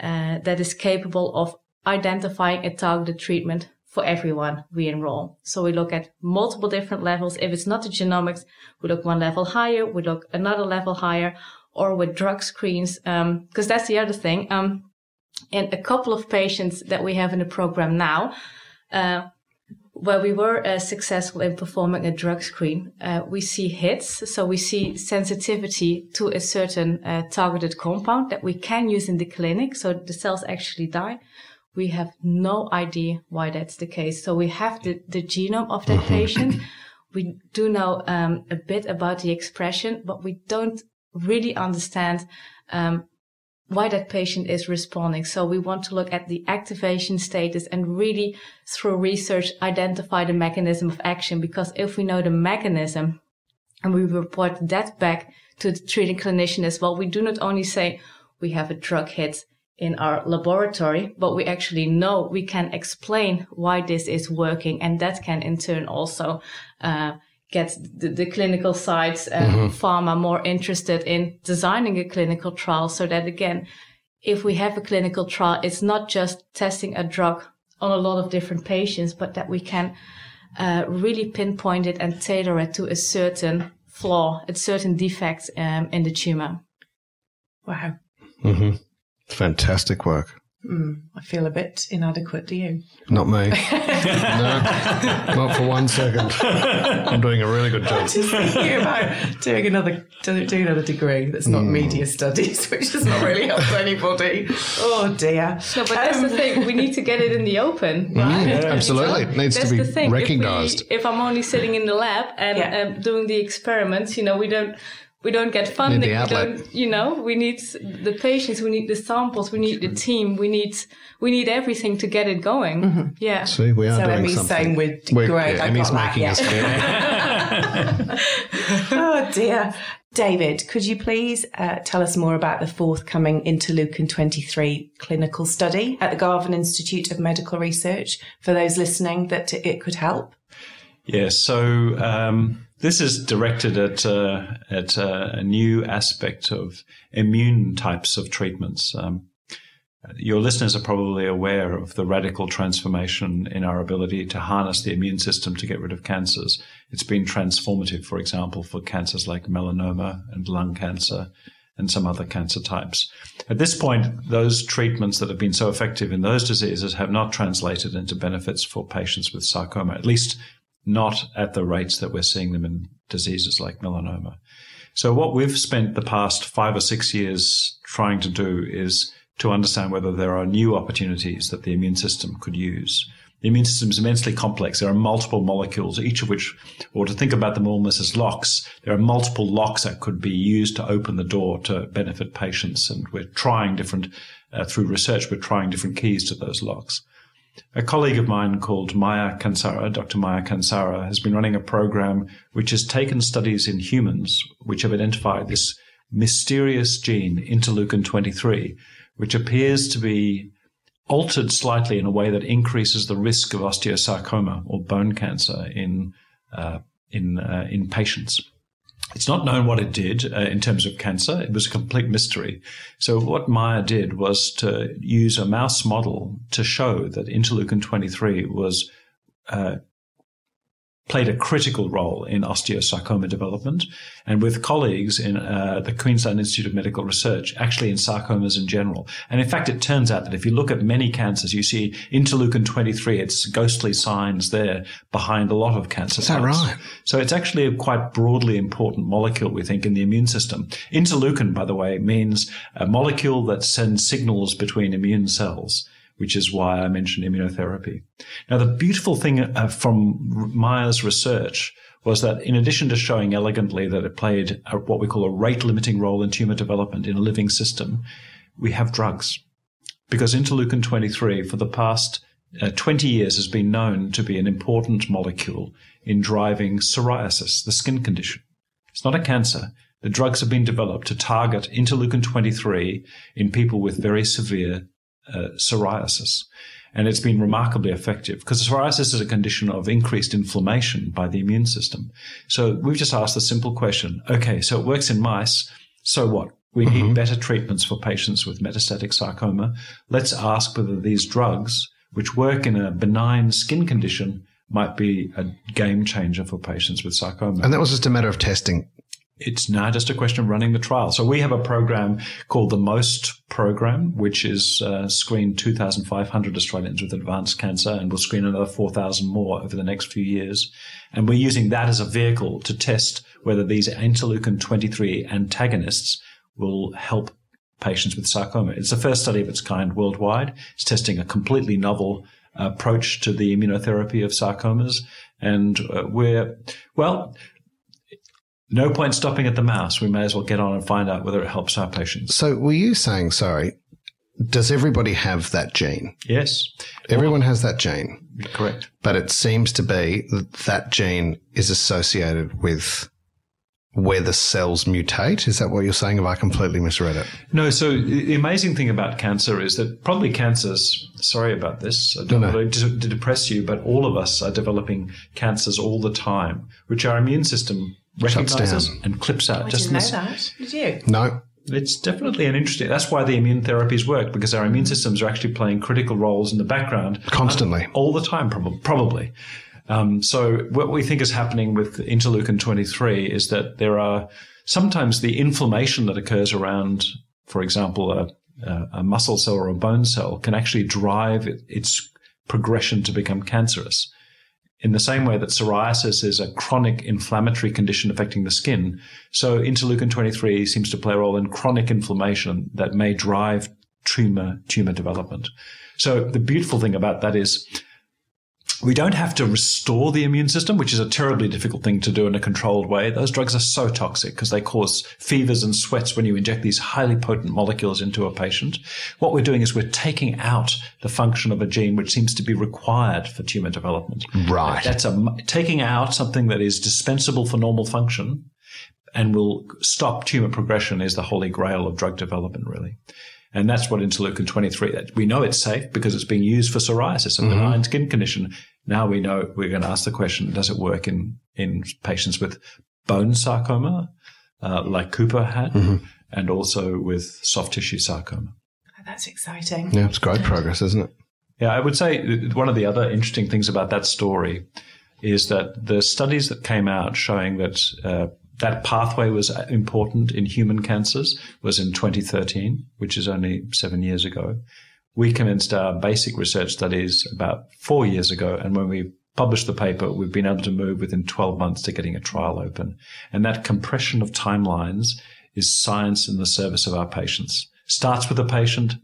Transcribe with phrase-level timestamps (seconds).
[0.00, 1.56] uh, that is capable of
[1.86, 5.38] identifying a targeted treatment for everyone we enroll.
[5.42, 7.36] So we look at multiple different levels.
[7.38, 8.44] If it's not the genomics,
[8.80, 11.34] we look one level higher, we look another level higher,
[11.72, 14.46] or with drug screens, because um, that's the other thing.
[14.50, 14.90] Um,
[15.52, 18.34] a couple of patients that we have in the program now,
[18.92, 19.28] uh,
[20.00, 24.32] where we were uh, successful in performing a drug screen, uh, we see hits.
[24.32, 29.18] So we see sensitivity to a certain uh, targeted compound that we can use in
[29.18, 29.74] the clinic.
[29.74, 31.18] So the cells actually die.
[31.74, 34.24] We have no idea why that's the case.
[34.24, 36.56] So we have the, the genome of that patient.
[37.14, 40.82] We do know um, a bit about the expression, but we don't
[41.14, 42.26] really understand
[42.70, 43.04] um,
[43.68, 45.24] why that patient is responding.
[45.24, 48.36] So we want to look at the activation status and really
[48.66, 53.20] through research identify the mechanism of action because if we know the mechanism
[53.84, 57.62] and we report that back to the treating clinician as well, we do not only
[57.62, 58.00] say
[58.40, 59.44] we have a drug hit
[59.76, 64.98] in our laboratory, but we actually know we can explain why this is working and
[64.98, 66.40] that can in turn also
[66.80, 67.12] uh,
[67.50, 69.86] get the, the clinical sites and mm-hmm.
[69.86, 73.66] pharma more interested in designing a clinical trial so that again,
[74.22, 77.44] if we have a clinical trial, it's not just testing a drug
[77.80, 79.94] on a lot of different patients, but that we can
[80.58, 85.88] uh, really pinpoint it and tailor it to a certain flaw, a certain defect um,
[85.92, 86.60] in the tumor.
[87.66, 87.94] Wow.
[88.44, 88.76] Mm-hmm.
[89.28, 90.37] Fantastic work.
[90.66, 92.48] Mm, I feel a bit inadequate.
[92.48, 92.82] Do you?
[93.08, 93.48] Not me.
[93.72, 94.60] no,
[95.36, 96.32] not for one second.
[96.42, 98.00] I'm doing a really good job.
[98.00, 101.70] I'm just thinking about doing another doing another degree that's not mm.
[101.70, 104.48] media studies, which does not really help anybody.
[104.78, 105.60] Oh dear.
[105.76, 106.66] No, but that's um, the thing.
[106.66, 108.14] We need to get it in the open.
[108.14, 108.48] Right?
[108.48, 110.80] Mm, absolutely, it needs that's to be recognised.
[110.90, 112.82] If, if, I'm only sitting in the lab and yeah.
[112.82, 114.76] um, doing the experiments, you know, we don't
[115.24, 116.00] we don't get funding.
[116.00, 119.92] We don't, you know, we need the patients, we need the samples, we need the
[119.94, 120.76] team, we need
[121.20, 122.82] we need everything to get it going.
[122.82, 123.08] Mm-hmm.
[123.18, 123.44] Yeah.
[123.44, 124.56] See, we are so doing Emmy's something.
[124.56, 125.56] saying we're, we're great.
[125.56, 128.06] Yeah, Emmy's making that, yeah.
[128.12, 129.74] us oh dear.
[130.14, 135.98] David, could you please uh, tell us more about the forthcoming Interleukin 23 clinical study
[136.00, 140.34] at the Garvan Institute of Medical Research for those listening that it could help?
[141.04, 141.14] Yes.
[141.14, 147.74] Yeah, so um, this is directed at uh, at uh, a new aspect of immune
[147.76, 148.94] types of treatments.
[148.94, 149.28] Um,
[150.16, 154.92] your listeners are probably aware of the radical transformation in our ability to harness the
[154.92, 156.62] immune system to get rid of cancers.
[156.90, 161.30] It's been transformative, for example, for cancers like melanoma and lung cancer
[161.76, 163.10] and some other cancer types.
[163.48, 167.32] At this point, those treatments that have been so effective in those diseases have not
[167.32, 170.36] translated into benefits for patients with sarcoma, at least
[170.88, 174.36] not at the rates that we're seeing them in diseases like melanoma.
[174.94, 179.52] So what we've spent the past five or six years trying to do is to
[179.52, 183.08] understand whether there are new opportunities that the immune system could use.
[183.40, 184.80] The immune system is immensely complex.
[184.80, 186.56] There are multiple molecules, each of which,
[186.92, 190.30] or to think about them almost as locks, there are multiple locks that could be
[190.30, 192.90] used to open the door to benefit patients.
[192.90, 194.08] And we're trying different,
[194.52, 197.02] uh, through research, we're trying different keys to those locks.
[197.74, 200.18] A colleague of mine called Maya Kansara, Dr.
[200.18, 204.92] Maya Kansara, has been running a program which has taken studies in humans which have
[204.92, 205.78] identified this
[206.10, 208.76] mysterious gene, interleukin 23,
[209.16, 210.50] which appears to be
[211.08, 216.12] altered slightly in a way that increases the risk of osteosarcoma or bone cancer in
[216.52, 216.78] uh,
[217.10, 218.40] in uh, in patients.
[219.18, 221.42] It's not known what it did uh, in terms of cancer.
[221.42, 222.62] It was a complete mystery.
[222.98, 228.44] So what Maya did was to use a mouse model to show that interleukin 23
[228.44, 228.88] was
[229.48, 229.78] uh,
[231.08, 233.84] played a critical role in osteosarcoma development
[234.26, 238.66] and with colleagues in uh, the Queensland Institute of Medical Research, actually in sarcomas in
[238.66, 239.08] general.
[239.30, 241.94] And in fact, it turns out that if you look at many cancers, you see
[242.12, 246.58] interleukin 23, its ghostly signs there behind a lot of cancer Is that types.
[246.58, 246.76] right?
[247.04, 250.68] So it's actually a quite broadly important molecule, we think, in the immune system.
[250.92, 255.88] Interleukin, by the way, means a molecule that sends signals between immune cells
[256.18, 258.02] which is why I mentioned immunotherapy.
[258.50, 260.18] Now, the beautiful thing uh, from
[260.54, 261.74] Maya's research
[262.04, 265.30] was that in addition to showing elegantly that it played a, what we call a
[265.30, 268.02] rate limiting role in tumor development in a living system,
[268.58, 269.38] we have drugs.
[270.10, 272.24] Because interleukin 23 for the past
[272.62, 275.72] uh, 20 years has been known to be an important molecule
[276.02, 278.42] in driving psoriasis, the skin condition.
[278.90, 279.72] It's not a cancer.
[280.00, 283.04] The drugs have been developed to target interleukin 23
[283.36, 284.88] in people with very severe
[285.32, 286.44] uh, psoriasis.
[286.94, 291.38] And it's been remarkably effective because psoriasis is a condition of increased inflammation by the
[291.38, 292.10] immune system.
[292.48, 295.70] So we've just asked the simple question okay, so it works in mice.
[296.02, 296.48] So what?
[296.74, 299.74] We need better treatments for patients with metastatic sarcoma.
[300.10, 305.44] Let's ask whether these drugs, which work in a benign skin condition, might be a
[305.72, 307.64] game changer for patients with sarcoma.
[307.64, 308.88] And that was just a matter of testing.
[309.40, 311.12] It's now just a question of running the trial.
[311.12, 317.02] So we have a program called the MOST program, which is uh, screened 2,500 Australians
[317.02, 320.72] with advanced cancer, and we'll screen another 4,000 more over the next few years.
[321.12, 326.20] And we're using that as a vehicle to test whether these interleukin 23 antagonists
[326.56, 327.30] will help
[327.80, 328.72] patients with sarcoma.
[328.72, 330.54] It's the first study of its kind worldwide.
[330.74, 335.02] It's testing a completely novel approach to the immunotherapy of sarcomas.
[335.40, 336.58] And uh, we're,
[336.96, 337.36] well,
[338.70, 340.00] no point stopping at the mouse.
[340.00, 342.34] We may as well get on and find out whether it helps our patients.
[342.34, 343.72] So, were you saying, sorry,
[344.50, 346.14] does everybody have that gene?
[346.26, 346.64] Yes.
[347.08, 348.26] Everyone has that gene.
[348.52, 348.90] Correct.
[349.02, 353.08] But it seems to be that that gene is associated with
[353.94, 355.48] where the cells mutate.
[355.48, 356.18] Is that what you're saying?
[356.18, 357.26] Have I completely misread it?
[357.52, 357.70] No.
[357.70, 362.42] So the amazing thing about cancer is that probably cancers, sorry about this, I don't
[362.42, 362.68] No, no.
[362.68, 367.04] to, to depress you, but all of us are developing cancers all the time, which
[367.06, 369.00] our immune system recognizes down.
[369.04, 369.66] and clips out.
[369.66, 370.54] I just didn't know the- that.
[370.58, 371.02] Did you?
[371.06, 371.42] No.
[371.70, 372.88] It's definitely an interesting.
[372.88, 376.50] That's why the immune therapies work because our immune systems are actually playing critical roles
[376.50, 377.86] in the background Constantly.
[377.92, 379.32] all the time, prob- probably.
[379.90, 384.28] Um, so what we think is happening with interleukin 23 is that there are
[384.64, 387.04] sometimes the inflammation that occurs around,
[387.46, 388.28] for example, a,
[388.66, 392.10] a, a muscle cell or a bone cell can actually drive it, its
[392.48, 394.10] progression to become cancerous.
[394.80, 399.00] In the same way that psoriasis is a chronic inflammatory condition affecting the skin,
[399.32, 403.68] so interleukin 23 seems to play a role in chronic inflammation that may drive
[404.04, 405.48] tumor tumor development.
[405.96, 407.66] So the beautiful thing about that is
[408.82, 412.12] we don't have to restore the immune system, which is a terribly difficult thing to
[412.12, 413.10] do in a controlled way.
[413.10, 416.78] Those drugs are so toxic because they cause fevers and sweats when you inject these
[416.78, 418.78] highly potent molecules into a patient.
[419.18, 422.42] What we're doing is we're taking out the function of a gene which seems to
[422.42, 424.24] be required for tumor development.
[424.48, 424.82] Right.
[424.84, 428.44] That's a taking out something that is dispensable for normal function
[429.14, 432.96] and will stop tumor progression is the holy grail of drug development, really.
[433.58, 436.78] And that's what interleukin 23, that we know it's safe because it's being used for
[436.78, 438.54] psoriasis, a benign skin condition.
[438.86, 442.38] Now we know we're going to ask the question, does it work in, in patients
[442.40, 442.60] with
[443.08, 444.10] bone sarcoma,
[444.62, 445.74] uh, like Cooper had,
[446.30, 448.54] and also with soft tissue sarcoma?
[448.96, 449.90] Oh, that's exciting.
[449.90, 451.14] Yeah, it's great progress, isn't it?
[451.60, 454.68] Yeah, I would say one of the other interesting things about that story
[455.20, 458.28] is that the studies that came out showing that uh,
[458.58, 464.24] that pathway was important in human cancers was in 2013, which is only seven years
[464.24, 464.58] ago.
[465.14, 469.72] We commenced our basic research studies about four years ago, and when we published the
[469.72, 472.96] paper, we've been able to move within 12 months to getting a trial open.
[473.32, 475.20] And that compression of timelines
[475.54, 477.68] is science in the service of our patients.
[477.86, 478.96] Starts with a patient,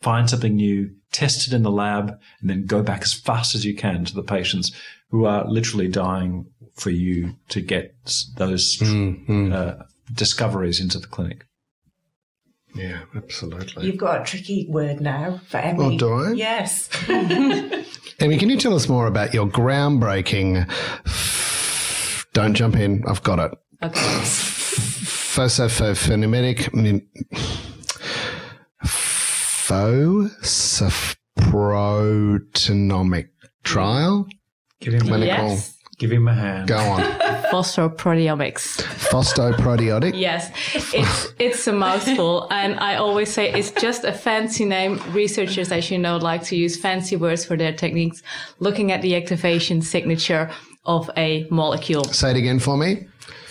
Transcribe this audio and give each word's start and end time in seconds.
find 0.00 0.30
something 0.30 0.54
new, 0.54 0.90
test 1.10 1.48
it 1.48 1.52
in 1.52 1.62
the 1.62 1.70
lab, 1.70 2.18
and 2.40 2.48
then 2.48 2.66
go 2.66 2.82
back 2.82 3.02
as 3.02 3.12
fast 3.12 3.54
as 3.54 3.64
you 3.64 3.74
can 3.74 4.04
to 4.04 4.14
the 4.14 4.22
patients 4.22 4.70
who 5.10 5.24
are 5.24 5.44
literally 5.48 5.88
dying 5.88 6.46
for 6.76 6.90
you 6.90 7.34
to 7.48 7.60
get 7.60 7.94
s- 8.06 8.30
those 8.36 8.80
uh, 8.82 9.82
discoveries 10.12 10.80
into 10.80 10.98
the 10.98 11.06
clinic. 11.06 11.46
Yeah, 12.74 13.02
absolutely. 13.14 13.86
You've 13.86 13.96
got 13.96 14.20
a 14.20 14.24
tricky 14.24 14.66
word 14.68 15.00
now 15.00 15.40
for 15.48 15.56
Emmy. 15.56 15.94
Oh, 15.94 15.98
do 15.98 16.12
I? 16.12 16.32
Yes. 16.32 16.90
Emmy, 17.08 18.36
can 18.38 18.50
you 18.50 18.58
tell 18.58 18.74
us 18.74 18.86
more 18.88 19.06
about 19.06 19.32
your 19.32 19.46
groundbreaking? 19.46 20.68
Don't 22.34 22.52
jump 22.54 22.76
in. 22.76 23.02
I've 23.08 23.22
got 23.22 23.38
it. 23.38 23.52
Okay. 23.82 24.00
Phosphophonemic. 24.00 26.68
Phosphoproteomic 31.96 33.28
trial. 33.62 34.26
Give 34.80 34.94
him, 34.94 35.00
Clinical. 35.02 35.48
Yes. 35.48 35.75
Give 35.98 36.10
him 36.12 36.28
a 36.28 36.34
hand. 36.34 36.68
Go 36.68 36.78
on. 36.78 37.00
Phosphoproteomics. 37.52 38.82
Phosphoproteotic. 39.10 40.18
Yes, 40.18 40.50
it's 40.74 41.32
it's 41.38 41.66
a 41.66 41.72
mouthful, 41.72 42.48
and 42.50 42.78
I 42.80 42.96
always 42.96 43.32
say 43.32 43.52
it's 43.52 43.70
just 43.70 44.04
a 44.04 44.12
fancy 44.12 44.64
name. 44.64 45.00
Researchers, 45.12 45.70
as 45.72 45.90
you 45.90 45.98
know, 45.98 46.16
like 46.16 46.42
to 46.44 46.56
use 46.56 46.76
fancy 46.76 47.16
words 47.16 47.44
for 47.44 47.56
their 47.56 47.72
techniques. 47.72 48.22
Looking 48.58 48.92
at 48.92 49.02
the 49.02 49.14
activation 49.16 49.82
signature 49.82 50.50
of 50.84 51.10
a 51.16 51.46
molecule. 51.50 52.04
Say 52.04 52.30
it 52.30 52.36
again 52.36 52.58
for 52.58 52.76
me. 52.76 53.06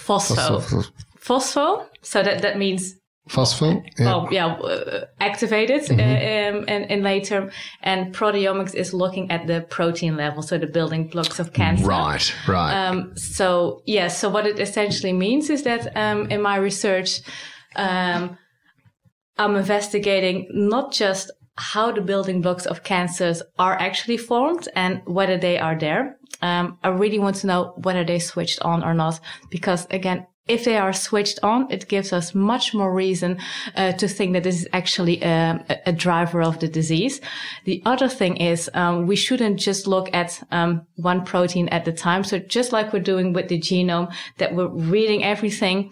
Phospho. 0.05 0.61
Phospho. 0.61 0.91
Phospho. 1.19 1.85
So 2.01 2.23
that, 2.23 2.41
that 2.41 2.57
means 2.57 2.95
Phospho. 3.29 3.83
Yeah. 3.97 4.05
Well, 4.05 4.27
yeah, 4.31 4.45
uh, 4.45 5.05
activated 5.19 5.81
mm-hmm. 5.81 5.99
uh, 5.99 6.59
um, 6.59 6.67
in, 6.67 6.83
in 6.83 7.03
late 7.03 7.25
term. 7.25 7.49
And 7.81 8.13
proteomics 8.13 8.75
is 8.75 8.93
looking 8.93 9.31
at 9.31 9.47
the 9.47 9.61
protein 9.61 10.15
level, 10.15 10.43
so 10.43 10.57
the 10.57 10.67
building 10.67 11.07
blocks 11.07 11.39
of 11.39 11.51
cancer. 11.51 11.85
Right, 11.85 12.35
right. 12.47 12.87
Um, 12.87 13.17
so, 13.17 13.81
yeah, 13.85 14.09
so 14.09 14.29
what 14.29 14.45
it 14.45 14.59
essentially 14.59 15.13
means 15.13 15.49
is 15.49 15.63
that 15.63 15.95
um, 15.97 16.27
in 16.29 16.41
my 16.41 16.57
research, 16.57 17.21
um, 17.75 18.37
I'm 19.37 19.55
investigating 19.55 20.47
not 20.51 20.93
just 20.93 21.31
how 21.57 21.91
the 21.91 22.01
building 22.01 22.41
blocks 22.41 22.65
of 22.65 22.83
cancers 22.83 23.41
are 23.57 23.73
actually 23.73 24.17
formed 24.17 24.67
and 24.75 25.01
whether 25.05 25.37
they 25.37 25.57
are 25.57 25.77
there. 25.77 26.17
Um, 26.41 26.77
I 26.83 26.89
really 26.89 27.17
want 27.17 27.37
to 27.37 27.47
know 27.47 27.73
whether 27.77 28.03
they 28.03 28.19
switched 28.19 28.61
on 28.61 28.83
or 28.83 28.93
not, 28.93 29.19
because 29.49 29.87
again, 29.89 30.27
if 30.47 30.63
they 30.63 30.77
are 30.77 30.93
switched 30.93 31.39
on, 31.41 31.71
it 31.71 31.87
gives 31.87 32.13
us 32.13 32.35
much 32.35 32.73
more 32.73 32.93
reason 32.93 33.39
uh, 33.75 33.93
to 33.93 34.07
think 34.07 34.33
that 34.33 34.43
this 34.43 34.61
is 34.61 34.67
actually 34.73 35.23
um, 35.23 35.63
a, 35.69 35.77
a, 35.87 35.91
driver 35.91 36.43
of 36.43 36.59
the 36.59 36.67
disease. 36.67 37.19
The 37.63 37.81
other 37.85 38.07
thing 38.07 38.37
is 38.37 38.69
um, 38.75 39.07
we 39.07 39.15
shouldn't 39.15 39.59
just 39.59 39.87
look 39.87 40.13
at 40.13 40.43
um, 40.51 40.85
one 40.97 41.25
protein 41.25 41.67
at 41.69 41.85
the 41.85 41.91
time. 41.91 42.23
So 42.23 42.37
just 42.37 42.71
like 42.71 42.93
we're 42.93 42.99
doing 42.99 43.33
with 43.33 43.47
the 43.47 43.59
genome, 43.59 44.13
that 44.37 44.53
we're 44.53 44.67
reading 44.67 45.23
everything. 45.23 45.91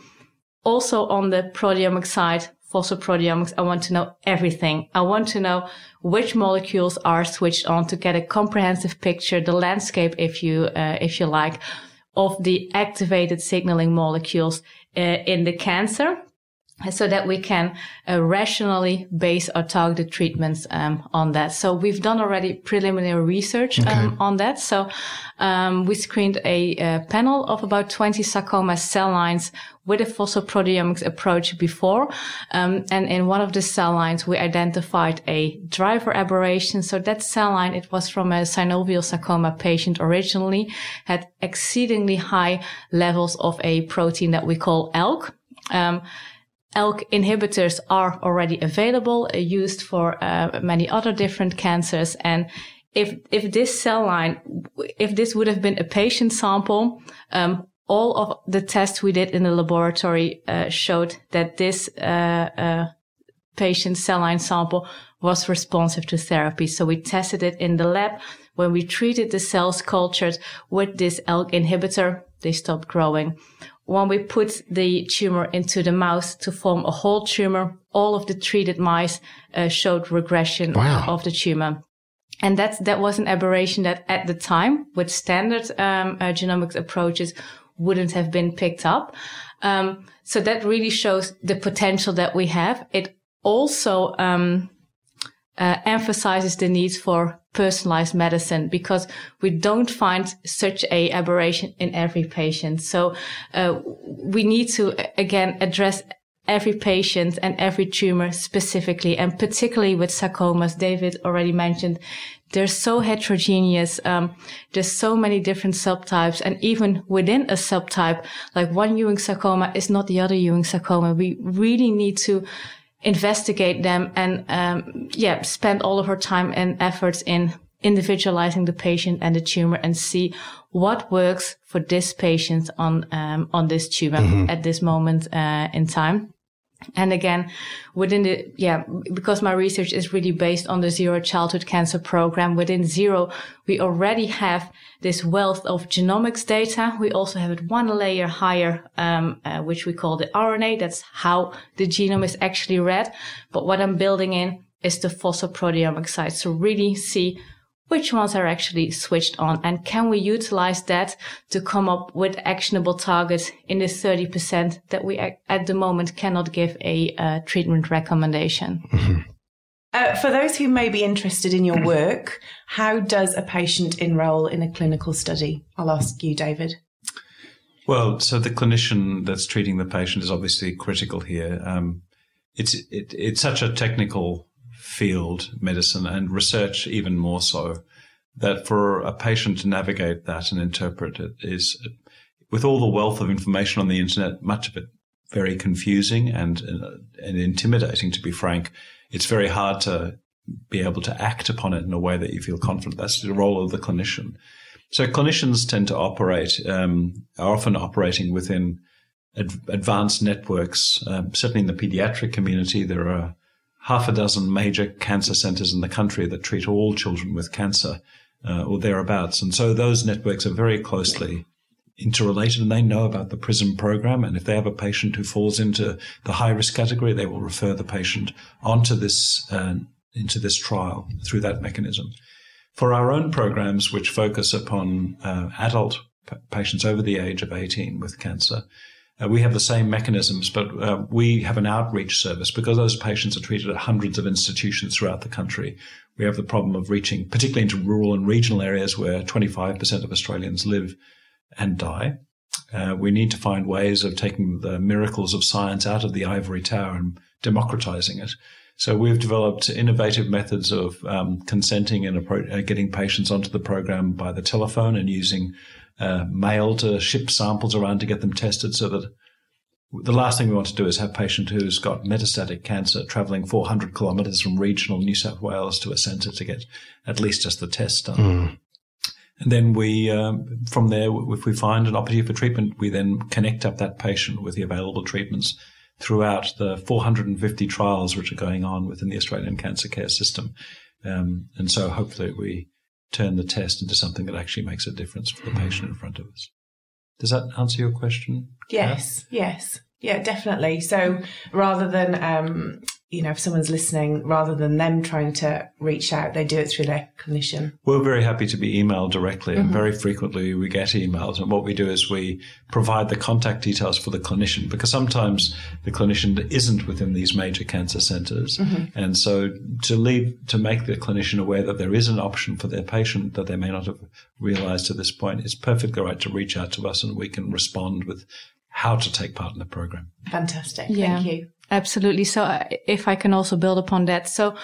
Also 0.64 1.08
on 1.08 1.32
the 1.32 1.52
proteomic 1.56 2.06
side, 2.06 2.48
phosphoproteomics, 2.72 3.54
I 3.58 3.62
want 3.64 3.82
to 3.84 3.94
know 3.94 4.16
everything. 4.26 4.88
I 4.94 5.02
want 5.02 5.28
to 5.30 5.40
know 5.40 5.68
which 6.02 6.36
molecules 6.36 6.98
are 7.00 7.26
switched 7.26 7.66
on 7.66 7.88
to 7.88 7.96
get 7.96 8.16
a 8.16 8.22
comprehensive 8.22 9.02
picture, 9.02 9.42
the 9.42 9.54
landscape, 9.54 10.14
if 10.18 10.44
you 10.44 10.66
uh, 10.66 10.98
if 11.02 11.20
you 11.20 11.26
like 11.26 11.60
of 12.16 12.42
the 12.44 12.72
activated 12.74 13.42
signaling 13.42 13.94
molecules 13.94 14.62
uh, 14.96 15.00
in 15.00 15.44
the 15.44 15.54
cancer 15.54 16.23
so 16.92 17.08
that 17.08 17.28
we 17.28 17.40
can 17.40 17.76
uh, 18.08 18.22
rationally 18.22 19.08
base 19.18 19.50
our 19.50 19.64
targeted 19.64 20.12
treatments 20.12 20.68
um, 20.70 21.08
on 21.14 21.32
that. 21.34 21.52
So 21.52 21.74
we've 21.74 22.02
done 22.02 22.20
already 22.20 22.54
preliminary 22.54 23.24
research 23.24 23.80
um, 23.86 24.18
on 24.20 24.38
that. 24.38 24.60
So 24.60 24.90
um, 25.40 25.86
we 25.86 25.96
screened 25.96 26.40
a, 26.46 26.76
a, 26.78 27.06
panel 27.10 27.46
of 27.46 27.64
about 27.64 27.90
20 27.90 28.24
sarcoma 28.24 28.78
cell 28.78 29.12
lines 29.12 29.52
with 29.86 30.00
a 30.00 30.06
phosphoproteomics 30.06 31.06
approach 31.06 31.58
before. 31.58 32.10
Um, 32.52 32.86
and 32.92 33.08
in 33.08 33.28
one 33.28 33.42
of 33.42 33.52
the 33.52 33.62
cell 33.62 33.94
lines, 33.94 34.26
we 34.26 34.38
identified 34.38 35.22
a 35.28 35.58
driver 35.68 36.16
aberration. 36.16 36.82
So 36.84 37.00
that 37.00 37.22
cell 37.22 37.52
line, 37.52 37.74
it 37.74 37.92
was 37.92 38.08
from 38.10 38.32
a 38.32 38.42
synovial 38.44 39.04
sarcoma 39.04 39.56
patient 39.58 39.98
originally, 40.00 40.72
had 41.06 41.28
exceedingly 41.42 42.16
high 42.16 42.64
levels 42.92 43.36
of 43.38 43.60
a 43.64 43.82
protein 43.88 44.32
that 44.32 44.46
we 44.46 44.56
call 44.56 44.92
ALK. 44.94 45.34
Um, 45.72 46.02
ALK 46.76 47.04
inhibitors 47.12 47.80
are 47.90 48.20
already 48.22 48.60
available, 48.62 49.30
uh, 49.34 49.38
used 49.38 49.82
for 49.82 50.24
uh, 50.24 50.60
many 50.62 50.90
other 50.90 51.14
different 51.14 51.58
cancers. 51.58 52.16
And 52.22 52.50
if 52.94 53.18
if 53.32 53.52
this 53.52 53.82
cell 53.82 54.06
line, 54.06 54.40
if 55.00 55.16
this 55.16 55.36
would 55.36 55.48
have 55.48 55.62
been 55.62 55.80
a 55.80 55.84
patient 55.84 56.34
sample, 56.34 57.02
um, 57.32 57.68
all 57.88 58.16
of 58.16 58.38
the 58.48 58.62
tests 58.62 59.04
we 59.04 59.12
did 59.12 59.32
in 59.32 59.44
the 59.44 59.52
laboratory 59.52 60.42
uh, 60.48 60.70
showed 60.70 61.18
that 61.32 61.58
this 61.58 61.90
uh, 61.98 62.50
uh, 62.58 62.86
patient 63.56 63.98
cell 63.98 64.20
line 64.20 64.40
sample 64.40 64.88
was 65.22 65.50
responsive 65.50 66.06
to 66.08 66.18
therapy. 66.18 66.68
So 66.68 66.86
we 66.86 67.02
tested 67.02 67.44
it 67.44 67.60
in 67.60 67.78
the 67.78 67.88
lab. 67.88 68.20
When 68.56 68.72
we 68.72 68.84
treated 68.84 69.32
the 69.32 69.40
cells 69.40 69.82
cultured 69.82 70.38
with 70.70 70.98
this 70.98 71.20
ALK 71.28 71.52
inhibitor, 71.52 72.22
they 72.42 72.52
stopped 72.52 72.88
growing 72.88 73.38
when 73.86 74.08
we 74.08 74.20
put 74.20 74.62
the 74.70 75.06
tumor 75.06 75.46
into 75.46 75.84
the 75.84 75.92
mouse 75.92 76.36
to 76.36 76.52
form 76.52 76.86
a 76.86 76.92
whole 76.92 77.26
tumor, 77.26 77.78
all 77.92 78.16
of 78.16 78.26
the 78.28 78.34
treated 78.34 78.80
mice 78.80 79.20
uh, 79.54 79.68
showed 79.68 80.12
regression 80.12 80.74
wow. 80.74 81.06
of 81.08 81.24
the 81.24 81.32
tumor. 81.32 81.84
And 82.42 82.58
that's, 82.58 82.80
that 82.80 83.00
was 83.00 83.20
an 83.20 83.28
aberration 83.28 83.84
that 83.84 84.04
at 84.08 84.28
the 84.28 84.34
time 84.34 84.88
with 84.96 85.12
standard 85.12 85.70
um, 85.80 86.18
uh, 86.20 86.34
genomics 86.34 86.76
approaches 86.76 87.34
wouldn't 87.78 88.12
have 88.12 88.32
been 88.32 88.54
picked 88.54 88.86
up. 88.86 89.16
Um, 89.62 90.06
so 90.24 90.40
that 90.42 90.64
really 90.64 90.90
shows 90.90 91.34
the 91.44 91.56
potential 91.56 92.14
that 92.14 92.36
we 92.36 92.48
have. 92.48 92.86
It 92.92 93.16
also 93.44 94.16
um, 94.18 94.70
uh, 95.58 95.78
emphasizes 95.86 96.56
the 96.58 96.70
need 96.70 96.94
for 96.96 97.40
personalized 97.54 98.16
medicine 98.16 98.68
because 98.68 99.08
we 99.42 99.50
don't 99.50 99.90
find 99.90 100.34
such 100.46 100.84
a 100.90 101.12
aberration 101.12 101.74
in 101.78 101.94
every 101.94 102.24
patient. 102.24 102.82
So 102.82 103.16
uh, 103.54 103.80
we 104.06 104.44
need 104.44 104.70
to 104.74 104.96
again 105.20 105.58
address 105.62 106.02
every 106.48 106.74
patient 106.74 107.40
and 107.42 107.56
every 107.58 107.86
tumor 107.86 108.32
specifically, 108.32 109.18
and 109.18 109.38
particularly 109.40 109.96
with 109.96 110.10
sarcomas. 110.10 110.78
David 110.78 111.18
already 111.24 111.52
mentioned 111.52 112.00
they're 112.52 112.68
so 112.68 113.00
heterogeneous. 113.00 114.00
Um, 114.06 114.36
there's 114.74 114.92
so 114.92 115.16
many 115.16 115.40
different 115.40 115.76
subtypes, 115.76 116.42
and 116.44 116.64
even 116.64 117.04
within 117.08 117.44
a 117.44 117.54
subtype, 117.54 118.26
like 118.56 118.72
one 118.72 118.98
Ewing 118.98 119.18
sarcoma 119.18 119.72
is 119.76 119.90
not 119.90 120.08
the 120.08 120.20
other 120.20 120.36
Ewing 120.36 120.64
sarcoma. 120.64 121.14
We 121.14 121.38
really 121.42 121.92
need 121.92 122.18
to 122.20 122.44
investigate 123.04 123.84
them 123.84 124.12
and 124.16 124.46
um, 124.50 125.10
yeah 125.12 125.42
spend 125.42 125.82
all 125.82 126.00
of 126.00 126.10
our 126.10 126.18
time 126.18 126.54
and 126.56 126.82
efforts 126.82 127.22
in 127.24 127.54
individualizing 127.82 128.66
the 128.66 128.74
patient 128.74 129.20
and 129.22 129.36
the 129.36 129.42
tumor 129.42 129.78
and 129.84 129.96
see 129.98 130.34
what 130.72 131.12
works 131.12 131.56
for 131.66 131.80
this 131.80 132.14
patient 132.14 132.70
on 132.78 133.06
um, 133.12 133.50
on 133.54 133.68
this 133.68 133.88
tumor 133.90 134.20
mm-hmm. 134.20 134.50
at 134.50 134.64
this 134.64 134.82
moment 134.82 135.28
uh, 135.34 135.68
in 135.74 135.86
time 135.86 136.33
and 136.96 137.14
again, 137.14 137.52
within 137.96 138.24
the, 138.24 138.52
yeah, 138.58 138.84
because 139.14 139.42
my 139.42 139.52
research 139.52 139.94
is 139.94 140.14
really 140.14 140.32
based 140.32 140.68
on 140.68 140.82
the 140.82 140.90
zero 140.90 141.20
childhood 141.20 141.66
cancer 141.66 142.00
program, 142.00 142.56
within 142.56 142.84
zero, 142.84 143.30
we 143.68 143.80
already 143.80 144.28
have 144.28 144.72
this 145.02 145.24
wealth 145.24 145.66
of 145.66 145.90
genomics 145.90 146.46
data. 146.46 146.96
We 147.00 147.12
also 147.12 147.40
have 147.40 147.52
it 147.52 147.68
one 147.70 147.88
layer 147.88 148.28
higher, 148.28 148.84
um, 148.98 149.40
uh, 149.46 149.62
which 149.62 149.86
we 149.86 149.94
call 149.94 150.18
the 150.18 150.30
RNA. 150.34 150.80
That's 150.80 151.02
how 151.02 151.54
the 151.78 151.88
genome 151.88 152.26
is 152.26 152.38
actually 152.42 152.80
read. 152.80 153.14
But 153.52 153.66
what 153.66 153.82
I'm 153.82 153.98
building 153.98 154.34
in 154.34 154.64
is 154.82 155.00
the 155.00 155.08
phosphoproteomic 155.08 156.08
side. 156.08 156.34
So 156.34 156.52
really 156.52 156.96
see 156.96 157.40
which 157.88 158.14
ones 158.14 158.36
are 158.36 158.48
actually 158.48 158.92
switched 158.92 159.38
on 159.40 159.60
and 159.64 159.86
can 159.86 160.10
we 160.10 160.18
utilize 160.18 160.84
that 160.84 161.16
to 161.50 161.62
come 161.62 161.90
up 161.90 162.16
with 162.16 162.40
actionable 162.44 162.96
targets 162.96 163.52
in 163.68 163.80
the 163.80 163.86
30% 163.86 164.80
that 164.90 165.04
we 165.04 165.18
at 165.20 165.68
the 165.68 165.74
moment 165.74 166.16
cannot 166.16 166.52
give 166.52 166.78
a 166.82 167.14
uh, 167.18 167.40
treatment 167.46 167.90
recommendation. 167.90 168.84
Mm-hmm. 168.92 169.22
Uh, 169.94 170.16
for 170.16 170.32
those 170.32 170.58
who 170.58 170.68
may 170.68 170.90
be 170.90 171.04
interested 171.04 171.54
in 171.54 171.64
your 171.64 171.82
work, 171.86 172.40
how 172.66 173.00
does 173.00 173.36
a 173.36 173.44
patient 173.44 174.00
enroll 174.00 174.48
in 174.48 174.64
a 174.64 174.72
clinical 174.72 175.14
study? 175.14 175.64
I'll 175.78 175.92
ask 175.92 176.24
you, 176.24 176.36
David. 176.36 176.76
Well, 177.88 178.20
so 178.20 178.40
the 178.40 178.50
clinician 178.50 179.26
that's 179.26 179.46
treating 179.46 179.78
the 179.78 179.86
patient 179.86 180.24
is 180.24 180.32
obviously 180.32 180.76
critical 180.76 181.20
here. 181.20 181.62
Um, 181.64 182.02
it's 182.56 182.74
it, 182.92 183.14
it's 183.18 183.42
such 183.42 183.62
a 183.62 183.74
technical 183.74 184.48
field, 184.84 185.50
medicine, 185.62 186.06
and 186.06 186.30
research 186.30 186.88
even 186.88 187.18
more 187.18 187.42
so, 187.42 187.84
that 188.36 188.68
for 188.68 189.00
a 189.02 189.14
patient 189.14 189.60
to 189.60 189.68
navigate 189.68 190.26
that 190.26 190.52
and 190.52 190.62
interpret 190.62 191.20
it 191.20 191.32
is, 191.42 191.82
with 192.52 192.66
all 192.66 192.80
the 192.80 192.88
wealth 192.88 193.22
of 193.22 193.30
information 193.30 193.82
on 193.82 193.88
the 193.88 194.00
internet, 194.00 194.44
much 194.44 194.68
of 194.68 194.76
it 194.76 194.86
very 195.32 195.56
confusing 195.56 196.30
and, 196.30 196.62
and 196.62 197.38
intimidating, 197.38 198.12
to 198.12 198.22
be 198.22 198.32
frank. 198.32 198.72
It's 199.10 199.26
very 199.26 199.48
hard 199.48 199.82
to 199.82 200.20
be 200.70 200.82
able 200.82 201.02
to 201.04 201.22
act 201.22 201.50
upon 201.50 201.74
it 201.74 201.84
in 201.84 201.94
a 201.94 202.00
way 202.00 202.18
that 202.18 202.34
you 202.34 202.42
feel 202.42 202.58
confident. 202.58 202.98
That's 202.98 203.22
the 203.22 203.34
role 203.34 203.64
of 203.64 203.72
the 203.72 203.80
clinician. 203.80 204.36
So 204.92 205.08
clinicians 205.08 205.68
tend 205.68 205.88
to 205.88 205.98
operate, 205.98 206.60
um, 206.68 207.26
are 207.40 207.56
often 207.56 207.76
operating 207.76 208.34
within 208.34 208.80
ad- 209.38 209.54
advanced 209.70 210.22
networks. 210.22 211.04
Um, 211.08 211.34
certainly 211.34 211.62
in 211.62 211.68
the 211.68 211.74
pediatric 211.74 212.34
community, 212.34 212.84
there 212.84 213.08
are 213.10 213.36
half 213.84 214.08
a 214.08 214.12
dozen 214.12 214.52
major 214.52 214.88
cancer 215.00 215.34
centers 215.34 215.74
in 215.74 215.82
the 215.82 215.90
country 215.90 216.26
that 216.26 216.44
treat 216.44 216.68
all 216.68 216.96
children 216.96 217.34
with 217.34 217.52
cancer 217.52 218.02
uh, 218.48 218.64
or 218.64 218.80
thereabouts. 218.80 219.42
And 219.42 219.54
so 219.54 219.74
those 219.74 220.06
networks 220.06 220.46
are 220.46 220.54
very 220.54 220.80
closely 220.80 221.46
interrelated 221.98 222.62
and 222.62 222.72
they 222.72 222.82
know 222.82 223.06
about 223.06 223.30
the 223.30 223.38
PRISM 223.38 223.76
program. 223.76 224.24
And 224.24 224.38
if 224.38 224.46
they 224.46 224.56
have 224.56 224.66
a 224.66 224.72
patient 224.72 225.16
who 225.16 225.24
falls 225.24 225.60
into 225.60 225.98
the 226.24 226.32
high 226.34 226.50
risk 226.50 226.76
category, 226.76 227.14
they 227.14 227.26
will 227.26 227.42
refer 227.42 227.74
the 227.74 227.84
patient 227.84 228.32
onto 228.62 228.96
this, 228.96 229.46
uh, 229.52 229.76
into 230.14 230.40
this 230.40 230.56
trial 230.56 231.10
through 231.28 231.42
that 231.42 231.62
mechanism. 231.62 232.08
For 232.74 232.94
our 232.94 233.12
own 233.12 233.32
programs, 233.32 233.92
which 233.92 234.10
focus 234.10 234.54
upon 234.54 235.18
uh, 235.24 235.50
adult 235.60 236.00
patients 236.52 236.86
over 236.86 237.02
the 237.02 237.20
age 237.20 237.42
of 237.42 237.52
18 237.52 238.00
with 238.00 238.18
cancer, 238.18 238.64
uh, 239.24 239.28
we 239.28 239.42
have 239.42 239.54
the 239.54 239.60
same 239.60 239.90
mechanisms, 239.90 240.50
but 240.50 240.68
uh, 240.82 241.06
we 241.10 241.42
have 241.44 241.58
an 241.58 241.66
outreach 241.66 242.18
service 242.18 242.52
because 242.52 242.78
those 242.78 242.96
patients 242.96 243.38
are 243.38 243.42
treated 243.42 243.70
at 243.70 243.78
hundreds 243.78 244.18
of 244.18 244.28
institutions 244.28 244.96
throughout 244.96 245.22
the 245.22 245.30
country. 245.30 245.78
We 246.18 246.26
have 246.26 246.36
the 246.36 246.44
problem 246.44 246.76
of 246.76 246.90
reaching, 246.90 247.30
particularly 247.30 247.64
into 247.64 247.78
rural 247.78 248.14
and 248.14 248.28
regional 248.28 248.62
areas 248.62 248.98
where 248.98 249.22
25% 249.22 250.04
of 250.04 250.12
Australians 250.12 250.66
live. 250.66 250.96
and 251.58 251.78
die. 251.78 252.18
Uh, 252.72 252.96
we 252.98 253.12
need 253.12 253.32
to 253.32 253.38
find 253.38 253.68
ways 253.68 254.04
of 254.04 254.16
taking 254.16 254.60
the 254.62 254.80
miracles 254.80 255.34
of 255.34 255.44
science 255.44 255.86
out 255.86 256.04
of 256.04 256.14
the 256.14 256.26
ivory 256.26 256.62
tower 256.62 256.96
and 256.96 257.20
democratizing 257.42 258.20
it. 258.20 258.32
So 258.76 258.98
we've 258.98 259.20
developed 259.20 259.70
innovative 259.70 260.30
methods 260.30 260.72
of 260.72 261.04
um, 261.06 261.42
consenting 261.42 262.08
and 262.08 262.28
uh, 262.28 262.62
getting 262.62 262.92
patients 262.92 263.30
onto 263.30 263.50
the 263.50 263.60
program 263.60 264.14
by 264.14 264.32
the 264.32 264.42
telephone 264.42 264.96
and 264.96 265.10
using 265.10 265.54
uh, 266.00 266.26
mail 266.30 266.76
to 266.78 267.00
ship 267.00 267.30
samples 267.30 267.76
around 267.76 268.00
to 268.00 268.06
get 268.06 268.22
them 268.22 268.34
tested 268.34 268.76
so 268.76 268.90
that 268.90 269.14
the 270.02 270.12
last 270.12 270.38
thing 270.38 270.50
we 270.50 270.56
want 270.56 270.68
to 270.68 270.76
do 270.76 270.88
is 270.88 270.98
have 270.98 271.12
a 271.12 271.14
patient 271.14 271.50
who's 271.50 271.78
got 271.78 272.04
metastatic 272.04 272.64
cancer 272.64 273.06
traveling 273.06 273.46
400 273.46 273.94
kilometres 273.94 274.42
from 274.42 274.60
regional 274.60 275.00
New 275.00 275.14
South 275.14 275.40
Wales 275.42 275.80
to 275.80 275.92
a 275.92 275.98
centre 275.98 276.32
to 276.32 276.44
get 276.44 276.66
at 277.06 277.20
least 277.20 277.44
just 277.44 277.60
the 277.60 277.68
test 277.68 278.08
done. 278.08 278.18
Mm. 278.18 278.60
And 279.40 279.52
then 279.52 279.74
we, 279.74 280.10
um, 280.10 280.62
from 280.70 280.88
there, 280.88 281.10
if 281.34 281.46
we 281.46 281.54
find 281.54 281.88
an 281.88 281.96
opportunity 281.96 282.26
for 282.26 282.34
treatment, 282.34 282.80
we 282.80 282.90
then 282.90 283.20
connect 283.30 283.66
up 283.66 283.78
that 283.78 284.00
patient 284.00 284.42
with 284.42 284.56
the 284.56 284.62
available 284.62 285.04
treatments 285.04 285.58
throughout 286.00 286.54
the 286.58 286.78
450 286.78 287.68
trials 287.68 288.16
which 288.16 288.32
are 288.32 288.36
going 288.36 288.64
on 288.64 288.88
within 288.88 289.10
the 289.10 289.18
Australian 289.18 289.58
cancer 289.58 289.88
care 289.88 290.10
system. 290.10 290.54
Um, 291.06 291.50
and 291.58 291.70
so 291.70 291.90
hopefully 291.90 292.32
we 292.32 292.68
turn 293.14 293.38
the 293.38 293.44
test 293.44 293.82
into 293.82 293.96
something 293.96 294.26
that 294.26 294.36
actually 294.36 294.66
makes 294.66 294.86
a 294.86 294.92
difference 294.92 295.32
for 295.32 295.50
the 295.50 295.56
patient 295.56 295.90
in 295.90 295.96
front 295.96 296.20
of 296.20 296.28
us. 296.28 296.50
Does 297.20 297.30
that 297.30 297.50
answer 297.58 297.80
your 297.80 297.92
question? 297.92 298.50
Yes, 298.70 299.26
yes. 299.30 299.80
Yeah, 300.02 300.22
definitely. 300.22 300.82
So 300.82 301.20
rather 301.54 301.88
than 301.88 302.22
um, 302.22 302.82
you 303.14 303.22
know, 303.22 303.30
if 303.30 303.40
someone's 303.40 303.70
listening, 303.70 304.26
rather 304.26 304.56
than 304.56 304.78
them 304.78 305.04
trying 305.04 305.34
to 305.34 305.70
reach 305.80 306.12
out, 306.12 306.34
they 306.34 306.44
do 306.44 306.58
it 306.58 306.72
through 306.72 306.86
their 306.86 307.10
clinician. 307.20 307.78
We're 307.86 308.02
very 308.02 308.24
happy 308.24 308.48
to 308.48 308.58
be 308.58 308.82
emailed 308.82 309.12
directly, 309.12 309.56
and 309.56 309.66
mm-hmm. 309.66 309.74
very 309.74 309.92
frequently 309.92 310.56
we 310.56 310.68
get 310.68 310.90
emails. 310.90 311.40
And 311.40 311.52
what 311.52 311.64
we 311.64 311.76
do 311.76 311.88
is 311.88 312.10
we 312.10 312.42
provide 312.72 313.10
the 313.10 313.16
contact 313.16 313.64
details 313.64 314.00
for 314.00 314.10
the 314.10 314.20
clinician 314.20 314.68
because 314.68 314.90
sometimes 314.90 315.56
the 315.84 315.92
clinician 315.92 316.52
isn't 316.52 316.88
within 316.88 317.14
these 317.14 317.36
major 317.36 317.64
cancer 317.64 318.00
centers, 318.00 318.58
mm-hmm. 318.58 318.98
and 318.98 319.16
so 319.16 319.52
to 319.84 319.96
leave 319.96 320.36
to 320.48 320.58
make 320.58 320.88
the 320.88 320.98
clinician 320.98 321.40
aware 321.40 321.62
that 321.62 321.78
there 321.78 321.94
is 321.94 322.08
an 322.08 322.20
option 322.20 322.58
for 322.58 322.68
their 322.68 322.82
patient 322.82 323.36
that 323.36 323.46
they 323.46 323.56
may 323.56 323.70
not 323.70 323.86
have 323.86 324.00
realized 324.40 324.88
to 324.88 324.94
this 324.94 325.12
point, 325.12 325.42
it's 325.42 325.56
perfectly 325.56 326.02
right 326.02 326.20
to 326.20 326.30
reach 326.30 326.58
out 326.58 326.72
to 326.72 326.88
us, 326.88 327.04
and 327.04 327.16
we 327.16 327.30
can 327.30 327.52
respond 327.52 328.06
with 328.06 328.26
how 328.70 328.96
to 328.96 329.12
take 329.12 329.36
part 329.36 329.54
in 329.54 329.60
the 329.60 329.66
program. 329.66 330.12
Fantastic. 330.32 330.88
Yeah. 330.90 331.18
Thank 331.18 331.28
you. 331.28 331.50
Absolutely. 331.74 332.24
So 332.24 332.44
uh, 332.44 332.66
if 332.86 333.08
I 333.08 333.16
can 333.16 333.34
also 333.34 333.58
build 333.58 333.80
upon 333.80 334.06
that. 334.06 334.30
So 334.30 334.56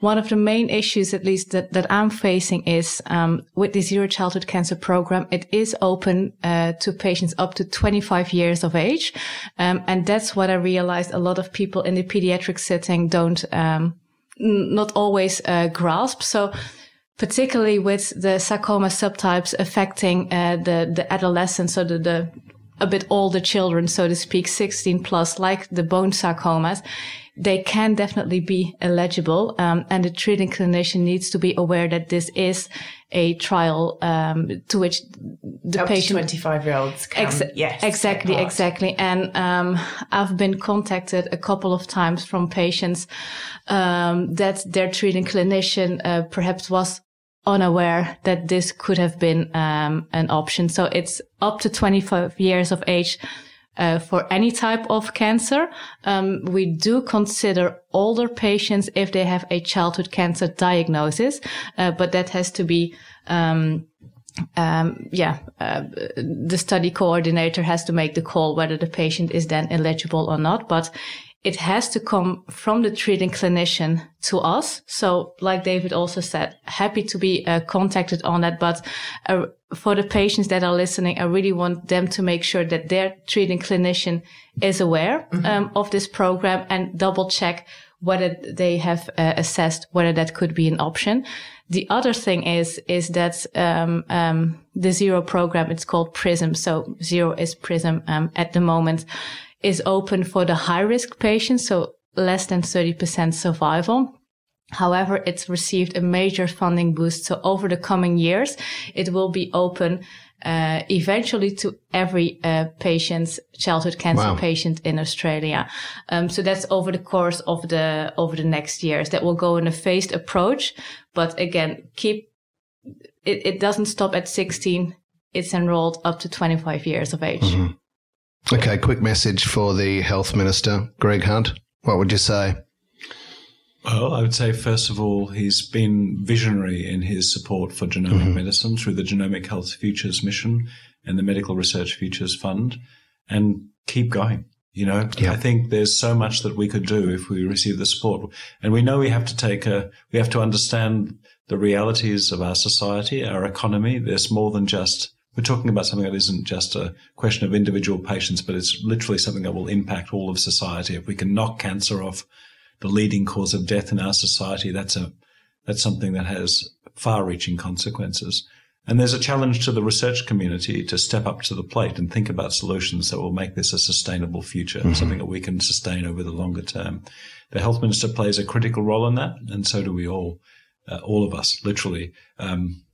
one 0.00 0.18
of 0.18 0.28
the 0.28 0.34
main 0.34 0.68
issues, 0.68 1.14
at 1.14 1.24
least 1.24 1.52
that, 1.52 1.72
that 1.74 1.86
I'm 1.92 2.10
facing 2.10 2.64
is, 2.64 3.00
um, 3.06 3.42
with 3.54 3.72
the 3.72 3.80
zero 3.80 4.08
childhood 4.08 4.48
cancer 4.48 4.74
program, 4.74 5.28
it 5.30 5.46
is 5.52 5.76
open, 5.80 6.32
uh, 6.42 6.72
to 6.80 6.92
patients 6.92 7.34
up 7.38 7.54
to 7.54 7.64
25 7.64 8.32
years 8.32 8.64
of 8.64 8.74
age. 8.74 9.14
Um, 9.58 9.80
and 9.86 10.06
that's 10.06 10.34
what 10.34 10.50
I 10.50 10.54
realized 10.54 11.12
a 11.12 11.20
lot 11.20 11.38
of 11.38 11.52
people 11.52 11.82
in 11.82 11.94
the 11.94 12.02
pediatric 12.02 12.58
setting 12.58 13.06
don't, 13.06 13.44
um, 13.52 13.94
not 14.36 14.90
always, 14.96 15.40
uh, 15.44 15.68
grasp. 15.68 16.20
So, 16.24 16.52
particularly 17.16 17.78
with 17.78 18.12
the 18.20 18.40
sarcoma 18.40 18.88
subtypes 18.88 19.54
affecting 19.58 20.30
uh, 20.32 20.56
the 20.56 20.92
the 20.94 21.10
adolescents, 21.10 21.72
so 21.72 21.82
the, 21.82 21.98
the 21.98 22.28
a 22.80 22.86
bit 22.86 23.06
older 23.10 23.40
children, 23.40 23.88
so 23.88 24.08
to 24.08 24.14
speak, 24.14 24.48
16 24.48 25.02
plus, 25.02 25.38
like 25.38 25.68
the 25.70 25.82
bone 25.82 26.10
sarcomas, 26.10 26.82
they 27.36 27.62
can 27.62 27.94
definitely 27.94 28.40
be 28.40 28.74
eligible. 28.80 29.54
Um, 29.58 29.84
and 29.90 30.04
the 30.04 30.10
treating 30.10 30.50
clinician 30.50 31.00
needs 31.00 31.30
to 31.30 31.38
be 31.38 31.54
aware 31.56 31.88
that 31.88 32.08
this 32.08 32.30
is 32.30 32.68
a 33.12 33.34
trial, 33.34 33.98
um, 34.02 34.62
to 34.68 34.78
which 34.78 35.02
the 35.64 35.82
Up 35.82 35.88
patient, 35.88 36.28
25 36.28 36.64
year 36.64 36.76
olds 36.76 37.06
can, 37.06 37.26
ex- 37.26 37.42
yes, 37.54 37.82
exactly, 37.82 38.34
exactly. 38.34 38.94
And, 38.98 39.34
um, 39.36 39.78
I've 40.10 40.36
been 40.36 40.58
contacted 40.58 41.28
a 41.30 41.36
couple 41.36 41.72
of 41.72 41.86
times 41.86 42.24
from 42.24 42.48
patients, 42.48 43.06
um, 43.68 44.34
that 44.34 44.64
their 44.66 44.90
treating 44.90 45.24
clinician, 45.24 46.00
uh, 46.04 46.22
perhaps 46.22 46.68
was 46.68 47.00
unaware 47.46 48.18
that 48.24 48.48
this 48.48 48.72
could 48.72 48.98
have 48.98 49.18
been 49.18 49.50
um, 49.54 50.08
an 50.12 50.30
option. 50.30 50.68
So 50.68 50.84
it's 50.86 51.20
up 51.40 51.60
to 51.60 51.70
25 51.70 52.38
years 52.40 52.72
of 52.72 52.82
age 52.86 53.18
uh, 53.76 53.98
for 53.98 54.30
any 54.32 54.50
type 54.50 54.86
of 54.88 55.14
cancer. 55.14 55.68
Um, 56.04 56.44
we 56.46 56.66
do 56.66 57.02
consider 57.02 57.78
older 57.92 58.28
patients 58.28 58.88
if 58.94 59.12
they 59.12 59.24
have 59.24 59.44
a 59.50 59.60
childhood 59.60 60.10
cancer 60.10 60.48
diagnosis, 60.48 61.40
uh, 61.78 61.90
but 61.90 62.12
that 62.12 62.30
has 62.30 62.50
to 62.52 62.64
be 62.64 62.94
um, 63.26 63.86
um, 64.56 65.08
yeah, 65.12 65.38
uh, 65.60 65.82
the 66.16 66.58
study 66.58 66.90
coordinator 66.90 67.62
has 67.62 67.84
to 67.84 67.92
make 67.92 68.14
the 68.14 68.22
call 68.22 68.54
whether 68.54 68.76
the 68.76 68.86
patient 68.86 69.30
is 69.30 69.46
then 69.46 69.66
eligible 69.70 70.28
or 70.28 70.38
not. 70.38 70.68
But 70.68 70.90
it 71.46 71.54
has 71.54 71.88
to 71.88 72.00
come 72.00 72.42
from 72.50 72.82
the 72.82 72.90
treating 72.90 73.30
clinician 73.30 74.02
to 74.20 74.38
us. 74.40 74.82
So 74.86 75.34
like 75.40 75.62
David 75.62 75.92
also 75.92 76.20
said, 76.20 76.56
happy 76.64 77.04
to 77.04 77.18
be 77.18 77.46
uh, 77.46 77.60
contacted 77.60 78.20
on 78.24 78.40
that. 78.40 78.58
But 78.58 78.84
uh, 79.26 79.46
for 79.72 79.94
the 79.94 80.02
patients 80.02 80.48
that 80.48 80.64
are 80.64 80.74
listening, 80.74 81.20
I 81.20 81.22
really 81.22 81.52
want 81.52 81.86
them 81.86 82.08
to 82.08 82.22
make 82.22 82.42
sure 82.42 82.64
that 82.64 82.88
their 82.88 83.14
treating 83.28 83.60
clinician 83.60 84.22
is 84.60 84.80
aware 84.80 85.28
mm-hmm. 85.30 85.46
um, 85.46 85.70
of 85.76 85.92
this 85.92 86.08
program 86.08 86.66
and 86.68 86.98
double 86.98 87.30
check 87.30 87.68
whether 88.00 88.36
they 88.42 88.76
have 88.78 89.08
uh, 89.16 89.34
assessed 89.36 89.86
whether 89.92 90.12
that 90.12 90.34
could 90.34 90.52
be 90.52 90.66
an 90.66 90.80
option. 90.80 91.24
The 91.70 91.86
other 91.90 92.12
thing 92.12 92.42
is, 92.42 92.80
is 92.88 93.08
that, 93.10 93.46
um, 93.54 94.04
um, 94.08 94.60
the 94.74 94.92
zero 94.92 95.22
program, 95.22 95.70
it's 95.70 95.84
called 95.84 96.12
PRISM. 96.12 96.54
So 96.54 96.96
zero 97.02 97.32
is 97.32 97.54
PRISM, 97.54 98.02
um, 98.08 98.30
at 98.34 98.52
the 98.52 98.60
moment 98.60 99.04
is 99.62 99.82
open 99.86 100.24
for 100.24 100.44
the 100.44 100.54
high 100.54 100.80
risk 100.80 101.18
patients, 101.18 101.66
so 101.66 101.94
less 102.14 102.46
than 102.46 102.62
30% 102.62 103.34
survival. 103.34 104.12
However, 104.72 105.22
it's 105.26 105.48
received 105.48 105.96
a 105.96 106.00
major 106.00 106.48
funding 106.48 106.92
boost. 106.94 107.24
So 107.24 107.40
over 107.44 107.68
the 107.68 107.76
coming 107.76 108.18
years, 108.18 108.56
it 108.94 109.12
will 109.12 109.30
be 109.30 109.50
open 109.54 110.04
uh, 110.44 110.82
eventually 110.90 111.50
to 111.50 111.76
every 111.94 112.40
uh, 112.44 112.66
patient's 112.78 113.40
childhood 113.56 113.98
cancer 113.98 114.24
wow. 114.24 114.36
patient 114.36 114.80
in 114.80 114.98
Australia. 114.98 115.68
Um, 116.08 116.28
so 116.28 116.42
that's 116.42 116.66
over 116.70 116.92
the 116.92 116.98
course 116.98 117.40
of 117.40 117.68
the 117.68 118.12
over 118.16 118.36
the 118.36 118.44
next 118.44 118.82
years. 118.82 119.10
That 119.10 119.22
will 119.22 119.34
go 119.34 119.56
in 119.56 119.66
a 119.66 119.72
phased 119.72 120.12
approach, 120.12 120.74
but 121.14 121.38
again, 121.40 121.88
keep 121.96 122.28
it. 123.24 123.46
It 123.46 123.60
doesn't 123.60 123.86
stop 123.86 124.14
at 124.14 124.28
16. 124.28 124.94
It's 125.32 125.54
enrolled 125.54 125.98
up 126.04 126.18
to 126.20 126.28
25 126.28 126.86
years 126.86 127.12
of 127.12 127.22
age. 127.22 127.42
Mm-hmm. 127.42 127.72
Okay, 128.52 128.78
quick 128.78 129.02
message 129.02 129.44
for 129.44 129.74
the 129.74 130.02
health 130.02 130.36
minister, 130.36 130.88
Greg 131.00 131.24
Hunt. 131.24 131.58
What 131.82 131.98
would 131.98 132.12
you 132.12 132.18
say? 132.18 132.54
Well, 133.84 134.14
I 134.14 134.22
would 134.22 134.36
say, 134.36 134.52
first 134.52 134.88
of 134.88 135.00
all, 135.00 135.26
he's 135.26 135.68
been 135.68 136.24
visionary 136.24 136.88
in 136.88 137.02
his 137.02 137.32
support 137.32 137.72
for 137.72 137.86
genomic 137.86 138.20
mm-hmm. 138.20 138.34
medicine 138.34 138.76
through 138.76 138.94
the 138.94 139.02
Genomic 139.02 139.46
Health 139.46 139.72
Futures 139.72 140.22
Mission 140.22 140.68
and 141.04 141.18
the 141.18 141.24
Medical 141.24 141.56
Research 141.56 141.94
Futures 141.94 142.36
Fund, 142.36 142.78
and 143.28 143.66
keep 143.88 144.10
going. 144.10 144.44
You 144.72 144.86
know, 144.86 145.08
yeah. 145.18 145.32
I 145.32 145.36
think 145.36 145.70
there's 145.70 145.98
so 145.98 146.14
much 146.14 146.42
that 146.42 146.56
we 146.56 146.68
could 146.68 146.86
do 146.86 147.10
if 147.10 147.28
we 147.28 147.44
receive 147.44 147.78
the 147.78 147.86
support. 147.86 148.32
And 148.62 148.72
we 148.72 148.82
know 148.82 148.98
we 148.98 149.08
have 149.08 149.24
to 149.26 149.36
take 149.36 149.66
a, 149.66 149.90
we 150.12 150.20
have 150.20 150.30
to 150.30 150.40
understand 150.40 151.18
the 151.48 151.58
realities 151.58 152.30
of 152.30 152.42
our 152.42 152.54
society, 152.54 153.24
our 153.24 153.44
economy. 153.44 153.98
There's 153.98 154.30
more 154.30 154.52
than 154.52 154.66
just 154.66 155.15
we're 155.36 155.42
talking 155.42 155.68
about 155.68 155.86
something 155.86 156.08
that 156.10 156.16
isn't 156.16 156.44
just 156.44 156.74
a 156.74 156.94
question 157.16 157.46
of 157.46 157.54
individual 157.54 157.98
patients, 157.98 158.40
but 158.40 158.54
it's 158.54 158.82
literally 158.82 159.18
something 159.18 159.42
that 159.42 159.54
will 159.54 159.68
impact 159.68 160.12
all 160.12 160.30
of 160.30 160.38
society. 160.38 160.96
If 160.96 161.06
we 161.06 161.14
can 161.14 161.34
knock 161.34 161.58
cancer 161.58 162.02
off 162.02 162.24
the 162.80 162.88
leading 162.88 163.26
cause 163.26 163.52
of 163.52 163.66
death 163.66 163.92
in 163.92 164.00
our 164.00 164.14
society, 164.14 164.70
that's 164.70 164.96
a, 164.96 165.12
that's 165.66 165.82
something 165.82 166.14
that 166.14 166.26
has 166.26 166.70
far 166.94 167.24
reaching 167.24 167.56
consequences. 167.56 168.48
And 168.86 169.00
there's 169.00 169.14
a 169.14 169.18
challenge 169.18 169.64
to 169.64 169.72
the 169.72 169.82
research 169.82 170.26
community 170.26 170.84
to 170.84 170.96
step 170.96 171.26
up 171.26 171.42
to 171.42 171.54
the 171.54 171.64
plate 171.64 171.98
and 171.98 172.10
think 172.10 172.30
about 172.30 172.52
solutions 172.52 173.10
that 173.10 173.20
will 173.20 173.32
make 173.32 173.56
this 173.56 173.72
a 173.72 173.78
sustainable 173.78 174.42
future, 174.42 174.78
mm-hmm. 174.78 174.92
something 174.92 175.18
that 175.18 175.26
we 175.26 175.40
can 175.40 175.60
sustain 175.60 176.06
over 176.06 176.22
the 176.22 176.30
longer 176.30 176.62
term. 176.62 177.02
The 177.50 177.60
health 177.60 177.82
minister 177.82 178.08
plays 178.08 178.38
a 178.38 178.44
critical 178.44 178.82
role 178.82 179.06
in 179.06 179.16
that, 179.16 179.36
and 179.48 179.66
so 179.66 179.82
do 179.82 179.92
we 179.92 180.06
all, 180.06 180.40
uh, 180.88 180.98
all 180.98 181.26
of 181.26 181.34
us, 181.34 181.64
literally. 181.64 182.12
Um, 182.38 182.85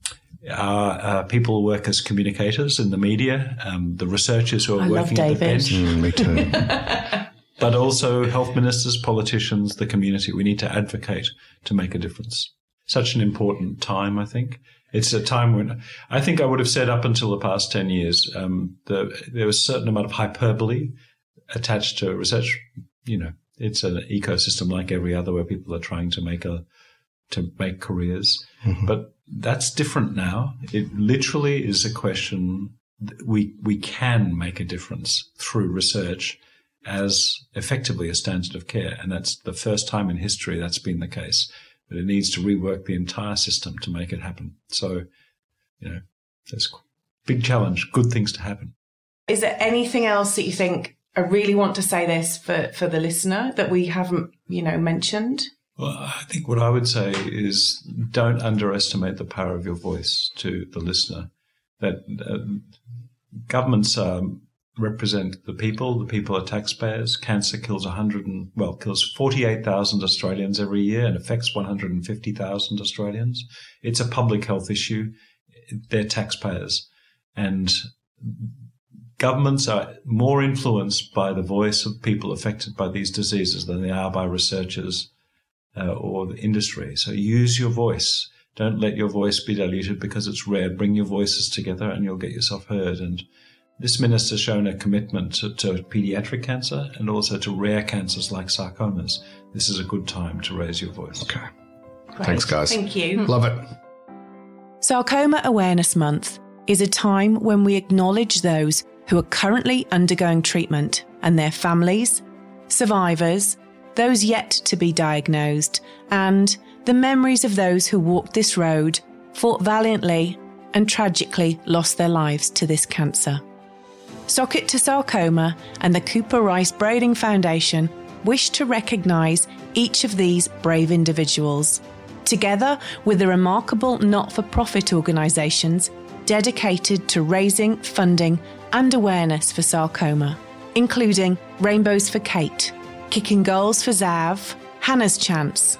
our, 0.51 1.01
uh, 1.01 1.23
people 1.25 1.63
work 1.63 1.89
as 1.89 2.01
communicators 2.01 2.79
in 2.79 2.91
the 2.91 2.99
media, 2.99 3.57
um, 3.65 3.97
the 3.97 4.07
researchers 4.07 4.65
who 4.65 4.79
are 4.79 4.83
I 4.83 4.89
working 4.89 5.19
at 5.19 5.35
the 5.35 5.39
bench. 5.39 5.73
Mm, 5.73 6.01
me 6.01 6.13
too. 6.13 7.29
but 7.61 7.75
also 7.75 8.29
health 8.29 8.55
ministers, 8.57 8.97
politicians, 8.97 9.77
the 9.77 9.87
community. 9.87 10.33
We 10.33 10.43
need 10.43 10.59
to 10.59 10.73
advocate 10.73 11.29
to 11.65 11.75
make 11.75 11.95
a 11.95 11.99
difference. 11.99 12.53
Such 12.87 13.15
an 13.15 13.21
important 13.21 13.81
time, 13.81 14.19
I 14.19 14.25
think. 14.25 14.59
It's 14.93 15.13
a 15.13 15.23
time 15.23 15.55
when 15.55 15.81
I 16.11 16.21
think 16.21 16.41
I 16.41 16.45
would 16.45 16.59
have 16.59 16.69
said 16.69 16.89
up 16.89 17.05
until 17.05 17.31
the 17.31 17.39
past 17.39 17.73
10 17.73 17.89
years, 17.89 18.31
um, 18.35 18.77
the, 18.87 19.17
there 19.33 19.47
was 19.47 19.59
a 19.59 19.73
certain 19.73 19.89
amount 19.89 20.07
of 20.07 20.13
hyperbole 20.13 20.91
attached 21.55 21.99
to 21.99 22.15
research. 22.15 22.59
You 23.05 23.19
know, 23.19 23.33
it's 23.59 23.85
an 23.85 24.05
ecosystem 24.11 24.71
like 24.71 24.91
every 24.91 25.15
other 25.15 25.33
where 25.33 25.45
people 25.45 25.75
are 25.75 25.79
trying 25.79 26.11
to 26.11 26.21
make 26.21 26.45
a, 26.45 26.65
to 27.31 27.51
make 27.59 27.81
careers. 27.81 28.45
Mm-hmm. 28.65 28.87
But 28.87 29.15
that's 29.35 29.71
different 29.71 30.15
now. 30.15 30.55
It 30.73 30.95
literally 30.95 31.67
is 31.67 31.85
a 31.85 31.93
question 31.93 32.71
we 33.25 33.55
we 33.63 33.77
can 33.77 34.37
make 34.37 34.61
a 34.61 34.65
difference 34.65 35.31
through 35.39 35.73
research 35.73 36.39
as 36.85 37.41
effectively 37.55 38.09
a 38.09 38.15
standard 38.15 38.55
of 38.55 38.67
care, 38.67 38.97
and 39.01 39.11
that's 39.11 39.37
the 39.37 39.53
first 39.53 39.89
time 39.89 40.11
in 40.11 40.17
history 40.17 40.59
that's 40.59 40.79
been 40.79 41.01
the 41.01 41.09
case. 41.09 41.51
But 41.89 41.99
it 41.99 42.07
needs 42.07 42.31
to 42.31 42.41
rework 42.41 42.85
the 42.85 42.95
entire 42.95 43.37
system 43.37 43.79
to 43.81 43.91
make 43.91 44.13
it 44.13 44.23
happen. 44.23 44.57
So, 44.69 45.05
you 45.79 45.89
know, 45.89 46.01
there's 46.51 46.73
big 47.27 47.45
challenge, 47.45 47.91
good 47.93 48.07
things 48.07 48.33
to 48.33 48.43
happen. 48.43 48.75
Is 49.29 49.41
there 49.41 49.57
anything 49.59 50.07
else 50.07 50.37
that 50.37 50.45
you 50.45 50.53
think 50.53 50.97
I 51.15 51.21
really 51.21 51.55
want 51.55 51.75
to 51.77 51.83
say 51.83 52.07
this 52.07 52.37
for 52.37 52.71
for 52.75 52.89
the 52.89 53.01
listener 53.01 53.53
that 53.57 53.71
we 53.71 53.87
haven't, 53.87 54.31
you 54.49 54.63
know, 54.63 54.79
mentioned? 54.79 55.45
Well, 55.79 55.97
I 55.99 56.25
think 56.29 56.49
what 56.49 56.59
I 56.59 56.69
would 56.69 56.87
say 56.87 57.13
is 57.13 57.81
don't 58.11 58.43
underestimate 58.43 59.17
the 59.17 59.25
power 59.25 59.55
of 59.55 59.65
your 59.65 59.75
voice 59.75 60.31
to 60.37 60.67
the 60.73 60.81
listener. 60.81 61.31
That 61.81 62.05
uh, 62.25 62.39
governments 63.49 63.97
um, 63.97 64.43
represent 64.79 65.45
the 65.47 65.55
people. 65.55 65.99
The 65.99 66.07
people 66.07 66.37
are 66.37 66.45
taxpayers. 66.45 67.17
Cancer 67.17 67.57
kills 67.57 67.87
100 67.87 68.27
and, 68.27 68.51
well, 68.55 68.75
kills 68.75 69.03
48,000 69.17 70.03
Australians 70.03 70.61
every 70.61 70.83
year 70.83 71.07
and 71.07 71.17
affects 71.17 71.55
150,000 71.55 72.81
Australians. 72.81 73.45
It's 73.83 74.01
a 74.01 74.09
public 74.09 74.45
health 74.45 74.71
issue. 74.71 75.13
They're 75.89 76.05
taxpayers. 76.05 76.89
And 77.35 77.73
governments 79.19 79.69
are 79.69 79.95
more 80.05 80.43
influenced 80.43 81.15
by 81.15 81.33
the 81.33 81.43
voice 81.43 81.87
of 81.87 82.03
people 82.03 82.31
affected 82.31 82.77
by 82.77 82.89
these 82.89 83.11
diseases 83.11 83.67
than 83.67 83.83
they 83.83 83.91
are 83.91 84.11
by 84.11 84.25
researchers 84.25 85.11
uh, 85.77 85.93
or 85.93 86.27
the 86.27 86.37
industry. 86.37 86.97
So 86.97 87.13
use 87.13 87.59
your 87.59 87.71
voice. 87.71 88.29
Don't 88.55 88.79
let 88.79 88.97
your 88.97 89.09
voice 89.09 89.41
be 89.41 89.55
diluted 89.55 89.99
because 89.99 90.27
it's 90.27 90.47
rare. 90.47 90.71
Bring 90.71 90.95
your 90.95 91.07
voices 91.07 91.49
together 91.49 91.91
and 91.91 92.05
you'll 92.05 92.17
get 92.17 92.33
yourself 92.33 92.67
heard. 92.67 92.99
And 92.99 93.23
this 93.79 93.99
minister's 93.99 94.41
shown 94.41 94.67
a 94.67 94.75
commitment 94.75 95.35
to, 95.37 95.55
to 95.55 95.75
pediatric 95.85 96.43
cancer 96.43 96.91
and 96.97 97.09
also 97.09 97.39
to 97.39 97.55
rare 97.55 97.83
cancers 97.83 98.31
like 98.31 98.47
sarcomas. 98.47 99.21
This 99.55 99.69
is 99.69 99.81
a 99.81 99.85
good 99.85 100.07
time 100.07 100.41
to 100.43 100.57
raise 100.57 100.83
your 100.83 100.93
voice. 100.93 101.23
Okay. 101.23 101.41
Great. 102.09 102.27
Thanks, 102.27 102.45
guys. 102.45 102.71
Thank 102.75 102.95
you. 102.95 103.25
Love 103.27 103.45
it. 103.45 103.59
Sarcoma 104.81 105.41
Awareness 105.45 105.97
Month 105.97 106.39
is 106.67 106.81
a 106.81 106.87
time 106.87 107.37
when 107.37 107.65
we 107.65 107.75
acknowledge 107.77 108.43
those 108.43 108.85
who 109.09 109.19
are 109.19 109.23
currently 109.25 109.87
undergoing 109.91 110.43
treatment 110.43 111.05
and 111.23 111.39
their 111.39 111.51
families, 111.51 112.23
survivors, 112.69 113.57
those 113.95 114.25
yet 114.25 114.51
to 114.51 114.77
be 114.77 114.93
diagnosed, 114.93 115.81
and 116.11 116.57
the 116.85 116.95
memories 116.95 117.45
of 117.45 117.57
those 117.57 117.87
who 117.87 117.99
walked 117.99 118.35
this 118.35 118.57
road, 118.57 119.01
fought 119.35 119.63
valiantly, 119.63 120.39
and 120.75 120.89
tragically 120.89 121.61
lost 121.67 121.99
their 121.99 122.09
lives 122.09 122.51
to 122.51 122.67
this 122.67 122.87
cancer. 122.87 123.41
Sock 124.27 124.57
it 124.57 124.69
to 124.69 124.79
Sarcoma 124.79 125.57
and 125.81 125.95
the 125.95 126.01
Cooper 126.01 126.41
Rice 126.41 126.73
Brading 126.73 127.15
Foundation 127.15 127.91
wish 128.25 128.51
to 128.51 128.65
recognise 128.65 129.49
each 129.75 130.05
of 130.05 130.17
these 130.17 130.49
brave 130.63 130.91
individuals, 130.91 131.81
together 132.25 132.79
with 133.05 133.19
the 133.19 133.27
remarkable 133.27 133.99
not 133.99 134.33
for 134.33 134.43
profit 134.43 134.93
organisations 134.93 135.91
dedicated 136.25 137.09
to 137.09 137.23
raising, 137.23 137.77
funding, 137.79 138.39
and 138.73 138.95
awareness 138.95 139.53
for 139.53 139.63
sarcoma, 139.63 140.39
including 140.75 141.37
Rainbows 141.61 142.09
for 142.09 142.21
Kate, 142.21 142.73
Kicking 143.13 143.43
Goals 143.43 143.83
for 143.83 143.91
Zav, 143.91 144.55
Hannah's 144.81 145.19
Chance, 145.19 145.77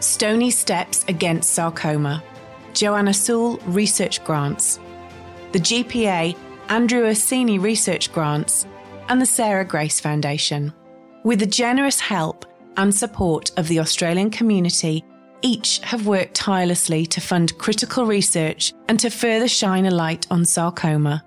Stony 0.00 0.50
Steps 0.50 1.04
Against 1.08 1.52
Sarcoma, 1.52 2.24
Joanna 2.72 3.12
Sewell 3.12 3.58
Research 3.66 4.24
Grants, 4.24 4.80
the 5.52 5.58
GPA 5.58 6.34
Andrew 6.70 7.04
Orsini 7.04 7.58
Research 7.58 8.10
Grants, 8.14 8.66
and 9.10 9.20
the 9.20 9.26
Sarah 9.26 9.66
Grace 9.66 10.00
Foundation. 10.00 10.72
With 11.22 11.40
the 11.40 11.46
generous 11.46 12.00
help 12.00 12.46
and 12.78 12.94
support 12.94 13.50
of 13.58 13.68
the 13.68 13.80
Australian 13.80 14.30
community, 14.30 15.04
each 15.42 15.80
have 15.80 16.06
worked 16.06 16.32
tirelessly 16.32 17.04
to 17.04 17.20
fund 17.20 17.58
critical 17.58 18.06
research 18.06 18.72
and 18.88 18.98
to 19.00 19.10
further 19.10 19.48
shine 19.48 19.84
a 19.84 19.90
light 19.90 20.26
on 20.30 20.46
sarcoma 20.46 21.22